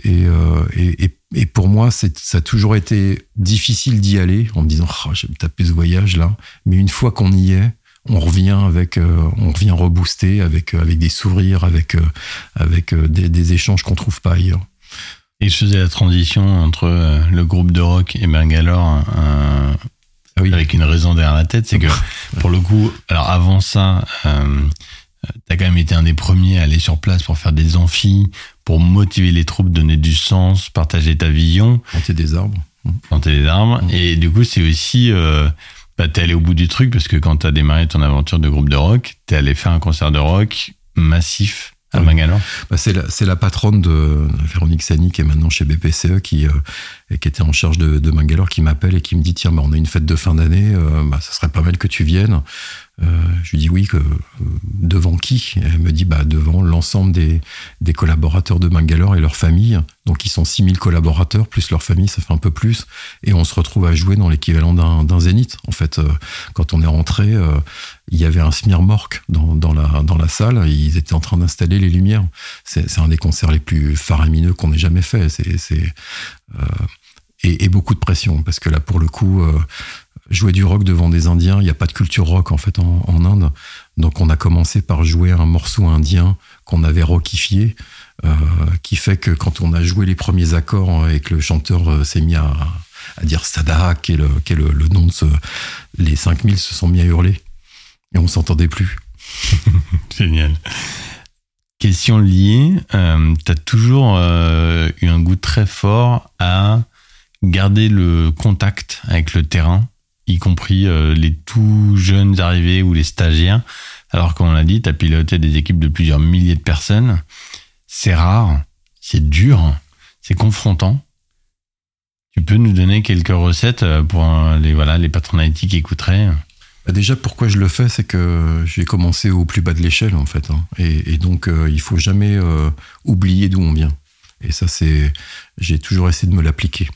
et, 0.04 1.46
pour 1.46 1.68
moi, 1.68 1.92
ça 1.92 2.08
a 2.34 2.42
toujours 2.42 2.76
été 2.76 3.28
difficile 3.36 4.02
d'y 4.02 4.18
aller 4.18 4.48
en 4.56 4.64
me 4.64 4.68
disant 4.68 4.88
oh, 5.06 5.10
j'ai 5.14 5.28
tapé 5.28 5.64
ce 5.64 5.72
voyage 5.72 6.18
là. 6.18 6.36
Mais 6.66 6.78
une 6.78 6.90
fois 6.90 7.12
qu'on 7.12 7.32
y 7.32 7.52
est, 7.52 7.72
on 8.10 8.20
revient 8.20 8.58
avec, 8.66 8.98
on 8.98 9.52
revient 9.52 9.72
reboosté 9.72 10.42
avec 10.42 10.74
avec 10.74 10.98
des 10.98 11.10
sourires, 11.10 11.64
avec 11.64 11.96
avec 12.56 12.94
des, 12.94 13.30
des 13.30 13.54
échanges 13.54 13.84
qu'on 13.84 13.96
trouve 13.96 14.22
pas 14.22 14.34
ailleurs. 14.34 14.66
Et 15.42 15.50
je 15.50 15.56
faisais 15.56 15.78
la 15.78 15.88
transition 15.88 16.64
entre 16.64 16.88
le 17.32 17.46
groupe 17.46 17.72
de 17.72 17.82
rock 17.82 18.18
et 18.18 18.28
Bangalore, 18.28 19.04
un, 19.16 19.76
ah 20.40 20.54
avec 20.54 20.74
une 20.74 20.84
raison 20.84 21.16
derrière 21.16 21.34
la 21.34 21.46
tête, 21.46 21.68
c'est 21.68 21.80
que 21.80 21.88
pour 22.40 22.50
le 22.50 22.60
coup, 22.60 22.92
alors 23.08 23.30
avant 23.30 23.60
ça, 23.60 24.06
euh, 24.26 24.62
t'as 25.48 25.58
quand 25.58 25.66
même 25.66 25.78
été 25.78 25.96
un 25.96 26.04
des 26.04 26.14
premiers 26.14 26.60
à 26.60 26.64
aller 26.64 26.80
sur 26.80 26.98
place 26.98 27.24
pour 27.24 27.38
faire 27.38 27.52
des 27.52 27.76
amphis, 27.76 28.32
pour 28.64 28.80
motiver 28.80 29.32
les 29.32 29.46
troupes, 29.46 29.70
donner 29.70 29.98
du 29.98 30.16
sens, 30.16 30.70
partager 30.70 31.18
ta 31.18 31.30
vision. 31.30 31.82
Planter 31.92 32.14
des 32.14 32.36
arbres. 32.36 32.58
Planter 33.04 33.40
des 33.42 33.48
arbres. 33.48 33.82
Mmh. 33.84 33.90
Et 33.92 34.16
du 34.16 34.30
coup, 34.32 34.44
c'est 34.44 34.68
aussi, 34.68 35.12
euh, 35.12 35.50
bah, 36.00 36.08
t'es 36.08 36.22
allé 36.22 36.34
au 36.34 36.40
bout 36.40 36.54
du 36.54 36.70
truc 36.70 36.92
parce 36.92 37.10
que 37.10 37.18
quand 37.18 37.36
t'as 37.36 37.52
démarré 37.52 37.86
ton 37.86 38.02
aventure 38.02 38.40
de 38.40 38.48
groupe 38.48 38.70
de 38.70 38.78
rock, 38.78 39.16
t'es 39.26 39.36
allé 39.36 39.54
faire 39.54 39.74
un 39.74 39.80
concert 39.80 40.14
de 40.14 40.18
rock 40.18 40.72
massif 40.96 41.74
à 41.92 42.00
Bangalore 42.00 42.40
bah 42.70 42.78
C'est 42.78 42.94
la, 42.94 43.04
la, 43.20 43.36
patronne 43.36 43.82
de 43.82 44.26
Véronique 44.54 44.82
Sani 44.82 45.12
qui 45.12 45.20
est 45.20 45.24
maintenant 45.26 45.50
chez 45.50 45.66
BPCE 45.66 46.22
qui, 46.24 46.48
euh, 46.48 46.52
qui 47.18 47.28
était 47.28 47.42
en 47.42 47.52
charge 47.52 47.78
de, 47.78 48.12
Bangalore 48.12 48.50
qui 48.50 48.62
m'appelle 48.62 48.96
et 48.96 49.02
qui 49.02 49.16
me 49.16 49.22
dit 49.22 49.34
tiens 49.34 49.52
bah, 49.52 49.62
on 49.66 49.72
a 49.72 49.78
une 49.78 49.86
fête 49.86 50.06
de 50.06 50.16
fin 50.16 50.36
d'année, 50.36 50.74
euh, 50.74 51.04
bah, 51.06 51.20
ça 51.22 51.32
serait 51.32 51.50
pas 51.50 51.62
mal 51.62 51.78
que 51.78 51.88
tu 51.88 52.04
viennes. 52.04 52.42
Euh, 53.02 53.06
je 53.44 53.52
lui 53.52 53.60
dis 53.60 53.70
oui, 53.70 53.86
que, 53.86 53.98
euh, 53.98 54.02
devant 54.64 55.16
qui? 55.16 55.56
Elle 55.58 55.80
me 55.80 55.92
dit 55.92 56.06
bah, 56.06 56.24
devant 56.26 56.62
l'ensemble 56.62 57.12
des, 57.12 57.40
des, 57.82 57.94
collaborateurs 57.94 58.60
de 58.60 58.68
Bangalore 58.68 59.16
et 59.16 59.22
leurs 59.22 59.36
familles. 59.36 59.80
Donc 60.06 60.26
ils 60.26 60.30
sont 60.30 60.44
6000 60.44 60.78
collaborateurs, 60.78 61.48
plus 61.48 61.72
leur 61.72 61.82
famille, 61.82 62.08
ça 62.08 62.22
fait 62.22 62.34
un 62.34 62.38
peu 62.38 62.52
plus. 62.52 62.88
Et 63.24 63.34
on 63.34 63.44
se 63.44 63.54
retrouve 63.56 63.86
à 63.86 63.96
jouer 63.96 64.16
dans 64.16 64.28
l'équivalent 64.28 64.74
d'un 64.74 65.20
zénith. 65.20 65.58
En 65.68 65.72
fait, 65.72 66.00
euh, 66.00 66.10
quand 66.54 66.74
on 66.74 66.82
est 66.82 66.88
rentré, 66.88 67.36
il 68.12 68.18
y 68.18 68.26
avait 68.26 68.40
un 68.40 68.52
smirmorque 68.52 69.22
dans, 69.30 69.56
dans, 69.56 69.74
la, 69.74 70.02
dans 70.04 70.18
la 70.18 70.28
salle. 70.28 70.68
Ils 70.68 70.98
étaient 70.98 71.14
en 71.14 71.20
train 71.20 71.38
d'installer 71.38 71.80
les 71.80 71.90
lumières. 71.90 72.26
C'est 72.64 73.00
un 73.00 73.08
des 73.08 73.18
concerts 73.18 73.52
les 73.52 73.60
plus 73.60 73.96
faramineux 73.96 74.54
qu'on 74.54 74.74
ait 74.74 74.78
jamais 74.78 75.02
fait. 75.02 75.30
C'est 75.30 75.94
et, 77.44 77.70
beaucoup 77.70 77.94
de 77.94 78.00
pression 78.00 78.44
parce 78.44 78.60
que 78.60 78.70
là, 78.70 78.80
pour 78.80 79.00
le 79.00 79.08
coup, 79.08 79.42
jouer 80.30 80.52
du 80.52 80.64
rock 80.64 80.84
devant 80.84 81.10
des 81.10 81.28
Indiens. 81.28 81.60
Il 81.60 81.64
n'y 81.64 81.70
a 81.70 81.76
pas 81.76 81.88
de 81.88 81.94
culture 81.94 82.26
rock 82.26 82.52
en 82.52 82.58
fait 82.58 82.80
en, 82.80 83.26
Inde. 83.26 83.52
Donc 83.98 84.22
on 84.22 84.30
a 84.30 84.38
commencé 84.38 84.82
par 84.82 85.04
jouer 85.04 85.32
un 85.32 85.46
morceau 85.46 85.88
indien 85.88 86.38
qu'on 86.64 86.84
avait 86.84 87.04
rockifié, 87.04 87.76
euh, 88.26 88.34
qui 88.82 88.96
fait 88.96 89.18
que 89.18 89.32
quand 89.32 89.62
on 89.62 89.74
a 89.74 89.84
joué 89.84 90.06
les 90.06 90.16
premiers 90.16 90.54
accords 90.54 91.10
et 91.10 91.20
que 91.20 91.36
le 91.36 91.42
chanteur 91.42 91.90
euh, 91.90 92.04
s'est 92.04 92.22
mis 92.22 92.36
à, 92.36 92.54
dire 93.24 93.46
Sada, 93.46 93.96
qui 93.96 94.14
est, 94.14 94.18
le, 94.18 94.30
qui 94.46 94.54
est 94.54 94.56
le, 94.56 94.72
nom 94.90 95.06
de 95.06 95.12
ce... 95.12 95.26
Les 95.98 96.16
5000 96.16 96.58
se 96.58 96.74
sont 96.74 96.88
mis 96.88 97.02
à 97.02 97.06
hurler 97.06 97.42
et 98.16 98.20
on 98.20 98.28
s'entendait 98.28 98.68
plus. 98.68 98.98
Génial. 100.18 100.54
Question 101.80 102.20
liée, 102.20 102.76
euh, 102.94 103.34
tu 103.46 103.52
as 103.52 103.56
toujours 103.56 104.16
euh, 104.18 104.90
eu 105.02 105.08
un 105.08 105.20
goût 105.20 105.38
très 105.38 105.66
fort 105.66 106.30
à 106.38 106.82
garder 107.44 107.90
le 107.90 108.32
contact 108.32 109.02
avec 109.08 109.34
le 109.34 109.44
terrain 109.44 109.88
y 110.28 110.38
compris 110.38 110.86
euh, 110.86 111.16
les 111.16 111.36
tout 111.36 111.96
jeunes 111.98 112.40
arrivés 112.40 112.84
ou 112.84 112.94
les 112.94 113.04
stagiaires, 113.04 113.62
alors 114.12 114.36
qu'on 114.36 114.52
l'a 114.52 114.64
dit, 114.64 114.80
tu 114.80 114.88
as 114.88 114.94
piloté 114.94 115.40
des 115.40 115.58
équipes 115.58 115.80
de 115.80 115.88
plusieurs 115.88 116.20
milliers 116.20 116.56
de 116.56 116.62
personnes. 116.62 117.20
C'est 117.88 118.14
rare, 118.14 118.62
c'est 119.02 119.28
dur, 119.28 119.76
c'est 120.22 120.36
confrontant. 120.36 121.04
Tu 122.34 122.44
peux 122.44 122.58
nous 122.58 122.74
donner 122.74 123.02
quelques 123.02 123.30
recettes 123.30 123.84
pour 124.08 124.24
les, 124.62 124.76
voilà, 124.76 125.00
les 125.00 125.10
patrons 125.10 125.52
qui 125.52 125.76
écouteraient 125.76 126.30
bah, 126.90 126.94
déjà, 126.94 127.16
pourquoi 127.16 127.48
je 127.48 127.58
le 127.58 127.68
fais, 127.68 127.88
c'est 127.88 128.04
que 128.04 128.64
j'ai 128.66 128.84
commencé 128.84 129.30
au 129.30 129.46
plus 129.46 129.62
bas 129.62 129.74
de 129.74 129.80
l'échelle, 129.80 130.16
en 130.16 130.26
fait. 130.26 130.50
Hein. 130.50 130.66
Et, 130.80 131.20
donc, 131.20 131.48
euh, 131.48 131.70
il 131.70 131.80
faut 131.80 131.98
jamais 131.98 132.36
euh, 132.36 132.72
oublier 133.06 133.48
d'où 133.48 133.62
on 133.62 133.74
vient. 133.74 133.96
Et 134.42 134.52
ça, 134.52 134.68
c'est, 134.68 135.14
j'ai 135.60 135.78
toujours 135.78 136.10
essayé 136.10 136.32
de 136.32 136.36
me 136.36 136.42
l'appliquer. 136.42 136.88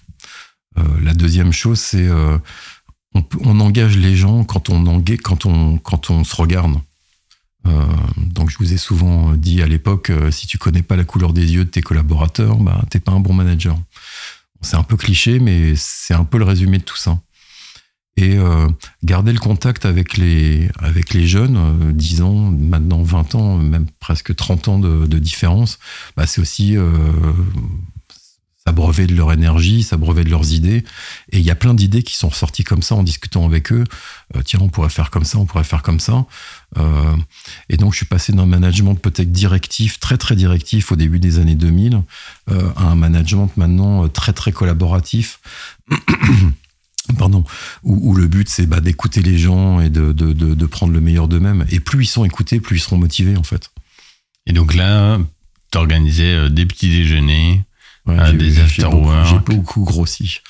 Euh, 0.78 0.82
la 1.02 1.14
deuxième 1.14 1.52
chose, 1.52 1.80
c'est 1.80 2.10
on, 3.14 3.60
engage 3.60 3.98
les 3.98 4.16
gens 4.16 4.44
quand 4.44 4.70
on, 4.70 4.86
engage, 4.88 5.20
quand 5.20 5.46
on, 5.46 5.78
quand 5.78 6.10
on 6.10 6.24
se 6.24 6.36
regarde. 6.36 6.74
donc, 8.18 8.50
je 8.50 8.58
vous 8.58 8.74
ai 8.74 8.78
souvent 8.78 9.34
dit 9.34 9.62
à 9.62 9.68
l'époque, 9.68 10.12
si 10.32 10.48
tu 10.48 10.58
connais 10.58 10.82
pas 10.82 10.96
la 10.96 11.06
couleur 11.06 11.32
des 11.34 11.54
yeux 11.54 11.66
de 11.66 11.70
tes 11.70 11.82
collaborateurs, 11.82 12.58
bah, 12.58 12.84
t'es 12.90 13.00
pas 13.00 13.12
un 13.12 13.20
bon 13.20 13.34
manager. 13.34 13.78
C'est 14.62 14.78
un 14.78 14.84
peu 14.84 14.98
cliché, 14.98 15.40
mais 15.40 15.74
c'est 15.76 16.14
un 16.14 16.24
peu 16.24 16.38
le 16.38 16.46
résumé 16.46 16.80
de 16.80 16.84
tout 16.84 16.98
ça 16.98 17.20
et 18.16 18.38
euh, 18.38 18.68
garder 19.04 19.34
le 19.34 19.40
contact 19.40 19.86
avec 19.86 20.18
les, 20.18 20.70
avec 20.78 21.14
les 21.14 21.26
jeunes, 21.26 21.58
euh, 21.58 21.92
10 21.92 22.22
ans, 22.22 22.52
maintenant 22.52 23.02
20 23.02 23.36
ans, 23.36 23.58
même 23.58 23.88
presque 24.00 24.36
30 24.36 24.68
ans 24.68 24.80
de, 24.80 25.20
différence, 25.20 25.80
bah 26.18 26.28
c'est 26.28 26.42
aussi 26.42 26.76
euh, 26.76 26.92
s'abreuver 28.66 29.08
de 29.08 29.16
leur 29.16 29.32
énergie, 29.32 29.84
s'abreuver 29.84 30.24
de 30.24 30.30
leurs 30.30 30.54
idées. 30.54 30.84
Et 31.32 31.40
il 31.40 31.46
y 31.46 31.52
a 31.52 31.56
plein 31.56 31.74
d'idées 31.74 32.04
qui 32.04 32.16
sont 32.18 32.30
ressorties 32.30 32.64
comme 32.64 32.82
ça 32.82 32.96
en 32.96 33.04
discutant 33.04 33.46
avec 33.46 33.72
eux. 33.72 33.84
Euh, 34.36 34.42
tiens, 34.44 34.60
on 34.62 34.70
pourrait 34.70 34.90
faire 34.90 35.10
comme 35.10 35.26
ça, 35.26 35.38
on 35.38 35.46
pourrait 35.46 35.64
faire 35.64 35.84
comme 35.84 36.00
ça. 36.00 36.26
Euh, 36.78 37.16
et 37.70 37.78
donc, 37.78 37.94
je 37.94 37.98
suis 37.98 38.06
passé 38.06 38.34
d'un 38.34 38.46
management 38.46 38.96
peut-être 38.96 39.32
directif, 39.32 40.00
très 40.00 40.18
très 40.18 40.36
directif 40.36 40.92
au 40.92 40.96
début 40.96 41.20
des 41.20 41.40
années 41.40 41.56
2000, 41.56 42.02
à 42.50 42.84
un 42.84 42.96
management 42.96 43.52
maintenant 43.58 44.08
très 44.08 44.34
très 44.34 44.52
collaboratif. 44.52 45.40
pardon, 47.18 47.44
où, 47.84 48.16
le 48.16 48.28
but 48.28 48.50
c'est 48.50 48.66
bah, 48.66 48.80
d'écouter 48.80 49.22
les 49.22 49.38
gens 49.38 49.80
et 49.80 49.90
de, 49.90 50.12
de, 50.12 50.66
prendre 50.66 50.94
le 50.94 51.02
meilleur 51.02 51.28
d'eux-mêmes. 51.28 51.66
Et 51.70 51.80
plus 51.80 52.06
ils 52.06 52.08
sont 52.08 52.26
écoutés, 52.26 52.60
plus 52.60 52.78
ils 52.78 52.82
seront 52.82 52.98
motivés 52.98 53.38
en 53.38 53.44
fait. 53.44 53.72
Et 54.46 54.54
donc 54.54 54.74
là, 54.74 55.20
tu 55.72 55.78
organisais 55.78 56.34
euh, 56.34 56.50
des 56.50 56.66
petits 56.66 56.90
déjeuners, 56.90 57.64
euh, 58.10 58.34
des 58.34 58.60
after-work. 58.60 59.28
J'ai 59.28 59.56
beaucoup 59.56 59.84
grossi. 59.84 60.42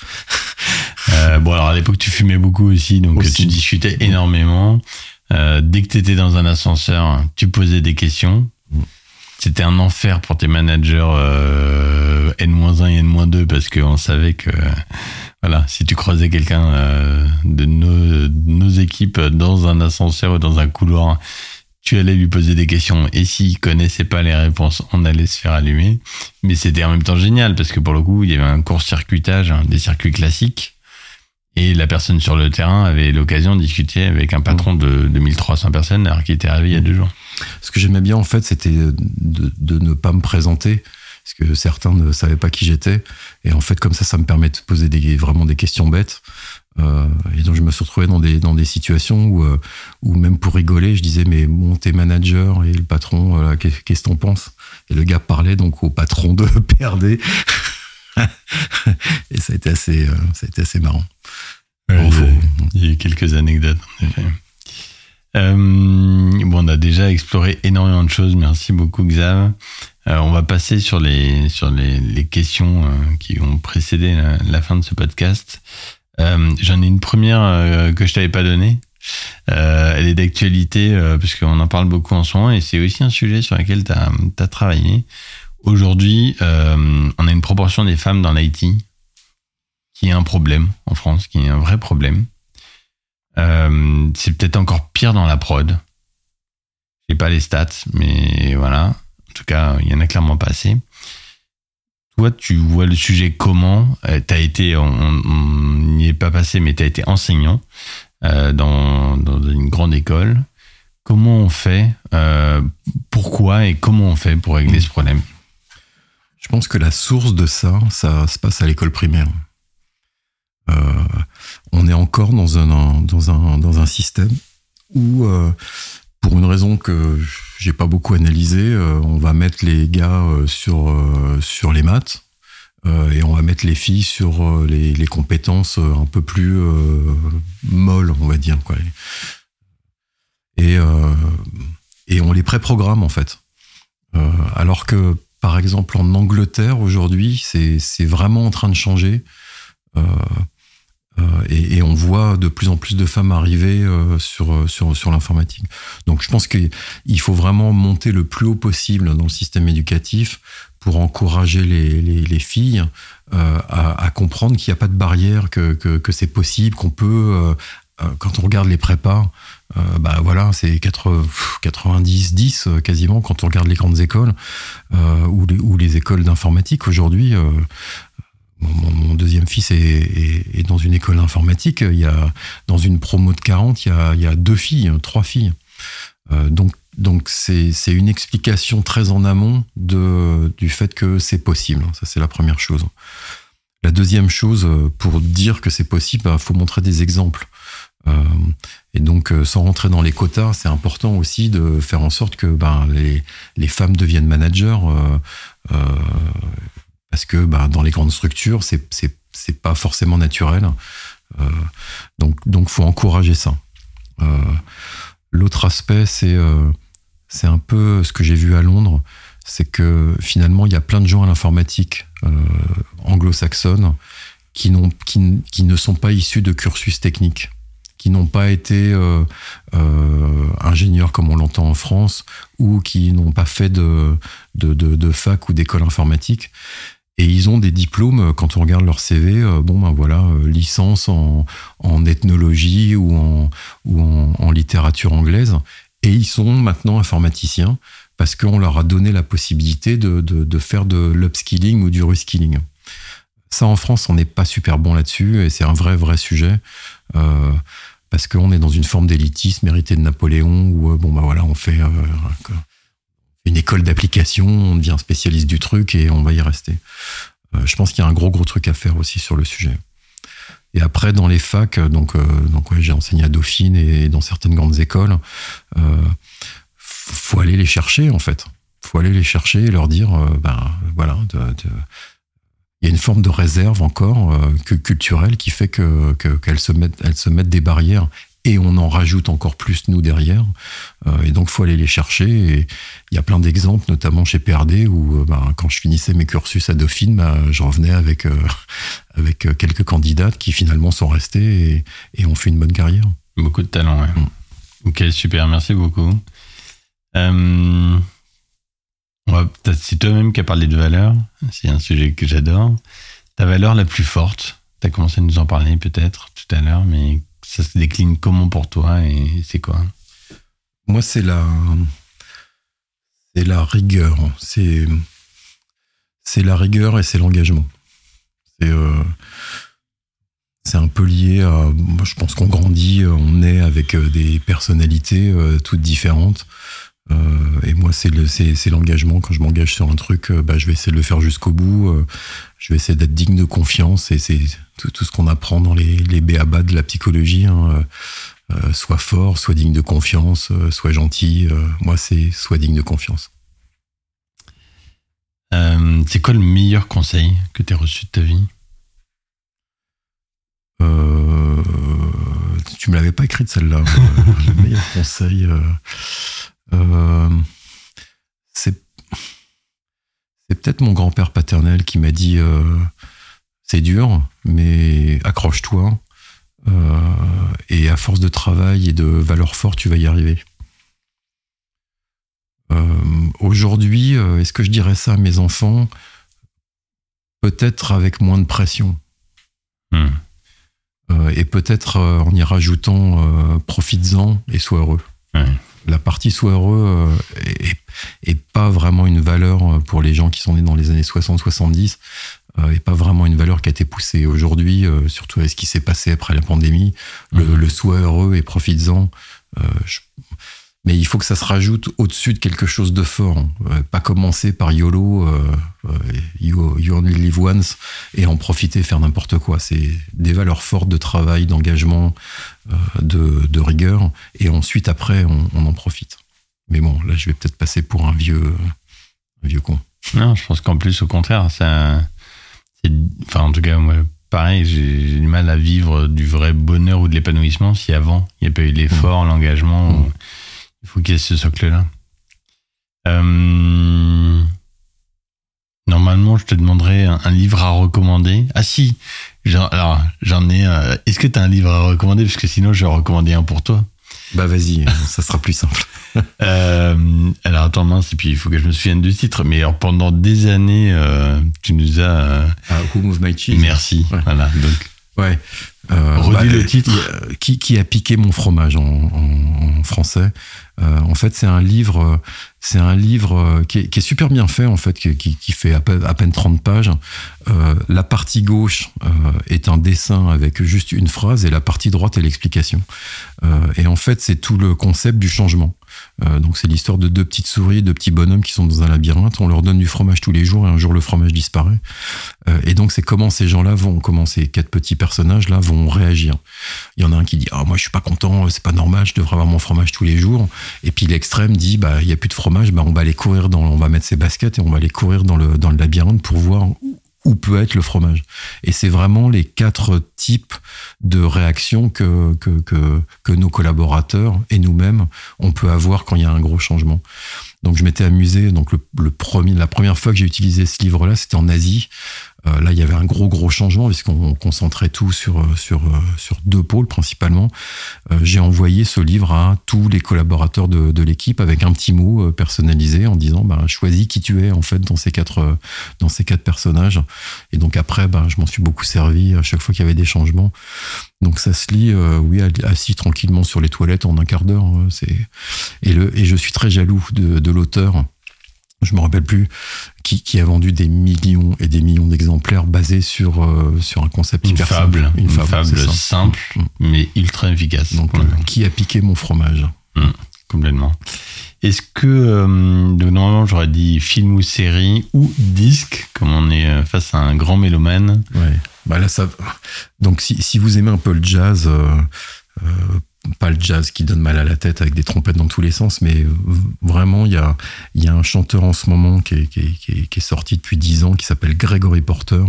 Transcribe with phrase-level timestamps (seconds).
[1.14, 4.80] euh, bon, alors à l'époque, tu fumais beaucoup aussi, donc tu discutais énormément.
[5.32, 8.50] Euh, dès que tu étais dans un ascenseur, tu posais des questions.
[9.40, 11.10] C'était un enfer pour tes managers
[12.40, 14.52] N-1 et N-2 parce qu'on savait que
[15.44, 20.68] voilà, si tu croisais quelqu'un euh, de, nos, équipes dans un ascenseur ou dans un
[20.68, 21.20] couloir,
[21.84, 23.10] tu allais lui poser des questions.
[23.12, 26.00] Et s'il connaissait pas les réponses, on allait se faire allumer.
[26.42, 28.62] Mais c'était en même temps génial parce que pour le coup, il y avait un
[28.62, 30.78] court-circuitage, hein, des circuits classiques.
[31.56, 35.72] Et la personne sur le terrain avait l'occasion de discuter avec un patron de 2300
[35.72, 37.10] personnes alors qu'il était arrivé il y a deux jours.
[37.62, 40.84] Ce que j'aimais bien, en fait, c'était de, ne pas me présenter
[41.24, 43.04] parce que certains ne savaient pas qui j'étais.
[43.44, 46.22] Et en fait, comme ça, ça me permet de poser vraiment des questions bêtes.
[46.80, 49.60] Euh, et donc, je me suis retrouvé dans des, dans des situations où, euh,
[50.02, 54.10] où, même pour rigoler, je disais, mais bon, t'es manager et le patron, qu'est-ce que
[54.10, 54.52] t'en penses?
[54.90, 57.20] Et le gars parlait donc au patron de PRD.
[59.32, 61.04] et ça a été assez, euh, ça a été assez marrant.
[61.90, 64.24] il y a eu quelques anecdotes, en effet.
[65.36, 68.36] Euh, bon, on a déjà exploré énormément de choses.
[68.36, 69.52] Merci beaucoup, Xav.
[70.08, 72.90] Euh, on va passer sur les, sur les, les questions euh,
[73.20, 75.62] qui ont précédé la, fin de ce podcast.
[76.20, 78.80] Euh, J'en ai une première euh, que je t'avais pas donnée.
[79.48, 83.42] elle est d'actualité puisqu'on en parle beaucoup en ce moment et c'est aussi un sujet
[83.42, 85.06] sur lequel tu as, as, travaillé.
[85.64, 88.66] Aujourd'hui, on a une proportion des femmes dans l'IT
[89.94, 92.26] qui est un problème en France, qui est un vrai problème.
[93.38, 95.78] Euh, c'est peut-être encore pire dans la prod.
[97.10, 98.88] J'ai pas les stats, mais voilà.
[98.88, 100.78] En tout cas, il y en a clairement pas assez.
[102.18, 103.98] Toi, tu vois le sujet comment?
[104.06, 107.60] Euh, Tu as été, on n'y est pas passé, mais tu as été enseignant
[108.24, 110.44] euh, dans, une grande école.
[111.04, 112.62] Comment on fait euh,
[113.10, 115.22] Pourquoi et comment on fait pour régler ce problème?
[116.40, 119.28] Je pense que la source de ça, ça se passe à l'école primaire.
[121.72, 124.32] On est encore dans un, dans un, dans un système
[124.94, 125.28] où,
[126.24, 127.20] pour une raison que
[127.60, 130.92] j'ai pas beaucoup analysée, euh, on va mettre les gars sur,
[131.42, 132.24] sur les maths.
[132.86, 136.58] et on va mettre les filles sur les, les compétences un peu plus
[137.64, 138.58] molles, on va dire.
[138.64, 138.76] Quoi.
[140.58, 140.78] Et,
[142.08, 143.40] et on les préprogramme en fait.
[144.56, 149.24] alors que, par exemple, en Angleterre aujourd'hui, c'est vraiment en train de changer.
[151.20, 154.96] Euh, et, on voit de plus en plus de femmes arriver euh, sur, euh, sur,
[154.96, 155.66] sur l'informatique.
[156.08, 156.72] Donc je pense qu'il
[157.20, 160.40] faut vraiment monter le plus haut possible dans le système éducatif
[160.80, 162.84] pour encourager les, les, les filles
[163.34, 167.56] euh, à, comprendre qu'il n'y a pas de barrière, que, c'est possible, qu'on peut,
[168.02, 169.32] euh, quand on regarde les prépas,
[170.00, 174.34] bah voilà, c'est 90, 10 quasiment quand on regarde les grandes écoles
[174.92, 177.34] ou, les, ou les écoles d'informatique aujourd'hui
[178.64, 181.82] mon, deuxième fils est, dans une école informatique.
[181.82, 182.34] Il y a,
[182.68, 185.54] dans une promo de 40, il y a, deux filles, trois filles.
[186.32, 191.86] Euh, donc, c'est, une explication très en amont du fait que c'est possible.
[191.94, 192.86] Ça, c'est la première chose.
[193.84, 194.68] La deuxième chose,
[194.98, 197.48] pour dire que c'est possible, il bah, faut montrer des exemples.
[198.08, 198.24] Euh,
[198.94, 202.36] et donc, euh, sans rentrer dans les quotas, c'est important aussi de faire en sorte
[202.36, 202.88] que ben,
[203.56, 204.78] les, femmes deviennent managers.
[205.72, 205.78] Euh,
[207.14, 210.68] parce que bah, dans les grandes structures, c'est c'est pas forcément naturel.
[211.40, 211.48] Euh,
[212.18, 213.56] donc donc faut encourager ça.
[214.20, 214.26] Euh,
[215.30, 216.36] L'autre aspect, c'est
[217.28, 219.04] c'est un peu ce que j'ai vu à Londres,
[219.46, 222.08] c'est que finalement, il y a plein de gens à l'informatique
[223.04, 223.94] anglo-saxonne
[224.54, 227.52] qui, ne sont pas issus de cursus techniques
[228.04, 229.24] qui n'ont pas été euh,
[229.76, 232.26] euh, ingénieurs comme on l'entend en France
[232.60, 234.18] ou qui n'ont pas fait de,
[235.14, 236.52] fac ou d'école informatique.
[237.18, 241.10] Et ils ont des diplômes, quand on regarde leur CV, euh, bon ben voilà, licence
[241.10, 241.46] en,
[241.80, 243.50] en ethnologie ou, en,
[243.86, 245.56] ou en, littérature anglaise.
[246.02, 247.78] Et ils sont maintenant informaticiens
[248.18, 252.04] parce qu'on leur a donné la possibilité de, de, de faire de l'upskilling ou du
[252.04, 252.60] reskilling.
[253.54, 256.60] Ça, en France, on n'est pas super bon là-dessus et c'est un vrai, vrai sujet.
[257.16, 257.52] Euh,
[258.10, 261.44] parce qu'on est dans une forme d'élitisme hérité de Napoléon où euh, bon bah voilà
[261.46, 261.88] on fait euh,
[263.46, 266.78] une école d'application, on devient spécialiste du truc et on va y rester.
[267.56, 269.46] Euh, je pense qu'il y a un gros gros truc à faire aussi sur le
[269.46, 269.78] sujet.
[270.74, 272.18] Et après dans les facs, donc
[272.50, 275.20] donc j'ai enseigné à Dauphine et dans certaines grandes écoles,
[276.78, 278.48] faut aller les chercher en fait.
[278.82, 280.10] Faut aller les chercher et leur dire
[280.42, 281.16] ben voilà
[282.84, 286.74] il y a une forme de réserve encore euh, culturelle qui fait que qu'elles se
[287.30, 288.10] mettent des barrières
[288.46, 290.46] et on en rajoute encore plus nous derrière
[291.08, 292.68] euh, et donc faut aller les chercher et
[293.12, 296.26] il y a plein d'exemples notamment chez PRD où euh, bah, quand je finissais mes
[296.26, 298.28] cursus à Dauphine bah, je revenais avec
[299.16, 301.84] avec quelques candidates qui finalement sont restées et,
[302.16, 303.06] et, ont fait une bonne carrière
[303.38, 304.08] beaucoup de talent ouais.
[304.08, 304.88] Mm.
[304.90, 306.14] ok super merci beaucoup
[309.74, 311.16] c'est toi-même qui as parlé de valeur.
[311.52, 312.76] C'est un sujet que j'adore.
[313.36, 316.62] Ta valeur la plus forte, tu as commencé à nous en parler peut-être tout à
[316.62, 317.20] l'heure, mais
[317.56, 319.80] ça se décline comment pour toi et c'est quoi
[320.88, 321.46] Moi, c'est la,
[323.36, 324.18] c'est la rigueur.
[324.40, 324.88] C'est,
[326.24, 327.68] c'est la rigueur et c'est l'engagement.
[328.60, 329.04] C'est, euh,
[330.64, 331.72] c'est un peu lié à.
[332.04, 336.48] je pense qu'on grandit, on est avec euh, des personnalités euh, toutes différentes.
[337.12, 338.10] Euh, et moi, c'est
[338.70, 339.20] l'engagement.
[339.20, 341.52] Quand je m'engage sur un truc, euh, bah, je vais essayer de le faire jusqu'au
[341.52, 341.90] bout.
[341.90, 342.06] Euh,
[342.58, 344.12] je vais essayer d'être digne de confiance.
[344.12, 344.40] Et c'est
[344.78, 347.46] tout, ce qu'on apprend dans les, les BABA de la psychologie.
[347.46, 347.86] Hein,
[348.74, 351.48] soit fort, soit digne de confiance, soit gentil.
[351.82, 353.32] moi, c'est soit digne de confiance.
[355.52, 358.46] c'est quoi le meilleur conseil que tu as reçu de ta vie?
[362.78, 363.82] Tu me l'avais pas écrite celle-là.
[364.48, 365.48] le meilleur conseil.
[366.72, 367.30] Euh,
[368.54, 368.82] c'est
[370.48, 372.78] peut-être mon grand-père paternel qui m'a dit euh,
[373.64, 376.00] c'est dur, mais accroche-toi.
[376.68, 377.00] Euh,
[377.70, 380.42] et à force de travail et de valeurs fortes, tu vas y arriver.
[383.40, 385.88] Aujourd'hui, est-ce que je dirais ça à mes enfants?
[387.42, 388.98] Peut-être avec moins de pression.
[389.92, 390.08] Hmm.
[391.36, 395.02] et peut-être en y rajoutant profites-en et sois heureux
[395.88, 397.68] la partie soit heureux euh,
[398.24, 401.02] est, pas vraiment une valeur euh, pour les gens qui sont nés dans les années
[401.02, 401.98] 60-70
[402.60, 405.66] euh, et pas vraiment une valeur qui a été poussée aujourd'hui, surtout avec ce qui
[405.66, 406.94] s'est passé après la pandémie.
[407.32, 407.56] Le, mmh.
[407.56, 409.10] le soit heureux et profites-en.
[410.86, 413.38] Mais il faut que ça se rajoute au-dessus de quelque chose de fort.
[413.38, 413.84] Hein.
[413.90, 415.26] pas commencer par YOLO,
[416.42, 417.78] you, only live once,
[418.16, 419.60] et en profiter, faire n'importe quoi.
[419.60, 422.14] C'est des valeurs fortes de travail, d'engagement,
[422.70, 426.18] euh, de, rigueur, et ensuite après on, en profite.
[426.70, 428.56] Mais bon, là je vais peut-être passer pour un vieux,
[429.42, 429.80] vieux con.
[430.14, 432.02] Non, je pense qu'en plus au contraire, ça,
[433.26, 433.96] enfin en tout cas moi,
[434.30, 438.46] pareil, j'ai du mal à vivre du vrai bonheur ou de l'épanouissement si avant il
[438.46, 439.28] n'y a pas eu l'effort, mmh.
[439.28, 439.92] l'engagement.
[439.92, 440.12] Mmh.
[440.84, 441.86] Il faut qu'il y ait ce socle-là.
[443.08, 444.44] Euh,
[445.88, 448.48] normalement, je te demanderais un, livre à recommander.
[448.56, 448.98] Ah si,
[449.46, 450.98] alors, j'en ai un.
[451.06, 452.24] Est-ce que tu as un livre à recommander?
[452.24, 453.84] Parce que sinon, je vais recommander un pour toi.
[454.34, 455.86] Bah vas-y, ça sera plus simple.
[456.42, 459.44] euh, alors attends mince, et puis il faut que je me souvienne du titre.
[459.44, 462.04] Mais alors, pendant des années, euh, tu nous as.
[462.04, 464.06] Euh, ah, Who Moved My Cheese Merci.
[464.26, 464.50] Voilà.
[464.56, 464.93] Donc.
[465.18, 465.38] Ouais.
[465.92, 466.92] Euh, Redis bah, le titre.
[467.40, 470.32] Qui, qui, a piqué mon fromage en, en, en français
[470.82, 472.22] euh, En fait, c'est un livre
[472.66, 476.32] c'est un livre euh, qui est, super bien fait, en fait, qui, fait à peine,
[476.32, 476.90] 30 pages.
[477.50, 479.10] Euh, la partie gauche euh,
[479.48, 482.82] est un dessin avec juste une phrase et la partie droite est l'explication.
[483.76, 485.76] et en fait, c'est tout le concept du changement.
[486.40, 489.40] Donc, c'est l'histoire de deux petites souris, deux petits bonhommes qui sont dans un labyrinthe.
[489.40, 491.80] On leur donne du fromage tous les jours et un jour, le fromage disparaît.
[492.66, 496.36] et donc, c'est comment ces gens-là vont, comment ces quatre petits personnages-là vont réagir.
[496.98, 498.72] Il y en a un qui dit, ah, moi, je suis pas content, c'est pas
[498.72, 500.48] normal, je devrais avoir mon fromage tous les jours.
[500.84, 503.14] Et puis, l'extrême dit, bah, il y a plus de fromage bah, on va aller
[503.14, 505.70] courir dans, on va mettre ses baskets et on va aller courir dans le, dans
[505.70, 506.68] le labyrinthe pour voir
[507.26, 508.24] où peut être le fromage.
[508.64, 510.54] Et c'est vraiment les quatre types
[511.02, 515.08] de réactions que, que, que, que nos collaborateurs et nous-mêmes,
[515.40, 517.02] on peut avoir quand il y a un gros changement.
[517.64, 518.52] Donc je m'étais amusé.
[518.52, 521.90] Donc le, premier, la première fois que j'ai utilisé ce livre-là, c'était en Asie.
[522.46, 525.82] Euh, là, il y avait un gros gros changement puisqu'on concentrait tout sur euh, sur
[525.84, 527.50] euh, sur deux pôles principalement.
[528.22, 533.08] j'ai envoyé ce livre à tous les collaborateurs de, l'équipe avec un petit mot personnalisé
[533.08, 535.58] en disant bah, choisis qui tu es en fait dans ces quatre
[536.00, 537.02] dans ces quatre personnages.
[537.52, 539.96] Et donc après, bah, je m'en suis beaucoup servi à chaque fois qu'il y avait
[539.96, 540.52] des changements.
[541.22, 544.66] Donc ça se lit, oui, assis tranquillement sur les toilettes en un quart d'heure.
[544.90, 545.16] c'est
[545.82, 548.06] et et je suis très jaloux de, de l'auteur
[548.84, 549.48] je me rappelle plus,
[550.04, 554.10] qui, qui, a vendu des millions et des millions d'exemplaires basés sur, euh, sur un
[554.10, 556.64] concept une fable, Une, fable, simple, mm.
[556.80, 557.94] mais ultra efficace.
[557.94, 560.02] Donc, euh, qui a piqué mon fromage mm,
[560.50, 560.92] Complètement.
[561.62, 567.14] Est-ce que, euh, normalement, j'aurais dit film ou série ou disque, comme on est face
[567.14, 569.30] à un grand mélomane Ouais, bah là, ça.
[570.02, 571.70] Donc, si, si vous aimez un peu le jazz,
[573.40, 575.72] pas le jazz qui donne mal à la tête avec des trompettes dans tous les
[575.72, 576.26] sens, mais
[576.82, 577.56] vraiment, il y a,
[577.96, 580.78] y a un chanteur en ce moment qui est, qui est, qui est, sorti depuis
[580.78, 582.44] dix ans, qui s'appelle Gregory Porter,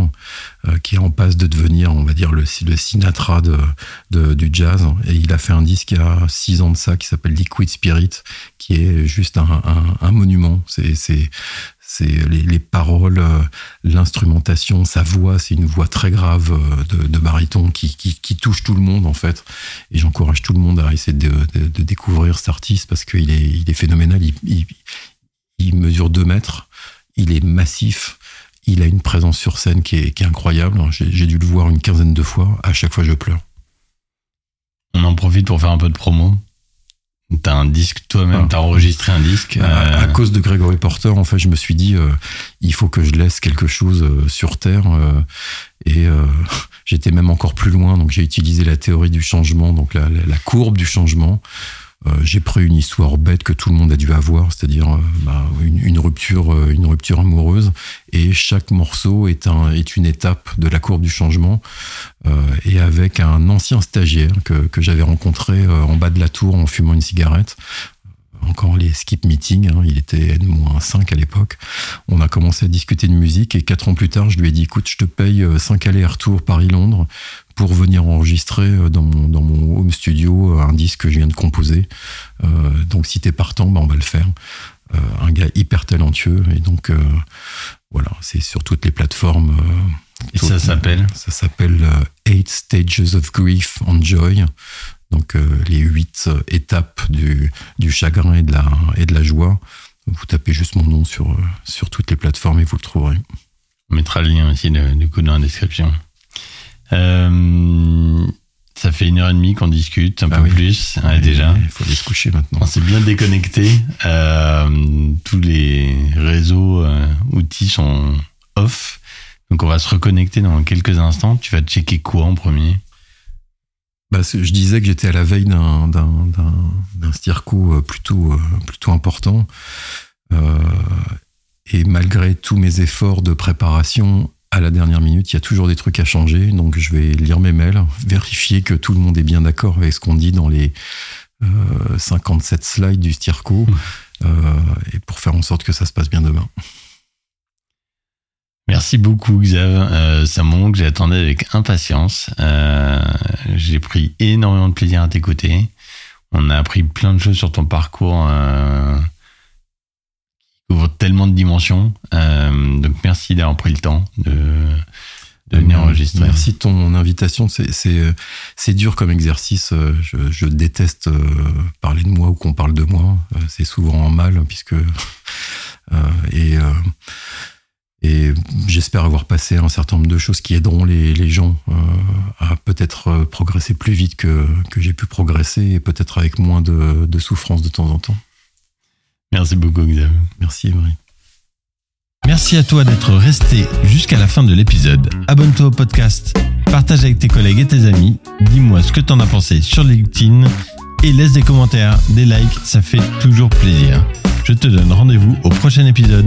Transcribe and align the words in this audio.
euh, 0.66 0.78
qui 0.78 0.96
est 0.96 0.98
en 0.98 1.10
passe 1.10 1.36
de 1.36 1.46
devenir, 1.46 1.94
on 1.94 2.02
va 2.02 2.12
dire, 2.12 2.32
le, 2.32 2.42
le 2.66 2.76
Sinatra 2.76 3.40
de, 3.40 4.34
du 4.34 4.51
jazz. 4.52 4.84
Et 5.06 5.14
il 5.14 5.32
a 5.32 5.38
fait 5.38 5.52
un 5.52 5.62
disque 5.62 5.92
il 5.92 5.98
y 5.98 6.01
a 6.01 6.18
six 6.28 6.60
ans 6.60 6.70
de 6.70 6.76
ça, 6.76 6.96
qui 6.96 7.06
s'appelle 7.06 7.34
Liquid 7.34 7.68
Spirit, 7.68 8.10
qui 8.59 8.74
est 8.74 9.06
juste 9.06 9.38
un, 9.38 9.62
un, 9.64 9.96
un 10.01 10.10
monument. 10.10 10.60
C'est 10.66 11.30
c'est 11.86 12.06
les, 12.06 12.59
paroles, 12.59 13.19
euh, 13.19 13.43
l'instrumentation, 13.85 14.85
sa 14.85 15.02
voix, 15.02 15.39
c'est 15.39 15.55
une 15.55 15.66
voix 15.66 15.86
très 15.86 16.11
grave 16.11 16.51
euh, 16.52 17.06
de, 17.09 17.19
baryton 17.19 17.70
qui, 17.70 17.94
touche 18.40 18.62
tout 18.62 18.74
le 18.74 18.81
monde 18.81 19.06
en 19.06 19.12
fait. 19.12 19.44
Et 19.90 19.98
j'encourage 19.98 20.43
tout 20.43 20.55
le 20.55 20.59
monde 20.59 20.81
à 20.81 20.93
essayer 20.93 21.16
de, 21.16 21.31
découvrir 21.82 22.39
cet 22.39 22.48
artiste 22.48 22.89
parce 22.89 23.05
qu'il 23.05 23.31
est, 23.31 23.74
phénoménal. 23.74 24.20
Il, 25.59 25.77
mesure 25.77 26.11
deux 26.11 26.24
mètres, 26.24 26.69
il 27.16 27.32
est 27.32 27.44
massif, 27.44 28.19
il 28.66 28.82
a 28.82 28.86
une 28.86 29.01
présence 29.01 29.39
sur 29.39 29.59
scène 29.59 29.82
qui 29.82 29.97
est, 29.97 30.11
qui 30.12 30.23
est 30.23 30.27
incroyable. 30.27 30.81
J'ai 30.90 31.27
dû 31.27 31.39
le 31.39 31.47
voir 31.47 31.69
une 31.69 31.81
quinzaine 31.81 32.15
de 32.15 32.23
fois. 32.23 32.59
À 32.62 32.73
chaque 32.73 32.93
fois, 32.93 33.05
je 33.05 33.12
pleure. 33.12 33.40
On 34.94 35.05
en 35.05 35.15
profite 35.15 35.47
pour 35.47 35.61
faire 35.61 35.70
un 35.70 35.78
peu 35.78 35.89
de 35.89 35.94
promo. 35.94 36.36
T'as 37.42 37.55
un 37.55 37.64
disque 37.64 38.05
toi-même, 38.09 38.42
ah. 38.44 38.46
t'as 38.48 38.59
enregistré 38.59 39.10
un 39.10 39.18
disque. 39.18 39.56
À, 39.56 40.05
euh, 40.05 40.06
cause 40.09 40.30
de 40.30 40.40
Gregory 40.40 40.76
Porter, 40.76 41.09
en 41.09 41.24
fait, 41.24 41.38
je 41.38 41.48
me 41.48 41.56
suis 41.56 41.74
dit, 41.74 41.96
euh, 41.96 42.10
il 42.60 42.74
faut 42.74 42.88
que 42.88 43.02
je 43.02 43.12
laisse 43.12 43.40
quelque 43.40 43.66
chose 43.66 44.02
euh, 44.02 44.28
sur 44.28 44.59
Terre. 44.59 44.84
et 45.86 46.06
j'étais 46.84 47.10
même 47.10 47.30
encore 47.30 47.55
plus 47.55 47.70
loin, 47.70 47.96
donc 47.96 48.10
j'ai 48.10 48.22
utilisé 48.22 48.62
la 48.64 48.76
théorie 48.76 49.10
du 49.10 49.22
changement, 49.22 49.72
donc 49.72 49.94
la, 49.94 50.09
la 50.09 50.38
courbe 50.38 50.76
du 50.76 50.86
changement. 50.86 51.40
Euh, 52.06 52.10
j'ai 52.22 52.40
pris 52.40 52.64
une 52.64 52.74
histoire 52.74 53.16
bête 53.16 53.43
que 53.43 53.52
tout 53.52 53.70
le 53.70 53.76
monde 53.76 53.93
a 53.93 53.97
dû 53.97 54.12
avoir, 54.12 54.52
c'est-à-dire 54.52 54.89
euh, 54.94 54.98
bah, 55.22 55.47
une, 55.62 55.98
rupture, 55.98 56.52
euh, 56.52 56.70
une 56.70 56.86
rupture 56.86 57.20
amoureuse, 57.20 57.72
et 58.12 58.32
chaque 58.32 58.70
morceau 58.70 59.26
est, 59.28 59.47
un, 59.47 59.72
est 59.72 59.97
une 59.97 60.05
étape 60.06 60.51
de 60.59 60.68
la 60.68 60.78
courbe 60.78 61.02
du 61.02 61.10
changement. 61.10 61.60
et 62.64 62.78
avec 62.81 63.20
un 63.20 63.48
ancien 63.51 63.81
stagiaire 63.81 64.32
que 64.44 64.81
j'avais 64.81 65.02
rencontré 65.02 65.66
en 65.66 65.97
bas 65.97 66.10
de 66.10 66.18
la 66.18 66.28
tour 66.28 66.55
en 66.55 66.66
fumant 66.66 66.94
une 66.94 67.01
cigarette, 67.01 67.56
encore 68.48 68.76
les 68.76 68.92
skip 68.92 69.24
meetings, 69.24 69.70
hein, 69.70 69.82
il 69.84 69.98
était 69.98 70.34
N-5 70.34 71.12
à 71.12 71.16
l'époque. 71.16 71.58
On 72.08 72.20
a 72.20 72.28
commencé 72.28 72.66
à 72.66 72.68
discuter 72.68 73.08
de 73.08 73.14
musique 73.14 73.54
et 73.54 73.62
quatre 73.62 73.88
ans 73.88 73.94
plus 73.94 74.08
tard, 74.08 74.30
je 74.30 74.38
lui 74.38 74.48
ai 74.48 74.52
dit 74.52 74.62
écoute, 74.62 74.88
je 74.88 74.96
te 74.96 75.04
paye 75.04 75.44
5 75.58 75.86
allers-retours 75.86 76.42
Paris-Londres 76.42 77.06
pour 77.54 77.72
venir 77.72 78.04
enregistrer 78.04 78.66
euh, 78.66 78.88
dans 78.88 79.02
mon, 79.02 79.28
dans 79.28 79.42
mon 79.42 79.78
home 79.78 79.90
studio 79.90 80.58
euh, 80.58 80.62
un 80.62 80.72
disque 80.72 81.00
que 81.00 81.10
je 81.10 81.18
viens 81.18 81.26
de 81.26 81.34
composer. 81.34 81.88
Euh, 82.42 82.70
donc 82.84 83.06
si 83.06 83.20
t'es 83.20 83.32
partant, 83.32 83.66
ben 83.66 83.80
on 83.80 83.86
va 83.86 83.94
le 83.94 84.00
faire. 84.00 84.26
un 85.20 85.32
gars 85.32 85.48
hyper 85.54 85.86
talentueux 85.86 86.44
et 86.54 86.60
donc 86.60 86.92
voilà, 87.90 88.10
c'est 88.20 88.40
sur 88.40 88.62
toutes 88.62 88.84
les 88.84 88.92
plateformes. 88.92 89.56
et 90.32 90.38
ça 90.38 90.58
s'appelle 90.58 91.06
Ça 91.14 91.32
s'appelle 91.32 91.84
Eight 92.26 92.48
Stages 92.48 93.14
of 93.14 93.32
Grief 93.32 93.78
and 93.86 94.02
Joy. 94.02 94.44
Donc 95.14 95.36
les 95.68 95.78
huit 95.78 96.28
étapes 96.48 97.00
du, 97.08 97.52
du 97.78 97.92
chagrin 97.92 98.34
et 98.34 98.42
de 98.42 98.50
la, 98.50 98.64
et 98.96 99.06
de 99.06 99.14
la 99.14 99.22
joie. 99.22 99.60
Vous 100.06 100.26
tapez 100.26 100.52
juste 100.52 100.74
mon 100.74 100.82
nom 100.82 101.04
sur, 101.04 101.36
sur 101.64 101.88
toutes 101.88 102.10
les 102.10 102.16
plateformes 102.16 102.58
et 102.58 102.64
vous 102.64 102.76
le 102.76 102.82
trouverez. 102.82 103.18
On 103.90 103.94
mettra 103.94 104.22
le 104.22 104.28
lien 104.28 104.50
aussi 104.50 104.70
du 104.70 105.08
coup 105.08 105.22
dans 105.22 105.34
la 105.34 105.38
description. 105.38 105.92
Euh, 106.92 108.26
ça 108.74 108.90
fait 108.90 109.06
une 109.06 109.20
heure 109.20 109.30
et 109.30 109.34
demie 109.34 109.54
qu'on 109.54 109.68
discute, 109.68 110.22
un 110.24 110.28
bah 110.28 110.40
peu 110.40 110.48
plus 110.48 110.98
déjà. 111.22 111.54
Il 111.62 111.68
faut 111.68 111.84
aller 111.84 111.94
se 111.94 112.02
coucher 112.02 112.32
maintenant. 112.32 112.58
On 112.62 112.66
s'est 112.66 112.80
bien 112.80 113.00
déconnecté. 113.00 113.70
Euh, 114.04 114.68
tous 115.22 115.40
les 115.40 115.96
réseaux, 116.16 116.82
euh, 116.82 117.06
outils 117.30 117.68
sont 117.68 118.14
off. 118.56 119.00
Donc 119.50 119.62
on 119.62 119.68
va 119.68 119.78
se 119.78 119.88
reconnecter 119.88 120.40
dans 120.40 120.64
quelques 120.64 120.98
instants. 120.98 121.36
Tu 121.36 121.54
vas 121.54 121.62
checker 121.62 122.00
quoi 122.00 122.24
en 122.24 122.34
premier? 122.34 122.76
Bah, 124.18 124.22
Je 124.22 124.52
disais 124.52 124.80
que 124.80 124.86
j'étais 124.86 125.08
à 125.08 125.12
la 125.12 125.24
veille 125.24 125.44
d'un 125.44 125.90
stirco 127.12 127.82
plutôt, 127.82 128.38
plutôt 128.66 128.92
important. 128.92 129.46
et 131.72 131.84
malgré 131.84 132.34
tous 132.34 132.56
mes 132.56 132.80
efforts 132.80 133.22
de 133.22 133.32
préparation, 133.34 134.30
à 134.54 134.60
la 134.60 134.70
dernière 134.70 135.00
minute, 135.00 135.32
il 135.32 135.34
y 135.34 135.36
a 135.36 135.40
toujours 135.40 135.66
des 135.66 135.74
trucs 135.74 135.98
à 135.98 136.04
changer. 136.04 136.52
Donc, 136.52 136.78
je 136.78 136.92
vais 136.92 137.12
lire 137.12 137.40
mes 137.40 137.50
mails, 137.50 137.84
vérifier 138.06 138.62
que 138.62 138.74
tout 138.74 138.94
le 138.94 139.00
monde 139.00 139.18
est 139.18 139.24
bien 139.24 139.40
d'accord 139.40 139.78
avec 139.78 139.92
ce 139.92 139.98
qu'on 139.98 140.14
dit 140.14 140.30
dans 140.30 140.48
les 140.48 140.72
57 141.98 142.60
euh, 142.60 142.64
slides 142.64 143.00
du 143.00 143.12
Stirco, 143.12 143.66
mmh. 143.66 143.74
euh, 144.26 144.54
et 144.92 145.00
pour 145.00 145.18
faire 145.18 145.34
en 145.34 145.42
sorte 145.42 145.64
que 145.64 145.72
ça 145.72 145.86
se 145.86 145.92
passe 145.92 146.08
bien 146.08 146.22
demain. 146.22 146.48
Merci 148.66 148.98
beaucoup, 148.98 149.38
Xav. 149.38 149.88
Euh, 149.92 150.26
c'est 150.26 150.40
un 150.40 150.44
moment 150.44 150.72
que 150.72 150.78
j'attendais 150.78 151.18
avec 151.18 151.54
impatience. 151.54 152.30
J'ai 153.54 153.80
pris 153.80 154.14
énormément 154.18 154.68
de 154.68 154.74
plaisir 154.74 155.02
à 155.02 155.08
t'écouter. 155.08 155.68
On 156.32 156.50
a 156.50 156.56
appris 156.56 156.82
plein 156.82 157.14
de 157.14 157.18
choses 157.18 157.36
sur 157.36 157.52
ton 157.52 157.64
parcours 157.64 158.26
ouvre 160.70 160.88
tellement 160.88 161.26
de 161.26 161.34
dimensions. 161.34 161.92
Euh, 162.12 162.78
donc 162.78 162.96
merci 163.04 163.34
d'avoir 163.34 163.56
pris 163.56 163.70
le 163.70 163.78
temps 163.78 164.04
de, 164.18 164.32
de 165.50 165.58
venir 165.58 165.80
enregistrer. 165.80 166.24
Merci 166.24 166.52
de 166.52 166.58
ton 166.58 166.94
invitation. 166.94 167.48
C'est 167.48 168.74
dur 168.74 168.96
comme 168.96 169.10
exercice. 169.10 169.72
Je, 170.02 170.30
je, 170.30 170.46
déteste 170.46 171.08
euh, 171.08 171.18
parler 171.80 172.02
de 172.02 172.08
moi 172.08 172.28
ou 172.28 172.34
qu'on 172.34 172.54
parle 172.54 172.74
de 172.74 172.84
moi. 172.84 173.18
Euh, 173.36 173.40
c'est 173.48 173.64
souvent 173.64 174.04
en 174.04 174.10
mal 174.10 174.42
puisque 174.46 174.74
et 176.32 176.56
et 178.05 178.35
j'espère 178.68 179.05
avoir 179.05 179.24
passé 179.24 179.56
un 179.56 179.70
certain 179.70 179.97
nombre 179.97 180.09
de 180.09 180.18
choses 180.18 180.43
qui 180.43 180.55
aideront 180.55 180.85
les, 180.85 181.14
les 181.14 181.31
gens 181.31 181.56
à 182.39 182.55
peut-être 182.56 183.24
progresser 183.24 183.72
plus 183.72 183.94
vite 183.94 184.14
que, 184.14 184.47
que 184.70 184.81
j'ai 184.82 184.93
pu 184.93 185.06
progresser 185.06 185.62
et 185.62 185.81
peut-être 185.81 186.18
avec 186.18 186.39
moins 186.39 186.60
de, 186.60 187.06
de 187.06 187.18
souffrance 187.18 187.62
de 187.62 187.70
temps 187.70 187.89
en 187.90 187.98
temps. 187.98 188.16
Merci 189.32 189.56
beaucoup, 189.56 189.81
Xavier. 189.86 190.06
Merci, 190.39 190.68
Emery. 190.68 190.93
Merci 192.26 192.56
à 192.59 192.62
toi 192.62 192.85
d'être 192.85 193.14
resté 193.14 193.66
jusqu'à 193.85 194.18
la 194.18 194.28
fin 194.28 194.43
de 194.43 194.55
l'épisode. 194.55 195.09
Abonne-toi 195.26 195.66
au 195.66 195.70
podcast, 195.70 196.39
partage 196.66 197.05
avec 197.05 197.18
tes 197.18 197.28
collègues 197.28 197.60
et 197.60 197.66
tes 197.66 197.86
amis, 197.86 198.18
dis-moi 198.52 198.82
ce 198.82 198.93
que 198.93 199.01
tu 199.01 199.12
en 199.12 199.20
as 199.20 199.26
pensé 199.26 199.62
sur 199.62 199.82
LinkedIn 199.82 200.44
et 201.02 201.12
laisse 201.12 201.32
des 201.32 201.43
commentaires, 201.43 201.98
des 202.10 202.26
likes, 202.26 202.59
ça 202.64 202.82
fait 202.82 203.02
toujours 203.20 203.48
plaisir. 203.48 204.06
Je 204.44 204.52
te 204.52 204.68
donne 204.68 204.93
rendez-vous 204.93 205.36
au 205.43 205.48
prochain 205.48 205.86
épisode. 205.86 206.26